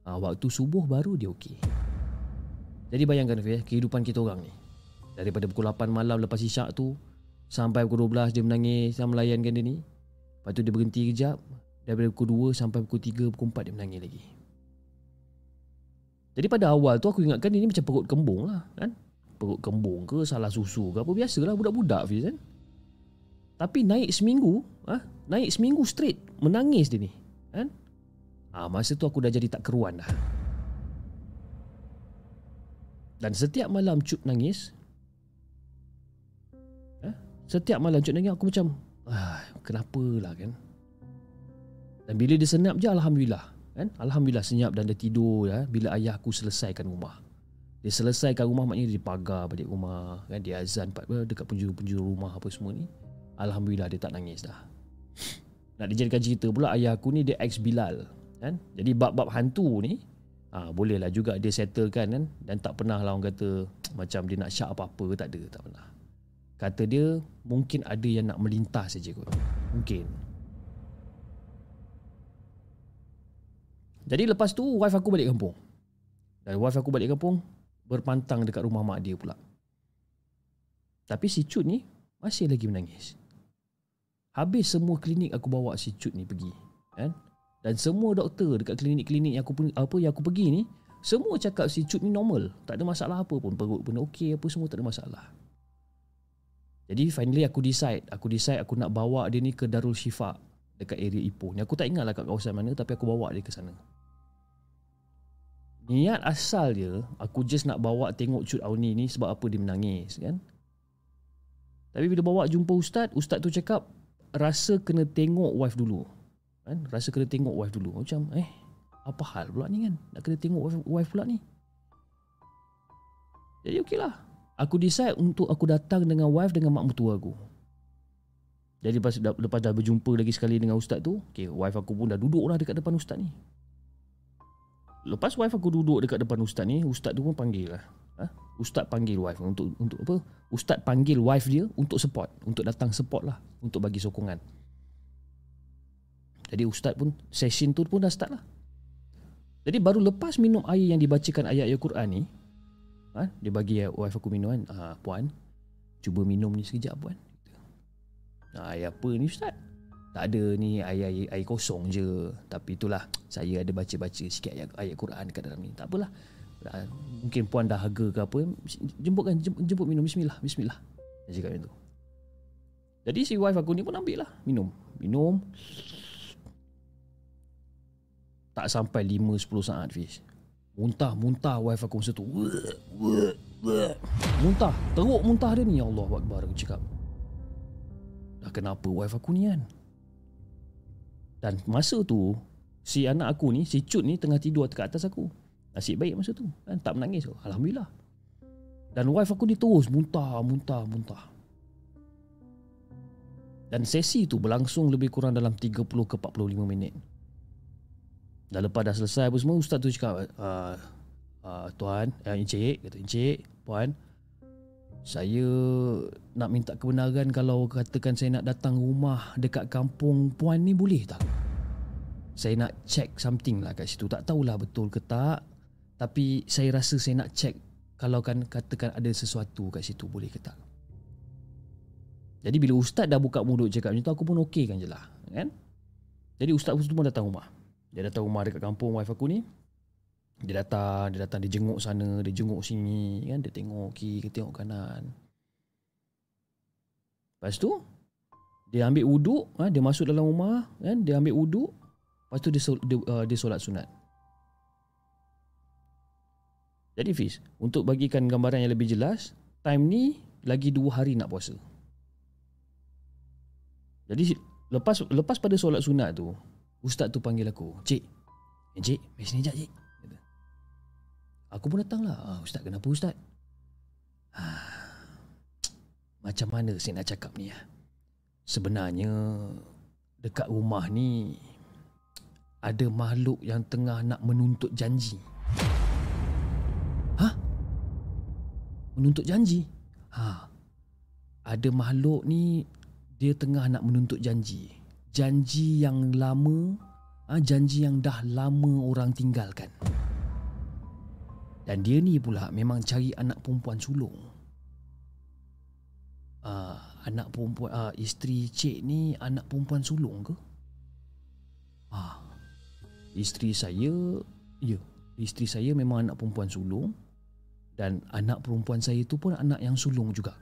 Ha, 0.06 0.18
waktu 0.18 0.46
subuh 0.50 0.86
baru 0.86 1.14
dia 1.14 1.30
okey. 1.30 1.58
Jadi 2.90 3.02
bayangkan 3.02 3.38
Fiyah, 3.42 3.62
kehidupan 3.66 4.02
kita 4.06 4.22
orang 4.22 4.42
ni. 4.46 4.52
Daripada 5.14 5.46
pukul 5.46 5.66
8 5.70 5.90
malam 5.90 6.18
lepas 6.22 6.38
isyak 6.38 6.74
tu 6.74 6.94
sampai 7.46 7.86
pukul 7.86 8.10
12 8.10 8.34
dia 8.34 8.42
menangis 8.42 8.98
dan 8.98 9.10
melayankan 9.10 9.52
dia 9.54 9.62
ni. 9.62 9.76
Lepas 10.42 10.50
tu 10.54 10.60
dia 10.62 10.72
berhenti 10.74 11.00
kejap. 11.10 11.38
Daripada 11.86 12.10
pukul 12.10 12.50
2 12.50 12.58
sampai 12.58 12.82
pukul 12.82 13.00
3, 13.02 13.34
pukul 13.34 13.48
4 13.54 13.66
dia 13.66 13.74
menangis 13.74 14.00
lagi. 14.02 14.22
Jadi 16.36 16.46
pada 16.52 16.76
awal 16.76 17.00
tu 17.00 17.08
aku 17.08 17.24
ingatkan 17.24 17.48
dia 17.48 17.64
ni 17.64 17.68
macam 17.72 17.84
perut 17.86 18.04
kembung 18.04 18.42
lah 18.50 18.62
kan. 18.76 18.92
Perut 19.40 19.58
kembung 19.64 20.04
ke 20.04 20.20
salah 20.28 20.52
susu 20.52 20.92
ke 20.92 21.00
apa 21.00 21.10
biasalah 21.14 21.56
budak-budak 21.56 22.04
Fiz 22.10 22.28
kan. 22.28 22.36
Tapi 23.56 23.80
naik 23.82 24.12
seminggu 24.12 24.60
ha? 24.84 25.00
Naik 25.32 25.48
seminggu 25.56 25.82
straight 25.88 26.20
Menangis 26.44 26.92
dia 26.92 27.00
ni 27.00 27.10
kan? 27.52 27.72
ha, 28.52 28.68
Masa 28.68 28.92
tu 28.92 29.08
aku 29.08 29.24
dah 29.24 29.32
jadi 29.32 29.48
tak 29.48 29.64
keruan 29.64 30.00
dah 30.00 30.08
Dan 33.20 33.32
setiap 33.32 33.72
malam 33.72 34.04
Cut 34.04 34.20
nangis 34.28 34.76
ha? 37.00 37.10
Setiap 37.48 37.80
malam 37.80 38.04
Cut 38.04 38.12
nangis 38.12 38.36
Aku 38.36 38.52
macam 38.52 38.76
ah, 39.08 39.40
Kenapa 39.64 40.04
lah 40.20 40.36
kan 40.36 40.52
Dan 42.04 42.14
bila 42.20 42.36
dia 42.36 42.48
senyap 42.48 42.76
je 42.76 42.92
Alhamdulillah 42.92 43.44
kan? 43.72 43.88
Alhamdulillah 43.96 44.44
senyap 44.44 44.76
dan 44.76 44.84
dia 44.84 44.96
tidur 44.96 45.48
ya, 45.48 45.64
Bila 45.64 45.96
ayah 45.96 46.20
aku 46.20 46.28
selesaikan 46.28 46.84
rumah 46.84 47.24
dia 47.86 47.94
selesaikan 48.02 48.50
rumah 48.50 48.66
maknanya 48.66 48.98
dia 48.98 48.98
pagar 48.98 49.46
balik 49.46 49.70
rumah 49.70 50.26
kan 50.26 50.42
dia 50.42 50.58
azan 50.58 50.90
dekat 50.90 51.46
penjuru-penjuru 51.46 52.18
rumah 52.18 52.34
apa 52.34 52.50
semua 52.50 52.74
ni 52.74 52.90
Alhamdulillah 53.36 53.92
dia 53.92 54.00
tak 54.00 54.16
nangis 54.16 54.44
dah. 54.44 54.56
Nak 55.76 55.86
dijadikan 55.92 56.20
cerita 56.20 56.48
pula 56.48 56.72
Ayah 56.72 56.96
aku 56.96 57.12
ni 57.12 57.20
dia 57.20 57.36
ex 57.36 57.60
Bilal 57.60 58.08
kan? 58.40 58.56
Jadi 58.76 58.96
bab-bab 58.96 59.28
hantu 59.32 59.84
ni 59.84 60.00
ha, 60.52 60.72
Bolehlah 60.72 61.12
juga 61.12 61.36
dia 61.36 61.52
settlekan 61.52 62.08
kan? 62.08 62.24
Dan 62.40 62.56
tak 62.60 62.80
pernah 62.80 63.00
lah 63.00 63.12
orang 63.12 63.32
kata 63.32 63.68
Macam 63.92 64.24
dia 64.24 64.36
nak 64.40 64.50
syak 64.52 64.72
apa-apa 64.72 65.06
Tak 65.16 65.28
ada 65.32 65.40
tak 65.52 65.62
pernah. 65.68 65.86
Kata 66.56 66.82
dia 66.88 67.20
Mungkin 67.44 67.84
ada 67.84 68.08
yang 68.08 68.32
nak 68.32 68.40
melintas 68.40 68.96
saja 68.96 69.12
kot. 69.12 69.28
Mungkin. 69.76 70.04
Jadi 74.08 74.22
lepas 74.32 74.56
tu 74.56 74.64
Wife 74.64 74.96
aku 74.96 75.12
balik 75.12 75.28
kampung. 75.28 75.52
Dan 76.40 76.56
wife 76.56 76.80
aku 76.80 76.88
balik 76.88 77.12
kampung 77.12 77.44
Berpantang 77.84 78.48
dekat 78.48 78.64
rumah 78.64 78.80
mak 78.80 79.04
dia 79.04 79.12
pula. 79.12 79.36
Tapi 81.04 81.28
si 81.28 81.44
Cut 81.44 81.68
ni 81.68 81.84
Masih 82.24 82.48
lagi 82.48 82.64
menangis 82.64 83.25
Habis 84.36 84.76
semua 84.76 85.00
klinik 85.00 85.32
aku 85.32 85.48
bawa 85.48 85.80
si 85.80 85.96
Cut 85.96 86.12
ni 86.12 86.28
pergi 86.28 86.52
kan? 86.92 87.08
Dan 87.64 87.80
semua 87.80 88.12
doktor 88.12 88.60
dekat 88.60 88.84
klinik-klinik 88.84 89.32
yang 89.32 89.42
aku 89.42 89.72
apa 89.72 89.96
yang 89.96 90.12
aku 90.12 90.20
pergi 90.20 90.52
ni 90.52 90.62
Semua 91.00 91.40
cakap 91.40 91.72
si 91.72 91.88
Cut 91.88 92.04
ni 92.04 92.12
normal. 92.12 92.52
Tak 92.68 92.76
ada 92.76 92.84
masalah 92.84 93.24
apa 93.24 93.32
pun 93.40 93.56
Perut 93.56 93.80
pun 93.80 93.96
okey 94.06 94.36
apa 94.36 94.46
semua 94.52 94.68
tak 94.68 94.84
ada 94.84 94.92
masalah. 94.92 95.24
Jadi 96.92 97.08
finally 97.08 97.48
aku 97.48 97.64
decide 97.64 98.04
Aku 98.12 98.28
decide 98.28 98.60
aku 98.60 98.76
nak 98.76 98.92
bawa 98.92 99.24
dia 99.32 99.40
ni 99.40 99.56
ke 99.56 99.64
Darul 99.64 99.96
Shifa 99.96 100.36
Dekat 100.76 101.00
area 101.00 101.24
Ipoh 101.24 101.56
ni. 101.56 101.64
Aku 101.64 101.72
tak 101.72 101.88
ingat 101.88 102.04
lah 102.04 102.12
kat 102.12 102.28
kawasan 102.28 102.52
mana 102.52 102.76
Tapi 102.76 102.92
aku 102.92 103.08
bawa 103.08 103.32
dia 103.32 103.40
ke 103.40 103.48
sana. 103.48 103.72
Niat 105.88 106.20
asal 106.20 106.76
dia 106.76 106.92
Aku 107.16 107.40
just 107.40 107.64
nak 107.64 107.80
bawa 107.80 108.12
tengok 108.12 108.44
Cut 108.44 108.60
Auni 108.60 108.92
ni 108.92 109.08
Sebab 109.08 109.32
apa 109.32 109.44
dia 109.48 109.56
menangis 109.56 110.20
kan? 110.20 110.36
Tapi 111.96 112.12
bila 112.12 112.20
bawa 112.20 112.42
jumpa 112.44 112.76
ustaz 112.76 113.08
Ustaz 113.16 113.40
tu 113.40 113.48
cakap 113.48 113.88
rasa 114.34 114.80
kena 114.82 115.06
tengok 115.06 115.54
wife 115.54 115.78
dulu 115.78 116.06
kan? 116.66 116.82
Rasa 116.90 117.14
kena 117.14 117.30
tengok 117.30 117.54
wife 117.54 117.72
dulu. 117.72 118.02
Macam 118.02 118.26
eh 118.34 118.48
Apa 119.06 119.22
hal 119.22 119.54
pula 119.54 119.70
ni 119.70 119.86
kan? 119.86 119.94
Nak 120.18 120.20
kena 120.26 120.34
tengok 120.34 120.62
wife, 120.66 120.76
wife 120.82 121.10
pula 121.14 121.22
ni. 121.30 121.38
Jadi 123.62 123.78
okey 123.86 123.98
lah. 124.02 124.18
Aku 124.58 124.82
decide 124.82 125.14
untuk 125.14 125.46
aku 125.46 125.70
datang 125.70 126.02
dengan 126.02 126.26
wife 126.34 126.50
dengan 126.50 126.74
mak 126.74 126.90
mertua 126.90 127.14
aku. 127.14 127.30
Jadi 128.82 128.98
lepas, 128.98 129.14
lepas 129.18 129.60
dah 129.62 129.72
berjumpa 129.74 130.10
lagi 130.14 130.30
sekali 130.34 130.62
dengan 130.62 130.78
ustaz 130.78 131.02
tu 131.02 131.18
okay, 131.32 131.50
Wife 131.50 131.74
aku 131.74 131.96
pun 131.96 132.06
dah 132.06 132.20
duduk 132.20 132.46
lah 132.46 132.54
dekat 132.54 132.76
depan 132.76 132.94
ustaz 132.94 133.18
ni 133.18 133.32
Lepas 135.06 135.38
wife 135.38 135.54
aku 135.54 135.70
duduk 135.70 136.02
dekat 136.02 136.18
depan 136.18 136.42
ustaz 136.42 136.66
ni 136.66 136.82
Ustaz 136.82 137.14
tu 137.14 137.22
pun 137.22 137.30
panggil 137.30 137.70
lah 137.70 137.82
ha? 138.20 138.26
Ustaz 138.56 138.88
panggil 138.88 139.20
wife 139.20 139.40
untuk 139.40 139.76
untuk 139.76 139.98
apa? 140.02 140.16
Ustaz 140.48 140.80
panggil 140.80 141.20
wife 141.20 141.46
dia 141.46 141.68
untuk 141.76 142.00
support, 142.00 142.32
untuk 142.48 142.64
datang 142.64 142.88
support 142.90 143.22
lah, 143.28 143.36
untuk 143.60 143.84
bagi 143.84 144.00
sokongan. 144.00 144.40
Jadi 146.46 146.62
ustaz 146.64 146.94
pun 146.96 147.12
session 147.28 147.76
tu 147.76 147.84
pun 147.84 148.00
dah 148.00 148.12
start 148.12 148.32
lah. 148.32 148.42
Jadi 149.66 149.82
baru 149.82 149.98
lepas 149.98 150.38
minum 150.38 150.62
air 150.70 150.94
yang 150.94 151.02
dibacakan 151.02 151.50
ayat-ayat 151.50 151.80
Quran 151.82 152.06
ni, 152.06 152.22
ha, 153.18 153.26
dia 153.42 153.50
bagi 153.50 153.82
wife 153.82 154.14
aku 154.14 154.30
minum 154.30 154.54
kan, 154.54 154.62
ha, 154.70 154.94
puan, 154.94 155.26
cuba 155.98 156.22
minum 156.22 156.54
ni 156.54 156.62
sekejap 156.62 156.94
puan. 156.96 157.18
Ha, 158.54 158.78
air 158.78 158.94
apa 158.94 159.08
ni 159.10 159.26
ustaz? 159.26 159.52
Tak 160.16 160.32
ada 160.32 160.56
ni 160.56 160.80
air, 160.80 161.12
air, 161.12 161.28
air 161.28 161.44
kosong 161.44 161.92
je. 161.92 162.32
Tapi 162.48 162.72
itulah 162.72 163.04
saya 163.28 163.60
ada 163.60 163.68
baca-baca 163.68 164.24
sikit 164.24 164.48
ayat, 164.48 164.72
ayat 164.80 164.96
Quran 164.96 165.28
kat 165.28 165.44
dalam 165.44 165.60
ni. 165.60 165.76
Tak 165.76 165.92
apalah. 165.92 166.08
Ah, 166.72 166.88
mungkin 167.20 167.44
puan 167.44 167.68
dah 167.68 167.76
harga 167.76 168.10
ke 168.10 168.20
apa 168.24 168.48
jemputkan 168.96 169.36
jemput, 169.36 169.60
jemput 169.68 169.84
minum. 169.84 170.08
Bismillah 170.08 170.40
bismillah. 170.40 170.80
Dia 171.28 171.36
cakap 171.36 171.52
macam 171.52 171.62
tu. 171.68 171.72
Jadi 173.12 173.20
si 173.28 173.34
wife 173.36 173.60
aku 173.60 173.76
ni 173.76 173.84
pun 173.84 173.92
ambil 173.92 174.24
lah 174.24 174.30
minum. 174.48 174.72
Minum. 174.96 175.36
Tak 178.56 178.72
sampai 178.72 179.04
5-10 179.04 179.68
saat 179.68 179.92
Fiz. 179.92 180.24
Muntah 180.80 181.12
muntah 181.12 181.60
wife 181.60 181.84
aku 181.84 182.00
masa 182.00 182.16
tu. 182.16 182.24
Muntah 184.40 184.72
teruk 184.96 185.20
muntah 185.20 185.52
dia 185.52 185.68
ni. 185.68 185.76
Ya 185.76 185.84
Allah 185.84 186.08
Akbar 186.08 186.48
aku 186.48 186.56
cakap. 186.56 186.80
Dah 188.40 188.48
kenapa 188.48 188.88
wife 188.88 189.12
aku 189.12 189.36
ni 189.36 189.52
kan 189.52 189.60
dan 191.46 191.62
masa 191.70 192.02
tu 192.02 192.34
si 192.82 193.06
anak 193.06 193.38
aku 193.38 193.54
ni 193.54 193.62
si 193.62 193.86
cut 193.86 194.02
ni 194.02 194.18
tengah 194.18 194.42
tidur 194.42 194.66
dekat 194.66 194.90
atas 194.90 195.06
aku. 195.06 195.30
Nasib 195.70 196.02
baik 196.02 196.18
masa 196.18 196.34
tu 196.34 196.42
kan? 196.66 196.82
Tak 196.82 196.98
menangis 196.98 197.30
Alhamdulillah. 197.46 197.86
Dan 198.90 199.14
wife 199.14 199.30
aku 199.30 199.46
ni 199.46 199.54
terus 199.54 199.86
Muntah, 199.86 200.42
muntah, 200.42 200.82
muntah. 200.82 201.22
Dan 203.70 203.86
sesi 203.86 204.26
tu 204.26 204.42
berlangsung 204.42 204.90
Lebih 204.90 205.06
kurang 205.06 205.38
dalam 205.38 205.54
30 205.54 205.86
ke 205.86 206.16
45 206.18 206.66
minit. 206.66 206.98
Dan 208.50 208.66
lepas 208.66 208.82
dah 208.82 208.94
selesai 208.98 209.30
apa 209.30 209.38
semua 209.38 209.54
Ustaz 209.54 209.78
tu 209.78 209.86
cakap 209.94 210.26
uh, 210.42 210.74
uh, 211.46 211.66
Tuan, 211.78 212.10
eh, 212.26 212.34
Encik 212.34 212.82
Kata 212.82 212.98
Encik, 212.98 213.46
Puan 213.62 213.94
Saya 215.06 215.46
nak 216.34 216.50
minta 216.50 216.74
kebenaran 216.74 217.30
Kalau 217.30 217.70
katakan 217.70 218.18
saya 218.18 218.42
nak 218.42 218.50
datang 218.50 218.74
rumah 218.74 219.38
Dekat 219.38 219.70
kampung 219.70 220.34
Puan 220.34 220.66
ni 220.66 220.74
boleh 220.74 221.06
tak? 221.06 221.22
Saya 222.34 222.58
nak 222.66 222.82
check 222.82 223.14
something 223.14 223.62
lah 223.62 223.70
kat 223.70 223.86
situ 223.86 224.10
Tak 224.10 224.26
tahulah 224.26 224.58
betul 224.58 224.90
ke 224.90 224.98
tak 224.98 225.46
tapi 225.96 226.44
saya 226.44 226.76
rasa 226.76 227.00
saya 227.00 227.24
nak 227.24 227.32
check 227.32 227.56
kalau 227.96 228.20
kan 228.20 228.44
katakan 228.44 228.92
ada 228.92 229.08
sesuatu 229.08 229.72
kat 229.72 229.80
situ 229.80 230.04
boleh 230.04 230.28
ke 230.28 230.36
tak. 230.36 230.56
Jadi 232.44 232.56
bila 232.60 232.76
ustaz 232.76 233.08
dah 233.08 233.16
buka 233.16 233.40
mulut 233.40 233.72
cakap 233.72 233.96
macam 233.96 234.04
tu 234.04 234.12
aku 234.12 234.24
pun 234.28 234.38
okey 234.46 234.68
kan 234.68 234.76
je 234.76 234.86
lah. 234.86 235.02
Kan? 235.32 235.48
Jadi 236.36 236.52
ustaz 236.52 236.76
pun 236.76 237.08
datang 237.08 237.24
rumah. 237.24 237.48
Dia 237.90 238.04
datang 238.04 238.28
rumah 238.28 238.44
dekat 238.44 238.60
kampung 238.60 239.00
wife 239.00 239.08
aku 239.08 239.24
ni. 239.32 239.40
Dia 240.36 240.60
datang, 240.60 241.08
dia 241.16 241.24
datang, 241.24 241.40
dia 241.40 241.48
jenguk 241.48 241.80
sana, 241.80 242.20
dia 242.20 242.28
jenguk 242.28 242.60
sini, 242.60 243.24
kan? 243.24 243.40
Dia 243.40 243.48
tengok 243.48 243.88
kiri, 243.96 244.28
dia 244.28 244.44
tengok 244.44 244.60
kanan. 244.60 245.08
Lepas 247.40 247.56
tu, 247.56 247.80
dia 248.68 248.84
ambil 248.84 249.08
wuduk, 249.08 249.48
ha? 249.56 249.72
dia 249.72 249.80
masuk 249.80 250.12
dalam 250.12 250.28
rumah, 250.28 250.68
kan? 250.76 251.00
Dia 251.08 251.16
ambil 251.16 251.32
wuduk, 251.32 251.72
lepas 252.28 252.40
tu 252.44 252.52
dia, 252.52 252.60
dia, 252.60 252.96
uh, 253.08 253.24
dia 253.24 253.36
solat 253.40 253.64
sunat. 253.64 253.88
Jadi 256.96 257.10
Fiz, 257.16 257.40
untuk 257.56 257.88
bagikan 257.88 258.28
gambaran 258.28 258.64
yang 258.64 258.72
lebih 258.72 258.88
jelas, 258.92 259.32
time 259.64 259.88
ni 259.88 260.04
lagi 260.44 260.68
dua 260.68 261.00
hari 261.00 261.16
nak 261.16 261.32
puasa. 261.32 261.56
Jadi 264.06 264.32
lepas 264.72 265.02
lepas 265.10 265.36
pada 265.36 265.56
solat 265.60 265.84
sunat 265.84 266.16
tu, 266.16 266.32
ustaz 266.80 267.12
tu 267.12 267.20
panggil 267.20 267.48
aku, 267.52 267.76
"Cik, 267.84 268.02
eh, 268.78 268.82
cik, 268.84 269.00
mari 269.18 269.26
sini 269.28 269.44
jap, 269.44 269.52
cik." 269.52 269.85
Aku 271.56 271.72
pun 271.72 271.80
datanglah. 271.80 272.20
Ah, 272.20 272.38
ustaz 272.44 272.60
kenapa 272.60 272.84
ustaz? 272.92 273.16
Ah, 274.36 274.60
macam 276.20 276.52
mana 276.52 276.76
saya 276.76 277.00
nak 277.00 277.08
cakap 277.08 277.32
ni 277.40 277.48
ya? 277.48 277.56
Sebenarnya 278.44 279.08
dekat 280.20 280.52
rumah 280.52 280.84
ni 280.92 281.40
ada 282.60 282.86
makhluk 282.92 283.40
yang 283.40 283.64
tengah 283.64 284.04
nak 284.04 284.20
menuntut 284.20 284.68
janji. 284.76 285.16
Ha? 287.16 287.28
Menuntut 289.00 289.24
janji? 289.24 289.64
Ha. 290.12 290.52
Ada 291.48 291.72
makhluk 291.72 292.28
ni 292.28 292.68
dia 293.16 293.32
tengah 293.32 293.64
nak 293.72 293.80
menuntut 293.80 294.20
janji. 294.20 294.76
Janji 295.08 295.80
yang 295.80 296.12
lama, 296.12 296.76
ha, 297.32 297.40
janji 297.40 297.88
yang 297.88 298.04
dah 298.04 298.20
lama 298.28 298.84
orang 298.84 299.16
tinggalkan. 299.16 299.72
Dan 301.66 301.82
dia 301.82 301.98
ni 301.98 302.22
pula 302.22 302.48
memang 302.54 302.78
cari 302.86 303.10
anak 303.18 303.42
perempuan 303.42 303.82
sulung. 303.82 304.14
Uh, 306.46 306.78
anak 307.10 307.34
perempuan 307.34 307.70
uh, 307.74 307.92
isteri 307.98 308.46
cik 308.46 308.86
ni 308.86 309.18
anak 309.18 309.50
perempuan 309.50 309.82
sulung 309.82 310.22
ke? 310.22 310.34
Ah. 311.90 312.22
Isteri 313.16 313.50
saya 313.50 313.90
ya, 314.62 314.78
isteri 315.18 315.48
saya 315.48 315.72
memang 315.72 316.06
anak 316.06 316.20
perempuan 316.20 316.46
sulung 316.46 316.92
dan 317.74 318.04
anak 318.12 318.44
perempuan 318.44 318.78
saya 318.78 319.02
itu 319.02 319.16
pun 319.16 319.32
anak 319.34 319.58
yang 319.58 319.72
sulung 319.72 320.12
juga. 320.12 320.36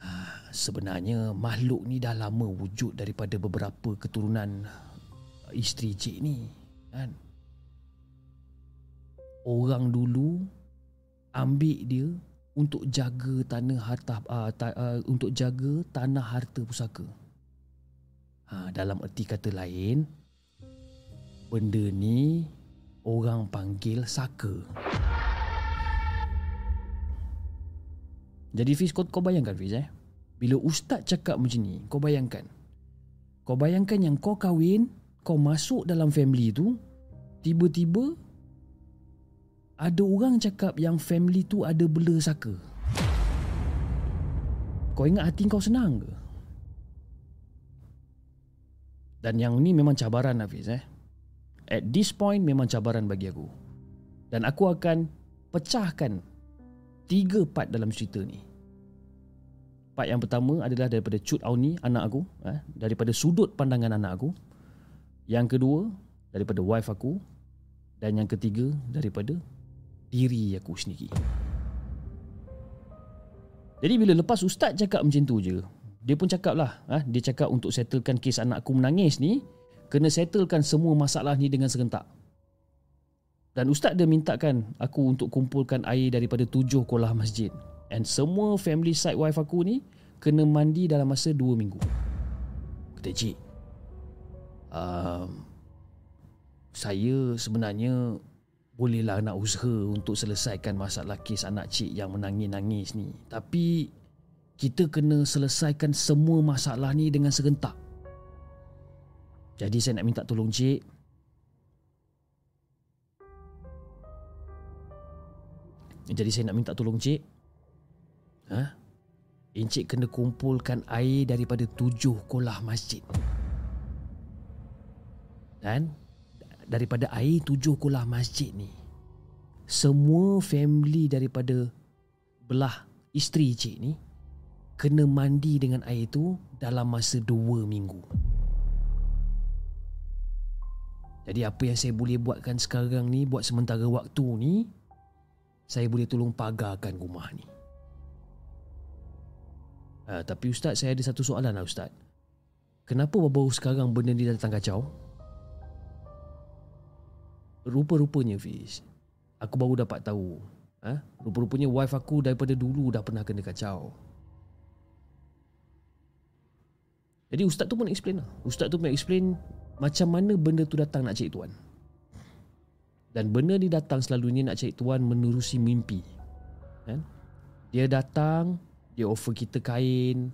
Ha, 0.00 0.08
sebenarnya 0.48 1.36
makhluk 1.36 1.84
ni 1.84 2.00
dah 2.00 2.16
lama 2.16 2.48
wujud 2.48 2.96
daripada 2.96 3.36
beberapa 3.36 3.94
keturunan 4.00 4.64
isteri 5.52 5.92
cik 5.92 6.16
ni 6.24 6.48
kan. 6.88 7.23
Orang 9.44 9.92
dulu 9.92 10.40
ambil 11.36 11.78
dia 11.84 12.08
untuk 12.56 12.88
jaga 12.88 13.44
tanah 13.44 13.76
harta 13.76 14.24
uh, 14.24 14.48
ta, 14.56 14.72
uh, 14.72 15.04
untuk 15.04 15.36
jaga 15.36 15.84
tanah 15.92 16.24
harta 16.24 16.64
pusaka. 16.64 17.04
Ha, 18.48 18.72
dalam 18.72 19.04
erti 19.04 19.28
kata 19.28 19.52
lain 19.52 20.08
benda 21.52 21.92
ni 21.92 22.48
orang 23.04 23.46
panggil 23.52 24.08
saka. 24.08 24.64
Jadi 28.54 28.72
Fiz 28.78 28.94
kau, 28.96 29.04
kau 29.04 29.20
bayangkan 29.20 29.52
Fiz 29.52 29.74
eh. 29.74 29.86
Bila 30.38 30.56
ustaz 30.62 31.02
cakap 31.04 31.36
macam 31.36 31.60
ni, 31.60 31.82
kau 31.90 31.98
bayangkan. 31.98 32.46
Kau 33.42 33.58
bayangkan 33.58 33.98
yang 33.98 34.16
kau 34.16 34.38
kahwin, 34.38 34.88
kau 35.26 35.36
masuk 35.36 35.84
dalam 35.84 36.08
family 36.08 36.54
tu, 36.54 36.78
tiba-tiba 37.42 38.14
ada 39.74 40.02
orang 40.06 40.38
cakap 40.38 40.78
yang 40.78 41.02
family 41.02 41.42
tu 41.42 41.66
ada 41.66 41.84
bela 41.90 42.14
saka. 42.22 42.54
Kau 44.94 45.10
ingat 45.10 45.34
hati 45.34 45.50
kau 45.50 45.58
senang 45.58 45.98
ke? 45.98 46.10
Dan 49.24 49.40
yang 49.40 49.58
ni 49.58 49.74
memang 49.74 49.98
cabaran 49.98 50.38
Hafiz 50.38 50.70
eh. 50.70 50.82
At 51.66 51.90
this 51.90 52.14
point 52.14 52.44
memang 52.44 52.70
cabaran 52.70 53.10
bagi 53.10 53.32
aku. 53.32 53.48
Dan 54.30 54.46
aku 54.46 54.70
akan 54.70 55.08
pecahkan 55.50 56.22
tiga 57.10 57.42
part 57.48 57.72
dalam 57.72 57.90
cerita 57.90 58.22
ni. 58.22 58.38
Part 59.94 60.10
yang 60.10 60.18
pertama 60.18 60.62
adalah 60.62 60.90
daripada 60.90 61.16
Cut 61.22 61.40
Auni, 61.46 61.78
anak 61.80 62.10
aku. 62.10 62.20
Eh, 62.46 62.58
daripada 62.74 63.14
sudut 63.14 63.54
pandangan 63.54 63.94
anak 63.94 64.18
aku. 64.18 64.30
Yang 65.30 65.56
kedua, 65.56 65.86
daripada 66.34 66.60
wife 66.60 66.90
aku. 66.90 67.18
Dan 68.02 68.20
yang 68.20 68.28
ketiga, 68.28 68.74
daripada 68.90 69.38
diri 70.14 70.54
aku 70.54 70.78
sendiri. 70.78 71.10
Jadi 73.82 73.94
bila 73.98 74.14
lepas 74.14 74.38
ustaz 74.46 74.78
cakap 74.78 75.02
macam 75.02 75.26
tu 75.26 75.42
je, 75.42 75.58
dia 76.06 76.14
pun 76.14 76.30
cakap 76.30 76.54
lah. 76.54 76.86
Eh, 76.86 77.02
dia 77.10 77.34
cakap 77.34 77.50
untuk 77.50 77.74
settlekan 77.74 78.22
kes 78.22 78.38
anak 78.38 78.62
aku 78.62 78.78
menangis 78.78 79.18
ni, 79.18 79.42
kena 79.90 80.06
settlekan 80.06 80.62
semua 80.62 80.94
masalah 80.94 81.34
ni 81.34 81.50
dengan 81.50 81.66
serentak. 81.66 82.06
Dan 83.54 83.68
ustaz 83.70 83.98
dia 83.98 84.06
mintakan 84.06 84.78
aku 84.78 85.14
untuk 85.14 85.28
kumpulkan 85.34 85.82
air 85.90 86.14
daripada 86.14 86.46
tujuh 86.46 86.86
kolah 86.86 87.10
masjid. 87.10 87.50
And 87.90 88.06
semua 88.06 88.54
family 88.56 88.94
side 88.94 89.18
wife 89.18 89.36
aku 89.36 89.66
ni 89.66 89.82
kena 90.22 90.46
mandi 90.46 90.86
dalam 90.88 91.10
masa 91.10 91.34
dua 91.34 91.54
minggu. 91.54 91.78
Kata 92.98 93.10
cik, 93.12 93.36
uh, 94.72 95.28
saya 96.72 97.36
sebenarnya 97.36 98.18
bolehlah 98.74 99.22
nak 99.22 99.38
usaha 99.38 99.70
untuk 99.70 100.18
selesaikan 100.18 100.74
masalah 100.74 101.14
kes 101.22 101.46
anak 101.46 101.70
cik 101.70 101.94
yang 101.94 102.10
menangis-nangis 102.10 102.98
ni. 102.98 103.14
Tapi 103.30 103.86
kita 104.58 104.90
kena 104.90 105.22
selesaikan 105.22 105.94
semua 105.94 106.42
masalah 106.42 106.90
ni 106.90 107.10
dengan 107.10 107.30
serentak. 107.30 107.74
Jadi 109.54 109.78
saya 109.78 110.02
nak 110.02 110.06
minta 110.10 110.22
tolong 110.26 110.50
cik. 110.50 110.82
Jadi 116.10 116.30
saya 116.34 116.50
nak 116.50 116.56
minta 116.58 116.74
tolong 116.74 116.98
cik. 116.98 117.20
Ha? 118.50 118.62
Encik 119.54 119.94
kena 119.94 120.10
kumpulkan 120.10 120.82
air 120.90 121.22
daripada 121.30 121.62
tujuh 121.62 122.26
kolah 122.26 122.58
masjid. 122.66 123.00
Dan 125.62 125.94
daripada 126.66 127.08
air 127.12 127.40
tujuh 127.44 127.76
kolah 127.76 128.04
masjid 128.08 128.50
ni 128.52 128.84
semua 129.64 130.44
family 130.44 131.08
daripada 131.08 131.72
belah 132.44 132.84
isteri 133.16 133.56
cik 133.56 133.76
ni 133.80 133.92
kena 134.76 135.08
mandi 135.08 135.56
dengan 135.56 135.80
air 135.88 136.10
tu 136.10 136.36
dalam 136.60 136.90
masa 136.90 137.22
dua 137.22 137.64
minggu. 137.64 138.02
Jadi 141.24 141.40
apa 141.40 141.62
yang 141.64 141.78
saya 141.78 141.96
boleh 141.96 142.20
buatkan 142.20 142.60
sekarang 142.60 143.08
ni 143.08 143.24
buat 143.24 143.40
sementara 143.40 143.88
waktu 143.88 144.26
ni 144.36 144.54
saya 145.64 145.88
boleh 145.88 146.04
tolong 146.04 146.36
pagarkan 146.36 147.00
rumah 147.00 147.32
ni. 147.32 147.46
Ha, 150.04 150.20
tapi 150.20 150.52
Ustaz 150.52 150.84
saya 150.84 150.92
ada 150.92 151.00
satu 151.00 151.24
soalan 151.24 151.56
lah 151.56 151.64
Ustaz. 151.64 151.88
Kenapa 152.84 153.16
baru 153.16 153.48
sekarang 153.48 153.96
benda 153.96 154.12
ni 154.12 154.28
datang 154.28 154.52
kacau? 154.52 154.84
Rupa-rupanya 157.64 158.36
Fiz 158.36 158.84
Aku 159.40 159.56
baru 159.56 159.80
dapat 159.80 160.04
tahu 160.04 160.40
ha? 160.84 161.00
Rupa-rupanya 161.20 161.66
wife 161.66 161.96
aku 161.96 162.20
daripada 162.20 162.52
dulu 162.52 162.92
dah 162.92 163.00
pernah 163.00 163.24
kena 163.24 163.40
kacau 163.40 163.92
Jadi 167.32 167.42
ustaz 167.42 167.66
tu 167.66 167.74
pun 167.74 167.88
explain 167.88 168.20
lah 168.20 168.28
Ustaz 168.44 168.68
tu 168.68 168.76
pun 168.76 168.92
explain 168.92 169.34
Macam 169.80 170.08
mana 170.12 170.36
benda 170.36 170.68
tu 170.68 170.76
datang 170.76 171.08
nak 171.08 171.16
cari 171.16 171.32
tuan 171.32 171.50
Dan 173.16 173.32
benda 173.32 173.56
ni 173.56 173.72
datang 173.72 174.04
selalunya 174.04 174.44
nak 174.44 174.60
cari 174.60 174.76
tuan 174.76 175.00
menerusi 175.00 175.56
mimpi 175.56 176.04
kan? 176.84 177.00
Dia 177.72 177.88
datang 177.88 178.60
Dia 178.92 179.08
offer 179.08 179.32
kita 179.32 179.58
kain 179.64 180.30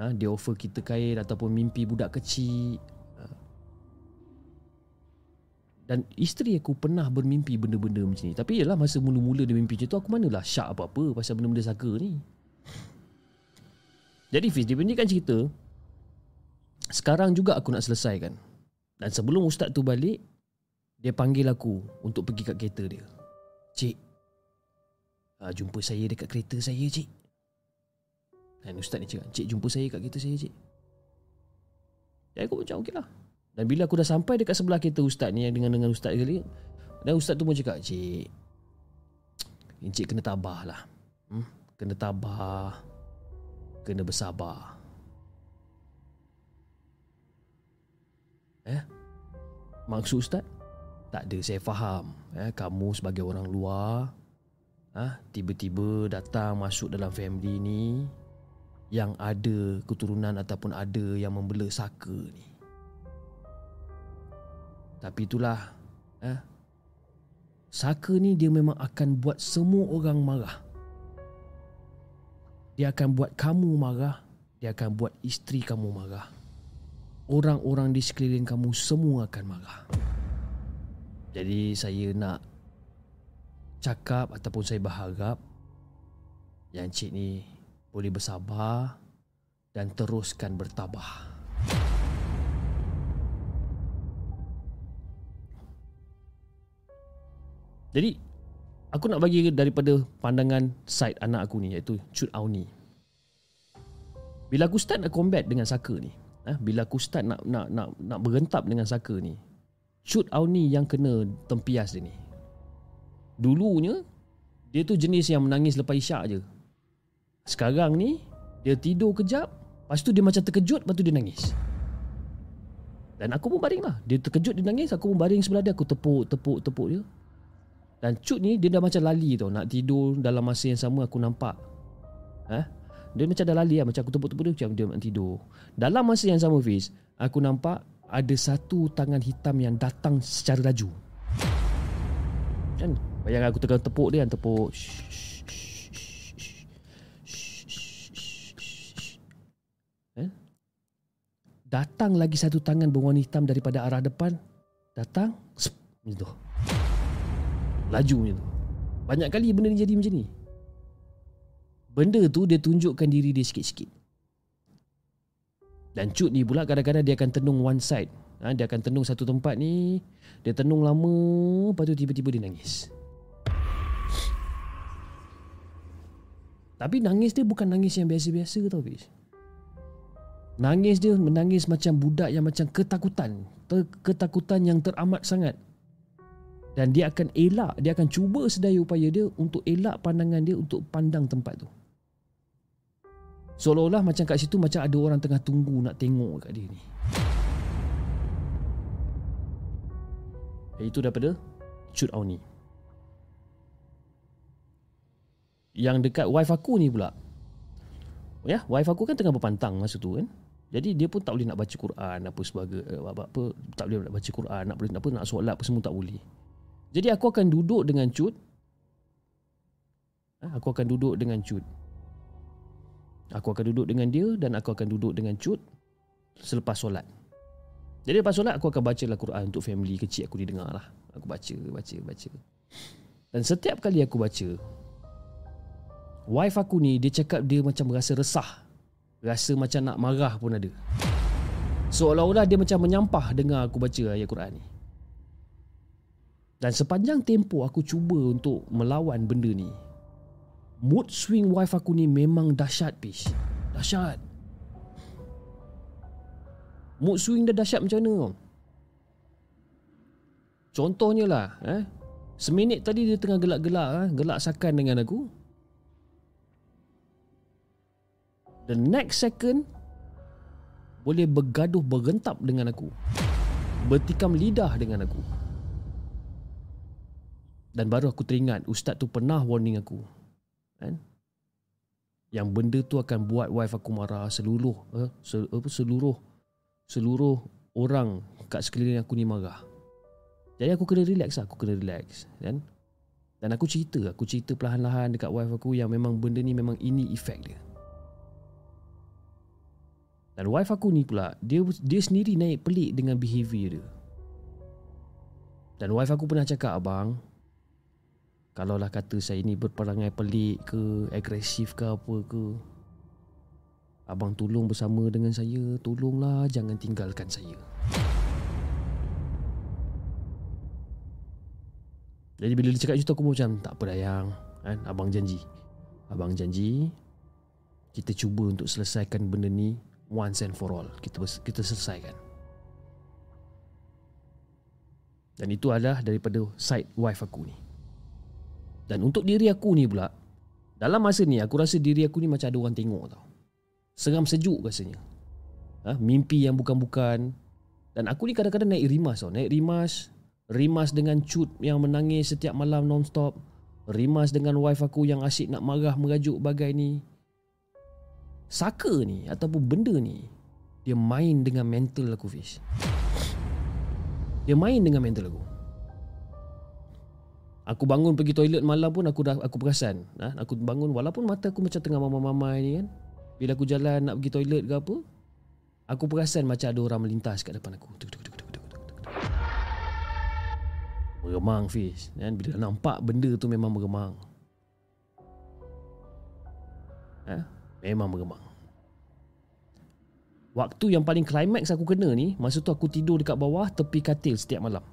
ha? 0.00 0.16
Dia 0.16 0.32
offer 0.32 0.56
kita 0.56 0.80
kain 0.80 1.20
Ataupun 1.20 1.52
mimpi 1.52 1.84
budak 1.84 2.16
kecil 2.16 2.80
dan 5.84 6.00
isteri 6.16 6.56
aku 6.56 6.72
pernah 6.72 7.04
bermimpi 7.12 7.60
benda-benda 7.60 8.00
macam 8.08 8.24
ni. 8.24 8.32
Tapi 8.32 8.64
ialah 8.64 8.76
masa 8.76 9.04
mula-mula 9.04 9.44
dia 9.44 9.52
mimpi 9.52 9.76
macam 9.76 9.88
tu 9.92 9.98
Aku 10.00 10.08
manalah 10.08 10.40
syak 10.40 10.72
apa-apa 10.72 11.12
pasal 11.12 11.36
benda-benda 11.36 11.60
saka 11.60 11.90
ni. 12.00 12.16
Jadi 14.32 14.48
Fiz, 14.48 14.64
dia 14.64 14.74
bunyikan 14.74 15.04
cerita 15.04 15.44
Sekarang 16.88 17.36
juga 17.36 17.54
aku 17.60 17.68
nak 17.68 17.84
selesaikan. 17.84 18.32
Dan 18.96 19.10
sebelum 19.12 19.44
ustaz 19.44 19.68
tu 19.76 19.84
balik 19.84 20.24
Dia 20.96 21.12
panggil 21.12 21.52
aku 21.52 21.84
untuk 22.00 22.32
pergi 22.32 22.48
kat 22.48 22.56
kereta 22.56 22.84
dia. 22.88 23.04
Cik 23.76 23.96
uh, 25.44 25.52
Jumpa 25.52 25.84
saya 25.84 26.08
dekat 26.08 26.32
kereta 26.32 26.64
saya 26.64 26.80
cik. 26.88 27.08
Dan 28.64 28.80
ustaz 28.80 29.04
ni 29.04 29.06
cakap 29.06 29.28
Cik 29.36 29.46
jumpa 29.52 29.68
saya 29.68 29.86
kat 29.92 30.00
kereta 30.00 30.16
saya 30.16 30.32
cik. 30.40 30.54
Jadi 32.32 32.44
aku 32.48 32.64
macam 32.64 32.80
okey 32.80 32.96
lah 32.96 33.06
dan 33.54 33.64
bila 33.70 33.86
aku 33.86 33.94
dah 33.98 34.06
sampai 34.06 34.34
dekat 34.34 34.58
sebelah 34.58 34.82
kereta 34.82 35.00
ustaz 35.06 35.30
ni 35.30 35.46
dengan 35.54 35.70
dengan 35.70 35.94
ustaz 35.94 36.10
kali, 36.14 36.42
dan 37.06 37.12
ustaz 37.14 37.38
tu 37.38 37.46
pun 37.46 37.54
cakap, 37.54 37.78
"Cik, 37.78 38.26
Encik 39.84 40.10
kena 40.10 40.24
tabah 40.24 40.60
lah. 40.64 40.80
Hmm? 41.28 41.44
Kena 41.78 41.94
tabah. 41.94 42.82
Kena 43.84 44.02
bersabar." 44.02 44.74
Eh? 48.64 48.80
Maksud 49.84 50.24
ustaz? 50.24 50.44
Tak 51.12 51.28
ada, 51.28 51.38
saya 51.44 51.60
faham. 51.60 52.16
Eh, 52.34 52.50
kamu 52.56 52.96
sebagai 52.96 53.22
orang 53.22 53.46
luar, 53.46 54.10
ah, 54.96 55.20
tiba-tiba 55.30 56.08
datang 56.08 56.58
masuk 56.58 56.90
dalam 56.90 57.12
family 57.12 57.60
ni 57.60 57.84
yang 58.88 59.12
ada 59.20 59.78
keturunan 59.84 60.34
ataupun 60.40 60.72
ada 60.72 61.14
yang 61.14 61.36
membela 61.36 61.68
saka 61.68 62.10
ni. 62.10 62.53
Tapi 65.04 65.28
itulah 65.28 65.60
eh, 66.24 66.40
Saka 67.68 68.16
ni 68.16 68.32
dia 68.40 68.48
memang 68.48 68.78
akan 68.80 69.20
buat 69.20 69.36
semua 69.36 69.84
orang 69.92 70.16
marah. 70.24 70.56
Dia 72.80 72.88
akan 72.88 73.12
buat 73.12 73.36
kamu 73.36 73.70
marah 73.76 74.24
Dia 74.58 74.72
akan 74.72 74.88
buat 74.96 75.12
isteri 75.20 75.60
kamu 75.60 75.92
marah. 75.92 76.32
Orang-orang 77.28 77.92
di 77.92 78.00
sekeliling 78.00 78.48
kamu 78.48 78.72
semua 78.72 79.28
akan 79.28 79.44
marah. 79.44 79.80
Jadi 81.36 81.76
saya 81.76 82.14
nak 82.16 82.40
Cakap 83.84 84.32
ataupun 84.32 84.64
saya 84.64 84.80
berharap 84.80 85.36
Yang 86.72 86.88
cik 86.94 87.10
ni 87.12 87.44
boleh 87.92 88.08
bersabar 88.08 88.96
Dan 89.74 89.92
teruskan 89.92 90.54
bertabah 90.54 91.33
Jadi 97.94 98.10
aku 98.90 99.06
nak 99.06 99.22
bagi 99.22 99.46
daripada 99.54 100.02
pandangan 100.18 100.74
side 100.82 101.14
anak 101.22 101.46
aku 101.46 101.62
ni 101.62 101.78
iaitu 101.78 101.94
Chut 102.10 102.26
Auni. 102.34 102.66
Bila 104.50 104.66
aku 104.66 104.82
start 104.82 105.06
nak 105.06 105.14
combat 105.14 105.46
dengan 105.46 105.62
Saka 105.62 105.94
ni, 106.02 106.10
eh, 106.50 106.58
bila 106.58 106.82
aku 106.82 106.98
start 106.98 107.22
nak 107.22 107.40
nak 107.46 107.70
nak 107.70 107.94
nak 108.02 108.18
berentap 108.18 108.66
dengan 108.66 108.82
Saka 108.82 109.22
ni, 109.22 109.38
Chut 110.02 110.26
Auni 110.34 110.66
yang 110.66 110.90
kena 110.90 111.22
tempias 111.46 111.94
dia 111.94 112.02
ni. 112.02 112.14
Dulunya 113.38 114.02
dia 114.74 114.82
tu 114.82 114.98
jenis 114.98 115.30
yang 115.30 115.46
menangis 115.46 115.78
lepas 115.78 115.94
isyak 115.94 116.34
je. 116.34 116.38
Sekarang 117.46 117.94
ni 117.94 118.18
dia 118.66 118.74
tidur 118.74 119.14
kejap, 119.14 119.46
lepas 119.86 120.02
tu 120.02 120.10
dia 120.10 120.24
macam 120.26 120.42
terkejut, 120.42 120.82
lepas 120.82 120.94
tu 120.98 121.06
dia 121.06 121.14
nangis. 121.14 121.54
Dan 123.14 123.30
aku 123.30 123.46
pun 123.46 123.62
baring 123.62 123.78
lah 123.78 124.02
Dia 124.02 124.18
terkejut 124.18 124.58
dia 124.58 124.66
nangis 124.66 124.90
Aku 124.90 125.14
pun 125.14 125.18
baring 125.22 125.38
sebelah 125.38 125.62
dia 125.62 125.70
Aku 125.70 125.86
tepuk 125.86 126.26
tepuk 126.26 126.58
tepuk 126.66 126.86
dia 126.90 127.00
dan 128.02 128.20
cut 128.20 128.36
ni 128.36 128.60
dia 128.60 128.68
dah 128.68 128.84
macam 128.84 129.00
lali 129.00 129.32
tau. 129.38 129.48
Nak 129.48 129.64
tidur 129.64 130.18
dalam 130.20 130.44
masa 130.44 130.68
yang 130.68 130.80
sama 130.80 131.08
aku 131.08 131.16
nampak. 131.16 131.56
Eh? 132.52 132.64
Dia 133.14 133.24
macam 133.24 133.44
dah 133.46 133.56
lali 133.56 133.80
lah. 133.80 133.86
Macam 133.88 134.00
aku 134.04 134.12
tepuk-tepuk 134.12 134.44
dia 134.44 134.52
macam 134.52 134.70
dia 134.76 134.84
nak 134.90 135.00
tidur. 135.00 135.34
Dalam 135.72 136.02
masa 136.04 136.24
yang 136.28 136.38
sama 136.38 136.58
Fiz 136.60 136.92
Aku 137.14 137.38
nampak 137.38 137.80
ada 138.10 138.34
satu 138.34 138.90
tangan 138.92 139.22
hitam 139.22 139.56
yang 139.62 139.74
datang 139.78 140.18
secara 140.20 140.70
laju. 140.70 140.90
Kan 142.76 142.92
Bayangkan 143.24 143.48
aku 143.48 143.60
tekan 143.62 143.80
tepuk 143.80 144.08
dia 144.12 144.28
Tepuk. 144.28 144.68
Eh? 150.20 150.28
Datang 151.70 152.20
lagi 152.20 152.36
satu 152.36 152.60
tangan 152.60 152.92
berwarna 152.92 153.22
hitam 153.22 153.48
daripada 153.48 153.82
arah 153.88 154.04
depan 154.04 154.36
Datang 154.92 155.32
Macam 155.32 156.12
tu 156.14 156.43
Laju 157.94 158.16
macam 158.26 158.36
tu. 158.42 158.46
Banyak 159.04 159.28
kali 159.30 159.54
benda 159.54 159.70
ni 159.70 159.78
jadi 159.78 159.94
macam 159.94 160.12
ni. 160.18 160.26
Benda 161.94 162.26
tu 162.26 162.42
dia 162.42 162.58
tunjukkan 162.58 163.06
diri 163.06 163.30
dia 163.30 163.46
sikit-sikit. 163.46 163.86
Dan 165.94 166.10
cut 166.10 166.34
ni 166.34 166.42
pula 166.42 166.66
kadang-kadang 166.66 167.06
dia 167.06 167.14
akan 167.14 167.30
tenung 167.30 167.62
one 167.62 167.78
side. 167.78 168.10
Ha, 168.42 168.50
Dia 168.50 168.66
akan 168.66 168.82
tenung 168.82 169.06
satu 169.06 169.22
tempat 169.22 169.54
ni 169.54 170.02
Dia 170.42 170.50
tenung 170.52 170.82
lama 170.82 171.70
Lepas 171.70 171.86
tu 171.86 171.94
tiba-tiba 171.94 172.34
dia 172.34 172.42
nangis. 172.42 172.90
Tapi 176.74 176.98
nangis 176.98 177.30
dia 177.30 177.46
bukan 177.46 177.70
nangis 177.70 177.94
yang 177.94 178.10
biasa-biasa 178.10 178.66
tau 178.66 178.82
Fiz. 178.82 179.06
Nangis 180.58 180.98
dia 180.98 181.14
menangis 181.14 181.70
macam 181.70 181.94
budak 181.94 182.34
yang 182.34 182.42
macam 182.42 182.66
ketakutan. 182.74 183.46
Ketakutan 184.02 184.66
yang 184.66 184.82
teramat 184.82 185.22
sangat 185.22 185.54
dan 186.74 186.90
dia 186.90 187.10
akan 187.10 187.30
elak 187.34 187.78
dia 187.78 187.94
akan 187.94 188.06
cuba 188.10 188.50
sedaya 188.50 188.78
upaya 188.82 189.06
dia 189.10 189.30
untuk 189.38 189.62
elak 189.66 190.02
pandangan 190.02 190.42
dia 190.42 190.58
untuk 190.58 190.82
pandang 190.90 191.26
tempat 191.30 191.54
tu. 191.62 191.68
Seolah-olah 193.54 194.02
macam 194.02 194.26
kat 194.26 194.38
situ 194.42 194.58
macam 194.58 194.82
ada 194.82 194.96
orang 194.98 195.22
tengah 195.22 195.38
tunggu 195.38 195.78
nak 195.78 195.94
tengok 195.94 196.42
kat 196.42 196.50
dia 196.50 196.66
ni. 196.66 196.80
Itu 200.82 200.98
daripada 200.98 201.38
Chut 201.94 202.10
Auni 202.10 202.54
yang 205.74 205.98
dekat 205.98 206.30
wife 206.30 206.54
aku 206.54 206.78
ni 206.78 206.86
pula. 206.86 207.10
Ya 208.46 208.62
wife 208.70 208.86
aku 208.86 209.04
kan 209.04 209.18
tengah 209.18 209.34
berpantang 209.34 209.78
masa 209.82 209.98
tu 209.98 210.16
kan. 210.16 210.26
Jadi 210.74 210.94
dia 210.94 211.06
pun 211.06 211.22
tak 211.22 211.38
boleh 211.38 211.46
nak 211.46 211.58
baca 211.58 211.74
Quran 211.74 212.18
apa 212.26 212.40
sebagai 212.42 212.82
eh, 212.82 212.98
apa, 212.98 213.30
apa 213.30 213.42
tak 213.78 213.86
boleh 213.90 214.06
nak 214.06 214.14
baca 214.14 214.30
Quran, 214.30 214.62
nak 214.66 214.76
boleh 214.78 214.90
apa 214.90 215.08
nak 215.10 215.26
solat 215.26 215.54
apa 215.54 215.62
semua 215.66 215.82
tak 215.82 215.94
boleh. 215.94 216.18
Jadi 216.94 217.10
aku 217.10 217.34
akan 217.34 217.50
duduk 217.50 217.82
dengan 217.90 218.06
cut. 218.14 218.30
Ha, 220.46 220.54
aku 220.62 220.70
akan 220.70 220.86
duduk 220.86 221.18
dengan 221.18 221.42
cut. 221.42 221.66
Aku 223.34 223.50
akan 223.50 223.74
duduk 223.74 223.90
dengan 223.90 224.06
dia 224.14 224.38
dan 224.38 224.54
aku 224.54 224.70
akan 224.70 224.86
duduk 224.86 225.10
dengan 225.10 225.34
cut 225.34 225.58
selepas 226.38 226.78
solat. 226.78 227.02
Jadi 228.06 228.22
lepas 228.22 228.36
solat 228.36 228.54
aku 228.54 228.70
akan 228.70 228.82
baca 228.84 229.04
lah 229.10 229.18
Quran 229.18 229.42
untuk 229.50 229.66
family 229.66 229.98
kecil 229.98 230.30
aku 230.30 230.38
didengar 230.38 230.70
lah. 230.70 230.86
Aku 231.18 231.26
baca, 231.26 231.56
baca, 231.74 231.96
baca. 232.04 232.30
Dan 233.34 233.42
setiap 233.42 233.82
kali 233.82 233.98
aku 233.98 234.14
baca, 234.14 234.48
wife 236.30 236.54
aku 236.54 236.78
ni 236.78 237.02
dia 237.02 237.10
cakap 237.10 237.42
dia 237.42 237.58
macam 237.58 237.90
rasa 237.90 238.14
resah. 238.14 238.62
Rasa 239.24 239.56
macam 239.58 239.80
nak 239.82 239.98
marah 239.98 240.36
pun 240.38 240.54
ada. 240.54 240.70
Seolah-olah 241.90 242.44
dia 242.46 242.60
macam 242.60 242.78
menyampah 242.86 243.32
dengar 243.34 243.66
aku 243.66 243.82
baca 243.82 244.14
ayat 244.14 244.28
Quran 244.30 244.60
ni. 244.60 244.73
Dan 246.64 246.72
sepanjang 246.72 247.20
tempoh 247.28 247.68
aku 247.68 247.84
cuba 247.84 248.16
untuk 248.16 248.64
melawan 248.72 249.28
benda 249.28 249.52
ni, 249.52 249.68
mood 250.80 251.12
swing 251.12 251.52
wife 251.52 251.76
aku 251.76 251.92
ni 251.92 252.08
memang 252.08 252.56
dahsyat, 252.56 252.96
Pish. 253.04 253.28
Dahsyat. 253.76 254.16
Mood 257.04 257.20
swing 257.20 257.44
dah 257.44 257.52
dahsyat 257.52 257.84
macam 257.84 258.00
mana 258.00 258.12
kau? 258.16 258.32
Contohnya 260.72 261.28
lah, 261.28 261.52
eh, 261.68 261.84
seminit 262.40 262.80
tadi 262.80 263.12
dia 263.12 263.20
tengah 263.20 263.36
gelak-gelak, 263.44 263.88
eh, 264.00 264.08
gelak 264.16 264.40
sakan 264.40 264.72
dengan 264.80 265.04
aku. 265.04 265.28
The 268.72 268.76
next 268.80 269.20
second, 269.20 269.68
boleh 271.04 271.28
bergaduh 271.28 271.84
bergentap 271.84 272.40
dengan 272.40 272.72
aku. 272.72 272.88
Bertikam 273.92 274.32
lidah 274.32 274.72
dengan 274.80 275.04
aku. 275.04 275.43
Dan 277.74 277.90
baru 277.90 278.14
aku 278.14 278.22
teringat 278.22 278.70
ustaz 278.70 278.94
tu 278.94 279.10
pernah 279.10 279.42
warning 279.42 279.82
aku. 279.82 279.98
Kan? 280.78 280.94
Yang 282.30 282.48
benda 282.54 282.80
tu 282.86 283.02
akan 283.02 283.26
buat 283.26 283.50
wife 283.50 283.74
aku 283.74 283.90
marah 283.90 284.30
seluruh 284.30 284.74
eh, 284.94 285.10
apa 285.50 285.68
seluruh 285.70 286.14
seluruh 286.86 287.42
orang 287.74 288.22
kat 288.46 288.62
sekeliling 288.62 289.02
aku 289.02 289.18
ni 289.18 289.26
marah. 289.26 289.58
Jadi 290.54 290.70
aku 290.70 290.86
kena 290.86 291.02
relax 291.02 291.34
lah, 291.34 291.50
aku 291.50 291.58
kena 291.58 291.74
relax 291.74 292.30
kan. 292.38 292.62
Dan 293.42 293.50
aku 293.52 293.66
cerita, 293.66 294.00
aku 294.08 294.24
cerita 294.24 294.54
perlahan-lahan 294.54 295.18
dekat 295.18 295.28
wife 295.28 295.58
aku 295.58 295.74
yang 295.74 295.90
memang 295.90 296.16
benda 296.16 296.40
ni 296.40 296.54
memang 296.54 296.78
ini 296.78 297.10
efek 297.10 297.42
dia. 297.42 297.58
Dan 300.38 300.50
wife 300.50 300.70
aku 300.70 300.94
ni 300.94 301.02
pula, 301.02 301.34
dia 301.42 301.62
dia 301.82 302.00
sendiri 302.02 302.38
naik 302.38 302.62
pelik 302.66 302.94
dengan 302.94 303.18
behavior 303.18 303.78
dia. 303.78 303.86
Dan 305.78 305.90
wife 305.90 306.14
aku 306.14 306.24
pernah 306.30 306.46
cakap, 306.46 306.78
abang, 306.78 307.18
kalau 308.54 308.78
lah 308.78 308.86
kata 308.86 309.18
saya 309.18 309.42
ni 309.42 309.58
berperangai 309.58 310.14
pelik 310.14 310.62
ke, 310.62 311.10
agresif 311.10 311.74
ke 311.74 311.90
apa 311.90 312.14
ke, 312.22 312.54
Abang 314.04 314.36
tolong 314.36 314.68
bersama 314.68 315.08
dengan 315.08 315.32
saya 315.32 315.80
Tolonglah 315.80 316.44
jangan 316.52 316.76
tinggalkan 316.76 317.24
saya. 317.24 317.56
Jadi 322.36 322.52
bila 322.52 322.68
dia 322.68 322.80
cakap 322.84 323.00
macam 323.00 323.08
tu 323.08 323.14
Aku 323.16 323.24
macam 323.24 323.50
tak 323.64 323.72
apa 323.72 323.84
Dayang 323.88 324.26
kan? 324.60 324.78
Abang 324.84 325.08
janji. 325.08 325.40
Abang 326.12 326.36
janji 326.36 326.92
Kita 327.96 328.12
cuba 328.12 328.52
untuk 328.52 328.68
selesaikan 328.68 329.24
benda 329.32 329.48
ni 329.48 329.72
Once 330.12 330.44
and 330.44 330.52
for 330.52 330.68
all. 330.68 330.88
Kita 331.00 331.24
kita 331.40 331.64
selesaikan. 331.64 332.12
Dan 335.40 335.48
itu 335.48 335.72
adalah 335.72 336.04
daripada 336.04 336.44
side 336.60 336.92
wife 336.94 337.24
aku 337.24 337.48
ni 337.48 337.63
Dan 338.84 339.00
untuk 339.00 339.24
diri 339.24 339.48
aku 339.48 339.72
ni 339.72 339.88
pula 339.88 340.12
Dalam 340.76 341.00
masa 341.00 341.24
ni 341.24 341.40
aku 341.40 341.56
rasa 341.56 341.80
diri 341.80 342.04
aku 342.04 342.20
ni 342.20 342.28
macam 342.28 342.50
ada 342.50 342.58
orang 342.60 342.76
tengok 342.76 343.04
tau. 343.08 343.24
Seram 343.94 344.28
sejuk 344.28 344.60
rasanya. 344.60 345.00
Ha? 345.88 345.96
Mimpi 345.96 346.44
yang 346.44 346.58
bukan-bukan. 346.58 347.32
Dan 347.94 348.04
aku 348.10 348.28
ni 348.28 348.34
kadang-kadang 348.36 348.74
naik 348.74 348.90
rimas 348.90 349.22
tau. 349.22 349.30
Naik 349.32 349.48
rimas 349.48 350.12
Rimas 350.52 350.92
dengan 350.92 351.24
cut 351.24 351.48
yang 351.64 351.80
menangis 351.80 352.36
setiap 352.36 352.52
malam 352.52 352.84
non-stop. 352.84 353.32
Rimas 353.88 354.28
dengan 354.28 354.60
wife 354.60 354.84
aku 354.84 355.08
yang 355.08 355.24
asyik 355.24 355.48
nak 355.48 355.64
marah 355.64 355.96
merajuk 355.96 356.36
bagai 356.36 356.68
ni. 356.76 357.00
Saka 358.44 359.08
ni 359.08 359.24
ataupun 359.24 359.64
benda 359.64 359.96
ni 359.96 360.28
Dia 360.84 360.92
main 360.92 361.40
dengan 361.40 361.64
mental 361.64 362.12
aku 362.12 362.28
Fish. 362.28 362.60
Dia 364.44 364.52
main 364.52 364.84
dengan 364.84 365.00
mental 365.00 365.32
aku 365.32 365.53
Aku 367.64 367.88
bangun 367.88 368.12
pergi 368.12 368.36
toilet 368.36 368.60
malam 368.60 368.92
pun 368.92 369.08
aku 369.08 369.24
dah 369.24 369.40
aku 369.40 369.56
perasan 369.56 370.04
ha? 370.20 370.36
Aku 370.36 370.52
bangun 370.52 370.92
walaupun 370.92 371.24
mata 371.24 371.48
aku 371.48 371.64
macam 371.64 371.80
tengah 371.80 371.96
mamai-mamai 371.96 372.56
ni 372.60 372.70
kan 372.76 372.86
bila 373.40 373.50
aku 373.56 373.64
jalan 373.64 374.04
nak 374.04 374.20
pergi 374.20 374.30
toilet 374.36 374.62
ke 374.68 374.74
apa 374.76 374.94
Aku 375.84 376.04
perasan 376.08 376.44
macam 376.44 376.68
ada 376.68 376.80
orang 376.80 377.00
melintas 377.08 377.40
kat 377.40 377.56
depan 377.56 377.76
aku 377.76 377.88
tuk, 377.96 378.08
tuk, 378.12 378.20
tuk, 378.20 378.36
tuk, 378.36 378.48
tuk, 378.52 378.64
tuk, 378.68 378.84
tuk. 378.84 378.92
Meremang 381.24 381.64
Fiz 381.72 382.12
kan? 382.20 382.36
Bila 382.36 382.52
nampak 382.60 383.00
benda 383.00 383.32
tu 383.32 383.48
memang 383.48 383.72
meremang 383.72 384.12
ha? 387.24 387.48
Memang 387.80 388.12
meremang 388.12 388.44
Waktu 390.52 391.00
yang 391.00 391.02
paling 391.02 391.24
climax 391.24 391.72
aku 391.72 391.88
kena 391.88 392.12
ni 392.12 392.36
Masa 392.36 392.60
tu 392.60 392.68
aku 392.68 392.92
tidur 392.92 393.16
dekat 393.16 393.40
bawah 393.40 393.72
tepi 393.72 394.04
katil 394.04 394.36
setiap 394.36 394.60
malam 394.68 394.84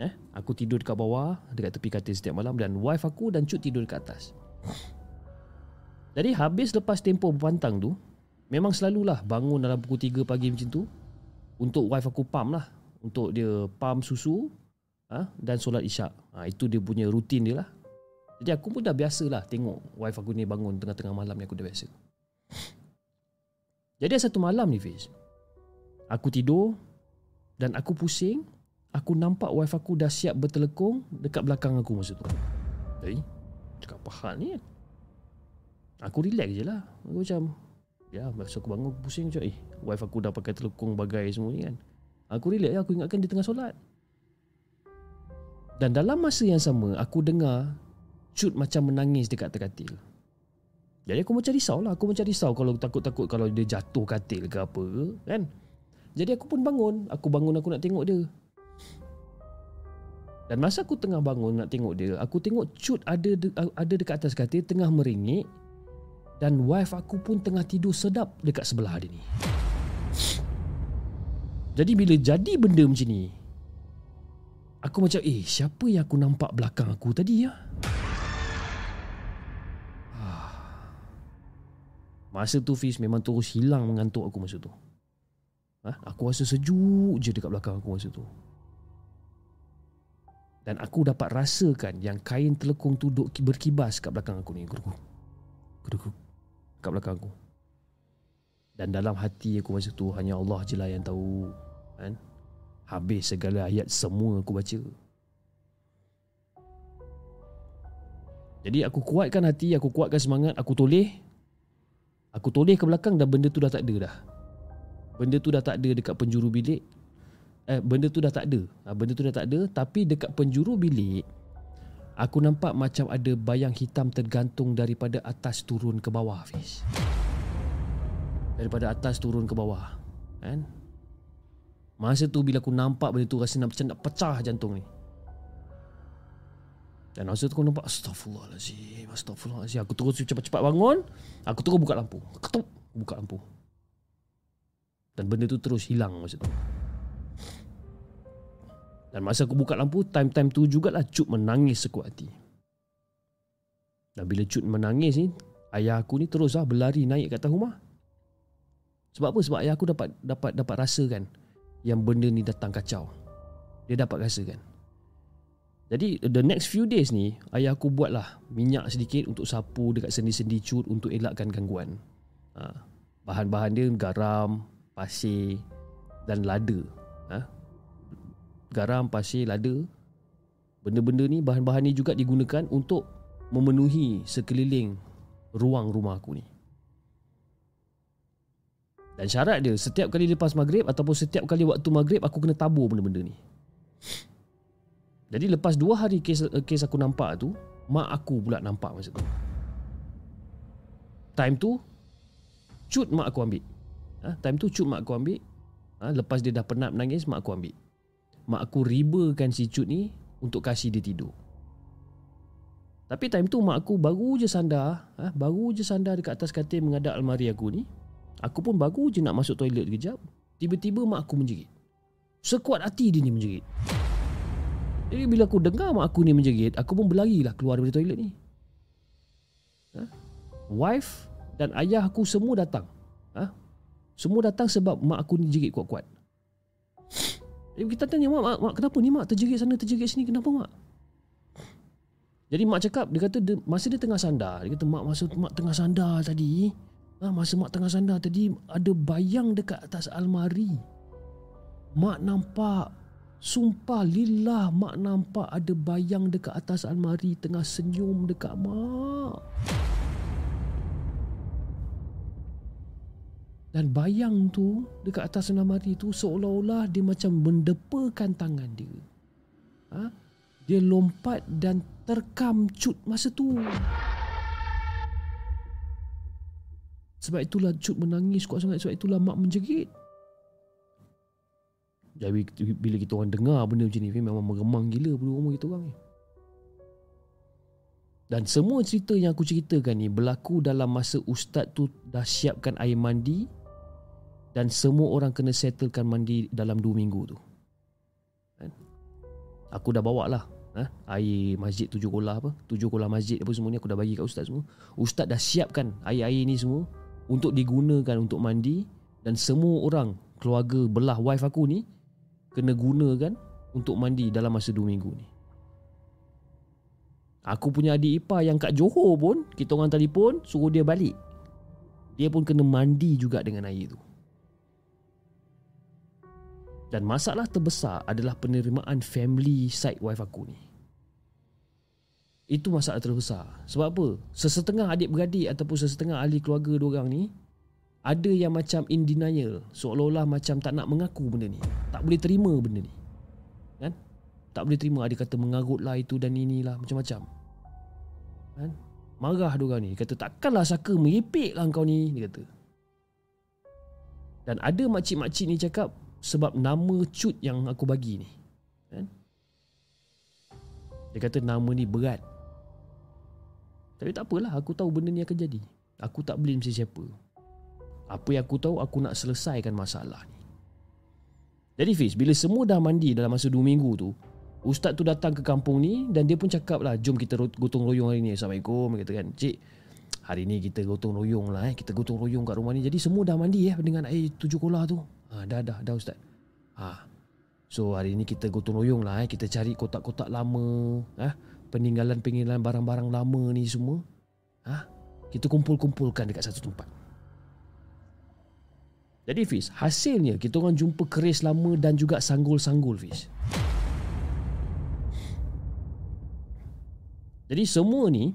eh? 0.00 0.12
Aku 0.32 0.56
tidur 0.56 0.80
dekat 0.80 0.96
bawah 0.96 1.36
dekat 1.52 1.76
tepi 1.76 1.88
katil 1.92 2.16
setiap 2.16 2.34
malam 2.40 2.56
Dan 2.56 2.80
wife 2.80 3.04
aku 3.04 3.28
dan 3.28 3.44
cut 3.44 3.60
tidur 3.60 3.84
dekat 3.84 4.02
atas. 4.08 4.32
Jadi 6.16 6.34
habis 6.34 6.74
lepas 6.74 6.98
tempoh 6.98 7.30
berpantang 7.30 7.78
tu 7.78 7.92
Memang 8.50 8.74
selalulah 8.74 9.22
bangun 9.22 9.62
dalam 9.62 9.78
pukul 9.78 10.10
3 10.10 10.26
pagi 10.26 10.50
macam 10.50 10.68
tu 10.72 10.82
Untuk 11.62 11.86
wife 11.86 12.08
aku 12.08 12.26
pump 12.26 12.58
lah. 12.58 12.66
Untuk 13.00 13.30
dia 13.30 13.68
pump 13.78 14.02
susu 14.02 14.50
ha, 15.12 15.28
Dan 15.38 15.56
solat 15.60 15.86
isyak. 15.86 16.10
Ha, 16.34 16.50
Itu 16.50 16.66
dia 16.66 16.82
punya 16.82 17.06
rutin 17.06 17.46
dia 17.46 17.62
lah. 17.62 17.68
Jadi 18.40 18.50
aku 18.56 18.72
pun 18.72 18.80
dah 18.82 18.96
biasa 18.96 19.28
lah 19.30 19.44
Tengok 19.46 20.00
wife 20.00 20.18
aku 20.18 20.34
ni 20.34 20.48
bangun 20.48 20.80
tengah-tengah 20.80 21.14
malam 21.14 21.36
ni 21.38 21.46
Aku 21.46 21.54
dah 21.54 21.64
biasa. 21.68 21.86
Jadi 24.02 24.12
satu 24.16 24.40
malam 24.42 24.66
ni 24.66 24.82
Fiz 24.82 25.06
Aku 26.10 26.26
tidur 26.32 26.74
Dan 27.54 27.78
aku 27.78 27.94
pusing 27.94 28.42
Aku 28.90 29.14
nampak 29.14 29.54
wife 29.54 29.70
aku 29.70 29.94
dah 29.94 30.10
siap 30.10 30.34
bertelekung 30.34 31.06
Dekat 31.14 31.46
belakang 31.46 31.78
aku 31.78 32.02
masa 32.02 32.18
tu. 32.18 32.26
Eh, 33.06 33.22
cakap 33.78 34.02
apa 34.02 34.10
hal 34.22 34.34
ni? 34.36 34.58
Aku 36.02 36.26
relax 36.26 36.48
je 36.50 36.62
lah. 36.66 36.82
Aku 37.06 37.22
macam 37.22 37.54
Ya 38.10 38.26
masa 38.34 38.58
aku 38.58 38.66
bangun 38.66 38.90
aku 38.90 39.06
pusing 39.06 39.30
macam 39.30 39.46
Eh 39.46 39.54
wife 39.86 40.02
aku 40.02 40.18
dah 40.18 40.34
pakai 40.34 40.52
telekung 40.58 40.98
bagai 40.98 41.30
semua 41.30 41.54
ni 41.54 41.62
kan. 41.70 41.78
Aku 42.34 42.50
relax 42.50 42.70
lah 42.74 42.82
Aku 42.82 42.90
ingatkan 42.98 43.22
dia 43.22 43.30
tengah 43.30 43.46
solat. 43.46 43.74
Dan 45.78 45.94
dalam 45.94 46.18
masa 46.18 46.42
yang 46.42 46.60
sama 46.60 46.98
Aku 46.98 47.22
dengar 47.22 47.70
Cut 48.34 48.58
macam 48.58 48.90
menangis 48.90 49.30
dekat 49.30 49.54
katil. 49.54 49.94
Jadi 51.06 51.22
aku 51.22 51.32
macam 51.34 51.52
risau 51.54 51.78
lah. 51.78 51.94
Aku 51.94 52.10
macam 52.10 52.26
risau 52.26 52.50
Kalau 52.58 52.74
takut-takut 52.74 53.26
Kalau 53.30 53.46
dia 53.46 53.78
jatuh 53.78 54.02
katil 54.02 54.50
ke 54.50 54.58
apa 54.58 54.84
Kan? 55.30 55.46
Jadi 56.18 56.34
aku 56.34 56.50
pun 56.50 56.66
bangun. 56.66 57.06
Aku 57.06 57.30
bangun 57.30 57.54
aku 57.54 57.70
nak 57.70 57.78
tengok 57.78 58.02
dia 58.02 58.26
dan 60.50 60.58
masa 60.58 60.82
aku 60.82 60.98
tengah 60.98 61.22
bangun 61.22 61.62
nak 61.62 61.70
tengok 61.70 61.94
dia, 61.94 62.18
aku 62.18 62.42
tengok 62.42 62.74
Cut 62.74 62.98
ada 63.06 63.38
de, 63.38 63.54
ada 63.54 63.94
dekat 63.94 64.18
atas 64.18 64.34
katil 64.34 64.66
tengah 64.66 64.90
meringik 64.90 65.46
dan 66.42 66.58
wife 66.66 66.90
aku 66.90 67.22
pun 67.22 67.38
tengah 67.38 67.62
tidur 67.62 67.94
sedap 67.94 68.34
dekat 68.42 68.66
sebelah 68.66 68.98
dia 68.98 69.14
ni. 69.14 69.22
Jadi 71.78 71.92
bila 71.94 72.18
jadi 72.18 72.58
benda 72.58 72.82
macam 72.82 73.06
ni, 73.06 73.30
aku 74.82 75.06
macam 75.06 75.22
eh 75.22 75.46
siapa 75.46 75.86
yang 75.86 76.02
aku 76.02 76.18
nampak 76.18 76.50
belakang 76.50 76.90
aku 76.90 77.14
tadi 77.14 77.46
ya? 77.46 77.54
Masa 82.34 82.58
tu 82.58 82.74
Fiz 82.74 82.98
memang 82.98 83.22
terus 83.22 83.54
hilang 83.54 83.86
mengantuk 83.86 84.26
aku 84.26 84.42
masa 84.42 84.58
tu. 84.58 84.70
Ha? 85.86 85.94
Aku 86.10 86.26
rasa 86.26 86.42
sejuk 86.42 87.22
je 87.22 87.30
dekat 87.30 87.54
belakang 87.54 87.78
aku 87.78 87.94
masa 87.94 88.10
tu. 88.10 88.26
Dan 90.70 90.78
aku 90.78 91.02
dapat 91.02 91.34
rasakan 91.34 91.98
yang 91.98 92.22
kain 92.22 92.54
telekung 92.54 92.94
tu 92.94 93.10
duk 93.10 93.26
berkibas 93.42 93.98
kat 93.98 94.14
belakang 94.14 94.38
aku 94.38 94.54
ni. 94.54 94.62
Guruk. 94.70 94.86
Guruk 95.82 96.14
kat 96.78 96.94
belakang 96.94 97.18
aku. 97.18 97.26
Dan 98.78 98.94
dalam 98.94 99.18
hati 99.18 99.58
aku 99.58 99.74
masa 99.74 99.90
tu 99.90 100.14
hanya 100.14 100.38
Allah 100.38 100.62
je 100.62 100.78
lah 100.78 100.86
yang 100.86 101.02
tahu. 101.02 101.50
Kan? 101.98 102.14
Habis 102.86 103.34
segala 103.34 103.66
ayat 103.66 103.90
semua 103.90 104.38
aku 104.38 104.54
baca. 104.54 104.78
Jadi 108.62 108.86
aku 108.86 109.02
kuatkan 109.02 109.42
hati, 109.50 109.74
aku 109.74 109.90
kuatkan 109.90 110.22
semangat, 110.22 110.54
aku 110.54 110.78
toleh. 110.78 111.18
Aku 112.30 112.54
toleh 112.54 112.78
ke 112.78 112.86
belakang 112.86 113.18
dan 113.18 113.26
benda 113.26 113.50
tu 113.50 113.58
dah 113.58 113.74
tak 113.74 113.82
ada 113.82 114.06
dah. 114.06 114.14
benda 115.18 115.42
tu 115.42 115.50
dah 115.50 115.66
tak 115.66 115.82
ada 115.82 115.98
dekat 115.98 116.14
penjuru 116.14 116.46
bilik 116.46 116.99
eh 117.70 117.78
benda 117.78 118.10
tu 118.10 118.18
dah 118.18 118.34
tak 118.34 118.50
ada. 118.50 118.66
Ha, 118.84 118.90
benda 118.98 119.14
tu 119.14 119.22
dah 119.22 119.30
tak 119.30 119.46
ada 119.46 119.70
tapi 119.70 120.02
dekat 120.02 120.34
penjuru 120.34 120.74
bilik 120.74 121.22
aku 122.18 122.42
nampak 122.42 122.74
macam 122.74 123.06
ada 123.08 123.32
bayang 123.38 123.72
hitam 123.72 124.10
tergantung 124.10 124.74
daripada 124.74 125.22
atas 125.22 125.62
turun 125.64 126.02
ke 126.02 126.12
bawah 126.12 126.42
Fiz 126.44 126.84
daripada 128.60 128.92
atas 128.92 129.16
turun 129.16 129.48
ke 129.48 129.56
bawah 129.56 129.96
kan? 130.44 130.66
Masa 132.00 132.28
tu 132.28 132.40
bila 132.40 132.60
aku 132.60 132.72
nampak 132.72 133.12
benda 133.12 133.28
tu 133.28 133.36
rasa 133.36 133.60
nak, 133.60 133.76
macam 133.76 133.92
nak 133.92 134.00
pecah 134.00 134.36
jantung 134.40 134.72
ni. 134.72 134.84
Dan 137.12 137.28
masa 137.28 137.44
tu 137.44 137.52
aku 137.52 137.66
nampak 137.66 137.84
Astaghfirullahaladzim 137.84 139.10
Astaghfirullahaladzim 139.10 139.82
Aku 139.82 139.98
terus 139.98 140.22
cepat-cepat 140.22 140.62
bangun 140.62 141.02
Aku 141.42 141.60
terus 141.66 141.82
buka 141.82 141.98
lampu. 141.98 142.22
Ketuk 142.38 142.70
Buka 142.94 143.18
lampu. 143.18 143.34
Dan 145.18 145.26
benda 145.26 145.50
tu 145.50 145.58
terus 145.58 145.90
hilang 145.90 146.22
masa 146.22 146.38
tu 146.38 146.46
Dan 149.10 149.26
masa 149.26 149.44
aku 149.44 149.58
buka 149.58 149.74
lampu 149.74 150.06
Time-time 150.06 150.50
tu 150.54 150.70
jugalah 150.70 151.02
Cut 151.06 151.26
menangis 151.26 151.86
sekuat 151.86 152.14
hati 152.14 152.30
Dan 154.14 154.24
bila 154.26 154.46
Cut 154.46 154.62
menangis 154.62 155.18
ni 155.18 155.34
Ayah 155.70 156.02
aku 156.02 156.18
ni 156.18 156.26
terus 156.26 156.58
lah 156.58 156.66
berlari 156.66 157.06
naik 157.06 157.30
ke 157.30 157.36
atas 157.38 157.50
rumah 157.50 157.78
Sebab 159.14 159.34
apa? 159.34 159.40
Sebab 159.42 159.58
ayah 159.62 159.74
aku 159.74 159.86
dapat 159.90 160.14
dapat 160.22 160.54
dapat 160.54 160.74
rasakan 160.78 161.26
Yang 161.82 162.00
benda 162.02 162.28
ni 162.30 162.42
datang 162.42 162.70
kacau 162.70 163.10
Dia 163.90 163.98
dapat 163.98 164.26
rasakan 164.26 164.70
jadi 165.90 166.22
the 166.22 166.38
next 166.46 166.70
few 166.70 166.86
days 166.86 167.10
ni 167.10 167.34
Ayah 167.50 167.74
aku 167.74 167.90
buatlah 167.90 168.38
minyak 168.46 168.86
sedikit 168.94 169.26
Untuk 169.26 169.42
sapu 169.42 169.90
dekat 169.90 170.14
sendi-sendi 170.14 170.62
cut 170.62 170.86
Untuk 170.86 171.10
elakkan 171.10 171.50
gangguan 171.50 171.98
ha. 172.54 172.70
Bahan-bahan 173.26 173.74
dia 173.74 173.90
garam 173.98 174.62
Pasir 174.94 175.58
Dan 176.30 176.46
lada. 176.46 176.99
Garam, 178.70 179.10
pasir, 179.10 179.50
lada. 179.50 179.82
Benda-benda 180.80 181.28
ni 181.28 181.44
Bahan-bahan 181.44 181.84
ni 181.84 181.92
juga 181.92 182.16
digunakan 182.16 182.64
Untuk 182.72 183.04
memenuhi 183.52 184.24
sekeliling 184.24 184.96
Ruang 185.52 185.90
rumah 185.92 186.16
aku 186.16 186.38
ni. 186.38 186.44
Dan 189.18 189.26
syarat 189.28 189.60
dia 189.60 189.76
Setiap 189.76 190.08
kali 190.08 190.30
lepas 190.30 190.56
maghrib 190.56 190.88
Ataupun 190.88 191.12
setiap 191.12 191.44
kali 191.44 191.66
waktu 191.66 191.88
maghrib 191.92 192.22
Aku 192.24 192.40
kena 192.40 192.56
tabur 192.56 192.88
benda-benda 192.88 193.26
ni. 193.26 193.34
Jadi 195.30 195.46
lepas 195.46 195.78
dua 195.78 195.94
hari 195.94 196.18
kes, 196.18 196.48
kes 196.64 196.86
aku 196.86 196.96
nampak 196.96 197.42
tu 197.42 197.52
Mak 197.90 198.08
aku 198.22 198.38
pula 198.38 198.62
nampak 198.62 198.94
masa 198.94 199.10
tu. 199.10 199.22
Time 201.34 201.58
tu 201.58 201.76
Cut 202.90 203.06
mak 203.14 203.30
aku 203.30 203.46
ambil. 203.46 203.62
Ha? 204.26 204.34
Time 204.42 204.58
tu 204.58 204.66
cut 204.66 204.82
mak 204.82 205.06
aku 205.06 205.14
ambil. 205.14 205.38
Ha? 206.02 206.10
Lepas 206.10 206.42
dia 206.42 206.50
dah 206.50 206.66
penat 206.66 206.90
menangis 206.90 207.26
Mak 207.26 207.42
aku 207.42 207.54
ambil 207.54 207.74
Mak 208.50 208.66
aku 208.66 208.82
ribakan 208.82 209.54
si 209.54 209.70
cut 209.70 209.86
ni 209.86 210.10
Untuk 210.42 210.66
kasih 210.66 210.90
dia 210.90 210.98
tidur 210.98 211.30
Tapi 213.06 213.30
time 213.30 213.46
tu 213.46 213.62
mak 213.62 213.86
aku 213.86 213.94
baru 213.94 214.34
je 214.42 214.50
sandar 214.50 215.06
ha? 215.14 215.30
Baru 215.30 215.70
je 215.70 215.86
sandar 215.86 216.18
dekat 216.18 216.34
atas 216.34 216.50
katil 216.50 216.82
Mengadap 216.82 217.14
almari 217.14 217.46
aku 217.46 217.70
ni 217.70 217.86
Aku 218.42 218.58
pun 218.58 218.74
baru 218.74 219.06
je 219.14 219.22
nak 219.22 219.38
masuk 219.38 219.54
toilet 219.54 219.86
kejap 219.86 220.18
Tiba-tiba 220.58 221.06
mak 221.06 221.30
aku 221.30 221.38
menjerit 221.38 221.70
Sekuat 222.42 222.82
hati 222.82 223.14
dia 223.14 223.22
ni 223.22 223.30
menjerit 223.30 223.62
jadi 225.10 225.26
bila 225.26 225.42
aku 225.50 225.58
dengar 225.58 225.90
mak 225.90 226.14
aku 226.14 226.22
ni 226.22 226.30
menjerit 226.30 226.78
Aku 226.78 226.94
pun 226.94 227.10
berlari 227.10 227.42
lah 227.42 227.50
keluar 227.58 227.82
dari 227.82 227.90
toilet 227.90 228.14
ni 228.14 228.30
ha? 229.98 230.06
Wife 230.70 231.26
dan 231.58 231.74
ayah 231.74 232.06
aku 232.06 232.22
semua 232.22 232.54
datang 232.54 232.86
ha? 233.34 233.50
Semua 234.14 234.46
datang 234.46 234.70
sebab 234.70 235.02
mak 235.02 235.26
aku 235.26 235.34
ni 235.42 235.50
jerit 235.50 235.74
kuat-kuat 235.74 236.06
kita 237.86 238.04
tanya 238.04 238.28
mak, 238.28 238.42
mak, 238.42 238.58
mak 238.60 238.74
kenapa 238.76 238.96
ni 239.00 239.08
mak 239.08 239.24
terjerit 239.30 239.56
sana 239.60 239.78
terjerit 239.78 240.08
sini 240.10 240.28
Kenapa 240.28 240.48
mak? 240.50 240.68
Jadi 242.50 242.62
mak 242.66 242.80
cakap 242.82 243.06
dia 243.14 243.20
kata 243.22 243.38
dia, 243.38 243.54
masa 243.62 243.86
dia 243.86 244.00
tengah 244.00 244.18
sandar 244.18 244.66
Dia 244.66 244.74
kata 244.74 244.84
mak 244.84 245.02
masa 245.06 245.24
mak 245.38 245.52
tengah 245.54 245.74
sandar 245.76 246.18
tadi 246.26 246.66
ha, 247.22 247.30
Masa 247.30 247.54
mak 247.54 247.70
tengah 247.70 247.90
sandar 247.92 248.18
tadi 248.18 248.50
Ada 248.66 248.90
bayang 248.90 249.54
dekat 249.54 249.80
atas 249.86 250.10
almari 250.10 250.74
Mak 251.94 252.18
nampak 252.20 253.00
Sumpah 253.40 254.04
lillah 254.04 254.68
mak 254.68 255.00
nampak 255.00 255.48
ada 255.48 255.72
bayang 255.72 256.28
dekat 256.28 256.52
atas 256.52 256.84
almari 256.84 257.40
tengah 257.40 257.64
senyum 257.64 258.28
dekat 258.28 258.52
mak. 258.52 259.40
Dan 263.70 263.94
bayang 263.94 264.50
tu 264.50 264.82
dekat 265.06 265.30
atas 265.30 265.54
almari 265.54 265.94
tu 265.94 266.10
seolah-olah 266.10 266.90
dia 266.90 267.06
macam 267.06 267.38
mendepakan 267.38 268.34
tangan 268.34 268.70
dia. 268.74 268.98
Ha? 269.94 270.10
Dia 270.66 270.82
lompat 270.82 271.46
dan 271.46 271.82
terkam 272.02 272.66
cut 272.74 272.98
masa 273.06 273.30
tu. 273.30 273.54
Sebab 277.22 277.46
itulah 277.46 277.70
cut 277.78 277.94
menangis 277.94 278.42
kuat 278.50 278.66
sangat. 278.66 278.82
Sebab 278.82 278.94
itulah 278.98 279.22
mak 279.22 279.38
menjerit. 279.38 279.86
Jadi 282.18 282.74
bila 282.74 282.98
kita 282.98 283.14
orang 283.14 283.30
dengar 283.30 283.62
benda 283.70 283.86
macam 283.86 284.02
ni 284.02 284.10
memang 284.10 284.44
meremang 284.44 284.84
gila 284.90 285.14
bulu 285.14 285.30
rumah 285.38 285.52
kita 285.54 285.66
orang 285.70 285.84
ni. 285.88 285.94
Dan 288.30 288.46
semua 288.46 288.82
cerita 288.86 289.18
yang 289.18 289.34
aku 289.34 289.42
ceritakan 289.42 289.94
ni 289.98 290.06
berlaku 290.06 290.62
dalam 290.62 290.86
masa 290.90 291.18
ustaz 291.26 291.66
tu 291.74 291.90
dah 292.06 292.22
siapkan 292.22 292.78
air 292.78 292.94
mandi 292.94 293.59
dan 294.50 294.66
semua 294.66 295.14
orang 295.14 295.30
kena 295.30 295.54
settlekan 295.54 296.06
mandi 296.06 296.50
dalam 296.50 296.78
2 296.82 296.90
minggu 296.90 297.20
tu. 297.30 297.36
Kan? 298.58 298.70
Aku 299.70 299.94
dah 299.94 300.02
bawa 300.02 300.26
lah 300.26 300.42
ha? 300.74 300.84
air 301.18 301.54
masjid 301.58 301.86
tujuh 301.86 302.10
kolah 302.10 302.38
apa 302.38 302.50
tujuh 302.66 302.90
kolah 302.90 303.06
masjid 303.06 303.38
apa 303.38 303.50
semua 303.54 303.70
ni 303.70 303.78
aku 303.78 303.90
dah 303.90 303.98
bagi 303.98 304.18
kat 304.18 304.26
ustaz 304.26 304.50
semua. 304.50 304.66
Ustaz 304.98 305.26
dah 305.30 305.38
siapkan 305.38 305.94
air-air 306.02 306.42
ni 306.46 306.58
semua 306.58 306.86
untuk 307.30 307.54
digunakan 307.54 308.18
untuk 308.18 308.42
mandi 308.42 308.82
dan 309.22 309.38
semua 309.38 309.86
orang 309.86 310.18
keluarga 310.42 310.88
belah 310.90 311.18
wife 311.20 311.46
aku 311.46 311.70
ni 311.70 311.86
kena 312.50 312.74
gunakan 312.74 313.38
untuk 313.70 313.94
mandi 313.94 314.34
dalam 314.34 314.50
masa 314.50 314.74
2 314.74 314.82
minggu 314.82 315.10
ni. 315.14 315.26
Aku 317.40 317.72
punya 317.72 317.96
adik 317.96 318.20
ipar 318.20 318.44
yang 318.44 318.60
kat 318.60 318.76
Johor 318.76 319.16
pun, 319.16 319.48
kita 319.56 319.72
orang 319.72 319.88
telefon 319.88 320.44
suruh 320.44 320.68
dia 320.68 320.84
balik. 320.84 321.16
Dia 322.20 322.28
pun 322.28 322.44
kena 322.44 322.60
mandi 322.60 323.16
juga 323.16 323.40
dengan 323.40 323.64
air 323.64 323.88
tu. 323.88 323.96
Dan 326.90 327.06
masalah 327.06 327.46
terbesar 327.46 328.02
adalah 328.04 328.34
penerimaan 328.34 328.98
family 328.98 329.70
side 329.70 330.02
wife 330.02 330.18
aku 330.18 330.50
ni. 330.50 330.58
Itu 332.50 332.74
masalah 332.74 332.98
terbesar. 332.98 333.46
Sebab 333.70 333.86
apa? 333.94 334.06
Sesetengah 334.34 334.90
adik-beradik 334.90 335.46
ataupun 335.54 335.78
sesetengah 335.78 336.18
ahli 336.18 336.42
keluarga 336.42 336.74
diorang 336.74 337.06
ni 337.06 337.30
ada 338.02 338.32
yang 338.32 338.50
macam 338.50 338.82
in 338.90 339.06
denial 339.06 339.62
seolah-olah 339.70 340.26
macam 340.26 340.58
tak 340.58 340.74
nak 340.74 340.90
mengaku 340.90 341.30
benda 341.30 341.46
ni. 341.46 341.60
Tak 341.94 342.02
boleh 342.02 342.18
terima 342.18 342.50
benda 342.58 342.82
ni. 342.82 342.92
Kan? 343.78 343.94
Tak 344.50 344.66
boleh 344.66 344.78
terima. 344.80 345.06
Ada 345.06 345.14
kata 345.14 345.38
mengarut 345.38 345.78
lah 345.78 345.94
itu 345.94 346.18
dan 346.18 346.34
inilah 346.34 346.74
macam-macam. 346.74 347.22
Kan? 348.58 348.70
Marah 349.20 349.52
dia 349.54 349.64
orang 349.68 349.80
ni. 349.84 349.90
Kata 349.94 350.18
takkanlah 350.18 350.66
saka 350.66 350.96
meripik 350.96 351.54
lah 351.54 351.68
kau 351.70 351.86
ni 351.86 352.10
dia 352.10 352.26
kata. 352.26 352.42
Dan 354.48 354.56
ada 354.58 354.84
makcik-makcik 354.90 355.46
ni 355.46 355.54
cakap 355.60 355.92
sebab 356.20 356.56
nama 356.56 357.04
cut 357.08 357.36
yang 357.40 357.66
aku 357.66 357.84
bagi 357.88 358.20
ni 358.20 358.28
kan 358.92 359.04
dia 361.10 361.18
kata 361.18 361.42
nama 361.42 361.70
ni 361.72 361.88
berat 361.88 362.20
tapi 363.96 364.14
tak 364.14 364.28
apalah 364.28 364.54
aku 364.56 364.72
tahu 364.72 364.88
benda 364.88 365.10
ni 365.12 365.24
akan 365.24 365.36
jadi 365.36 365.60
aku 366.00 366.24
tak 366.24 366.40
blame 366.40 366.62
siapa 366.64 367.04
apa 368.10 368.28
yang 368.34 368.42
aku 368.42 368.58
tahu 368.58 368.82
aku 368.82 368.98
nak 368.98 369.14
selesaikan 369.14 369.70
masalah 369.70 370.26
ni. 370.26 370.34
Jadi 371.78 371.92
Fiz, 371.96 372.12
bila 372.18 372.34
semua 372.34 372.66
dah 372.66 372.76
mandi 372.82 373.14
dalam 373.16 373.32
masa 373.32 373.48
2 373.48 373.56
minggu 373.62 373.90
tu, 373.96 374.10
ustaz 374.66 374.92
tu 374.92 375.06
datang 375.06 375.32
ke 375.32 375.40
kampung 375.40 375.80
ni 375.80 376.10
dan 376.10 376.26
dia 376.28 376.36
pun 376.36 376.50
cakap 376.50 376.82
lah, 376.82 376.98
jom 376.98 377.16
kita 377.16 377.38
gotong 377.38 377.86
royong 377.88 378.12
hari 378.12 378.20
ni. 378.20 378.36
Assalamualaikum, 378.36 379.00
kata 379.00 379.12
kan. 379.16 379.26
Cik, 379.32 379.56
hari 380.26 380.44
ni 380.44 380.60
kita 380.60 380.84
gotong 380.84 381.16
royong 381.16 381.54
lah 381.54 381.70
eh. 381.70 381.74
Kita 381.78 381.96
gotong 381.96 382.20
royong 382.20 382.44
kat 382.44 382.58
rumah 382.58 382.76
ni. 382.76 382.84
Jadi 382.84 382.98
semua 383.00 383.24
dah 383.24 383.38
mandi 383.38 383.70
eh 383.70 383.78
dengan 383.80 384.04
air 384.10 384.28
tujuh 384.36 384.60
kolah 384.60 384.84
tu. 384.84 385.00
Ha, 385.30 385.46
dah, 385.46 385.62
dah, 385.62 385.78
dah 385.82 385.94
ustaz. 385.94 386.18
Ha. 386.78 387.06
So 387.70 387.94
hari 387.94 388.18
ni 388.18 388.26
kita 388.26 388.50
gotong 388.50 388.82
royong 388.82 389.06
lah 389.06 389.22
eh. 389.22 389.28
Kita 389.30 389.46
cari 389.46 389.78
kotak-kotak 389.78 390.26
lama. 390.26 390.98
Eh. 391.22 391.32
Peninggalan-peninggalan 391.70 392.58
barang-barang 392.58 393.08
lama 393.14 393.42
ni 393.54 393.62
semua. 393.66 394.02
Ha. 394.66 394.86
Kita 395.30 395.46
kumpul-kumpulkan 395.46 396.26
dekat 396.26 396.50
satu 396.50 396.70
tempat. 396.70 396.88
Jadi 399.30 399.46
Fiz, 399.46 399.70
hasilnya 399.70 400.34
kita 400.42 400.58
orang 400.58 400.74
jumpa 400.74 401.06
keris 401.06 401.46
lama 401.46 401.78
dan 401.78 401.94
juga 401.94 402.18
sanggul-sanggul 402.18 402.98
Fiz. 402.98 403.30
Jadi 407.46 407.62
semua 407.66 408.10
ni 408.10 408.34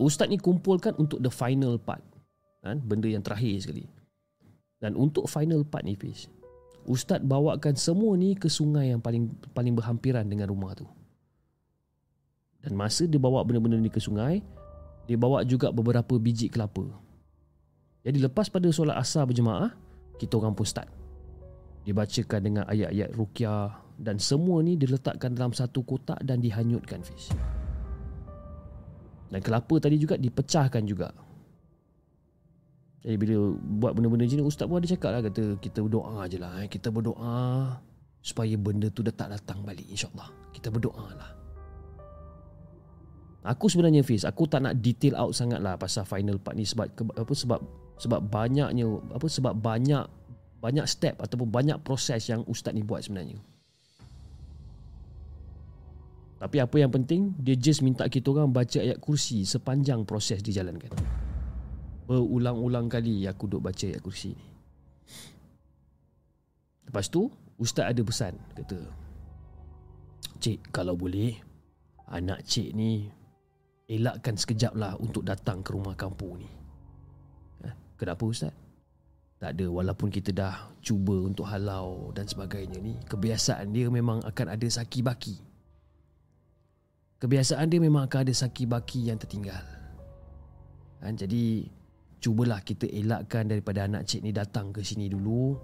Ustaz 0.00 0.32
ni 0.32 0.40
kumpulkan 0.40 0.96
untuk 0.96 1.20
the 1.20 1.28
final 1.28 1.76
part. 1.76 2.00
Kan? 2.64 2.80
Benda 2.84 3.08
yang 3.08 3.24
terakhir 3.24 3.60
sekali. 3.60 3.84
Dan 4.80 4.96
untuk 4.96 5.28
final 5.28 5.60
part 5.68 5.84
ni 5.84 5.92
Fiz 5.94 6.26
Ustaz 6.88 7.20
bawakan 7.20 7.76
semua 7.76 8.16
ni 8.16 8.32
ke 8.32 8.48
sungai 8.48 8.90
yang 8.96 9.04
paling 9.04 9.28
paling 9.52 9.76
berhampiran 9.76 10.24
dengan 10.24 10.48
rumah 10.48 10.72
tu? 10.72 10.88
Dan 12.64 12.72
masa 12.76 13.04
dia 13.04 13.20
bawa 13.20 13.44
benda-benda 13.44 13.76
ni 13.76 13.92
ke 13.92 14.00
sungai 14.00 14.40
Dia 15.04 15.16
bawa 15.16 15.44
juga 15.44 15.72
beberapa 15.72 16.16
biji 16.16 16.48
kelapa. 16.48 16.84
Jadi 18.04 18.20
lepas 18.20 18.48
pada 18.48 18.68
solat 18.72 18.96
asar 18.96 19.28
berjemaah 19.28 19.72
Kita 20.16 20.40
orang 20.40 20.56
pun 20.56 20.64
start. 20.64 20.88
Dibacakan 21.84 22.40
dengan 22.40 22.64
ayat-ayat 22.68 23.16
rukyah 23.16 23.80
Dan 24.00 24.16
semua 24.20 24.60
ni 24.64 24.76
diletakkan 24.76 25.36
dalam 25.36 25.52
satu 25.52 25.84
kotak 25.84 26.20
dan 26.24 26.40
dihanyutkan 26.40 27.04
Fiz. 27.04 27.32
Dan 29.30 29.40
kelapa 29.44 29.76
tadi 29.78 29.96
juga 30.00 30.16
dipecahkan 30.16 30.84
juga 30.84 31.12
jadi 33.00 33.16
bila 33.16 33.56
buat 33.56 33.96
benda-benda 33.96 34.28
ni 34.28 34.44
Ustaz 34.44 34.68
pun 34.68 34.76
ada 34.76 34.84
cakap 34.84 35.10
lah 35.16 35.24
Kata 35.24 35.56
kita 35.56 35.80
berdoa 35.80 36.20
je 36.28 36.36
lah 36.36 36.52
eh. 36.60 36.68
Kita 36.68 36.92
berdoa 36.92 37.80
Supaya 38.20 38.52
benda 38.60 38.92
tu 38.92 39.00
dah 39.00 39.14
tak 39.16 39.32
datang 39.32 39.64
balik 39.64 39.88
InsyaAllah 39.88 40.28
Kita 40.52 40.68
berdoa 40.68 41.08
lah 41.16 41.30
Aku 43.48 43.72
sebenarnya 43.72 44.04
Fiz 44.04 44.28
Aku 44.28 44.44
tak 44.44 44.60
nak 44.60 44.84
detail 44.84 45.16
out 45.16 45.32
sangat 45.32 45.64
lah 45.64 45.80
Pasal 45.80 46.04
final 46.04 46.36
part 46.36 46.60
ni 46.60 46.68
Sebab 46.68 46.92
apa 47.16 47.32
sebab 47.32 47.60
sebab 48.00 48.32
banyaknya 48.32 48.88
apa 49.12 49.28
sebab 49.28 49.52
banyak 49.60 50.08
banyak 50.60 50.88
step 50.88 51.20
ataupun 51.20 51.52
banyak 51.52 51.76
proses 51.84 52.24
yang 52.32 52.40
ustaz 52.48 52.72
ni 52.72 52.80
buat 52.80 53.04
sebenarnya. 53.04 53.36
Tapi 56.40 56.56
apa 56.56 56.76
yang 56.80 56.88
penting 56.88 57.36
dia 57.36 57.52
just 57.52 57.84
minta 57.84 58.08
kita 58.08 58.32
orang 58.32 58.48
baca 58.48 58.80
ayat 58.80 58.96
kursi 58.96 59.44
sepanjang 59.44 60.08
proses 60.08 60.40
dijalankan 60.40 60.88
berulang-ulang 62.10 62.90
kali 62.90 63.22
aku 63.30 63.46
duk 63.46 63.62
baca 63.62 63.86
ayat 63.86 64.02
kursi 64.02 64.34
ni. 64.34 64.46
Lepas 66.90 67.06
tu, 67.06 67.30
ustaz 67.54 67.86
ada 67.86 68.02
pesan 68.02 68.34
kata, 68.58 68.82
"Cik, 70.42 70.74
kalau 70.74 70.98
boleh 70.98 71.38
anak 72.10 72.42
cik 72.42 72.74
ni 72.74 73.06
elakkan 73.86 74.34
sekejap 74.34 74.74
lah 74.74 74.98
untuk 74.98 75.22
datang 75.22 75.62
ke 75.62 75.70
rumah 75.70 75.94
kampung 75.94 76.42
ni." 76.42 76.50
Eh, 77.62 77.74
kenapa 77.94 78.26
ustaz? 78.26 78.50
Tak 79.38 79.54
ada 79.54 79.70
walaupun 79.70 80.10
kita 80.10 80.34
dah 80.34 80.74
cuba 80.82 81.14
untuk 81.14 81.46
halau 81.46 82.10
dan 82.10 82.26
sebagainya 82.26 82.82
ni, 82.82 82.98
kebiasaan 83.06 83.70
dia 83.70 83.86
memang 83.86 84.18
akan 84.26 84.46
ada 84.50 84.66
saki 84.66 85.06
baki. 85.06 85.38
Kebiasaan 87.22 87.70
dia 87.70 87.78
memang 87.78 88.10
akan 88.10 88.26
ada 88.26 88.34
saki 88.34 88.66
baki 88.66 89.14
yang 89.14 89.16
tertinggal. 89.16 89.62
Ha, 91.00 91.08
jadi 91.14 91.70
cubalah 92.20 92.60
kita 92.60 92.84
elakkan 92.86 93.48
daripada 93.48 93.88
anak 93.88 94.04
cik 94.04 94.20
ni 94.20 94.30
datang 94.30 94.70
ke 94.70 94.84
sini 94.84 95.08
dulu. 95.08 95.56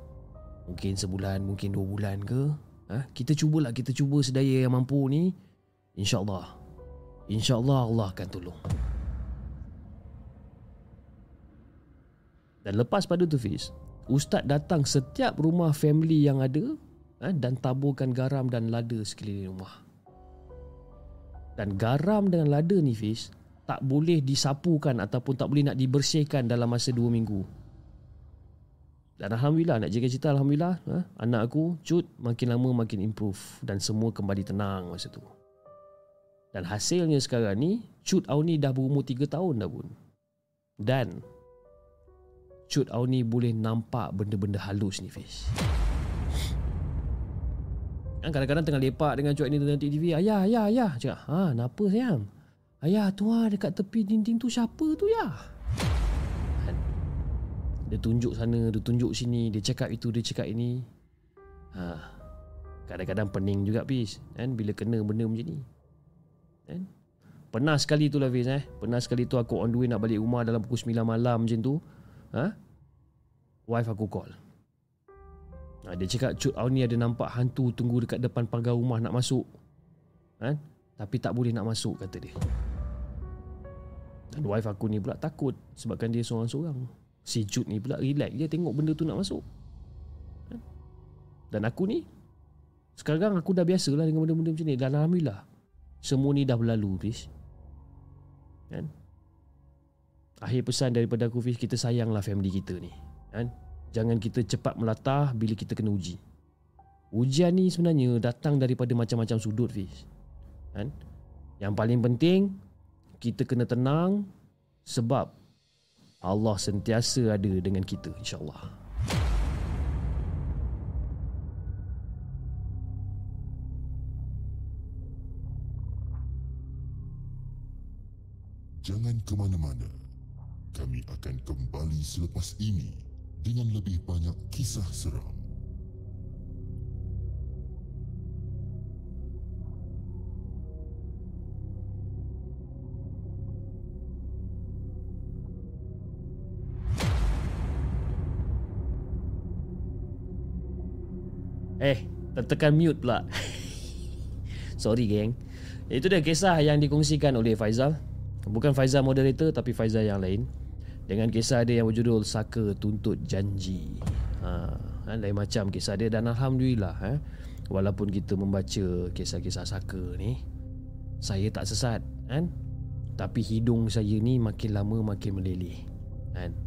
Mungkin 0.66 0.98
sebulan 0.98 1.44
mungkin 1.44 1.76
dua 1.76 1.86
bulan 1.86 2.18
ke. 2.24 2.42
Ha? 2.86 3.02
kita 3.10 3.34
cubalah 3.34 3.74
kita 3.74 3.90
cuba 3.90 4.22
sedaya 4.22 4.64
yang 4.66 4.74
mampu 4.74 5.10
ni. 5.10 5.34
Insyaallah. 5.98 6.54
Insyaallah 7.26 7.80
Allah 7.86 8.06
akan 8.14 8.28
tolong. 8.30 8.60
Dan 12.66 12.82
lepas 12.82 13.06
pada 13.06 13.22
tu 13.26 13.38
Fiz 13.38 13.70
ustaz 14.10 14.42
datang 14.46 14.86
setiap 14.86 15.38
rumah 15.38 15.74
family 15.74 16.22
yang 16.22 16.42
ada 16.42 16.74
ha? 17.22 17.30
dan 17.30 17.58
taburkan 17.58 18.10
garam 18.14 18.50
dan 18.50 18.70
lada 18.70 18.98
sekeliling 19.02 19.54
rumah. 19.54 19.82
Dan 21.58 21.74
garam 21.78 22.26
dengan 22.26 22.50
lada 22.52 22.76
ni 22.78 22.94
Fiz 22.94 23.34
tak 23.66 23.82
boleh 23.82 24.22
disapukan 24.22 24.94
ataupun 25.02 25.34
tak 25.34 25.50
boleh 25.50 25.66
nak 25.66 25.76
dibersihkan 25.76 26.46
dalam 26.46 26.70
masa 26.70 26.94
2 26.94 27.02
minggu. 27.10 27.66
Dan 29.16 29.32
Alhamdulillah 29.32 29.80
nak 29.80 29.88
jaga 29.88 30.06
cerita 30.12 30.28
Alhamdulillah 30.28 30.76
ha? 30.92 31.00
Anak 31.24 31.48
aku 31.48 31.80
Cut 31.80 32.04
makin 32.20 32.52
lama 32.52 32.84
makin 32.84 33.00
improve 33.00 33.40
Dan 33.64 33.80
semua 33.80 34.12
kembali 34.12 34.44
tenang 34.44 34.92
masa 34.92 35.08
tu 35.08 35.24
Dan 36.52 36.68
hasilnya 36.68 37.16
sekarang 37.16 37.56
ni 37.56 37.80
Cut 38.04 38.28
Auni 38.28 38.60
dah 38.60 38.76
berumur 38.76 39.08
3 39.08 39.24
tahun 39.24 39.64
dah 39.64 39.68
pun 39.72 39.88
Dan 40.76 41.24
Cut 42.68 42.92
Auni 42.92 43.24
boleh 43.24 43.56
nampak 43.56 44.12
benda-benda 44.12 44.60
halus 44.60 45.00
ni 45.00 45.08
Fiz 45.08 45.48
kan 48.20 48.28
Kadang-kadang 48.36 48.68
tengah 48.68 48.82
lepak 48.84 49.16
dengan 49.16 49.32
Cut 49.32 49.48
ni 49.48 49.56
tengah 49.56 49.80
TV 49.80 50.12
Ayah, 50.12 50.44
ayah, 50.44 50.68
ayah 50.68 50.90
Cakap, 51.00 51.24
ha, 51.24 51.56
kenapa 51.56 51.82
sayang? 51.88 52.28
Ayah 52.86 53.10
tuan 53.10 53.50
dekat 53.50 53.74
tepi 53.74 54.06
dinding 54.06 54.38
tu 54.38 54.46
siapa 54.46 54.86
tu 54.94 55.10
ya? 55.10 55.26
Dia 57.90 57.98
tunjuk 57.98 58.30
sana, 58.38 58.70
dia 58.70 58.78
tunjuk 58.78 59.10
sini, 59.10 59.50
dia 59.50 59.58
cakap 59.58 59.90
itu, 59.90 60.14
dia 60.14 60.22
cakap 60.22 60.46
ini. 60.46 60.86
Ha. 61.74 61.98
Kadang-kadang 62.86 63.26
pening 63.34 63.66
juga 63.66 63.82
Fiz 63.82 64.22
kan 64.38 64.54
bila 64.54 64.70
kena 64.70 65.02
benda 65.02 65.26
macam 65.26 65.46
ni. 65.50 65.58
Kan? 66.70 66.86
Pernah 67.50 67.74
sekali 67.74 68.06
tu 68.06 68.22
lah 68.22 68.30
Fiz 68.30 68.46
eh. 68.46 68.62
Pernah 68.62 69.02
sekali 69.02 69.26
tu 69.26 69.34
aku 69.34 69.66
on 69.66 69.74
the 69.74 69.78
way 69.82 69.90
nak 69.90 69.98
balik 69.98 70.22
rumah 70.22 70.46
dalam 70.46 70.62
pukul 70.62 70.78
9 70.86 71.02
malam 71.02 71.42
macam 71.42 71.58
tu. 71.58 71.74
Ha? 72.38 72.54
Wife 73.66 73.90
aku 73.90 74.06
call. 74.06 74.30
Ha, 75.90 75.98
dia 75.98 76.06
cakap 76.06 76.38
cut 76.38 76.54
ni 76.70 76.86
ada 76.86 76.94
nampak 76.94 77.34
hantu 77.34 77.74
tunggu 77.74 78.06
dekat 78.06 78.22
depan 78.22 78.46
pagar 78.46 78.78
rumah 78.78 79.02
nak 79.02 79.10
masuk. 79.10 79.42
Kan? 80.38 80.54
Tapi 80.94 81.16
tak 81.18 81.34
boleh 81.34 81.50
nak 81.50 81.66
masuk 81.66 81.98
kata 81.98 82.22
dia. 82.22 82.34
Dan 84.36 84.44
wife 84.44 84.68
aku 84.68 84.84
ni 84.92 85.00
pula 85.00 85.16
takut 85.16 85.56
sebabkan 85.72 86.12
dia 86.12 86.20
seorang-seorang. 86.20 86.76
Si 87.24 87.48
Jude 87.48 87.72
ni 87.72 87.80
pula 87.80 87.96
relax 87.96 88.36
dia 88.36 88.46
tengok 88.52 88.72
benda 88.76 88.92
tu 88.92 89.08
nak 89.08 89.24
masuk. 89.24 89.40
Kan? 90.52 90.60
Dan 91.48 91.64
aku 91.64 91.88
ni 91.88 92.04
sekarang 92.96 93.40
aku 93.40 93.56
dah 93.56 93.64
biasa 93.64 93.96
lah 93.96 94.04
dengan 94.04 94.28
benda-benda 94.28 94.52
macam 94.52 94.66
ni 94.68 94.76
dan 94.76 94.92
alhamdulillah 94.92 95.40
semua 96.04 96.30
ni 96.36 96.44
dah 96.44 96.56
berlalu 96.60 97.00
Fiz. 97.00 97.32
Kan? 98.68 98.92
Akhir 100.44 100.68
pesan 100.68 100.92
daripada 100.92 101.32
aku 101.32 101.40
Fiz 101.40 101.56
kita 101.56 101.80
sayanglah 101.80 102.20
family 102.20 102.52
kita 102.52 102.76
ni. 102.76 102.92
Kan? 103.32 103.48
Jangan 103.96 104.20
kita 104.20 104.44
cepat 104.44 104.76
melatah 104.76 105.32
bila 105.32 105.56
kita 105.56 105.72
kena 105.72 105.88
uji. 105.88 106.20
Ujian 107.08 107.56
ni 107.56 107.72
sebenarnya 107.72 108.20
datang 108.20 108.60
daripada 108.60 108.92
macam-macam 108.92 109.40
sudut 109.40 109.72
Fiz. 109.72 110.04
Kan? 110.76 110.92
Yang 111.56 111.72
paling 111.72 112.00
penting 112.04 112.65
kita 113.20 113.48
kena 113.48 113.64
tenang 113.64 114.28
sebab 114.84 115.32
Allah 116.20 116.56
sentiasa 116.56 117.36
ada 117.36 117.52
dengan 117.60 117.84
kita 117.84 118.10
insyaAllah. 118.16 118.86
Jangan 128.86 129.18
ke 129.26 129.34
mana-mana. 129.34 129.90
Kami 130.70 131.02
akan 131.10 131.36
kembali 131.42 132.00
selepas 132.06 132.54
ini 132.62 132.94
dengan 133.42 133.66
lebih 133.74 133.98
banyak 134.06 134.36
kisah 134.54 134.86
seram. 134.94 135.35
Eh, 151.86 151.98
tertekan 152.34 152.74
mute 152.74 152.98
pula. 152.98 153.22
Sorry 154.82 155.06
geng. 155.06 155.38
Itu 155.86 156.10
dia 156.10 156.18
kisah 156.18 156.58
yang 156.58 156.82
dikongsikan 156.82 157.38
oleh 157.38 157.54
Faizal. 157.54 157.94
Bukan 158.42 158.74
Faizal 158.74 159.06
moderator 159.06 159.54
tapi 159.54 159.70
Faizal 159.70 160.02
yang 160.02 160.18
lain. 160.18 160.50
Dengan 161.06 161.30
kisah 161.30 161.62
dia 161.62 161.78
yang 161.78 161.86
berjudul 161.86 162.26
Saka 162.26 162.74
Tuntut 162.74 163.22
Janji. 163.22 164.02
Ha, 164.42 164.74
kan, 165.06 165.22
lain 165.22 165.38
macam 165.38 165.70
kisah 165.70 165.94
dia 165.94 166.10
dan 166.10 166.26
Alhamdulillah. 166.26 166.98
Eh, 167.06 167.18
walaupun 167.70 168.10
kita 168.10 168.34
membaca 168.34 169.14
kisah-kisah 169.14 169.62
Saka 169.62 170.18
ni. 170.18 170.42
Saya 171.22 171.46
tak 171.54 171.70
sesat. 171.70 172.02
Kan? 172.26 172.50
Tapi 173.14 173.40
hidung 173.46 173.86
saya 173.86 174.18
ni 174.18 174.42
makin 174.42 174.74
lama 174.74 175.14
makin 175.14 175.38
meleleh. 175.38 175.86
Kan? 176.34 176.65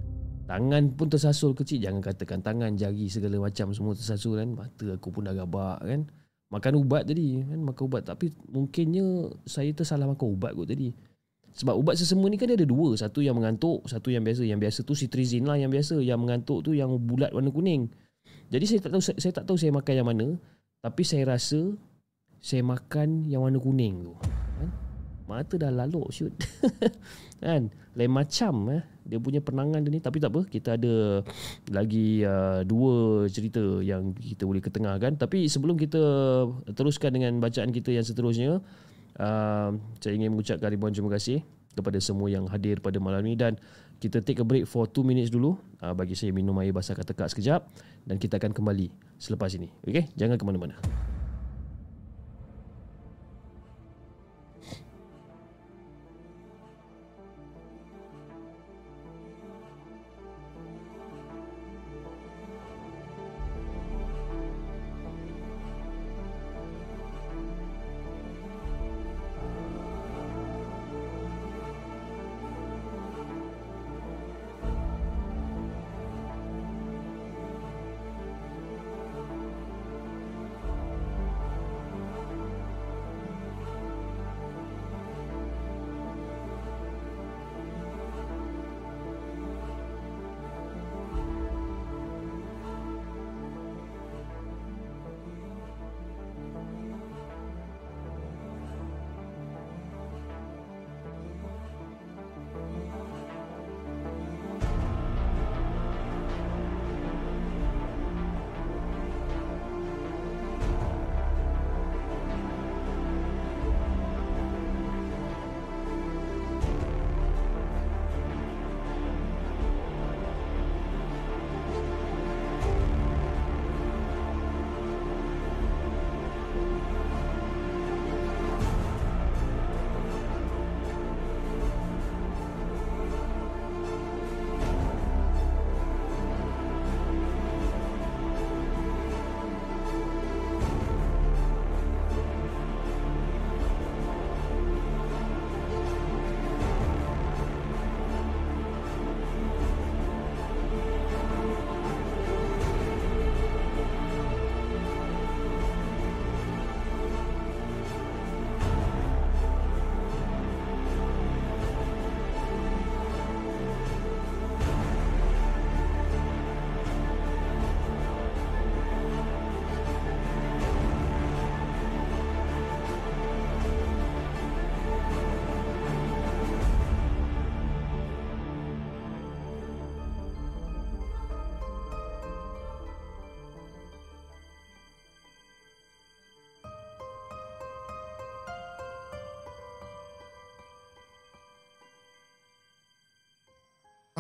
Tangan 0.50 0.98
pun 0.98 1.14
tersasul 1.14 1.54
kecil. 1.54 1.78
Jangan 1.86 2.02
katakan 2.02 2.42
tangan, 2.42 2.74
jari 2.74 3.06
segala 3.06 3.38
macam 3.38 3.70
Semua 3.70 3.94
tersasul 3.94 4.42
kan. 4.42 4.50
Mata 4.58 4.86
aku 4.90 5.14
pun 5.14 5.30
dah 5.30 5.38
gabak 5.38 5.86
kan. 5.86 6.10
Makan 6.50 6.74
ubat 6.82 7.06
tadi 7.06 7.46
kan 7.46 7.62
Makan 7.62 7.84
ubat. 7.86 8.10
Tapi 8.10 8.34
mungkinnya 8.50 9.30
Saya 9.46 9.70
tersalah 9.78 10.10
makan 10.10 10.26
ubat 10.34 10.58
kot 10.58 10.66
tadi. 10.66 10.90
Sebab 11.54 11.78
ubat 11.78 12.02
sesama 12.02 12.26
ni 12.34 12.42
kan 12.42 12.50
dia 12.50 12.58
ada 12.58 12.66
dua. 12.66 12.98
Satu 12.98 13.22
yang 13.22 13.38
mengantuk 13.38 13.86
Satu 13.86 14.10
yang 14.10 14.26
biasa. 14.26 14.42
Yang 14.42 14.60
biasa 14.66 14.80
tu 14.90 14.98
citrizin 14.98 15.46
lah 15.46 15.62
yang 15.62 15.70
biasa. 15.70 16.02
Yang 16.02 16.18
mengantuk 16.18 16.66
tu 16.66 16.74
yang 16.74 16.98
bulat 16.98 17.30
warna 17.30 17.54
kuning. 17.54 17.86
Jadi 18.50 18.66
saya 18.66 18.80
tak 18.82 18.98
tahu 18.98 19.04
Saya, 19.06 19.18
saya 19.22 19.34
tak 19.38 19.46
tahu 19.46 19.58
saya 19.62 19.70
makan 19.70 19.94
yang 19.94 20.08
mana. 20.10 20.28
Tapi 20.82 21.06
saya 21.06 21.30
rasa 21.30 21.78
Saya 22.42 22.66
makan 22.66 23.30
yang 23.30 23.46
warna 23.46 23.62
kuning 23.62 24.02
tu? 24.02 24.18
Mata 25.30 25.62
dah 25.62 25.70
laluk 25.70 26.10
shoot. 26.10 26.34
kan? 27.44 27.70
Lain 27.94 28.10
macam 28.10 28.74
eh. 28.74 28.82
Dia 29.06 29.22
punya 29.22 29.46
penangan 29.46 29.86
dia 29.86 29.94
ni. 29.94 30.02
Tapi 30.02 30.18
tak 30.18 30.34
apa. 30.34 30.42
Kita 30.50 30.74
ada 30.74 31.22
lagi 31.70 32.26
uh, 32.26 32.66
dua 32.66 33.26
cerita 33.30 33.62
yang 33.86 34.18
kita 34.18 34.50
boleh 34.50 34.58
ketengahkan. 34.58 35.22
Tapi 35.22 35.46
sebelum 35.46 35.78
kita 35.78 36.02
teruskan 36.74 37.14
dengan 37.14 37.38
bacaan 37.38 37.70
kita 37.70 37.94
yang 37.94 38.02
seterusnya. 38.02 38.58
Uh, 39.20 39.78
saya 40.02 40.18
ingin 40.18 40.34
mengucapkan 40.34 40.72
ribuan 40.72 40.96
terima 40.96 41.12
kasih 41.12 41.44
kepada 41.76 42.00
semua 42.00 42.32
yang 42.32 42.50
hadir 42.50 42.82
pada 42.82 42.98
malam 42.98 43.22
ini. 43.30 43.38
Dan 43.38 43.54
kita 44.02 44.26
take 44.26 44.42
a 44.42 44.46
break 44.48 44.66
for 44.66 44.90
2 44.90 45.06
minutes 45.06 45.30
dulu. 45.30 45.62
Uh, 45.78 45.94
bagi 45.94 46.18
saya 46.18 46.34
minum 46.34 46.58
air 46.58 46.74
basah 46.74 46.98
kata-kata 46.98 47.38
sekejap. 47.38 47.70
Dan 48.02 48.18
kita 48.18 48.42
akan 48.42 48.50
kembali 48.50 48.90
selepas 49.22 49.54
ini. 49.54 49.70
Okay? 49.86 50.10
Jangan 50.18 50.42
ke 50.42 50.46
mana-mana. 50.50 50.74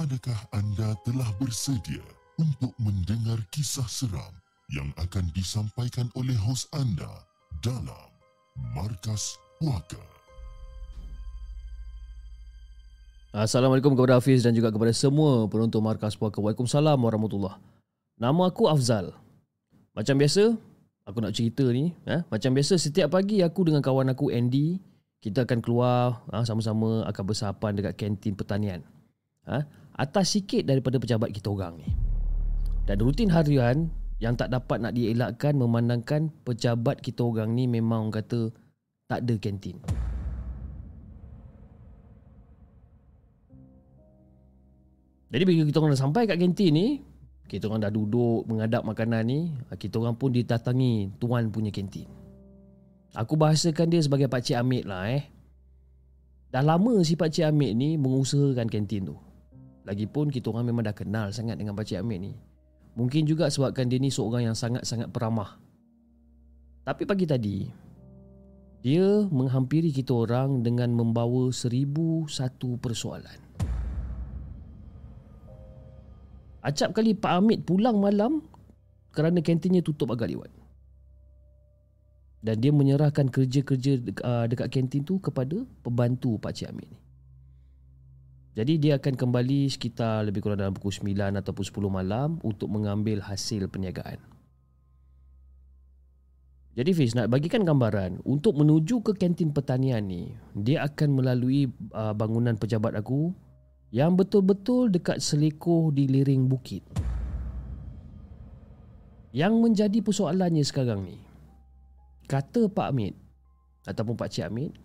Adakah 0.09 0.41
anda 0.57 0.97
telah 1.05 1.29
bersedia 1.37 2.01
untuk 2.41 2.73
mendengar 2.81 3.37
kisah 3.53 3.85
seram 3.85 4.33
yang 4.73 4.89
akan 4.97 5.29
disampaikan 5.37 6.09
oleh 6.17 6.33
hos 6.33 6.65
anda 6.73 7.29
dalam 7.61 8.09
Markas 8.73 9.37
Puaka? 9.61 10.01
Assalamualaikum 13.37 13.93
kepada 13.93 14.17
Hafiz 14.17 14.41
dan 14.41 14.57
juga 14.57 14.73
kepada 14.73 14.89
semua 14.97 15.45
penonton 15.45 15.77
Markas 15.77 16.17
Puaka. 16.17 16.41
Waalaikumsalam 16.41 16.97
warahmatullahi 16.97 17.61
Nama 18.17 18.49
aku 18.49 18.65
Afzal. 18.65 19.13
Macam 19.93 20.17
biasa, 20.17 20.57
aku 21.05 21.21
nak 21.21 21.37
cerita 21.37 21.69
ni. 21.69 21.93
Eh? 22.09 22.25
Macam 22.33 22.57
biasa, 22.57 22.81
setiap 22.81 23.13
pagi 23.13 23.45
aku 23.45 23.69
dengan 23.69 23.85
kawan 23.85 24.09
aku 24.09 24.33
Andy, 24.33 24.81
kita 25.21 25.45
akan 25.45 25.61
keluar 25.61 26.25
ha, 26.33 26.41
sama-sama 26.41 27.05
akan 27.05 27.23
bersahapan 27.29 27.77
dekat 27.77 27.93
kantin 27.93 28.33
pertanian. 28.33 28.81
Ha? 29.45 29.77
Atas 29.99 30.39
sikit 30.39 30.63
daripada 30.63 30.95
pejabat 30.95 31.35
kita 31.35 31.51
orang 31.51 31.75
ni. 31.83 31.91
Dan 32.87 33.03
rutin 33.03 33.27
harian 33.27 33.91
yang 34.23 34.39
tak 34.39 34.55
dapat 34.55 34.79
nak 34.79 34.95
dielakkan 34.95 35.59
memandangkan 35.59 36.31
pejabat 36.47 37.03
kita 37.03 37.27
orang 37.27 37.51
ni 37.51 37.67
memang 37.67 38.07
orang 38.07 38.23
kata 38.23 38.49
tak 39.11 39.27
ada 39.27 39.35
kantin. 39.35 39.77
Jadi 45.29 45.43
bila 45.45 45.61
kita 45.67 45.77
orang 45.77 45.93
dah 45.93 46.01
sampai 46.01 46.25
kat 46.25 46.41
kantin 46.41 46.71
ni, 46.73 46.87
kita 47.45 47.69
orang 47.69 47.85
dah 47.85 47.93
duduk 47.93 48.49
mengadap 48.49 48.81
makanan 48.81 49.21
ni, 49.29 49.39
kita 49.77 50.01
orang 50.01 50.17
pun 50.17 50.33
ditatangi 50.33 51.21
tuan 51.21 51.53
punya 51.53 51.69
kantin. 51.69 52.09
Aku 53.13 53.37
bahasakan 53.37 53.93
dia 53.93 54.01
sebagai 54.01 54.25
Pak 54.25 54.41
Cik 54.41 54.57
Amit 54.57 54.83
lah 54.89 55.05
eh. 55.09 55.29
Dah 56.49 56.65
lama 56.65 56.97
si 57.05 57.13
Pak 57.13 57.29
Cik 57.29 57.45
Amit 57.45 57.77
ni 57.77 57.93
mengusahakan 57.97 58.65
kantin 58.69 59.13
tu. 59.13 59.28
Lagipun 59.89 60.29
kita 60.29 60.53
orang 60.53 60.69
memang 60.69 60.85
dah 60.85 60.93
kenal 60.93 61.33
sangat 61.33 61.57
dengan 61.57 61.73
Pakcik 61.73 61.97
Amir 61.97 62.21
ni. 62.21 62.37
Mungkin 62.93 63.25
juga 63.25 63.49
sebabkan 63.49 63.89
dia 63.89 63.97
ni 63.97 64.13
seorang 64.13 64.53
yang 64.53 64.53
sangat-sangat 64.53 65.09
peramah. 65.09 65.57
Tapi 66.85 67.09
pagi 67.09 67.25
tadi, 67.25 67.65
dia 68.85 69.25
menghampiri 69.33 69.89
kita 69.89 70.13
orang 70.13 70.61
dengan 70.61 70.93
membawa 70.93 71.49
seribu 71.49 72.29
satu 72.29 72.77
persoalan. 72.77 73.41
Acap 76.61 76.93
kali 76.93 77.17
Pak 77.17 77.33
Amit 77.33 77.65
pulang 77.65 77.97
malam 77.97 78.45
kerana 79.09 79.41
kantinnya 79.41 79.81
tutup 79.81 80.13
agak 80.13 80.29
lewat. 80.29 80.53
Dan 82.45 82.61
dia 82.61 82.69
menyerahkan 82.69 83.25
kerja-kerja 83.33 84.05
uh, 84.21 84.45
dekat 84.45 84.69
kantin 84.69 85.01
tu 85.01 85.17
kepada 85.17 85.65
pembantu 85.81 86.37
Pak 86.37 86.53
Cik 86.55 86.69
Amit 86.69 86.87
ni. 86.87 87.08
Jadi 88.59 88.75
dia 88.75 88.99
akan 88.99 89.15
kembali 89.15 89.71
sekitar 89.71 90.27
lebih 90.27 90.43
kurang 90.43 90.59
dalam 90.59 90.75
pukul 90.75 90.91
9 90.91 91.15
ataupun 91.15 91.63
10 91.63 91.79
malam 91.87 92.43
untuk 92.43 92.67
mengambil 92.67 93.23
hasil 93.23 93.71
perniagaan. 93.71 94.19
Jadi 96.75 96.91
Fiz 96.91 97.15
nak 97.15 97.31
bagikan 97.31 97.63
gambaran 97.63 98.19
untuk 98.27 98.59
menuju 98.59 98.99
ke 98.99 99.15
kantin 99.15 99.55
pertanian 99.55 100.03
ni, 100.03 100.35
dia 100.59 100.83
akan 100.83 101.23
melalui 101.23 101.71
uh, 101.95 102.11
bangunan 102.11 102.59
pejabat 102.59 102.99
aku 102.99 103.31
yang 103.95 104.19
betul-betul 104.19 104.91
dekat 104.91 105.23
selekoh 105.23 105.95
di 105.95 106.11
liring 106.11 106.51
bukit. 106.51 106.83
Yang 109.31 109.53
menjadi 109.55 110.03
persoalannya 110.03 110.67
sekarang 110.67 111.07
ni, 111.07 111.15
kata 112.27 112.67
Pak 112.67 112.87
Amit 112.91 113.15
ataupun 113.87 114.19
Pak 114.19 114.35
Cik 114.35 114.51
Amit, 114.51 114.75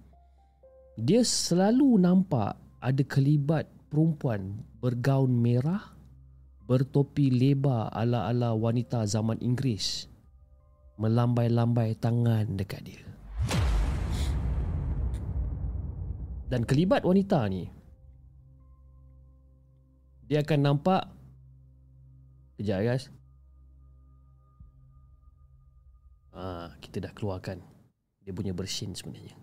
dia 0.95 1.27
selalu 1.27 1.99
nampak 1.99 2.64
ada 2.85 3.01
kelibat 3.01 3.65
perempuan 3.89 4.61
bergaun 4.85 5.33
merah 5.33 5.97
bertopi 6.69 7.33
lebar 7.33 7.89
ala-ala 7.97 8.53
wanita 8.53 9.09
zaman 9.09 9.41
Inggeris 9.41 10.13
melambai-lambai 11.01 11.97
tangan 11.97 12.61
dekat 12.61 12.85
dia. 12.85 13.05
Dan 16.53 16.69
kelibat 16.69 17.09
wanita 17.09 17.49
ni 17.49 17.65
dia 20.25 20.41
akan 20.41 20.61
nampak 20.61 21.03
Kejap 22.57 22.81
guys 22.81 23.05
ha, 26.33 26.73
Kita 26.81 27.05
dah 27.05 27.13
keluarkan 27.13 27.61
Dia 28.25 28.33
punya 28.33 28.57
bersin 28.57 28.97
sebenarnya 28.97 29.37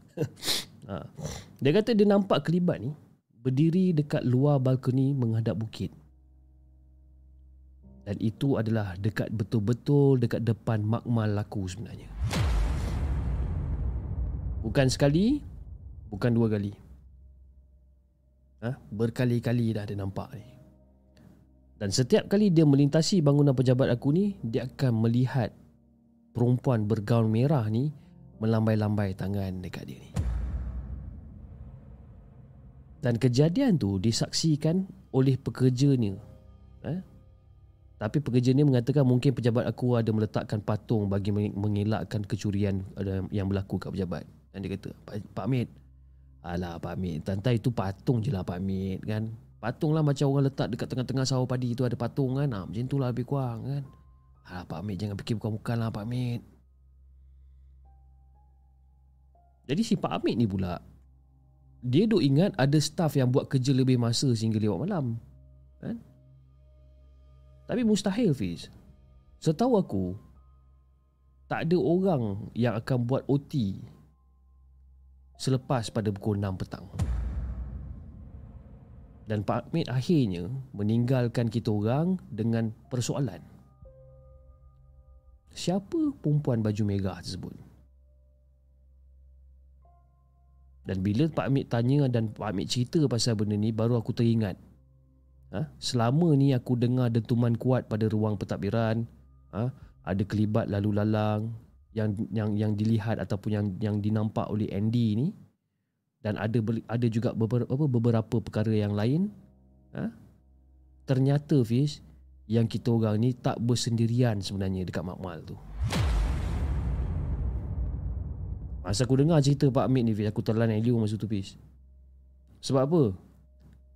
ha. 0.90 1.06
Dia 1.62 1.72
kata 1.76 1.94
dia 1.94 2.08
nampak 2.10 2.50
kelibat 2.50 2.82
ni 2.82 2.98
Berdiri 3.42 3.92
dekat 3.92 4.22
luar 4.22 4.62
balkoni 4.62 5.18
menghadap 5.18 5.58
bukit 5.58 5.90
Dan 8.06 8.18
itu 8.22 8.58
adalah 8.58 8.94
dekat 8.98 9.34
betul-betul 9.34 10.22
dekat 10.22 10.46
depan 10.46 10.82
makmal 10.86 11.30
laku 11.30 11.66
sebenarnya 11.66 12.10
Bukan 14.62 14.88
sekali 14.90 15.42
Bukan 16.14 16.32
dua 16.38 16.48
kali 16.54 16.74
ha? 18.62 18.78
Berkali-kali 18.94 19.74
dah 19.74 19.86
dia 19.90 19.98
nampak 19.98 20.30
ni 20.38 20.62
dan 21.82 21.90
setiap 21.90 22.30
kali 22.30 22.54
dia 22.54 22.62
melintasi 22.62 23.26
bangunan 23.26 23.58
pejabat 23.58 23.90
aku 23.90 24.14
ni, 24.14 24.38
dia 24.46 24.70
akan 24.70 25.02
melihat 25.02 25.50
perempuan 26.30 26.86
bergaun 26.86 27.26
merah 27.26 27.66
ni 27.74 27.90
melambai-lambai 28.38 29.18
tangan 29.18 29.66
dekat 29.66 29.90
dia 29.90 29.98
ni. 29.98 30.14
Dan 33.02 33.18
kejadian 33.18 33.82
tu 33.82 33.98
disaksikan 33.98 34.86
oleh 35.10 35.34
pekerja 35.36 35.98
ni. 35.98 36.14
Eh? 36.86 37.02
Tapi 37.98 38.18
pekerja 38.22 38.54
ni 38.54 38.62
mengatakan 38.62 39.06
mungkin 39.06 39.34
pejabat 39.34 39.66
aku 39.66 39.98
ada 39.98 40.10
meletakkan 40.14 40.62
patung 40.62 41.10
bagi 41.10 41.34
mengelakkan 41.34 42.22
kecurian 42.26 42.86
yang 43.34 43.50
berlaku 43.50 43.82
kat 43.82 43.94
pejabat. 43.94 44.24
Dan 44.54 44.66
dia 44.66 44.78
kata, 44.78 44.90
Pak 45.34 45.46
Mit, 45.50 45.70
alah 46.46 46.78
Pak 46.78 46.96
Mit, 46.98 47.26
tantai 47.26 47.58
itu 47.58 47.74
patung 47.74 48.22
je 48.22 48.30
lah 48.30 48.46
Pak 48.46 48.62
Mit 48.62 49.02
kan. 49.06 49.30
Patung 49.62 49.94
lah 49.94 50.02
macam 50.02 50.26
orang 50.34 50.50
letak 50.50 50.74
dekat 50.74 50.90
tengah-tengah 50.90 51.26
sawah 51.26 51.46
padi 51.46 51.78
tu 51.78 51.86
ada 51.86 51.94
patung 51.94 52.42
kan. 52.42 52.50
Ha, 52.50 52.66
macam 52.66 52.86
tu 52.90 52.98
lah 52.98 53.14
lebih 53.14 53.30
kurang 53.30 53.62
kan. 53.62 53.84
Ha, 54.50 54.66
Pak 54.66 54.82
Amit 54.82 54.98
jangan 54.98 55.14
fikir 55.22 55.38
bukan-bukan 55.38 55.78
lah 55.78 55.94
Pak 55.94 56.02
Amit. 56.02 56.42
Jadi 59.70 59.82
si 59.86 59.94
Pak 59.94 60.18
Amit 60.18 60.34
ni 60.34 60.50
pula, 60.50 60.82
dia 61.82 62.06
duk 62.06 62.22
ingat 62.22 62.54
ada 62.62 62.78
staff 62.78 63.18
yang 63.18 63.34
buat 63.34 63.50
kerja 63.50 63.74
lebih 63.74 63.98
masa 63.98 64.30
sehingga 64.38 64.62
lewat 64.62 64.86
malam. 64.86 65.18
Kan? 65.82 65.98
Tapi 67.66 67.82
mustahil 67.82 68.38
Fiz. 68.38 68.70
Setahu 69.42 69.82
aku, 69.82 70.06
tak 71.50 71.66
ada 71.66 71.78
orang 71.82 72.54
yang 72.54 72.78
akan 72.78 73.10
buat 73.10 73.26
OT 73.26 73.82
selepas 75.42 75.90
pada 75.90 76.14
pukul 76.14 76.38
6 76.38 76.62
petang. 76.62 76.86
Dan 79.26 79.42
Pak 79.42 79.72
Ahmed 79.72 79.90
akhirnya 79.90 80.52
meninggalkan 80.76 81.50
kita 81.50 81.74
orang 81.74 82.22
dengan 82.30 82.70
persoalan. 82.94 83.42
Siapa 85.52 86.14
perempuan 86.22 86.62
baju 86.62 86.84
merah 86.86 87.18
tersebut? 87.24 87.71
Dan 90.82 91.06
bila 91.06 91.30
Pak 91.30 91.46
Ahmed 91.46 91.66
tanya 91.70 92.10
dan 92.10 92.34
Pak 92.34 92.54
Ahmed 92.54 92.66
cerita 92.66 93.02
pasal 93.06 93.38
benda 93.38 93.54
ni 93.54 93.70
baru 93.70 94.02
aku 94.02 94.18
teringat. 94.18 94.58
Ha? 95.54 95.68
Selama 95.78 96.34
ni 96.34 96.56
aku 96.56 96.80
dengar 96.80 97.14
dentuman 97.14 97.54
kuat 97.54 97.86
pada 97.86 98.10
ruang 98.10 98.40
pentadbiran, 98.40 99.06
ha? 99.54 99.70
ada 100.02 100.24
kelibat 100.26 100.72
lalu 100.72 100.98
lalang 100.98 101.54
yang 101.92 102.16
yang 102.32 102.56
yang 102.56 102.72
dilihat 102.74 103.20
ataupun 103.20 103.52
yang 103.52 103.66
yang 103.84 103.96
dinampak 104.00 104.48
oleh 104.48 104.72
Andy 104.72 105.20
ni 105.20 105.28
dan 106.24 106.40
ada 106.40 106.62
ada 106.88 107.08
juga 107.12 107.36
beberapa 107.36 107.68
apa, 107.68 107.86
beberapa 107.90 108.36
perkara 108.40 108.72
yang 108.72 108.96
lain 108.96 109.28
ha? 109.92 110.08
ternyata 111.04 111.60
Fiz 111.68 112.00
yang 112.48 112.66
kita 112.66 112.96
orang 112.96 113.20
ni 113.20 113.36
tak 113.36 113.60
bersendirian 113.60 114.40
sebenarnya 114.40 114.88
dekat 114.88 115.04
makmal 115.04 115.44
tu 115.44 115.60
masa 118.82 119.06
aku 119.06 119.22
dengar 119.22 119.38
cerita 119.46 119.70
Pak 119.70 119.86
Amit 119.86 120.02
ni 120.02 120.14
aku 120.26 120.42
terlan 120.42 120.74
Elio 120.74 120.98
masa 120.98 121.14
tu 121.18 121.30
Fiz 121.30 121.58
sebab 122.62 122.82
apa? 122.86 123.04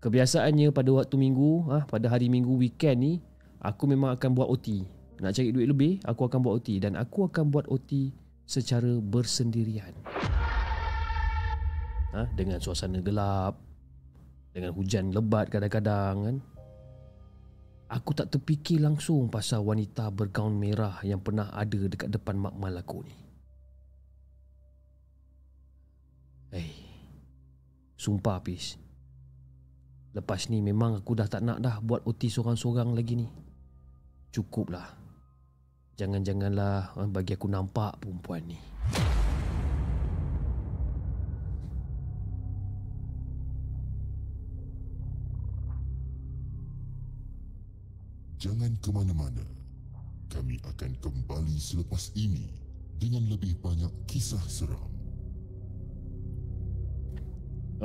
Kebiasaannya 0.01 0.69
pada 0.69 0.93
waktu 0.93 1.17
minggu 1.17 1.69
ha? 1.73 1.89
pada 1.89 2.05
hari 2.13 2.29
minggu 2.29 2.53
weekend 2.61 2.97
ni 3.01 3.13
aku 3.57 3.89
memang 3.89 4.13
akan 4.13 4.37
buat 4.37 4.45
OT 4.45 4.85
nak 5.17 5.33
cari 5.33 5.49
duit 5.49 5.65
lebih 5.65 5.97
aku 6.05 6.29
akan 6.29 6.39
buat 6.45 6.53
OT 6.61 6.77
dan 6.77 6.93
aku 6.93 7.25
akan 7.25 7.49
buat 7.49 7.65
OT 7.65 8.13
secara 8.45 9.01
bersendirian. 9.01 9.93
Ha? 12.13 12.29
dengan 12.37 12.61
suasana 12.63 13.01
gelap 13.01 13.59
dengan 14.53 14.71
hujan 14.71 15.11
lebat 15.11 15.49
kadang-kadang 15.51 16.15
kan? 16.29 16.37
Aku 17.85 18.17
tak 18.17 18.33
terfikir 18.33 18.81
langsung 18.81 19.29
pasal 19.29 19.61
wanita 19.61 20.09
bergaun 20.09 20.57
merah 20.57 21.01
yang 21.05 21.21
pernah 21.21 21.53
ada 21.53 21.85
dekat 21.85 22.09
depan 22.09 22.39
makmal 22.39 22.73
aku 22.77 23.03
ni 23.05 23.24
hey 26.55 26.71
sumpah 27.99 28.39
pis 28.39 28.79
lepas 30.15 30.47
ni 30.47 30.63
memang 30.63 31.03
aku 31.03 31.11
dah 31.19 31.27
tak 31.27 31.43
nak 31.43 31.59
dah 31.59 31.83
buat 31.83 32.07
OT 32.07 32.31
seorang-seorang 32.31 32.95
lagi 32.95 33.19
ni 33.19 33.27
cukuplah 34.31 34.87
jangan-janganlah 35.99 36.95
ha, 36.95 37.03
bagi 37.11 37.35
aku 37.35 37.51
nampak 37.51 37.99
perempuan 37.99 38.47
ni 38.47 38.59
jangan 48.45 48.71
ke 48.77 48.93
mana-mana. 48.93 49.41
Kami 50.29 50.61
akan 50.61 50.91
kembali 51.01 51.57
selepas 51.57 52.13
ini 52.13 52.45
dengan 53.01 53.25
lebih 53.25 53.57
banyak 53.57 53.89
kisah 54.05 54.45
seram. 54.45 54.94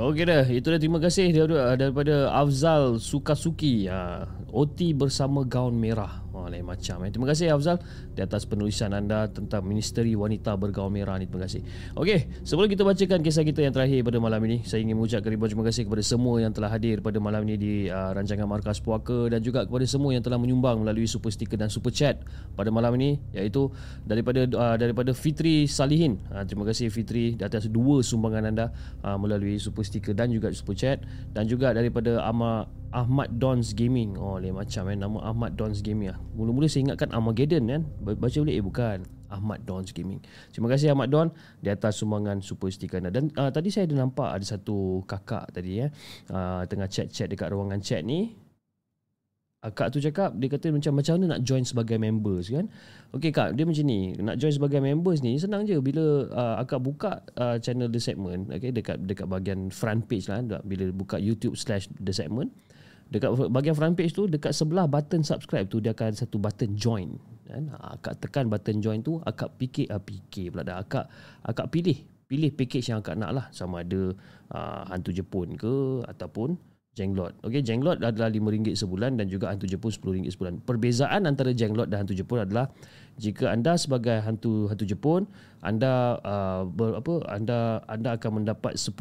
Okey 0.01 0.25
dah, 0.25 0.41
itu 0.49 0.65
dah 0.65 0.81
terima 0.81 0.97
kasih 0.97 1.29
daripada, 1.29 2.33
Afzal 2.33 2.97
Sukasuki. 2.97 3.85
Ha, 3.85 4.25
OT 4.49 4.97
bersama 4.97 5.45
gaun 5.45 5.77
merah. 5.77 6.25
Lain 6.51 6.67
macam. 6.67 6.99
Eh. 7.07 7.09
Terima 7.09 7.27
kasih 7.31 7.55
Afzal 7.55 7.79
di 8.11 8.19
atas 8.19 8.43
penulisan 8.43 8.91
anda 8.91 9.31
tentang 9.31 9.63
Ministeri 9.63 10.11
Wanita 10.19 10.59
Bergaun 10.59 10.91
Merah 10.91 11.15
ni. 11.15 11.25
Terima 11.31 11.47
kasih. 11.47 11.63
Okey, 11.95 12.43
sebelum 12.43 12.67
kita 12.67 12.83
bacakan 12.83 13.23
kisah 13.23 13.47
kita 13.47 13.63
yang 13.63 13.71
terakhir 13.71 14.03
pada 14.03 14.19
malam 14.19 14.43
ini, 14.43 14.67
saya 14.67 14.83
ingin 14.83 14.99
mengucapkan 14.99 15.31
ribuan 15.31 15.47
terima 15.47 15.65
kasih 15.71 15.87
kepada 15.87 16.03
semua 16.03 16.43
yang 16.43 16.51
telah 16.51 16.67
hadir 16.67 16.99
pada 16.99 17.17
malam 17.23 17.47
ini 17.47 17.55
di 17.55 17.73
uh, 17.87 18.11
rancangan 18.11 18.43
Markas 18.43 18.83
Puaka 18.83 19.31
dan 19.31 19.39
juga 19.39 19.63
kepada 19.63 19.87
semua 19.87 20.11
yang 20.11 20.19
telah 20.19 20.35
menyumbang 20.35 20.83
melalui 20.83 21.07
super 21.07 21.31
sticker 21.31 21.55
dan 21.55 21.71
super 21.71 21.95
chat 21.95 22.19
pada 22.59 22.67
malam 22.67 22.91
ini 22.99 23.15
iaitu 23.31 23.71
daripada 24.03 24.43
uh, 24.43 24.75
daripada 24.75 25.15
Fitri 25.15 25.71
Salihin. 25.71 26.19
Uh, 26.27 26.43
terima 26.43 26.67
kasih 26.67 26.91
Fitri 26.91 27.39
di 27.39 27.43
atas 27.47 27.71
dua 27.71 28.03
sumbangan 28.03 28.51
anda 28.51 28.75
uh, 29.07 29.15
melalui 29.15 29.55
super 29.55 29.87
sticker 29.87 30.11
dan 30.11 30.27
juga 30.35 30.51
super 30.51 30.75
chat 30.75 30.99
dan 31.31 31.47
juga 31.47 31.71
daripada 31.71 32.19
Ama 32.27 32.80
Ahmad 32.91 33.39
Dons 33.39 33.71
Gaming. 33.71 34.19
Oh, 34.19 34.35
lain 34.35 34.51
macam 34.51 34.91
eh 34.91 34.99
nama 34.99 35.19
Ahmad 35.31 35.55
Dons 35.55 35.79
Gaming 35.79 36.11
ah. 36.11 36.19
Mula-mula 36.35 36.67
saya 36.67 36.91
ingatkan 36.91 37.09
Armageddon 37.15 37.63
kan. 37.67 37.81
Baca 38.03 38.37
boleh 38.43 38.55
eh 38.59 38.63
bukan. 38.63 38.99
Ahmad 39.31 39.63
Dons 39.63 39.95
Gaming. 39.95 40.19
Terima 40.51 40.67
kasih 40.67 40.91
Ahmad 40.91 41.07
Don 41.07 41.31
di 41.63 41.71
atas 41.71 42.03
sumbangan 42.03 42.43
super 42.43 42.67
stiker 42.67 42.99
anda. 42.99 43.15
Dan 43.15 43.31
uh, 43.39 43.47
tadi 43.47 43.71
saya 43.71 43.87
ada 43.87 43.95
nampak 43.95 44.27
ada 44.27 44.43
satu 44.43 45.07
kakak 45.07 45.55
tadi 45.55 45.79
ya. 45.79 45.87
Uh, 46.27 46.67
tengah 46.67 46.91
chat-chat 46.91 47.31
dekat 47.31 47.47
ruangan 47.47 47.79
chat 47.79 48.03
ni. 48.03 48.35
Akak 49.61 49.93
tu 49.93 50.01
cakap 50.01 50.33
dia 50.41 50.49
kata 50.49 50.73
macam 50.73 50.99
macam 50.99 51.13
mana 51.15 51.37
nak 51.37 51.41
join 51.47 51.63
sebagai 51.63 51.95
members 51.95 52.49
kan. 52.51 52.65
Okey 53.15 53.31
kak, 53.31 53.53
dia 53.55 53.63
macam 53.63 53.85
ni. 53.87 54.17
Nak 54.19 54.35
join 54.35 54.51
sebagai 54.51 54.81
members 54.83 55.21
ni 55.23 55.39
senang 55.39 55.63
je 55.63 55.79
bila 55.79 56.27
uh, 56.27 56.55
akak 56.59 56.81
buka 56.83 57.23
uh, 57.39 57.55
channel 57.61 57.87
The 57.87 58.01
Segment 58.01 58.51
okey 58.51 58.73
dekat 58.73 59.05
dekat 59.05 59.29
bahagian 59.29 59.71
front 59.71 60.09
page 60.11 60.27
lah 60.27 60.43
bila 60.65 60.91
buka 60.91 61.21
YouTube 61.21 61.55
slash 61.55 61.87
The 62.01 62.11
Segment. 62.11 62.51
Dekat 63.11 63.29
bahagian 63.51 63.75
front 63.75 63.93
page 63.93 64.15
tu 64.15 64.23
Dekat 64.25 64.55
sebelah 64.55 64.87
button 64.87 65.21
subscribe 65.21 65.67
tu 65.67 65.83
Dia 65.83 65.91
akan 65.91 66.15
ada 66.15 66.17
satu 66.17 66.39
button 66.39 66.79
join. 66.79 67.19
Kan? 67.43 67.67
Ha, 67.75 67.99
akak 67.99 68.23
tekan 68.23 68.47
button 68.47 68.79
join 68.79 69.03
tu 69.03 69.19
Akak 69.27 69.51
fikir 69.59 69.91
ah, 69.91 69.99
Fikir 69.99 70.55
pula 70.55 70.63
dah. 70.63 70.79
Akak, 70.79 71.11
akak 71.43 71.67
pilih 71.69 72.07
Pilih 72.31 72.55
package 72.55 72.95
yang 72.95 73.03
akak 73.03 73.19
nak 73.19 73.31
lah. 73.35 73.45
Sama 73.51 73.83
ada 73.83 74.15
uh, 74.55 74.81
Hantu 74.87 75.11
Jepun 75.11 75.59
ke 75.59 76.07
Ataupun 76.07 76.55
Jenglot. 76.91 77.35
Okay 77.43 77.63
Jenglot 77.63 78.03
adalah 78.03 78.31
RM5 78.31 78.75
sebulan 78.79 79.19
Dan 79.19 79.27
juga 79.27 79.51
Hantu 79.51 79.67
Jepun 79.67 79.91
RM10 79.91 80.31
sebulan. 80.31 80.53
Perbezaan 80.63 81.27
antara 81.27 81.51
Jenglot 81.51 81.91
dan 81.91 82.07
Hantu 82.07 82.15
Jepun 82.15 82.43
adalah 82.43 82.71
jika 83.19 83.51
anda 83.51 83.75
sebagai 83.75 84.23
hantu 84.23 84.71
hantu 84.71 84.85
Jepun 84.87 85.27
anda 85.61 86.17
uh, 86.23 86.63
ber, 86.65 86.97
apa 86.97 87.13
anda 87.29 87.83
anda 87.85 88.15
akan 88.15 88.41
mendapat 88.41 88.79
10% 88.79 88.97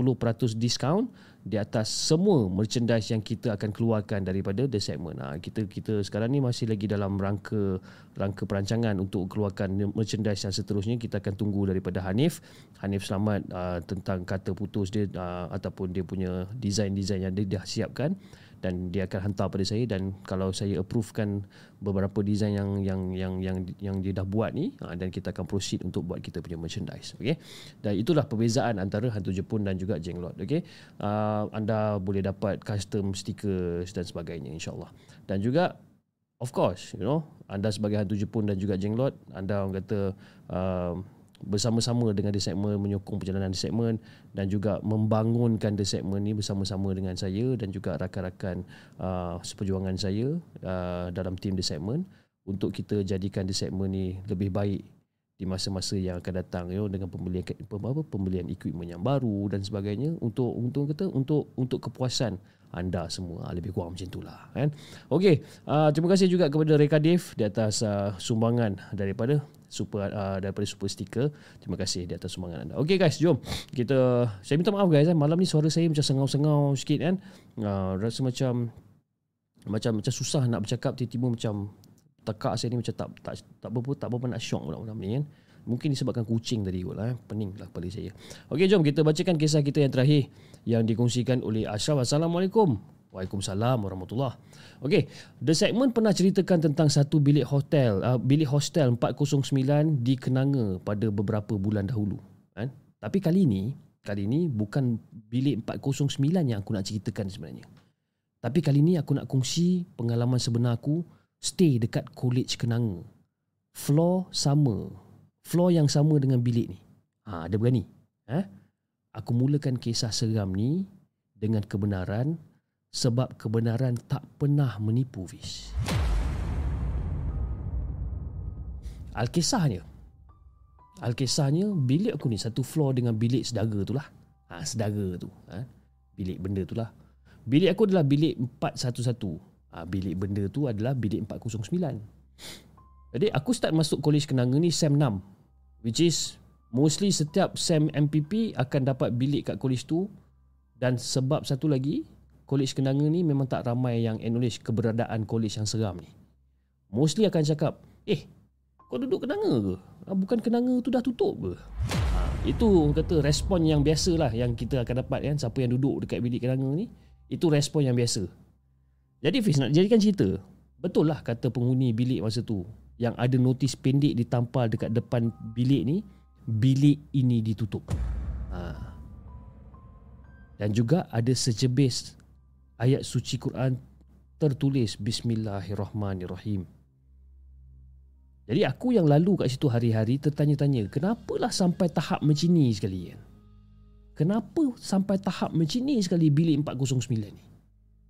diskaun 0.59 1.09
di 1.41 1.57
atas 1.57 1.89
semua 1.89 2.53
merchandise 2.53 3.17
yang 3.17 3.25
kita 3.25 3.57
akan 3.57 3.73
keluarkan 3.73 4.29
daripada 4.29 4.69
the 4.69 4.77
segment. 4.77 5.17
Ha, 5.25 5.41
kita 5.41 5.65
kita 5.65 6.05
sekarang 6.05 6.37
ni 6.37 6.41
masih 6.45 6.69
lagi 6.69 6.85
dalam 6.85 7.17
rangka 7.17 7.81
rangka 8.13 8.45
perancangan 8.45 8.93
untuk 9.01 9.33
keluarkan 9.33 9.97
merchandise 9.97 10.45
yang 10.45 10.53
seterusnya 10.53 11.01
kita 11.01 11.25
akan 11.25 11.35
tunggu 11.41 11.65
daripada 11.65 12.05
Hanif. 12.05 12.45
Hanif 12.85 13.09
selamat 13.09 13.49
uh, 13.57 13.81
tentang 13.89 14.29
kata 14.29 14.53
putus 14.53 14.93
dia 14.93 15.09
uh, 15.17 15.49
ataupun 15.49 15.97
dia 15.97 16.05
punya 16.05 16.45
design-design 16.61 17.25
yang 17.25 17.33
dia 17.33 17.57
dah 17.57 17.65
siapkan 17.65 18.13
dan 18.61 18.93
dia 18.93 19.09
akan 19.09 19.33
hantar 19.33 19.49
pada 19.49 19.65
saya 19.65 19.89
dan 19.89 20.13
kalau 20.29 20.53
saya 20.53 20.81
approvekan 20.81 21.49
beberapa 21.81 22.21
design 22.21 22.57
yang 22.57 22.71
yang 22.85 23.01
yang 23.17 23.35
yang 23.41 23.57
yang 23.81 23.97
dia 24.05 24.13
dah 24.13 24.25
buat 24.29 24.53
ni 24.53 24.77
ha, 24.85 24.93
dan 24.93 25.09
kita 25.09 25.33
akan 25.33 25.49
proceed 25.49 25.81
untuk 25.81 26.05
buat 26.05 26.21
kita 26.21 26.45
punya 26.45 26.61
merchandise 26.61 27.17
okey 27.17 27.41
dan 27.81 27.93
itulah 27.97 28.29
perbezaan 28.29 28.77
antara 28.77 29.09
hantu 29.09 29.33
Jepun 29.33 29.65
dan 29.65 29.81
juga 29.81 29.97
Jenglot 29.97 30.37
okey 30.37 30.61
uh, 31.01 31.49
anda 31.57 31.97
boleh 31.97 32.21
dapat 32.21 32.61
custom 32.61 33.17
stickers 33.17 33.91
dan 33.91 34.05
sebagainya 34.05 34.53
insyaallah. 34.55 34.91
Dan 35.27 35.41
juga 35.41 35.77
of 36.41 36.51
course 36.53 36.97
you 36.97 37.05
know 37.05 37.25
anda 37.51 37.69
sebagai 37.73 38.01
hantu 38.01 38.17
Jepun 38.17 38.49
dan 38.49 38.57
juga 38.57 38.77
Jenglot 38.77 39.17
anda 39.33 39.65
orang 39.65 39.83
kata 39.83 40.01
uh, 40.53 40.95
bersama-sama 41.41 42.13
dengan 42.13 42.37
The 42.37 42.43
Segment 42.43 42.77
menyokong 42.77 43.17
perjalanan 43.21 43.53
The 43.53 43.61
Segment 43.61 43.97
dan 44.37 44.47
juga 44.53 44.79
membangunkan 44.85 45.77
The 45.77 45.87
Segment 45.89 46.23
ni 46.25 46.37
bersama-sama 46.37 46.93
dengan 46.93 47.17
saya 47.17 47.57
dan 47.57 47.73
juga 47.73 47.97
rakan-rakan 47.97 48.63
uh, 49.01 49.41
seperjuangan 49.41 49.97
saya 49.97 50.37
uh, 50.65 51.09
dalam 51.11 51.41
tim 51.41 51.57
The 51.57 51.65
Segment 51.65 52.05
untuk 52.45 52.77
kita 52.77 53.01
jadikan 53.03 53.49
The 53.49 53.57
Segment 53.57 53.91
ni 53.93 54.21
lebih 54.29 54.53
baik 54.53 54.83
di 55.41 55.49
masa-masa 55.49 55.97
yang 55.97 56.21
akan 56.21 56.35
datang 56.37 56.69
you 56.69 56.85
know, 56.85 56.89
dengan 56.93 57.09
pembelian 57.09 57.41
apa 57.41 58.05
pembelian 58.05 58.45
equipment 58.53 58.93
yang 58.93 59.01
baru 59.01 59.49
dan 59.49 59.65
sebagainya 59.65 60.21
untuk 60.21 60.53
untuk 60.53 60.93
kata 60.93 61.09
untuk 61.09 61.49
untuk 61.57 61.89
kepuasan 61.89 62.37
anda 62.71 63.09
semua. 63.09 63.49
Ah, 63.49 63.57
lebih 63.57 63.73
kurang 63.73 63.97
macam 63.97 64.05
itulah 64.05 64.53
kan? 64.53 64.69
Okey 65.09 65.41
uh, 65.65 65.89
terima 65.97 66.13
kasih 66.13 66.29
juga 66.29 66.53
kepada 66.53 66.77
Reka 66.77 67.01
Dave 67.01 67.25
di 67.41 67.49
atas 67.49 67.81
uh, 67.81 68.13
sumbangan 68.21 68.93
daripada 68.93 69.41
super 69.71 70.11
uh, 70.11 70.43
daripada 70.43 70.67
super 70.67 70.91
sticker. 70.91 71.31
Terima 71.63 71.79
kasih 71.79 72.11
di 72.11 72.19
atas 72.19 72.35
sumbangan 72.35 72.67
anda. 72.67 72.75
Okay 72.83 72.99
guys, 72.99 73.23
jom 73.23 73.39
kita 73.71 74.27
saya 74.43 74.59
minta 74.59 74.75
maaf 74.75 74.91
guys 74.91 75.07
eh. 75.07 75.15
malam 75.15 75.39
ni 75.39 75.47
suara 75.47 75.71
saya 75.71 75.87
macam 75.87 76.03
sengau-sengau 76.03 76.75
sikit 76.75 76.99
kan. 76.99 77.15
Uh, 77.55 77.95
rasa 78.03 78.27
macam 78.27 78.75
macam 79.71 80.03
macam 80.03 80.13
susah 80.13 80.43
nak 80.51 80.67
bercakap 80.67 80.99
tiba-tiba 80.99 81.31
macam 81.31 81.71
tekak 82.27 82.59
saya 82.59 82.69
ni 82.75 82.83
macam 82.83 82.95
tak 82.99 83.09
tak 83.23 83.35
tak 83.63 83.71
berapa 83.71 83.91
tak 83.97 84.09
berapa 84.11 84.27
nak 84.35 84.43
shock 84.43 84.67
malam 84.67 84.99
ni 84.99 85.17
kan. 85.17 85.25
Mungkin 85.71 85.95
disebabkan 85.95 86.27
kucing 86.27 86.67
tadi 86.67 86.83
kot 86.83 86.99
lah. 86.99 87.15
Eh. 87.15 87.17
Pening 87.31 87.55
lah 87.55 87.71
kepala 87.71 87.87
saya. 87.93 88.11
Okey, 88.51 88.67
jom 88.67 88.83
kita 88.83 89.07
bacakan 89.07 89.39
kisah 89.39 89.63
kita 89.63 89.87
yang 89.87 89.93
terakhir 89.95 90.27
yang 90.67 90.83
dikongsikan 90.83 91.47
oleh 91.47 91.69
Ashraf. 91.69 92.03
Assalamualaikum. 92.03 93.00
Waalaikumsalam 93.11 93.83
warahmatullahi 93.83 94.39
Okey, 94.87 95.11
The 95.43 95.51
Segment 95.51 95.91
pernah 95.91 96.15
ceritakan 96.15 96.71
tentang 96.71 96.87
satu 96.87 97.19
bilik 97.19 97.43
hotel, 97.43 97.99
uh, 98.07 98.17
bilik 98.17 98.47
hostel 98.47 98.95
409 98.95 100.07
di 100.07 100.15
Kenanga 100.15 100.79
pada 100.81 101.11
beberapa 101.11 101.59
bulan 101.59 101.91
dahulu. 101.91 102.23
Kan? 102.55 102.71
Tapi 103.03 103.19
kali 103.19 103.45
ini, 103.45 103.75
kali 104.07 104.31
ini 104.31 104.47
bukan 104.47 104.97
bilik 105.27 105.67
409 105.67 106.55
yang 106.55 106.63
aku 106.63 106.71
nak 106.71 106.87
ceritakan 106.87 107.27
sebenarnya. 107.27 107.67
Tapi 108.41 108.65
kali 108.65 108.81
ini 108.81 108.97
aku 108.97 109.19
nak 109.19 109.29
kongsi 109.29 109.85
pengalaman 109.99 110.41
sebenar 110.41 110.81
aku 110.81 111.05
stay 111.43 111.77
dekat 111.77 112.09
College 112.17 112.57
Kenanga. 112.57 113.05
Floor 113.75 114.31
sama. 114.33 114.89
Floor 115.45 115.77
yang 115.77 115.91
sama 115.91 116.17
dengan 116.23 116.41
bilik 116.41 116.73
ni. 116.73 116.79
Ha, 117.29 117.51
ada 117.51 117.57
berani? 117.59 117.85
Ha? 118.31 118.47
Aku 119.19 119.35
mulakan 119.35 119.77
kisah 119.77 120.15
seram 120.15 120.55
ni 120.55 120.87
dengan 121.35 121.67
kebenaran 121.67 122.39
sebab 122.91 123.39
kebenaran 123.39 123.95
tak 124.11 124.27
pernah 124.35 124.75
menipu 124.83 125.23
Fish. 125.23 125.71
Alkisahnya 129.15 129.87
Alkisahnya 131.01 131.71
bilik 131.73 132.19
aku 132.21 132.29
ni 132.29 132.37
satu 132.37 132.61
floor 132.61 132.93
dengan 132.93 133.17
bilik 133.17 133.41
sedara 133.41 133.81
tu 133.87 133.97
lah. 133.97 134.05
Ha, 134.53 134.67
sedara 134.69 135.17
tu. 135.17 135.33
Ha, 135.49 135.65
bilik 136.13 136.39
benda 136.45 136.63
tu 136.69 136.77
lah. 136.77 136.93
Bilik 137.49 137.73
aku 137.73 137.89
adalah 137.89 138.05
bilik 138.05 138.37
411. 138.61 139.17
Ha, 139.73 139.89
bilik 139.89 140.15
benda 140.21 140.45
tu 140.53 140.69
adalah 140.69 140.93
bilik 140.93 141.25
409. 141.25 142.05
Jadi 143.17 143.27
aku 143.33 143.51
start 143.57 143.73
masuk 143.73 144.05
college 144.05 144.29
kenanga 144.29 144.61
ni 144.61 144.69
SEM 144.69 145.01
6. 145.01 145.25
Which 145.81 146.05
is 146.05 146.37
mostly 146.69 147.09
setiap 147.09 147.57
SEM 147.57 147.89
MPP 147.97 148.53
akan 148.53 148.93
dapat 148.93 149.17
bilik 149.17 149.49
kat 149.49 149.57
college 149.57 149.89
tu. 149.89 150.05
Dan 150.77 151.01
sebab 151.01 151.49
satu 151.49 151.65
lagi, 151.65 152.05
College 152.51 152.75
Kenanga 152.75 153.07
ni 153.07 153.23
memang 153.23 153.47
tak 153.47 153.63
ramai 153.63 154.03
yang 154.03 154.19
acknowledge 154.19 154.59
keberadaan 154.59 155.23
college 155.23 155.55
yang 155.55 155.71
seram 155.71 156.03
ni. 156.03 156.11
Mostly 156.91 157.31
akan 157.31 157.47
cakap, 157.47 157.79
eh, 158.11 158.27
kau 158.91 158.99
duduk 158.99 159.23
Kenanga 159.23 159.55
ke? 159.63 159.75
Ah, 160.11 160.19
bukan 160.19 160.43
Kenanga 160.43 160.75
tu 160.83 160.91
dah 160.91 160.99
tutup 160.99 161.39
ke? 161.39 161.55
Ha, 161.95 162.51
itu 162.51 162.67
kata 162.91 163.23
respon 163.23 163.63
yang 163.63 163.87
biasa 163.87 164.19
lah 164.19 164.35
yang 164.35 164.59
kita 164.59 164.83
akan 164.83 165.07
dapat 165.07 165.31
kan. 165.31 165.39
Siapa 165.39 165.63
yang 165.63 165.79
duduk 165.79 166.03
dekat 166.03 166.19
bilik 166.19 166.43
Kenanga 166.43 166.75
ni, 166.75 166.91
itu 167.31 167.47
respon 167.47 167.87
yang 167.87 167.95
biasa. 167.95 168.27
Jadi 169.23 169.39
Fiz 169.47 169.63
nak 169.63 169.71
jadikan 169.71 170.03
cerita, 170.03 170.43
betul 170.83 171.07
lah 171.07 171.23
kata 171.23 171.55
penghuni 171.55 171.95
bilik 171.95 172.19
masa 172.19 172.43
tu 172.43 172.67
yang 172.99 173.15
ada 173.15 173.39
notis 173.39 173.79
pendek 173.79 174.19
ditampal 174.19 174.67
dekat 174.67 174.91
depan 174.91 175.31
bilik 175.55 175.87
ni, 175.87 176.03
bilik 176.51 176.99
ini 177.15 177.39
ditutup. 177.47 177.87
Ha. 178.51 178.75
Dan 180.59 180.75
juga 180.75 181.07
ada 181.15 181.31
sejebis 181.31 182.20
ayat 182.81 183.05
suci 183.05 183.37
Quran 183.37 183.77
tertulis 184.41 184.97
Bismillahirrahmanirrahim. 184.97 186.65
Jadi 188.49 188.61
aku 188.67 188.97
yang 188.97 189.05
lalu 189.07 189.45
kat 189.45 189.53
situ 189.53 189.69
hari-hari 189.69 190.17
tertanya-tanya, 190.17 190.89
kenapalah 190.89 191.53
sampai 191.53 191.93
tahap 191.93 192.25
macam 192.25 192.49
ni 192.51 192.73
sekali 192.73 193.13
kan? 193.13 193.21
Kenapa 194.17 194.75
sampai 194.81 195.21
tahap 195.21 195.53
macam 195.53 195.81
ni 195.85 196.01
sekali 196.01 196.33
bilik 196.33 196.65
409 196.67 197.31
ni? 197.31 197.45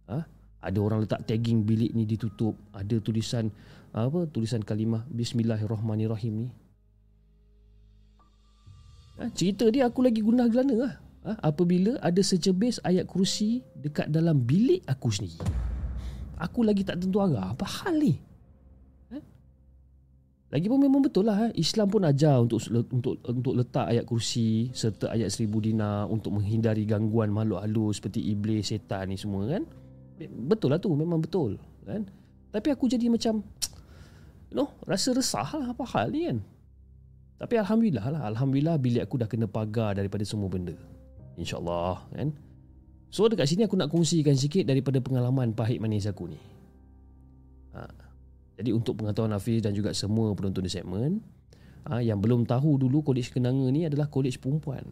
Ha? 0.08 0.18
Ada 0.64 0.78
orang 0.80 1.04
letak 1.04 1.26
tagging 1.28 1.66
bilik 1.66 1.92
ni 1.92 2.06
ditutup, 2.08 2.56
ada 2.72 2.96
tulisan 3.02 3.50
apa? 3.90 4.24
Tulisan 4.30 4.62
kalimah 4.62 5.04
Bismillahirrahmanirrahim 5.12 6.46
ni. 6.46 6.48
Ha? 9.18 9.28
Cerita 9.34 9.68
dia 9.68 9.90
aku 9.90 10.00
lagi 10.00 10.24
guna 10.24 10.48
gelana 10.48 10.76
lah 10.78 11.09
apabila 11.24 12.00
ada 12.00 12.20
secebis 12.24 12.80
ayat 12.80 13.04
kursi 13.04 13.60
dekat 13.76 14.08
dalam 14.08 14.40
bilik 14.40 14.80
aku 14.88 15.12
sendiri. 15.12 15.40
Aku 16.40 16.64
lagi 16.64 16.80
tak 16.80 16.96
tentu 16.96 17.20
arah. 17.20 17.52
Apa 17.52 17.68
hal 17.68 18.00
ni? 18.00 18.16
Ha? 19.12 19.18
Lagipun 20.56 20.80
memang 20.80 21.04
betul 21.04 21.28
lah. 21.28 21.36
Ha? 21.36 21.46
Islam 21.52 21.92
pun 21.92 22.08
ajar 22.08 22.40
untuk 22.40 22.64
untuk 22.72 23.20
untuk 23.20 23.52
letak 23.52 23.92
ayat 23.92 24.08
kursi 24.08 24.72
serta 24.72 25.12
ayat 25.12 25.28
seribu 25.28 25.60
dinar 25.60 26.08
untuk 26.08 26.32
menghindari 26.40 26.88
gangguan 26.88 27.28
makhluk 27.28 27.60
halus 27.60 28.00
seperti 28.00 28.24
iblis, 28.32 28.72
setan 28.72 29.12
ni 29.12 29.20
semua 29.20 29.44
kan. 29.52 29.68
Betul 30.48 30.72
lah 30.72 30.80
tu. 30.80 30.88
Memang 30.96 31.20
betul. 31.20 31.60
Kan? 31.84 32.08
Tapi 32.48 32.68
aku 32.72 32.88
jadi 32.88 33.12
macam 33.12 33.44
know, 34.56 34.72
rasa 34.88 35.12
resah 35.12 35.44
lah 35.44 35.76
apa 35.76 35.84
hal 35.92 36.08
ni 36.08 36.24
kan. 36.24 36.40
Tapi 37.36 37.54
Alhamdulillah 37.60 38.06
lah. 38.08 38.22
Alhamdulillah 38.32 38.80
bilik 38.80 39.04
aku 39.04 39.20
dah 39.20 39.28
kena 39.28 39.44
pagar 39.44 40.00
daripada 40.00 40.24
semua 40.24 40.48
benda. 40.48 40.72
InsyaAllah 41.40 42.12
kan 42.12 42.28
So 43.10 43.26
dekat 43.26 43.50
sini 43.50 43.66
aku 43.66 43.74
nak 43.74 43.90
kongsikan 43.90 44.38
sikit 44.38 44.68
Daripada 44.68 45.02
pengalaman 45.02 45.50
pahit 45.56 45.82
manis 45.82 46.06
aku 46.06 46.30
ni 46.30 46.38
ha. 47.74 47.88
Jadi 48.60 48.70
untuk 48.70 49.00
pengetahuan 49.00 49.34
Hafiz 49.34 49.64
dan 49.64 49.74
juga 49.74 49.90
semua 49.96 50.30
penonton 50.36 50.62
di 50.62 50.70
segmen 50.70 51.18
ha, 51.88 51.98
Yang 51.98 52.18
belum 52.22 52.46
tahu 52.46 52.78
dulu 52.78 53.02
Kolej 53.02 53.32
Kenanga 53.32 53.66
ni 53.72 53.88
adalah 53.88 54.06
kolej 54.06 54.38
perempuan 54.38 54.86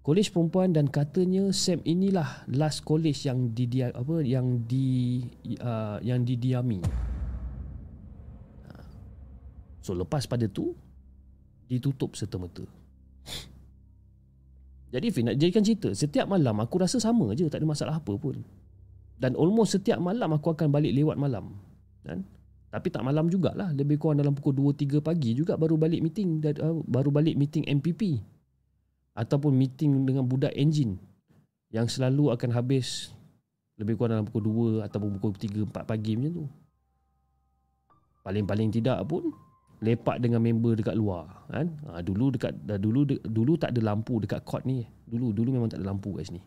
Kolej 0.00 0.32
perempuan 0.32 0.72
dan 0.72 0.88
katanya 0.88 1.52
Sam 1.52 1.84
inilah 1.84 2.48
last 2.48 2.88
kolej 2.88 3.28
yang 3.28 3.52
di 3.52 3.68
apa 3.84 4.24
yang 4.24 4.64
di 4.64 5.20
uh, 5.60 6.00
yang 6.00 6.24
didiami. 6.24 6.80
Ha. 8.64 8.72
So 9.84 9.92
lepas 9.92 10.24
pada 10.24 10.48
tu 10.48 10.72
ditutup 11.68 12.16
serta-merta. 12.16 12.64
Jadi 14.90 15.06
Fin 15.14 15.30
nak 15.30 15.38
jadikan 15.38 15.62
cerita 15.62 15.94
Setiap 15.94 16.26
malam 16.26 16.58
aku 16.58 16.82
rasa 16.82 16.98
sama 16.98 17.30
je 17.38 17.46
Tak 17.46 17.62
ada 17.62 17.68
masalah 17.70 17.94
apa 18.02 18.12
pun 18.18 18.42
Dan 19.16 19.38
almost 19.38 19.78
setiap 19.78 20.02
malam 20.02 20.34
aku 20.34 20.50
akan 20.50 20.70
balik 20.74 20.90
lewat 20.90 21.14
malam 21.14 21.54
kan? 22.02 22.26
Tapi 22.70 22.86
tak 22.90 23.06
malam 23.06 23.30
jugalah 23.30 23.70
Lebih 23.70 23.98
kurang 24.02 24.18
dalam 24.18 24.34
pukul 24.34 24.74
2-3 24.74 24.98
pagi 24.98 25.34
juga 25.38 25.54
Baru 25.54 25.78
balik 25.78 26.02
meeting 26.02 26.42
uh, 26.42 26.82
Baru 26.86 27.14
balik 27.14 27.38
meeting 27.38 27.66
MPP 27.66 28.18
Ataupun 29.14 29.54
meeting 29.54 30.06
dengan 30.06 30.26
budak 30.26 30.54
engine 30.58 30.98
Yang 31.70 31.98
selalu 31.98 32.34
akan 32.34 32.50
habis 32.50 33.14
Lebih 33.78 33.94
kurang 33.94 34.22
dalam 34.22 34.26
pukul 34.26 34.82
2 34.82 34.86
Ataupun 34.90 35.18
pukul 35.18 35.34
3-4 35.38 35.86
pagi 35.86 36.18
macam 36.18 36.32
tu 36.34 36.44
Paling-paling 38.20 38.68
tidak 38.74 39.00
pun 39.08 39.32
lepak 39.80 40.20
dengan 40.20 40.44
member 40.44 40.76
dekat 40.76 40.92
luar 40.92 41.48
kan? 41.48 41.72
Ha, 41.88 42.04
dulu 42.04 42.36
dekat 42.36 42.52
dulu 42.80 43.08
de, 43.08 43.16
dulu 43.24 43.56
tak 43.56 43.72
ada 43.72 43.80
lampu 43.92 44.20
dekat 44.20 44.44
court 44.44 44.64
ni. 44.68 44.84
Dulu 45.08 45.32
dulu 45.32 45.56
memang 45.56 45.72
tak 45.72 45.80
ada 45.80 45.88
lampu 45.88 46.14
kat 46.20 46.28
sini. 46.28 46.40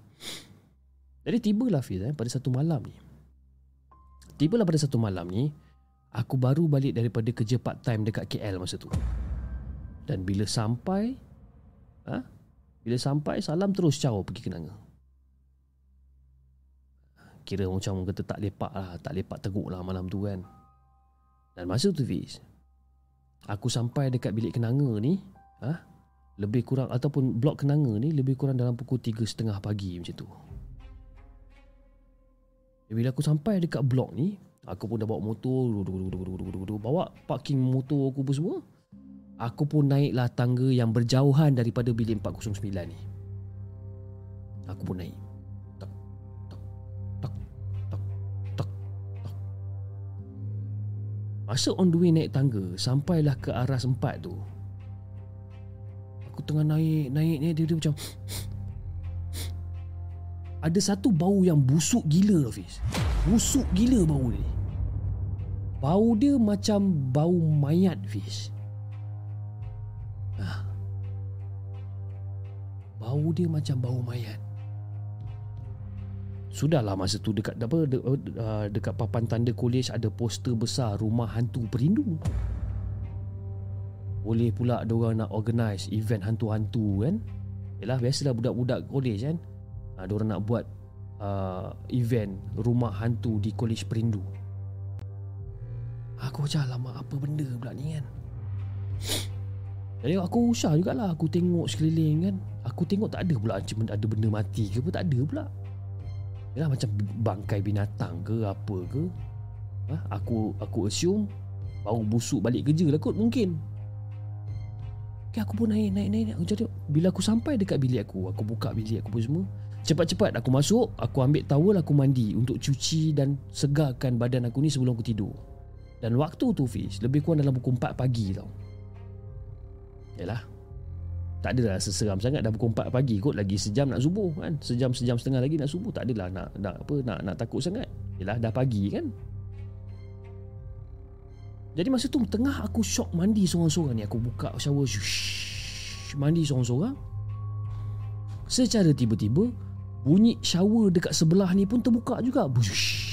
Jadi 1.23 1.37
tibalah 1.39 1.81
Fiz 1.81 2.03
eh, 2.03 2.13
pada 2.13 2.29
satu 2.29 2.53
malam 2.53 2.83
ni. 2.85 2.95
Tibalah 4.37 4.65
pada 4.65 4.79
satu 4.79 5.01
malam 5.01 5.25
ni 5.29 5.49
aku 6.13 6.37
baru 6.37 6.69
balik 6.69 6.93
daripada 6.93 7.29
kerja 7.33 7.57
part 7.57 7.81
time 7.81 8.05
dekat 8.05 8.29
KL 8.29 8.61
masa 8.61 8.77
tu. 8.77 8.91
Dan 10.03 10.27
bila 10.27 10.45
sampai 10.45 11.15
ha, 12.05 12.21
bila 12.83 12.97
sampai 12.99 13.39
salam 13.39 13.71
terus 13.71 13.97
caw 13.97 14.19
pergi 14.21 14.51
kenanga 14.51 14.83
kira 17.43 17.67
macam 17.67 18.07
kata 18.07 18.23
tak 18.23 18.39
lepak 18.39 18.71
lah 18.71 18.95
tak 19.03 19.13
lepak 19.19 19.37
teguk 19.43 19.67
lah 19.67 19.83
malam 19.83 20.07
tu 20.07 20.23
kan? 20.23 20.41
Dan 21.53 21.69
masa 21.69 21.91
tu 21.91 22.07
Fiz 22.07 22.39
Aku 23.51 23.67
sampai 23.67 24.07
dekat 24.07 24.31
bilik 24.31 24.55
kenanga 24.55 24.99
ni 25.03 25.19
ha? 25.59 25.83
Lebih 26.39 26.63
kurang 26.63 26.87
Ataupun 26.89 27.35
blok 27.39 27.63
kenanga 27.63 27.99
ni 27.99 28.15
Lebih 28.15 28.39
kurang 28.39 28.55
dalam 28.55 28.79
pukul 28.79 29.03
3.30 29.03 29.51
pagi 29.59 29.99
macam 29.99 30.15
tu. 30.15 30.27
Bila 32.93 33.09
aku 33.09 33.25
sampai 33.25 33.59
dekat 33.59 33.83
blok 33.83 34.13
ni 34.15 34.37
Aku 34.63 34.87
pun 34.87 34.95
dah 34.95 35.07
bawa 35.09 35.19
motor 35.19 35.67
Bawa 36.79 37.11
parking 37.27 37.59
motor 37.59 38.13
aku 38.13 38.23
pun 38.23 38.35
semua 38.35 38.57
Aku 39.41 39.67
pun 39.67 39.89
naiklah 39.91 40.29
tangga 40.31 40.69
yang 40.69 40.93
berjauhan 40.93 41.57
daripada 41.57 41.89
bilik 41.89 42.21
409 42.21 42.69
ni. 42.85 42.95
Aku 44.69 44.85
pun 44.85 45.01
naik 45.01 45.22
Masa 51.43 51.75
on 51.75 51.91
the 51.91 51.99
way 51.99 52.15
naik 52.15 52.31
tangga 52.31 52.79
Sampailah 52.79 53.35
ke 53.35 53.51
arah 53.51 53.75
sempat 53.75 54.23
tu. 54.23 54.31
Aku 56.31 56.39
tengah 56.47 56.75
naik 56.75 57.11
Naik 57.11 57.37
ni 57.43 57.51
dia, 57.51 57.67
dia 57.67 57.75
macam 57.75 57.95
Ada 60.65 60.79
satu 60.79 61.11
bau 61.11 61.43
yang 61.43 61.59
busuk 61.59 62.07
gila 62.07 62.47
Hafiz. 62.47 62.79
Busuk 63.27 63.67
gila 63.75 64.07
bau 64.07 64.31
ni. 64.31 64.39
Bau 65.83 66.15
dia 66.15 66.39
macam 66.39 67.11
bau 67.11 67.35
mayat 67.35 67.99
Fiz 68.07 68.47
ah. 70.39 70.63
Bau 72.95 73.35
dia 73.35 73.51
macam 73.51 73.83
bau 73.83 73.99
mayat 73.99 74.39
Sudahlah 76.53 76.93
masa 76.93 77.17
tu 77.17 77.33
dekat 77.33 77.57
apa 77.57 77.89
de, 77.89 77.97
uh, 77.97 78.69
dekat 78.69 78.93
papan 78.93 79.25
tanda 79.25 79.49
kolej 79.57 79.89
ada 79.89 80.05
poster 80.13 80.53
besar 80.53 81.01
rumah 81.01 81.25
hantu 81.25 81.65
perindu. 81.65 82.21
Boleh 84.21 84.53
pula 84.53 84.85
orang 84.85 85.25
nak 85.25 85.33
organize 85.33 85.89
event 85.89 86.21
hantu-hantu 86.21 87.09
kan? 87.09 87.17
Yalah 87.81 87.97
biasalah 87.97 88.37
budak-budak 88.37 88.85
kolej 88.85 89.25
kan. 89.25 89.41
Ada 89.97 90.13
orang 90.13 90.29
nak 90.29 90.41
buat 90.45 90.63
uh, 91.17 91.73
event 91.89 92.37
rumah 92.53 92.93
hantu 93.01 93.41
di 93.41 93.49
kolej 93.57 93.89
perindu. 93.89 94.21
Aku 96.21 96.45
macam 96.45 96.69
lama 96.69 97.01
apa 97.01 97.13
benda 97.17 97.49
pula 97.49 97.73
ni 97.73 97.97
kan? 97.97 98.05
Jadi 100.05 100.21
aku 100.21 100.53
usah 100.53 100.77
jugalah 100.77 101.17
aku 101.17 101.25
tengok 101.25 101.65
sekeliling 101.65 102.29
kan. 102.29 102.35
Aku 102.69 102.85
tengok 102.85 103.09
tak 103.09 103.25
ada 103.25 103.33
pula 103.41 103.57
macam 103.57 103.89
ada 103.89 104.05
benda 104.05 104.27
mati 104.29 104.69
ke 104.69 104.77
apa 104.85 105.01
tak 105.01 105.09
ada 105.09 105.19
pula. 105.25 105.45
Yalah 106.53 106.69
macam 106.69 106.89
bangkai 107.21 107.59
binatang 107.65 108.21
ke 108.21 108.45
apa 108.45 108.77
ke. 108.89 109.03
Ha? 109.89 109.97
Aku 110.21 110.55
aku 110.63 110.87
assume 110.87 111.27
Baru 111.83 111.99
busuk 112.07 112.39
balik 112.39 112.71
kerja 112.71 112.87
lah 112.87 112.95
kot 112.95 113.19
mungkin. 113.19 113.59
Okay, 115.33 115.41
aku 115.41 115.65
pun 115.65 115.73
naik, 115.73 115.91
naik, 115.97 116.09
naik, 116.13 116.37
Aku 116.37 116.45
jadi 116.45 116.63
Bila 116.93 117.09
aku 117.09 117.25
sampai 117.25 117.57
dekat 117.57 117.81
bilik 117.81 118.05
aku 118.05 118.29
Aku 118.29 118.45
buka 118.45 118.69
bilik 118.69 119.01
aku 119.01 119.17
pun 119.17 119.21
semua 119.25 119.43
Cepat-cepat 119.81 120.37
aku 120.37 120.53
masuk 120.53 120.93
Aku 120.93 121.25
ambil 121.25 121.41
towel 121.49 121.81
aku 121.81 121.89
mandi 121.97 122.37
Untuk 122.37 122.61
cuci 122.61 123.17
dan 123.17 123.41
segarkan 123.49 124.21
badan 124.21 124.45
aku 124.45 124.61
ni 124.61 124.69
sebelum 124.69 124.93
aku 124.93 125.01
tidur. 125.01 125.33
Dan 126.05 126.21
waktu 126.21 126.53
tu 126.53 126.69
Fiz 126.69 127.01
Lebih 127.01 127.25
kurang 127.25 127.41
dalam 127.41 127.57
pukul 127.57 127.81
4 127.81 127.97
pagi 127.97 128.29
tau. 128.29 128.45
Yalah 130.21 130.52
tak 131.43 131.59
adalah 131.59 131.75
seseram 131.75 132.23
sangat. 132.23 132.39
Dah 132.39 132.55
pukul 132.55 132.71
4 132.71 132.87
pagi 132.87 133.19
kot 133.19 133.35
lagi 133.35 133.59
sejam 133.59 133.91
nak 133.91 133.99
subuh 133.99 134.31
kan? 134.39 134.55
Sejam 134.63 134.95
sejam 134.95 135.19
setengah 135.19 135.43
lagi 135.43 135.59
nak 135.59 135.67
subuh 135.67 135.91
tak 135.91 136.07
adalah 136.07 136.31
nak 136.31 136.47
nak 136.55 136.79
apa 136.79 136.95
nak 137.03 137.19
nak 137.19 137.35
takut 137.35 137.59
sangat. 137.59 137.83
Yalah 138.15 138.39
dah 138.39 138.47
pagi 138.55 138.87
kan? 138.87 139.11
Jadi 141.75 141.89
masa 141.91 142.07
tu 142.07 142.23
tengah 142.23 142.63
aku 142.63 142.79
shock 142.79 143.11
mandi 143.11 143.43
seorang-seorang 143.43 143.99
ni. 143.99 144.03
Aku 144.07 144.23
buka 144.23 144.55
shower 144.55 144.87
shush, 144.87 146.15
mandi 146.15 146.47
seorang-seorang. 146.47 146.95
Secara 148.47 148.95
tiba-tiba 148.95 149.51
bunyi 150.07 150.39
shower 150.39 150.95
dekat 150.95 151.11
sebelah 151.11 151.51
ni 151.51 151.67
pun 151.67 151.83
terbuka 151.83 152.23
juga. 152.23 152.47
Bush. 152.47 153.03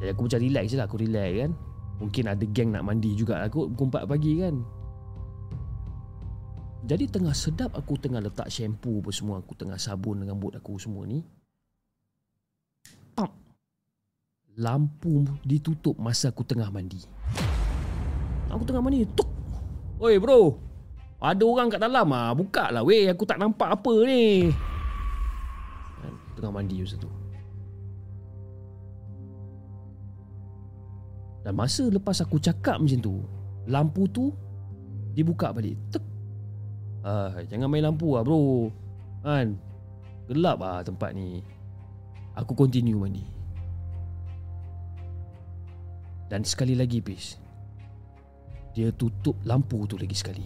Jadi 0.00 0.10
aku 0.10 0.26
macam 0.26 0.40
relax 0.42 0.66
je 0.66 0.74
lah 0.74 0.86
Aku 0.90 0.98
relax 0.98 1.30
kan 1.46 1.52
Mungkin 2.02 2.26
ada 2.26 2.42
geng 2.42 2.74
nak 2.74 2.82
mandi 2.82 3.14
juga. 3.14 3.38
Aku 3.46 3.70
pukul 3.70 3.94
4 3.94 4.10
pagi 4.10 4.42
kan. 4.42 4.58
Jadi 6.82 7.06
tengah 7.06 7.30
sedap 7.30 7.78
aku 7.78 7.94
tengah 7.94 8.18
letak 8.18 8.50
shampoo 8.50 8.98
apa 8.98 9.14
semua 9.14 9.38
Aku 9.38 9.54
tengah 9.54 9.78
sabun 9.78 10.18
dengan 10.18 10.34
rambut 10.34 10.58
aku 10.58 10.82
semua 10.82 11.06
ni 11.06 11.22
Pam. 13.14 13.30
Lampu 14.58 15.22
ditutup 15.46 15.94
masa 16.02 16.34
aku 16.34 16.42
tengah 16.42 16.74
mandi. 16.74 16.98
Aku 18.50 18.66
tengah 18.66 18.82
mandi 18.82 19.06
Tuk. 19.14 19.30
Oi 20.02 20.18
bro. 20.18 20.58
Ada 21.22 21.46
orang 21.46 21.70
kat 21.70 21.80
dalam. 21.86 22.10
Ah. 22.10 22.34
Buka 22.34 22.74
lah. 22.74 22.82
Weh 22.82 23.06
Aku 23.06 23.22
tak 23.22 23.38
nampak 23.38 23.78
apa 23.78 23.94
ni. 24.02 24.50
Tengah 26.34 26.50
mandi 26.50 26.82
masa 26.82 26.98
tu 26.98 27.21
Dan 31.42 31.58
masa 31.58 31.86
lepas 31.90 32.22
aku 32.22 32.38
cakap 32.38 32.78
macam 32.78 32.98
tu 33.02 33.14
Lampu 33.66 34.06
tu 34.10 34.30
Dibuka 35.12 35.52
balik. 35.52 35.76
Tek. 35.92 36.04
Ah, 37.04 37.36
Jangan 37.44 37.68
main 37.68 37.84
lampu 37.84 38.16
lah 38.16 38.24
bro. 38.24 38.72
Kan? 39.20 39.60
Gelap 40.24 40.56
lah 40.64 40.80
tempat 40.80 41.12
ni. 41.12 41.44
Aku 42.32 42.56
continue 42.56 42.96
mandi. 42.96 43.20
Dan 46.32 46.48
sekali 46.48 46.72
lagi 46.72 47.04
Pis 47.04 47.36
Dia 48.72 48.88
tutup 48.88 49.36
lampu 49.44 49.84
tu 49.84 50.00
lagi 50.00 50.16
sekali. 50.16 50.40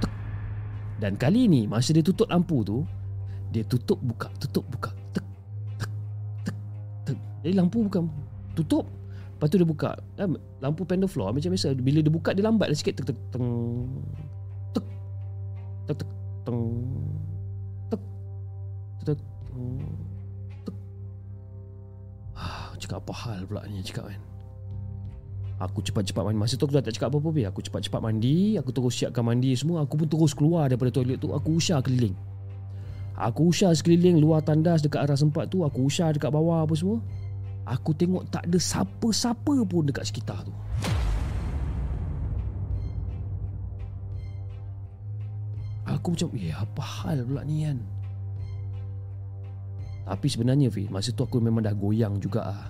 Tek. 0.00 0.12
Dan 1.04 1.20
kali 1.20 1.52
ni 1.52 1.68
Masa 1.68 1.92
dia 1.92 2.00
tutup 2.00 2.32
lampu 2.32 2.64
tu 2.64 2.80
Dia 3.52 3.60
tutup 3.68 4.00
buka 4.00 4.32
Tutup 4.40 4.64
buka. 4.72 4.88
Tek. 5.12 5.26
Tek. 5.76 5.92
Tek. 6.48 6.56
Tek. 7.12 7.18
Jadi 7.44 7.52
lampu 7.52 7.84
bukan 7.84 8.08
Tutup 8.56 8.88
Lepas 9.42 9.50
tu 9.50 9.58
dia 9.58 9.66
buka 9.66 9.90
kan, 10.14 10.38
Lampu 10.62 10.86
panel 10.86 11.10
floor. 11.10 11.34
Macam 11.34 11.50
biasa 11.50 11.74
Bila 11.74 11.98
dia 11.98 12.14
buka 12.14 12.30
dia 12.30 12.46
lambat 12.46 12.70
lah 12.70 12.78
sikit. 12.78 13.02
Tek 13.02 13.10
tek 13.10 13.18
teng. 13.34 13.50
Tek. 14.70 14.86
Tek 15.90 15.96
tek 15.98 16.10
teng. 16.46 16.62
Tek. 17.90 18.02
Tek 19.02 19.18
Tek 20.62 20.76
ah, 22.38 22.70
Cakap 22.78 23.02
apa 23.02 23.12
hal 23.26 23.42
pula 23.50 23.66
ni 23.66 23.82
cakap 23.82 24.14
kan? 24.14 24.22
Aku 25.58 25.82
cepat-cepat 25.82 26.22
mandi. 26.22 26.38
Masa 26.38 26.54
tu 26.54 26.62
aku 26.62 26.78
dah 26.78 26.86
tak 26.86 26.94
cakap 26.94 27.10
apa-apa 27.10 27.50
Aku 27.50 27.66
cepat-cepat 27.66 27.98
mandi. 27.98 28.54
Aku 28.62 28.70
terus 28.70 28.94
siapkan 28.94 29.26
mandi 29.26 29.58
semua. 29.58 29.82
Aku 29.82 29.98
pun 29.98 30.06
terus 30.06 30.38
keluar 30.38 30.70
daripada 30.70 30.94
toilet 30.94 31.18
tu. 31.18 31.34
Aku 31.34 31.58
usah 31.58 31.82
keliling. 31.82 32.14
Aku 33.18 33.50
usah 33.50 33.74
sekeliling 33.74 34.22
luar 34.22 34.46
tandas 34.46 34.86
dekat 34.86 35.02
arah 35.02 35.18
sempat 35.18 35.50
tu. 35.50 35.66
Aku 35.66 35.90
usah 35.90 36.14
dekat 36.14 36.30
bawah 36.30 36.62
apa 36.62 36.78
semua 36.78 37.02
Aku 37.62 37.94
tengok 37.94 38.26
tak 38.30 38.50
ada 38.50 38.58
siapa-siapa 38.58 39.54
pun 39.66 39.86
dekat 39.86 40.10
sekitar 40.10 40.42
tu. 40.42 40.54
Aku 45.86 46.14
macam, 46.14 46.34
eh 46.34 46.50
apa 46.50 46.82
hal 46.82 47.22
pula 47.22 47.46
ni 47.46 47.62
kan? 47.62 47.78
Tapi 50.02 50.26
sebenarnya 50.26 50.66
Fi, 50.66 50.90
masa 50.90 51.14
tu 51.14 51.22
aku 51.22 51.38
memang 51.38 51.62
dah 51.62 51.74
goyang 51.74 52.18
juga 52.18 52.50
ah. 52.50 52.66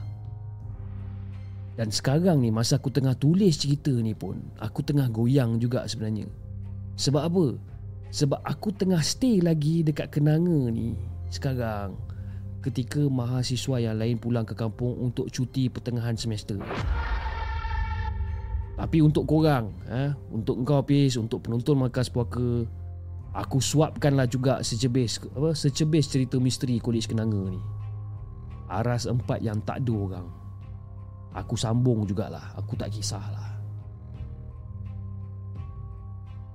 Dan 1.73 1.89
sekarang 1.89 2.45
ni 2.45 2.53
masa 2.53 2.77
aku 2.77 2.93
tengah 2.93 3.17
tulis 3.17 3.57
cerita 3.57 3.89
ni 3.89 4.13
pun, 4.13 4.37
aku 4.61 4.85
tengah 4.85 5.09
goyang 5.09 5.57
juga 5.57 5.89
sebenarnya. 5.89 6.29
Sebab 7.01 7.23
apa? 7.25 7.47
Sebab 8.13 8.45
aku 8.45 8.77
tengah 8.77 9.01
stay 9.01 9.41
lagi 9.41 9.81
dekat 9.81 10.13
kenanga 10.13 10.69
ni 10.69 10.93
sekarang 11.33 11.97
ketika 12.63 13.03
mahasiswa 13.03 13.83
yang 13.83 13.99
lain 13.99 14.17
pulang 14.23 14.47
ke 14.47 14.55
kampung 14.55 14.95
untuk 15.03 15.27
cuti 15.29 15.67
pertengahan 15.67 16.15
semester. 16.15 16.63
Tapi 18.79 18.99
untuk 19.05 19.29
korang, 19.29 19.75
eh, 19.91 20.15
untuk 20.31 20.63
kau 20.65 20.81
Pis, 20.87 21.19
untuk 21.19 21.45
penonton 21.45 21.77
Markas 21.77 22.09
Puaka, 22.09 22.65
aku 23.35 23.59
suapkanlah 23.61 24.31
juga 24.31 24.63
secebis 24.65 25.21
apa 25.35 25.53
secebis 25.53 26.09
cerita 26.09 26.41
misteri 26.41 26.81
Kolej 26.81 27.11
Kenanga 27.11 27.53
ni. 27.53 27.61
Aras 28.73 29.05
empat 29.05 29.45
yang 29.45 29.61
tak 29.61 29.85
ada 29.85 29.93
orang 29.93 30.27
Aku 31.37 31.61
sambung 31.61 32.09
jugalah 32.09 32.57
Aku 32.57 32.73
tak 32.73 32.89
kisahlah 32.89 33.53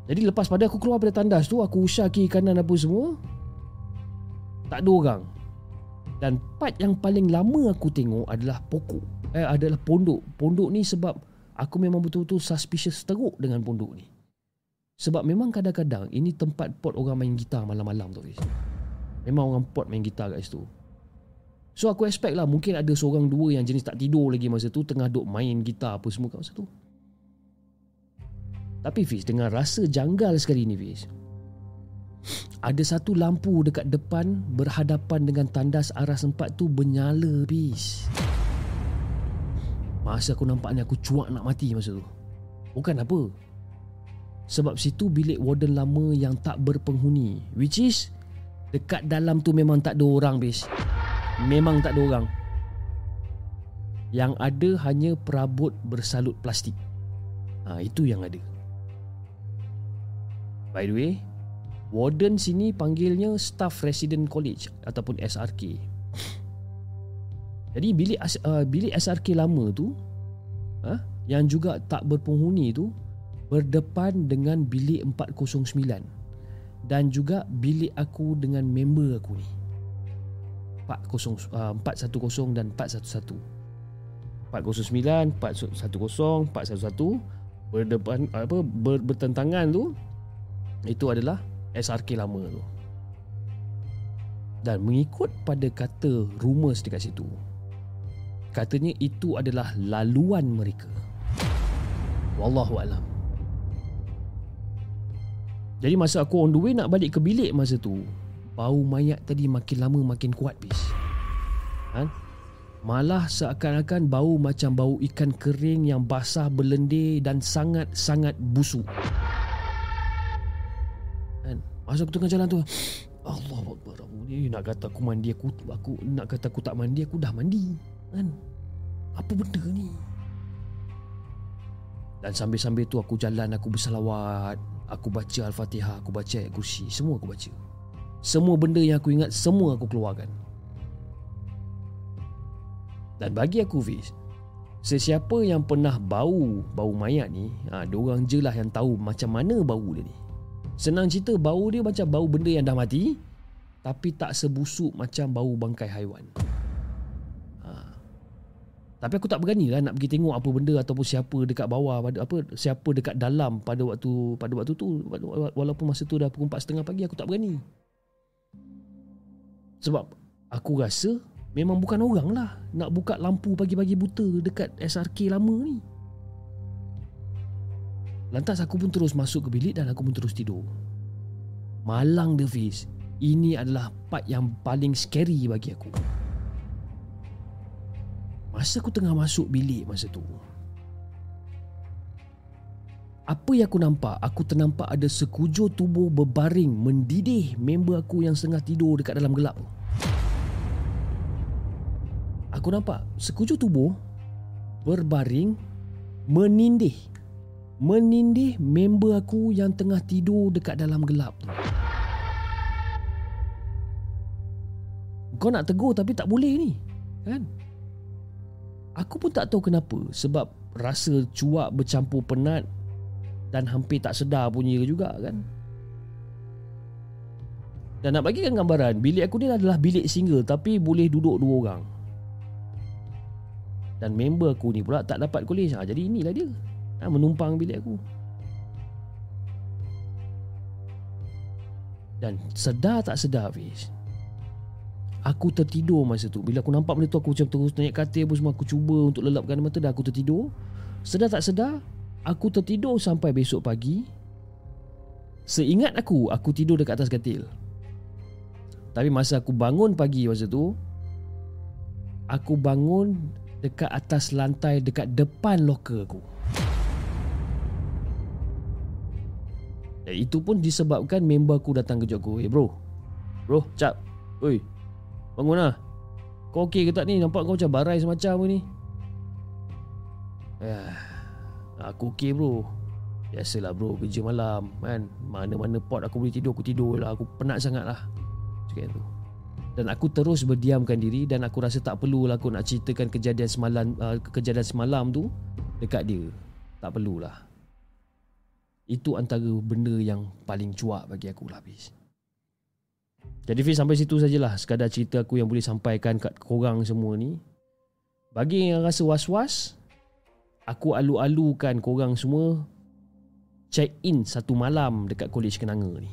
Jadi 0.09 0.25
lepas 0.25 0.49
pada 0.49 0.65
aku 0.65 0.81
keluar 0.81 0.97
pada 0.97 1.21
tandas 1.21 1.45
tu 1.45 1.61
Aku 1.61 1.85
usah 1.85 2.09
kiri 2.09 2.25
kanan 2.25 2.57
apa 2.57 2.73
semua 2.73 3.13
Tak 4.65 4.81
ada 4.81 4.89
orang 4.89 5.21
Dan 6.17 6.41
part 6.57 6.73
yang 6.81 6.97
paling 6.97 7.29
lama 7.29 7.69
aku 7.73 7.93
tengok 7.93 8.25
adalah 8.25 8.57
pokok. 8.65 9.33
Eh 9.37 9.45
adalah 9.45 9.77
pondok. 9.77 10.21
Pondok 10.37 10.69
ni 10.73 10.81
sebab 10.81 11.13
Aku 11.57 11.81
memang 11.81 12.05
betul-betul 12.05 12.37
suspicious 12.37 13.01
teruk 13.01 13.33
dengan 13.41 13.65
pondok 13.65 13.97
ni. 13.97 14.05
Sebab 14.97 15.25
memang 15.25 15.53
kadang-kadang 15.53 16.09
Ini 16.09 16.33
tempat 16.33 16.73
pot 16.81 16.97
orang 16.97 17.21
main 17.21 17.33
gitar 17.37 17.65
malam-malam 17.69 18.13
tu 18.13 18.21
Fiz 18.25 18.37
Memang 19.29 19.53
orang 19.53 19.65
pot 19.69 19.85
main 19.85 20.01
gitar 20.01 20.33
kat 20.33 20.41
situ. 20.41 20.65
So 21.77 21.93
aku 21.93 22.09
expect 22.09 22.33
lah 22.33 22.49
Mungkin 22.49 22.77
ada 22.77 22.93
seorang 22.97 23.29
dua 23.29 23.57
yang 23.57 23.65
jenis 23.65 23.85
tak 23.85 24.01
tidur 24.01 24.33
lagi 24.33 24.49
masa 24.49 24.73
tu 24.73 24.81
Tengah 24.81 25.05
duk 25.09 25.25
main 25.29 25.61
gitar 25.61 26.01
apa 26.01 26.09
semua 26.09 26.33
kat 26.33 26.41
masa 26.41 26.53
tu. 26.53 26.65
Tapi 28.81 29.01
Fiz 29.05 29.25
dengan 29.25 29.49
rasa 29.53 29.85
janggal 29.85 30.37
sekali 30.37 30.65
ni 30.65 30.77
Fiz 30.77 31.05
Ada 32.59 32.97
satu 32.97 33.13
lampu 33.15 33.63
dekat 33.63 33.87
depan 33.87 34.43
Berhadapan 34.57 35.23
dengan 35.23 35.47
tandas 35.47 35.93
arah 35.95 36.17
sempat 36.17 36.57
tu 36.59 36.67
Bernyala 36.67 37.45
Fiz 37.47 38.09
Masa 40.07 40.31
aku 40.31 40.47
nampak 40.47 40.71
ni 40.71 40.79
aku 40.79 40.95
cuak 41.03 41.27
nak 41.35 41.43
mati 41.43 41.75
masa 41.75 41.91
tu. 41.91 42.05
Bukan 42.71 43.03
apa. 43.03 43.27
Sebab 44.47 44.79
situ 44.79 45.11
bilik 45.11 45.35
warden 45.35 45.75
lama 45.75 46.15
yang 46.15 46.39
tak 46.39 46.63
berpenghuni. 46.63 47.43
Which 47.59 47.75
is 47.83 48.07
Dekat 48.71 49.11
dalam 49.11 49.43
tu 49.43 49.51
memang 49.51 49.83
tak 49.83 49.99
ada 49.99 50.07
orang 50.07 50.39
Fiz 50.39 50.63
Memang 51.51 51.83
tak 51.83 51.99
ada 51.99 52.01
orang. 52.07 52.25
Yang 54.15 54.31
ada 54.39 54.69
hanya 54.87 55.11
perabot 55.19 55.75
bersalut 55.83 56.39
plastik. 56.39 56.73
Ha, 57.67 57.83
Itu 57.83 58.07
yang 58.07 58.23
ada. 58.23 58.39
By 60.71 60.87
the 60.87 60.95
way 60.95 61.11
Warden 61.91 62.35
sini 62.35 62.75
panggilnya 62.75 63.39
Staff 63.39 63.79
Resident 63.83 64.27
College 64.27 64.67
Ataupun 64.83 65.15
SRK 65.23 65.79
Jadi 67.77 67.89
bilik 67.95 68.19
uh, 68.43 68.63
bilik 68.67 68.91
SRK 68.91 69.39
lama 69.39 69.71
tu 69.71 69.95
uh, 70.83 70.99
Yang 71.31 71.59
juga 71.59 71.79
tak 71.87 72.03
berpenghuni 72.03 72.75
tu 72.75 72.91
Berdepan 73.47 74.27
dengan 74.27 74.67
bilik 74.67 75.07
409 75.15 76.03
Dan 76.91 77.07
juga 77.07 77.47
bilik 77.47 77.95
aku 77.95 78.35
dengan 78.35 78.67
member 78.67 79.23
aku 79.23 79.39
ni. 79.39 79.47
40, 80.87 81.51
uh, 81.51 81.75
410 81.83 82.55
dan 82.55 82.71
411 82.75 83.35
409 84.51 85.35
410 85.35 86.47
411 86.55 87.19
berdepan 87.67 88.31
apa 88.31 88.63
ber, 88.63 89.03
bertentangan 89.03 89.67
tu 89.75 89.91
itu 90.87 91.11
adalah 91.11 91.43
SRK 91.77 92.17
lama 92.17 92.41
tu 92.49 92.61
dan 94.65 94.81
mengikut 94.81 95.29
pada 95.45 95.69
kata 95.69 96.25
rumors 96.41 96.81
dekat 96.81 97.07
situ 97.07 97.29
katanya 98.51 98.91
itu 98.97 99.37
adalah 99.37 99.71
laluan 99.77 100.49
mereka 100.49 100.89
wallahu 102.41 102.81
alam 102.81 103.05
jadi 105.77 105.93
masa 105.93 106.25
aku 106.25 106.49
on 106.49 106.51
the 106.51 106.57
way 106.57 106.73
nak 106.73 106.89
balik 106.89 107.13
ke 107.13 107.19
bilik 107.21 107.53
masa 107.53 107.77
tu 107.77 108.01
bau 108.57 108.81
mayat 108.81 109.21
tadi 109.21 109.45
makin 109.45 109.77
lama 109.85 110.17
makin 110.17 110.33
kuat 110.33 110.57
bis. 110.57 110.81
Ha? 111.93 112.09
Malah 112.81 113.29
seakan-akan 113.29 114.09
bau 114.09 114.41
macam 114.41 114.73
bau 114.73 114.95
ikan 114.97 115.29
kering 115.29 115.85
yang 115.85 116.01
basah 116.01 116.49
berlendir 116.49 117.21
dan 117.21 117.37
sangat-sangat 117.37 118.33
busuk. 118.41 118.85
Kan? 121.47 121.57
Masa 121.87 122.03
aku 122.03 122.11
tengah 122.11 122.27
jalan 122.27 122.47
tu, 122.51 122.59
Allah 123.23 123.63
Akbar, 123.63 124.03
ni 124.27 124.51
nak 124.51 124.67
kata 124.67 124.91
aku 124.91 124.99
mandi 124.99 125.31
aku 125.31 125.47
aku 125.71 125.95
nak 126.03 126.27
kata 126.27 126.51
aku 126.51 126.59
tak 126.59 126.75
mandi 126.75 127.07
aku 127.07 127.15
dah 127.15 127.31
mandi. 127.31 127.79
Kan? 128.11 128.35
Apa 129.15 129.31
benda 129.31 129.63
ni? 129.71 129.87
Dan 132.19 132.35
sambil-sambil 132.35 132.83
tu 132.91 132.99
aku 132.99 133.15
jalan 133.15 133.55
aku 133.55 133.71
bersalawat, 133.71 134.59
aku 134.91 135.07
baca 135.07 135.47
Al-Fatihah, 135.47 136.03
aku 136.03 136.11
baca 136.11 136.35
ayat 136.35 136.51
kursi, 136.51 136.91
semua 136.91 137.15
aku 137.15 137.31
baca. 137.31 137.51
Semua 138.27 138.57
benda 138.57 138.81
yang 138.81 138.97
aku 138.97 139.13
ingat 139.13 139.29
Semua 139.31 139.77
aku 139.77 139.85
keluarkan 139.87 140.29
Dan 143.21 143.31
bagi 143.33 143.61
aku 143.61 143.81
Fiz 143.81 144.13
Sesiapa 144.81 145.47
yang 145.47 145.65
pernah 145.65 145.95
bau 146.01 146.59
Bau 146.73 146.91
mayat 146.91 147.29
ni 147.29 147.53
ha, 147.69 147.85
Diorang 147.85 148.25
je 148.25 148.41
lah 148.41 148.53
yang 148.53 148.67
tahu 148.67 148.97
Macam 148.97 149.31
mana 149.31 149.61
bau 149.61 149.81
dia 149.93 150.05
ni 150.05 150.15
Senang 150.77 151.09
cerita 151.11 151.33
Bau 151.35 151.67
dia 151.73 151.81
macam 151.81 152.05
bau 152.07 152.25
benda 152.29 152.53
yang 152.53 152.63
dah 152.63 152.77
mati 152.77 153.17
Tapi 153.81 154.13
tak 154.15 154.31
sebusuk 154.37 154.93
Macam 154.93 155.33
bau 155.33 155.51
bangkai 155.57 155.89
haiwan 155.89 156.23
ha. 157.65 157.91
Tapi 159.01 159.13
aku 159.17 159.27
tak 159.27 159.41
berani 159.41 159.73
lah 159.73 159.81
Nak 159.81 159.97
pergi 159.97 160.15
tengok 160.15 160.37
apa 160.37 160.49
benda 160.53 160.73
Ataupun 160.77 161.05
siapa 161.05 161.37
dekat 161.49 161.67
bawah 161.67 162.05
pada 162.05 162.23
apa 162.23 162.45
Siapa 162.53 162.89
dekat 162.93 163.17
dalam 163.17 163.59
Pada 163.59 163.81
waktu 163.81 164.37
Pada 164.37 164.53
waktu 164.53 164.77
tu 164.77 165.01
Walaupun 165.57 165.89
masa 165.89 166.05
tu 166.05 166.21
dah 166.21 166.29
pukul 166.29 166.47
4.30 166.53 166.85
pagi 166.85 167.03
Aku 167.09 167.17
tak 167.17 167.25
berani 167.25 167.57
sebab 169.77 170.09
aku 170.49 170.81
rasa 170.81 171.21
memang 171.53 171.77
bukan 171.77 172.01
orang 172.01 172.29
lah 172.33 172.49
nak 172.73 172.89
buka 172.93 173.17
lampu 173.17 173.53
pagi-pagi 173.53 173.93
buta 173.97 174.25
dekat 174.41 174.73
SRK 174.77 175.33
lama 175.33 175.53
ni. 175.63 175.77
Lantas 178.27 178.59
aku 178.59 178.75
pun 178.75 178.91
terus 178.91 179.15
masuk 179.15 179.47
ke 179.47 179.49
bilik 179.55 179.73
dan 179.79 179.87
aku 179.87 180.03
pun 180.03 180.11
terus 180.11 180.35
tidur. 180.35 180.63
Malang 181.87 182.35
the 182.35 182.43
Fiz. 182.43 182.89
Ini 183.17 183.57
adalah 183.57 183.89
part 184.11 184.27
yang 184.29 184.53
paling 184.61 184.93
scary 184.93 185.49
bagi 185.49 185.73
aku. 185.73 185.89
Masa 188.53 188.77
aku 188.77 188.93
tengah 188.93 189.15
masuk 189.15 189.49
bilik 189.49 189.89
masa 189.89 190.05
tu. 190.11 190.21
Apa 193.27 193.51
yang 193.57 193.67
aku 193.67 193.79
nampak? 193.79 194.15
Aku 194.23 194.47
ternampak 194.47 194.87
ada 194.87 195.07
sekujur 195.09 195.67
tubuh 195.73 196.07
berbaring 196.07 196.71
mendidih 196.71 197.59
member 197.59 197.99
aku 197.99 198.23
yang 198.23 198.37
setengah 198.37 198.63
tidur 198.63 198.99
dekat 199.01 199.19
dalam 199.19 199.35
gelap. 199.35 199.57
Aku 202.55 202.71
nampak 202.71 203.03
sekujur 203.19 203.59
tubuh 203.59 203.91
berbaring 204.87 205.59
menindih 206.25 206.95
menindih 207.77 208.57
member 208.57 209.17
aku 209.21 209.53
yang 209.53 209.73
tengah 209.73 210.01
tidur 210.01 210.49
dekat 210.49 210.77
dalam 210.77 211.05
gelap 211.05 211.37
tu. 211.37 211.49
Kau 215.37 215.53
nak 215.53 215.69
tegur 215.69 215.93
tapi 215.93 216.17
tak 216.17 216.25
boleh 216.25 216.53
ni. 216.57 216.71
Kan? 217.21 217.45
Aku 218.97 219.21
pun 219.21 219.29
tak 219.29 219.53
tahu 219.53 219.69
kenapa 219.69 220.09
sebab 220.09 220.49
rasa 220.73 221.25
cuak 221.33 221.73
bercampur 221.73 222.25
penat 222.25 222.65
dan 223.49 223.65
hampir 223.65 224.01
tak 224.01 224.13
sedar 224.13 224.51
punya 224.51 224.81
juga 224.83 225.15
kan 225.17 225.37
dan 228.05 228.13
nak 228.13 228.29
bagikan 228.29 228.53
gambaran 228.53 229.01
bilik 229.01 229.25
aku 229.25 229.41
ni 229.41 229.49
adalah 229.49 229.79
bilik 229.81 230.05
single 230.05 230.45
tapi 230.45 230.77
boleh 230.77 231.09
duduk 231.09 231.41
dua 231.41 231.53
orang 231.65 231.81
dan 233.97 234.13
member 234.13 234.53
aku 234.53 234.69
ni 234.69 234.85
pula 234.85 235.01
tak 235.01 235.17
dapat 235.17 235.41
kolej 235.49 235.73
ha, 235.73 235.81
jadi 235.81 236.05
inilah 236.05 236.33
dia 236.35 236.47
ha, 237.01 237.09
menumpang 237.09 237.57
bilik 237.57 237.81
aku. 237.81 237.95
Dan 242.17 242.41
sedar 242.57 243.05
tak 243.05 243.17
sedar 243.17 243.53
Fiz 243.53 243.93
Aku 245.21 245.53
tertidur 245.53 246.01
masa 246.07 246.31
tu. 246.31 246.41
Bila 246.41 246.63
aku 246.65 246.73
nampak 246.73 246.97
benda 246.97 247.09
tu 247.11 247.19
Aku 247.21 247.35
macam 247.35 247.47
terus 247.51 247.75
naik 247.77 247.93
katil 247.93 248.25
pun 248.25 248.35
semua 248.39 248.51
Aku 248.55 248.65
cuba 248.65 249.11
untuk 249.11 249.21
lelapkan 249.21 249.59
mata 249.59 249.77
Dan 249.77 249.91
aku 249.91 250.01
tertidur. 250.01 250.49
Sedar 251.05 251.29
tak 251.29 251.43
sedar 251.43 251.83
Aku 252.25 252.49
tertidur 252.49 252.97
sampai 252.97 253.35
besok 253.35 253.67
pagi. 253.69 254.07
Seingat 255.45 255.93
aku 255.93 256.31
Aku 256.31 256.55
tidur 256.55 256.79
dekat 256.79 256.97
atas 256.97 257.11
katil. 257.11 257.45
Tapi 258.95 259.13
masa 259.13 259.43
aku 259.43 259.53
bangun 259.53 259.93
pagi 259.93 260.25
masa 260.25 260.49
tu 260.49 260.73
Aku 262.25 262.57
bangun 262.57 263.13
Dekat 263.61 263.93
atas 263.93 264.33
lantai 264.33 264.81
Dekat 264.81 265.13
depan 265.13 265.61
loker 265.65 266.01
aku 266.07 266.21
Dan 270.07 270.15
itu 270.15 270.39
pun 270.39 270.63
disebabkan 270.63 271.19
Member 271.19 271.59
aku 271.59 271.75
datang 271.75 271.99
kejut 271.99 272.23
aku. 272.23 272.39
Eh 272.39 272.47
bro. 272.47 272.71
Bro 273.43 273.67
cap. 273.75 273.99
Oi. 274.39 274.63
Bangun 275.35 275.59
lah. 275.59 275.75
Kau 276.55 276.63
okey 276.71 276.87
ke 276.87 276.95
tak 276.95 277.11
ni? 277.11 277.19
Nampak 277.19 277.43
kau 277.43 277.59
macam 277.59 277.67
barai 277.67 277.99
semacam 277.99 278.47
ni? 278.47 278.63
Ya 280.63 280.95
Aku 281.91 282.15
okey 282.15 282.31
bro. 282.31 282.63
Biasalah 283.35 283.75
bro. 283.75 283.99
Kerja 283.99 284.23
malam 284.23 284.71
kan? 284.79 285.11
Mana-mana 285.27 285.75
pot 285.83 285.99
aku 285.99 286.23
boleh 286.23 286.31
tidur 286.31 286.55
Aku 286.55 286.63
tidur 286.63 287.03
lah. 287.03 287.11
Aku 287.11 287.27
penat 287.35 287.59
sangat 287.59 287.83
lah. 287.83 287.99
Cakap 288.71 288.95
tu 288.95 289.03
dan 289.77 289.93
aku 289.93 290.09
terus 290.09 290.41
berdiamkan 290.41 290.97
diri 290.97 291.29
dan 291.29 291.45
aku 291.45 291.61
rasa 291.61 291.77
tak 291.77 292.01
perlu 292.01 292.25
lah 292.25 292.41
aku 292.41 292.49
nak 292.49 292.65
ceritakan 292.65 293.13
kejadian 293.13 293.45
semalam 293.45 293.93
uh, 294.01 294.17
kejadian 294.33 294.65
semalam 294.65 295.13
tu 295.13 295.29
dekat 295.77 296.01
dia. 296.09 296.33
Tak 296.81 296.97
perlulah. 296.97 297.46
Itu 298.87 299.19
antara 299.19 299.51
benda 299.59 299.99
yang 299.99 300.31
paling 300.47 300.71
cuak 300.71 301.11
bagi 301.11 301.27
aku 301.27 301.51
lah 301.51 301.59
Fiz. 301.59 301.91
Jadi 303.43 303.59
Fiz 303.63 303.79
sampai 303.79 303.99
situ 303.99 304.15
sajalah 304.15 304.55
sekadar 304.55 304.87
cerita 304.87 305.23
aku 305.23 305.39
yang 305.39 305.51
boleh 305.51 305.63
sampaikan 305.63 306.15
kat 306.15 306.35
korang 306.39 306.83
semua 306.87 307.19
ni. 307.19 307.35
Bagi 308.31 308.71
yang 308.71 308.83
rasa 308.83 309.03
was-was, 309.03 309.75
aku 310.67 310.95
alu-alukan 310.95 311.83
korang 311.83 312.15
semua 312.15 312.63
check 313.67 313.91
in 314.07 314.23
satu 314.23 314.55
malam 314.55 315.07
dekat 315.11 315.27
College 315.31 315.59
Kenanga 315.59 315.99
ni. 315.99 316.11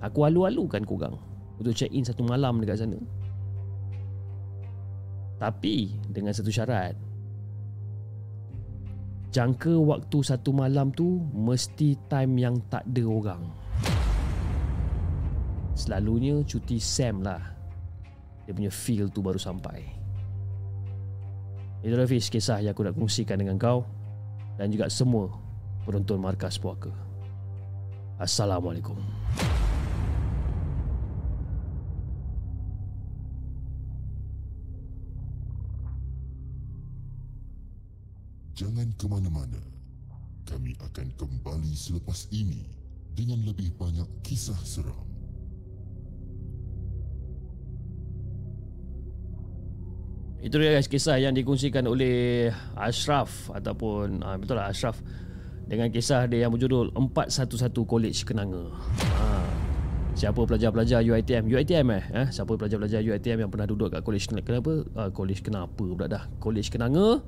Aku 0.00 0.24
alu-alukan 0.24 0.80
korang 0.88 1.20
untuk 1.60 1.76
check 1.76 1.92
in 1.92 2.04
satu 2.04 2.24
malam 2.24 2.60
dekat 2.64 2.80
sana. 2.84 2.96
Tapi 5.40 5.96
dengan 6.08 6.32
satu 6.32 6.52
syarat. 6.52 6.96
Jangka 9.30 9.70
waktu 9.78 10.18
satu 10.26 10.50
malam 10.50 10.90
tu 10.90 11.22
mesti 11.30 11.94
time 12.10 12.34
yang 12.34 12.58
tak 12.66 12.82
ada 12.82 13.04
orang. 13.06 13.42
Selalunya 15.78 16.42
cuti 16.42 16.82
Sam 16.82 17.22
lah. 17.22 17.38
Dia 18.42 18.50
punya 18.50 18.74
feel 18.74 19.06
tu 19.06 19.22
baru 19.22 19.38
sampai. 19.38 19.86
Itu 21.86 21.94
Hafiz 21.94 22.26
kisah 22.26 22.58
yang 22.58 22.74
aku 22.74 22.82
nak 22.82 22.98
kongsikan 22.98 23.38
dengan 23.38 23.54
kau 23.56 23.86
dan 24.58 24.68
juga 24.68 24.90
semua 24.90 25.30
penonton 25.86 26.18
Markas 26.18 26.58
Puaka. 26.58 26.90
Assalamualaikum. 28.18 29.19
Jangan 38.60 38.92
ke 39.00 39.08
mana-mana. 39.08 39.56
Kami 40.44 40.76
akan 40.84 41.16
kembali 41.16 41.72
selepas 41.72 42.28
ini 42.28 42.68
dengan 43.16 43.40
lebih 43.48 43.72
banyak 43.80 44.04
kisah 44.20 44.60
seram. 44.68 45.08
Itu 50.44 50.60
dia 50.60 50.76
guys 50.76 50.92
kisah 50.92 51.16
yang 51.16 51.32
dikongsikan 51.32 51.88
oleh 51.88 52.52
Ashraf 52.76 53.48
ataupun 53.48 54.20
uh, 54.20 54.36
betul 54.36 54.60
lah 54.60 54.68
Ashraf 54.68 55.00
dengan 55.64 55.88
kisah 55.88 56.28
dia 56.28 56.44
yang 56.44 56.52
berjudul 56.52 56.92
411 56.92 57.64
College 57.88 58.28
Kenanga. 58.28 58.76
Ha. 58.76 59.39
Siapa 60.20 60.44
pelajar-pelajar 60.44 61.00
UiTM? 61.00 61.48
UiTM 61.48 61.86
eh? 61.96 62.04
eh? 62.12 62.26
Siapa 62.28 62.52
pelajar-pelajar 62.52 63.00
UiTM 63.00 63.40
yang 63.40 63.48
pernah 63.48 63.64
duduk 63.64 63.88
kat 63.88 64.04
college 64.04 64.28
kenapa? 64.28 64.84
Uh, 64.92 65.08
college 65.16 65.40
kenapa 65.40 65.72
pula 65.72 66.04
dah? 66.12 66.28
College 66.36 66.68
Kenanga. 66.68 67.24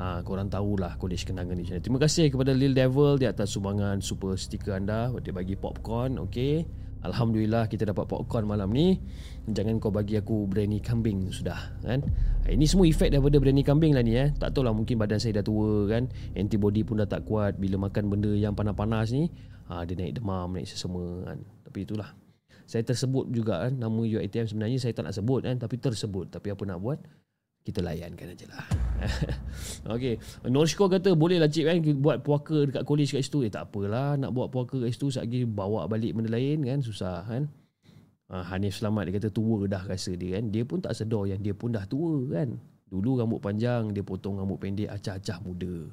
Ha, 0.00 0.24
korang 0.24 0.48
tahulah 0.48 0.96
college 0.96 1.28
Kenanga 1.28 1.52
ni. 1.52 1.68
Terima 1.68 2.00
kasih 2.00 2.32
kepada 2.32 2.56
Lil 2.56 2.72
Devil 2.72 3.20
di 3.20 3.28
atas 3.28 3.52
sumbangan 3.52 4.00
super 4.00 4.40
stiker 4.40 4.72
anda. 4.72 5.12
Dia 5.20 5.36
bagi 5.36 5.52
popcorn. 5.52 6.16
Okay. 6.32 6.64
Alhamdulillah 7.04 7.68
kita 7.68 7.84
dapat 7.84 8.08
popcorn 8.08 8.48
malam 8.48 8.72
ni. 8.72 8.96
Jangan 9.44 9.76
kau 9.76 9.92
bagi 9.92 10.16
aku 10.16 10.48
berani 10.48 10.80
kambing 10.80 11.28
sudah 11.28 11.76
kan. 11.84 12.00
Ini 12.48 12.64
semua 12.64 12.88
efek 12.88 13.12
daripada 13.12 13.36
berani 13.36 13.60
kambing 13.60 13.92
lah 13.92 14.00
ni 14.00 14.16
eh. 14.16 14.32
Tak 14.32 14.56
tahu 14.56 14.64
lah 14.64 14.72
mungkin 14.72 14.96
badan 14.96 15.20
saya 15.20 15.40
dah 15.40 15.44
tua 15.44 15.92
kan. 15.92 16.08
Antibody 16.32 16.88
pun 16.88 17.04
dah 17.04 17.08
tak 17.08 17.28
kuat 17.28 17.60
bila 17.60 17.76
makan 17.76 18.08
benda 18.08 18.32
yang 18.32 18.56
panas-panas 18.56 19.12
ni. 19.12 19.28
Ha, 19.68 19.84
dia 19.84 19.92
naik 19.92 20.24
demam, 20.24 20.48
naik 20.56 20.72
sesama 20.72 21.28
kan. 21.28 21.44
Tapi 21.68 21.84
itulah 21.84 22.10
saya 22.70 22.86
tersebut 22.86 23.26
juga 23.34 23.66
kan 23.66 23.74
nama 23.74 23.98
UiTM 23.98 24.46
sebenarnya 24.46 24.78
saya 24.78 24.94
tak 24.94 25.10
nak 25.10 25.18
sebut 25.18 25.42
kan 25.42 25.58
tapi 25.58 25.74
tersebut. 25.74 26.30
Tapi 26.30 26.54
apa 26.54 26.62
nak 26.70 26.78
buat? 26.78 27.02
Kita 27.66 27.82
layankan 27.82 28.30
aja 28.30 28.46
lah. 28.46 28.66
Okay 29.98 30.22
Norshko 30.46 30.86
kata 30.86 31.18
boleh 31.18 31.42
lah 31.42 31.50
cik 31.50 31.66
kan? 31.66 31.82
Buat 31.98 32.22
puaka 32.22 32.70
dekat 32.70 32.86
college 32.86 33.10
kat 33.18 33.26
situ. 33.26 33.42
Eh 33.42 33.50
tak 33.50 33.74
apalah 33.74 34.14
nak 34.14 34.30
buat 34.30 34.54
puaka 34.54 34.78
kat 34.86 34.94
situ 34.94 35.10
lagi 35.18 35.42
bawa 35.50 35.90
balik 35.90 36.14
benda 36.14 36.30
lain 36.30 36.62
kan 36.62 36.78
susah 36.78 37.26
kan? 37.26 37.50
Ha, 38.30 38.46
Hanif 38.54 38.78
Selamat 38.78 39.10
dia 39.10 39.18
kata 39.18 39.34
tua 39.34 39.66
dah 39.66 39.82
rasa 39.82 40.14
dia 40.14 40.38
kan. 40.38 40.54
Dia 40.54 40.62
pun 40.62 40.78
tak 40.78 40.94
sedar 40.94 41.26
yang 41.26 41.42
dia 41.42 41.50
pun 41.50 41.74
dah 41.74 41.82
tua 41.90 42.22
kan. 42.30 42.54
Dulu 42.86 43.18
rambut 43.18 43.42
panjang 43.42 43.90
dia 43.90 44.06
potong 44.06 44.38
rambut 44.38 44.62
pendek 44.62 44.94
acah-acah 44.94 45.42
muda 45.42 45.90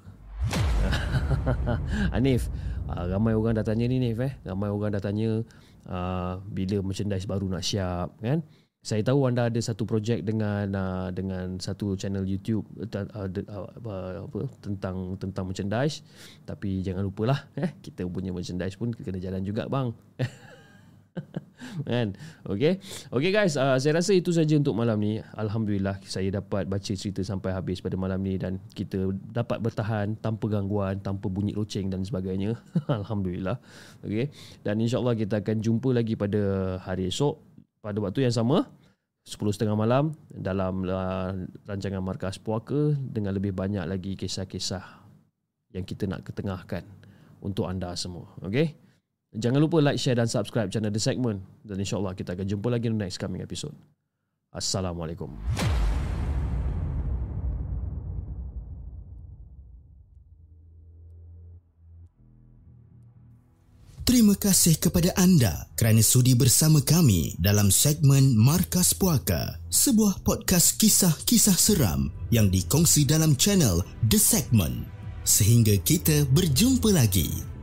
Hanif 2.16 2.48
ha, 2.88 3.06
ramai 3.08 3.36
orang 3.36 3.60
dah 3.60 3.66
tanya 3.68 3.86
ni 3.86 4.00
Nif 4.00 4.20
eh. 4.20 4.34
Ramai 4.48 4.72
orang 4.72 4.96
dah 4.96 5.04
tanya 5.04 5.44
uh, 5.88 6.40
bila 6.48 6.82
merchandise 6.84 7.28
baru 7.28 7.48
nak 7.52 7.64
siap 7.64 8.16
kan? 8.20 8.42
Saya 8.88 9.04
tahu 9.04 9.28
anda 9.28 9.52
ada 9.52 9.60
satu 9.60 9.84
projek 9.84 10.24
dengan 10.24 10.72
uh, 10.72 11.10
dengan 11.12 11.60
satu 11.60 12.00
channel 12.00 12.24
YouTube 12.24 12.64
uh, 12.80 13.04
uh, 13.20 13.28
uh, 13.28 14.14
apa 14.24 14.42
tentang 14.64 15.20
tentang 15.20 15.44
merchandise. 15.52 16.08
Tapi 16.48 16.80
jangan 16.86 17.04
lupalah 17.04 17.52
eh. 17.60 17.76
Kita 17.84 18.08
punya 18.08 18.32
merchandise 18.32 18.80
pun 18.80 18.96
kena 18.96 19.20
jalan 19.20 19.44
juga 19.44 19.68
bang 19.68 19.92
kan? 21.90 22.14
Okey 22.46 22.80
okey 23.12 23.32
guys. 23.34 23.58
Uh, 23.58 23.78
saya 23.78 24.00
rasa 24.00 24.14
itu 24.14 24.30
saja 24.34 24.58
untuk 24.58 24.78
malam 24.78 24.98
ni. 25.02 25.20
Alhamdulillah 25.36 26.00
saya 26.06 26.30
dapat 26.30 26.70
baca 26.70 26.92
cerita 26.94 27.22
sampai 27.22 27.54
habis 27.54 27.82
pada 27.82 27.98
malam 28.00 28.22
ni 28.22 28.40
dan 28.40 28.62
kita 28.74 29.12
dapat 29.32 29.62
bertahan 29.62 30.18
tanpa 30.18 30.48
gangguan 30.50 31.00
tanpa 31.02 31.28
bunyi 31.28 31.54
loceng 31.58 31.90
dan 31.90 32.06
sebagainya. 32.06 32.56
Alhamdulillah. 32.90 33.58
Okey 34.06 34.30
dan 34.62 34.78
insyaallah 34.80 35.18
kita 35.18 35.42
akan 35.42 35.58
jumpa 35.60 35.90
lagi 35.94 36.14
pada 36.18 36.78
hari 36.82 37.10
esok. 37.10 37.40
Pada 37.78 38.02
waktu 38.04 38.28
yang 38.28 38.36
sama 38.36 38.68
10.30 39.28 39.76
malam 39.76 40.16
dalam 40.32 40.88
uh, 40.88 41.36
rancangan 41.68 42.00
Markas 42.00 42.40
Puaka 42.40 42.96
dengan 42.96 43.36
lebih 43.36 43.52
banyak 43.52 43.84
lagi 43.84 44.16
kisah-kisah 44.16 45.04
yang 45.76 45.84
kita 45.84 46.08
nak 46.08 46.24
ketengahkan 46.24 46.88
untuk 47.44 47.68
anda 47.68 47.92
semua. 48.00 48.32
Okay? 48.40 48.80
Jangan 49.38 49.62
lupa 49.62 49.78
like, 49.78 50.02
share 50.02 50.18
dan 50.18 50.26
subscribe 50.26 50.74
channel 50.74 50.90
The 50.90 50.98
Segment. 50.98 51.46
Dan 51.62 51.78
insyaAllah 51.78 52.18
kita 52.18 52.34
akan 52.34 52.46
jumpa 52.50 52.74
lagi 52.74 52.90
di 52.90 52.98
next 52.98 53.22
coming 53.22 53.46
episode. 53.46 53.78
Assalamualaikum. 54.50 55.30
Terima 64.08 64.40
kasih 64.40 64.80
kepada 64.80 65.12
anda 65.20 65.68
kerana 65.76 66.00
sudi 66.00 66.32
bersama 66.32 66.80
kami 66.80 67.36
dalam 67.44 67.68
segmen 67.70 68.40
Markas 68.40 68.96
Puaka, 68.96 69.60
sebuah 69.68 70.24
podcast 70.24 70.80
kisah-kisah 70.80 71.60
seram 71.60 72.10
yang 72.32 72.48
dikongsi 72.48 73.04
dalam 73.04 73.36
channel 73.36 73.84
The 74.08 74.18
Segment. 74.18 74.88
Sehingga 75.28 75.76
kita 75.84 76.24
berjumpa 76.32 76.96
lagi. 76.96 77.57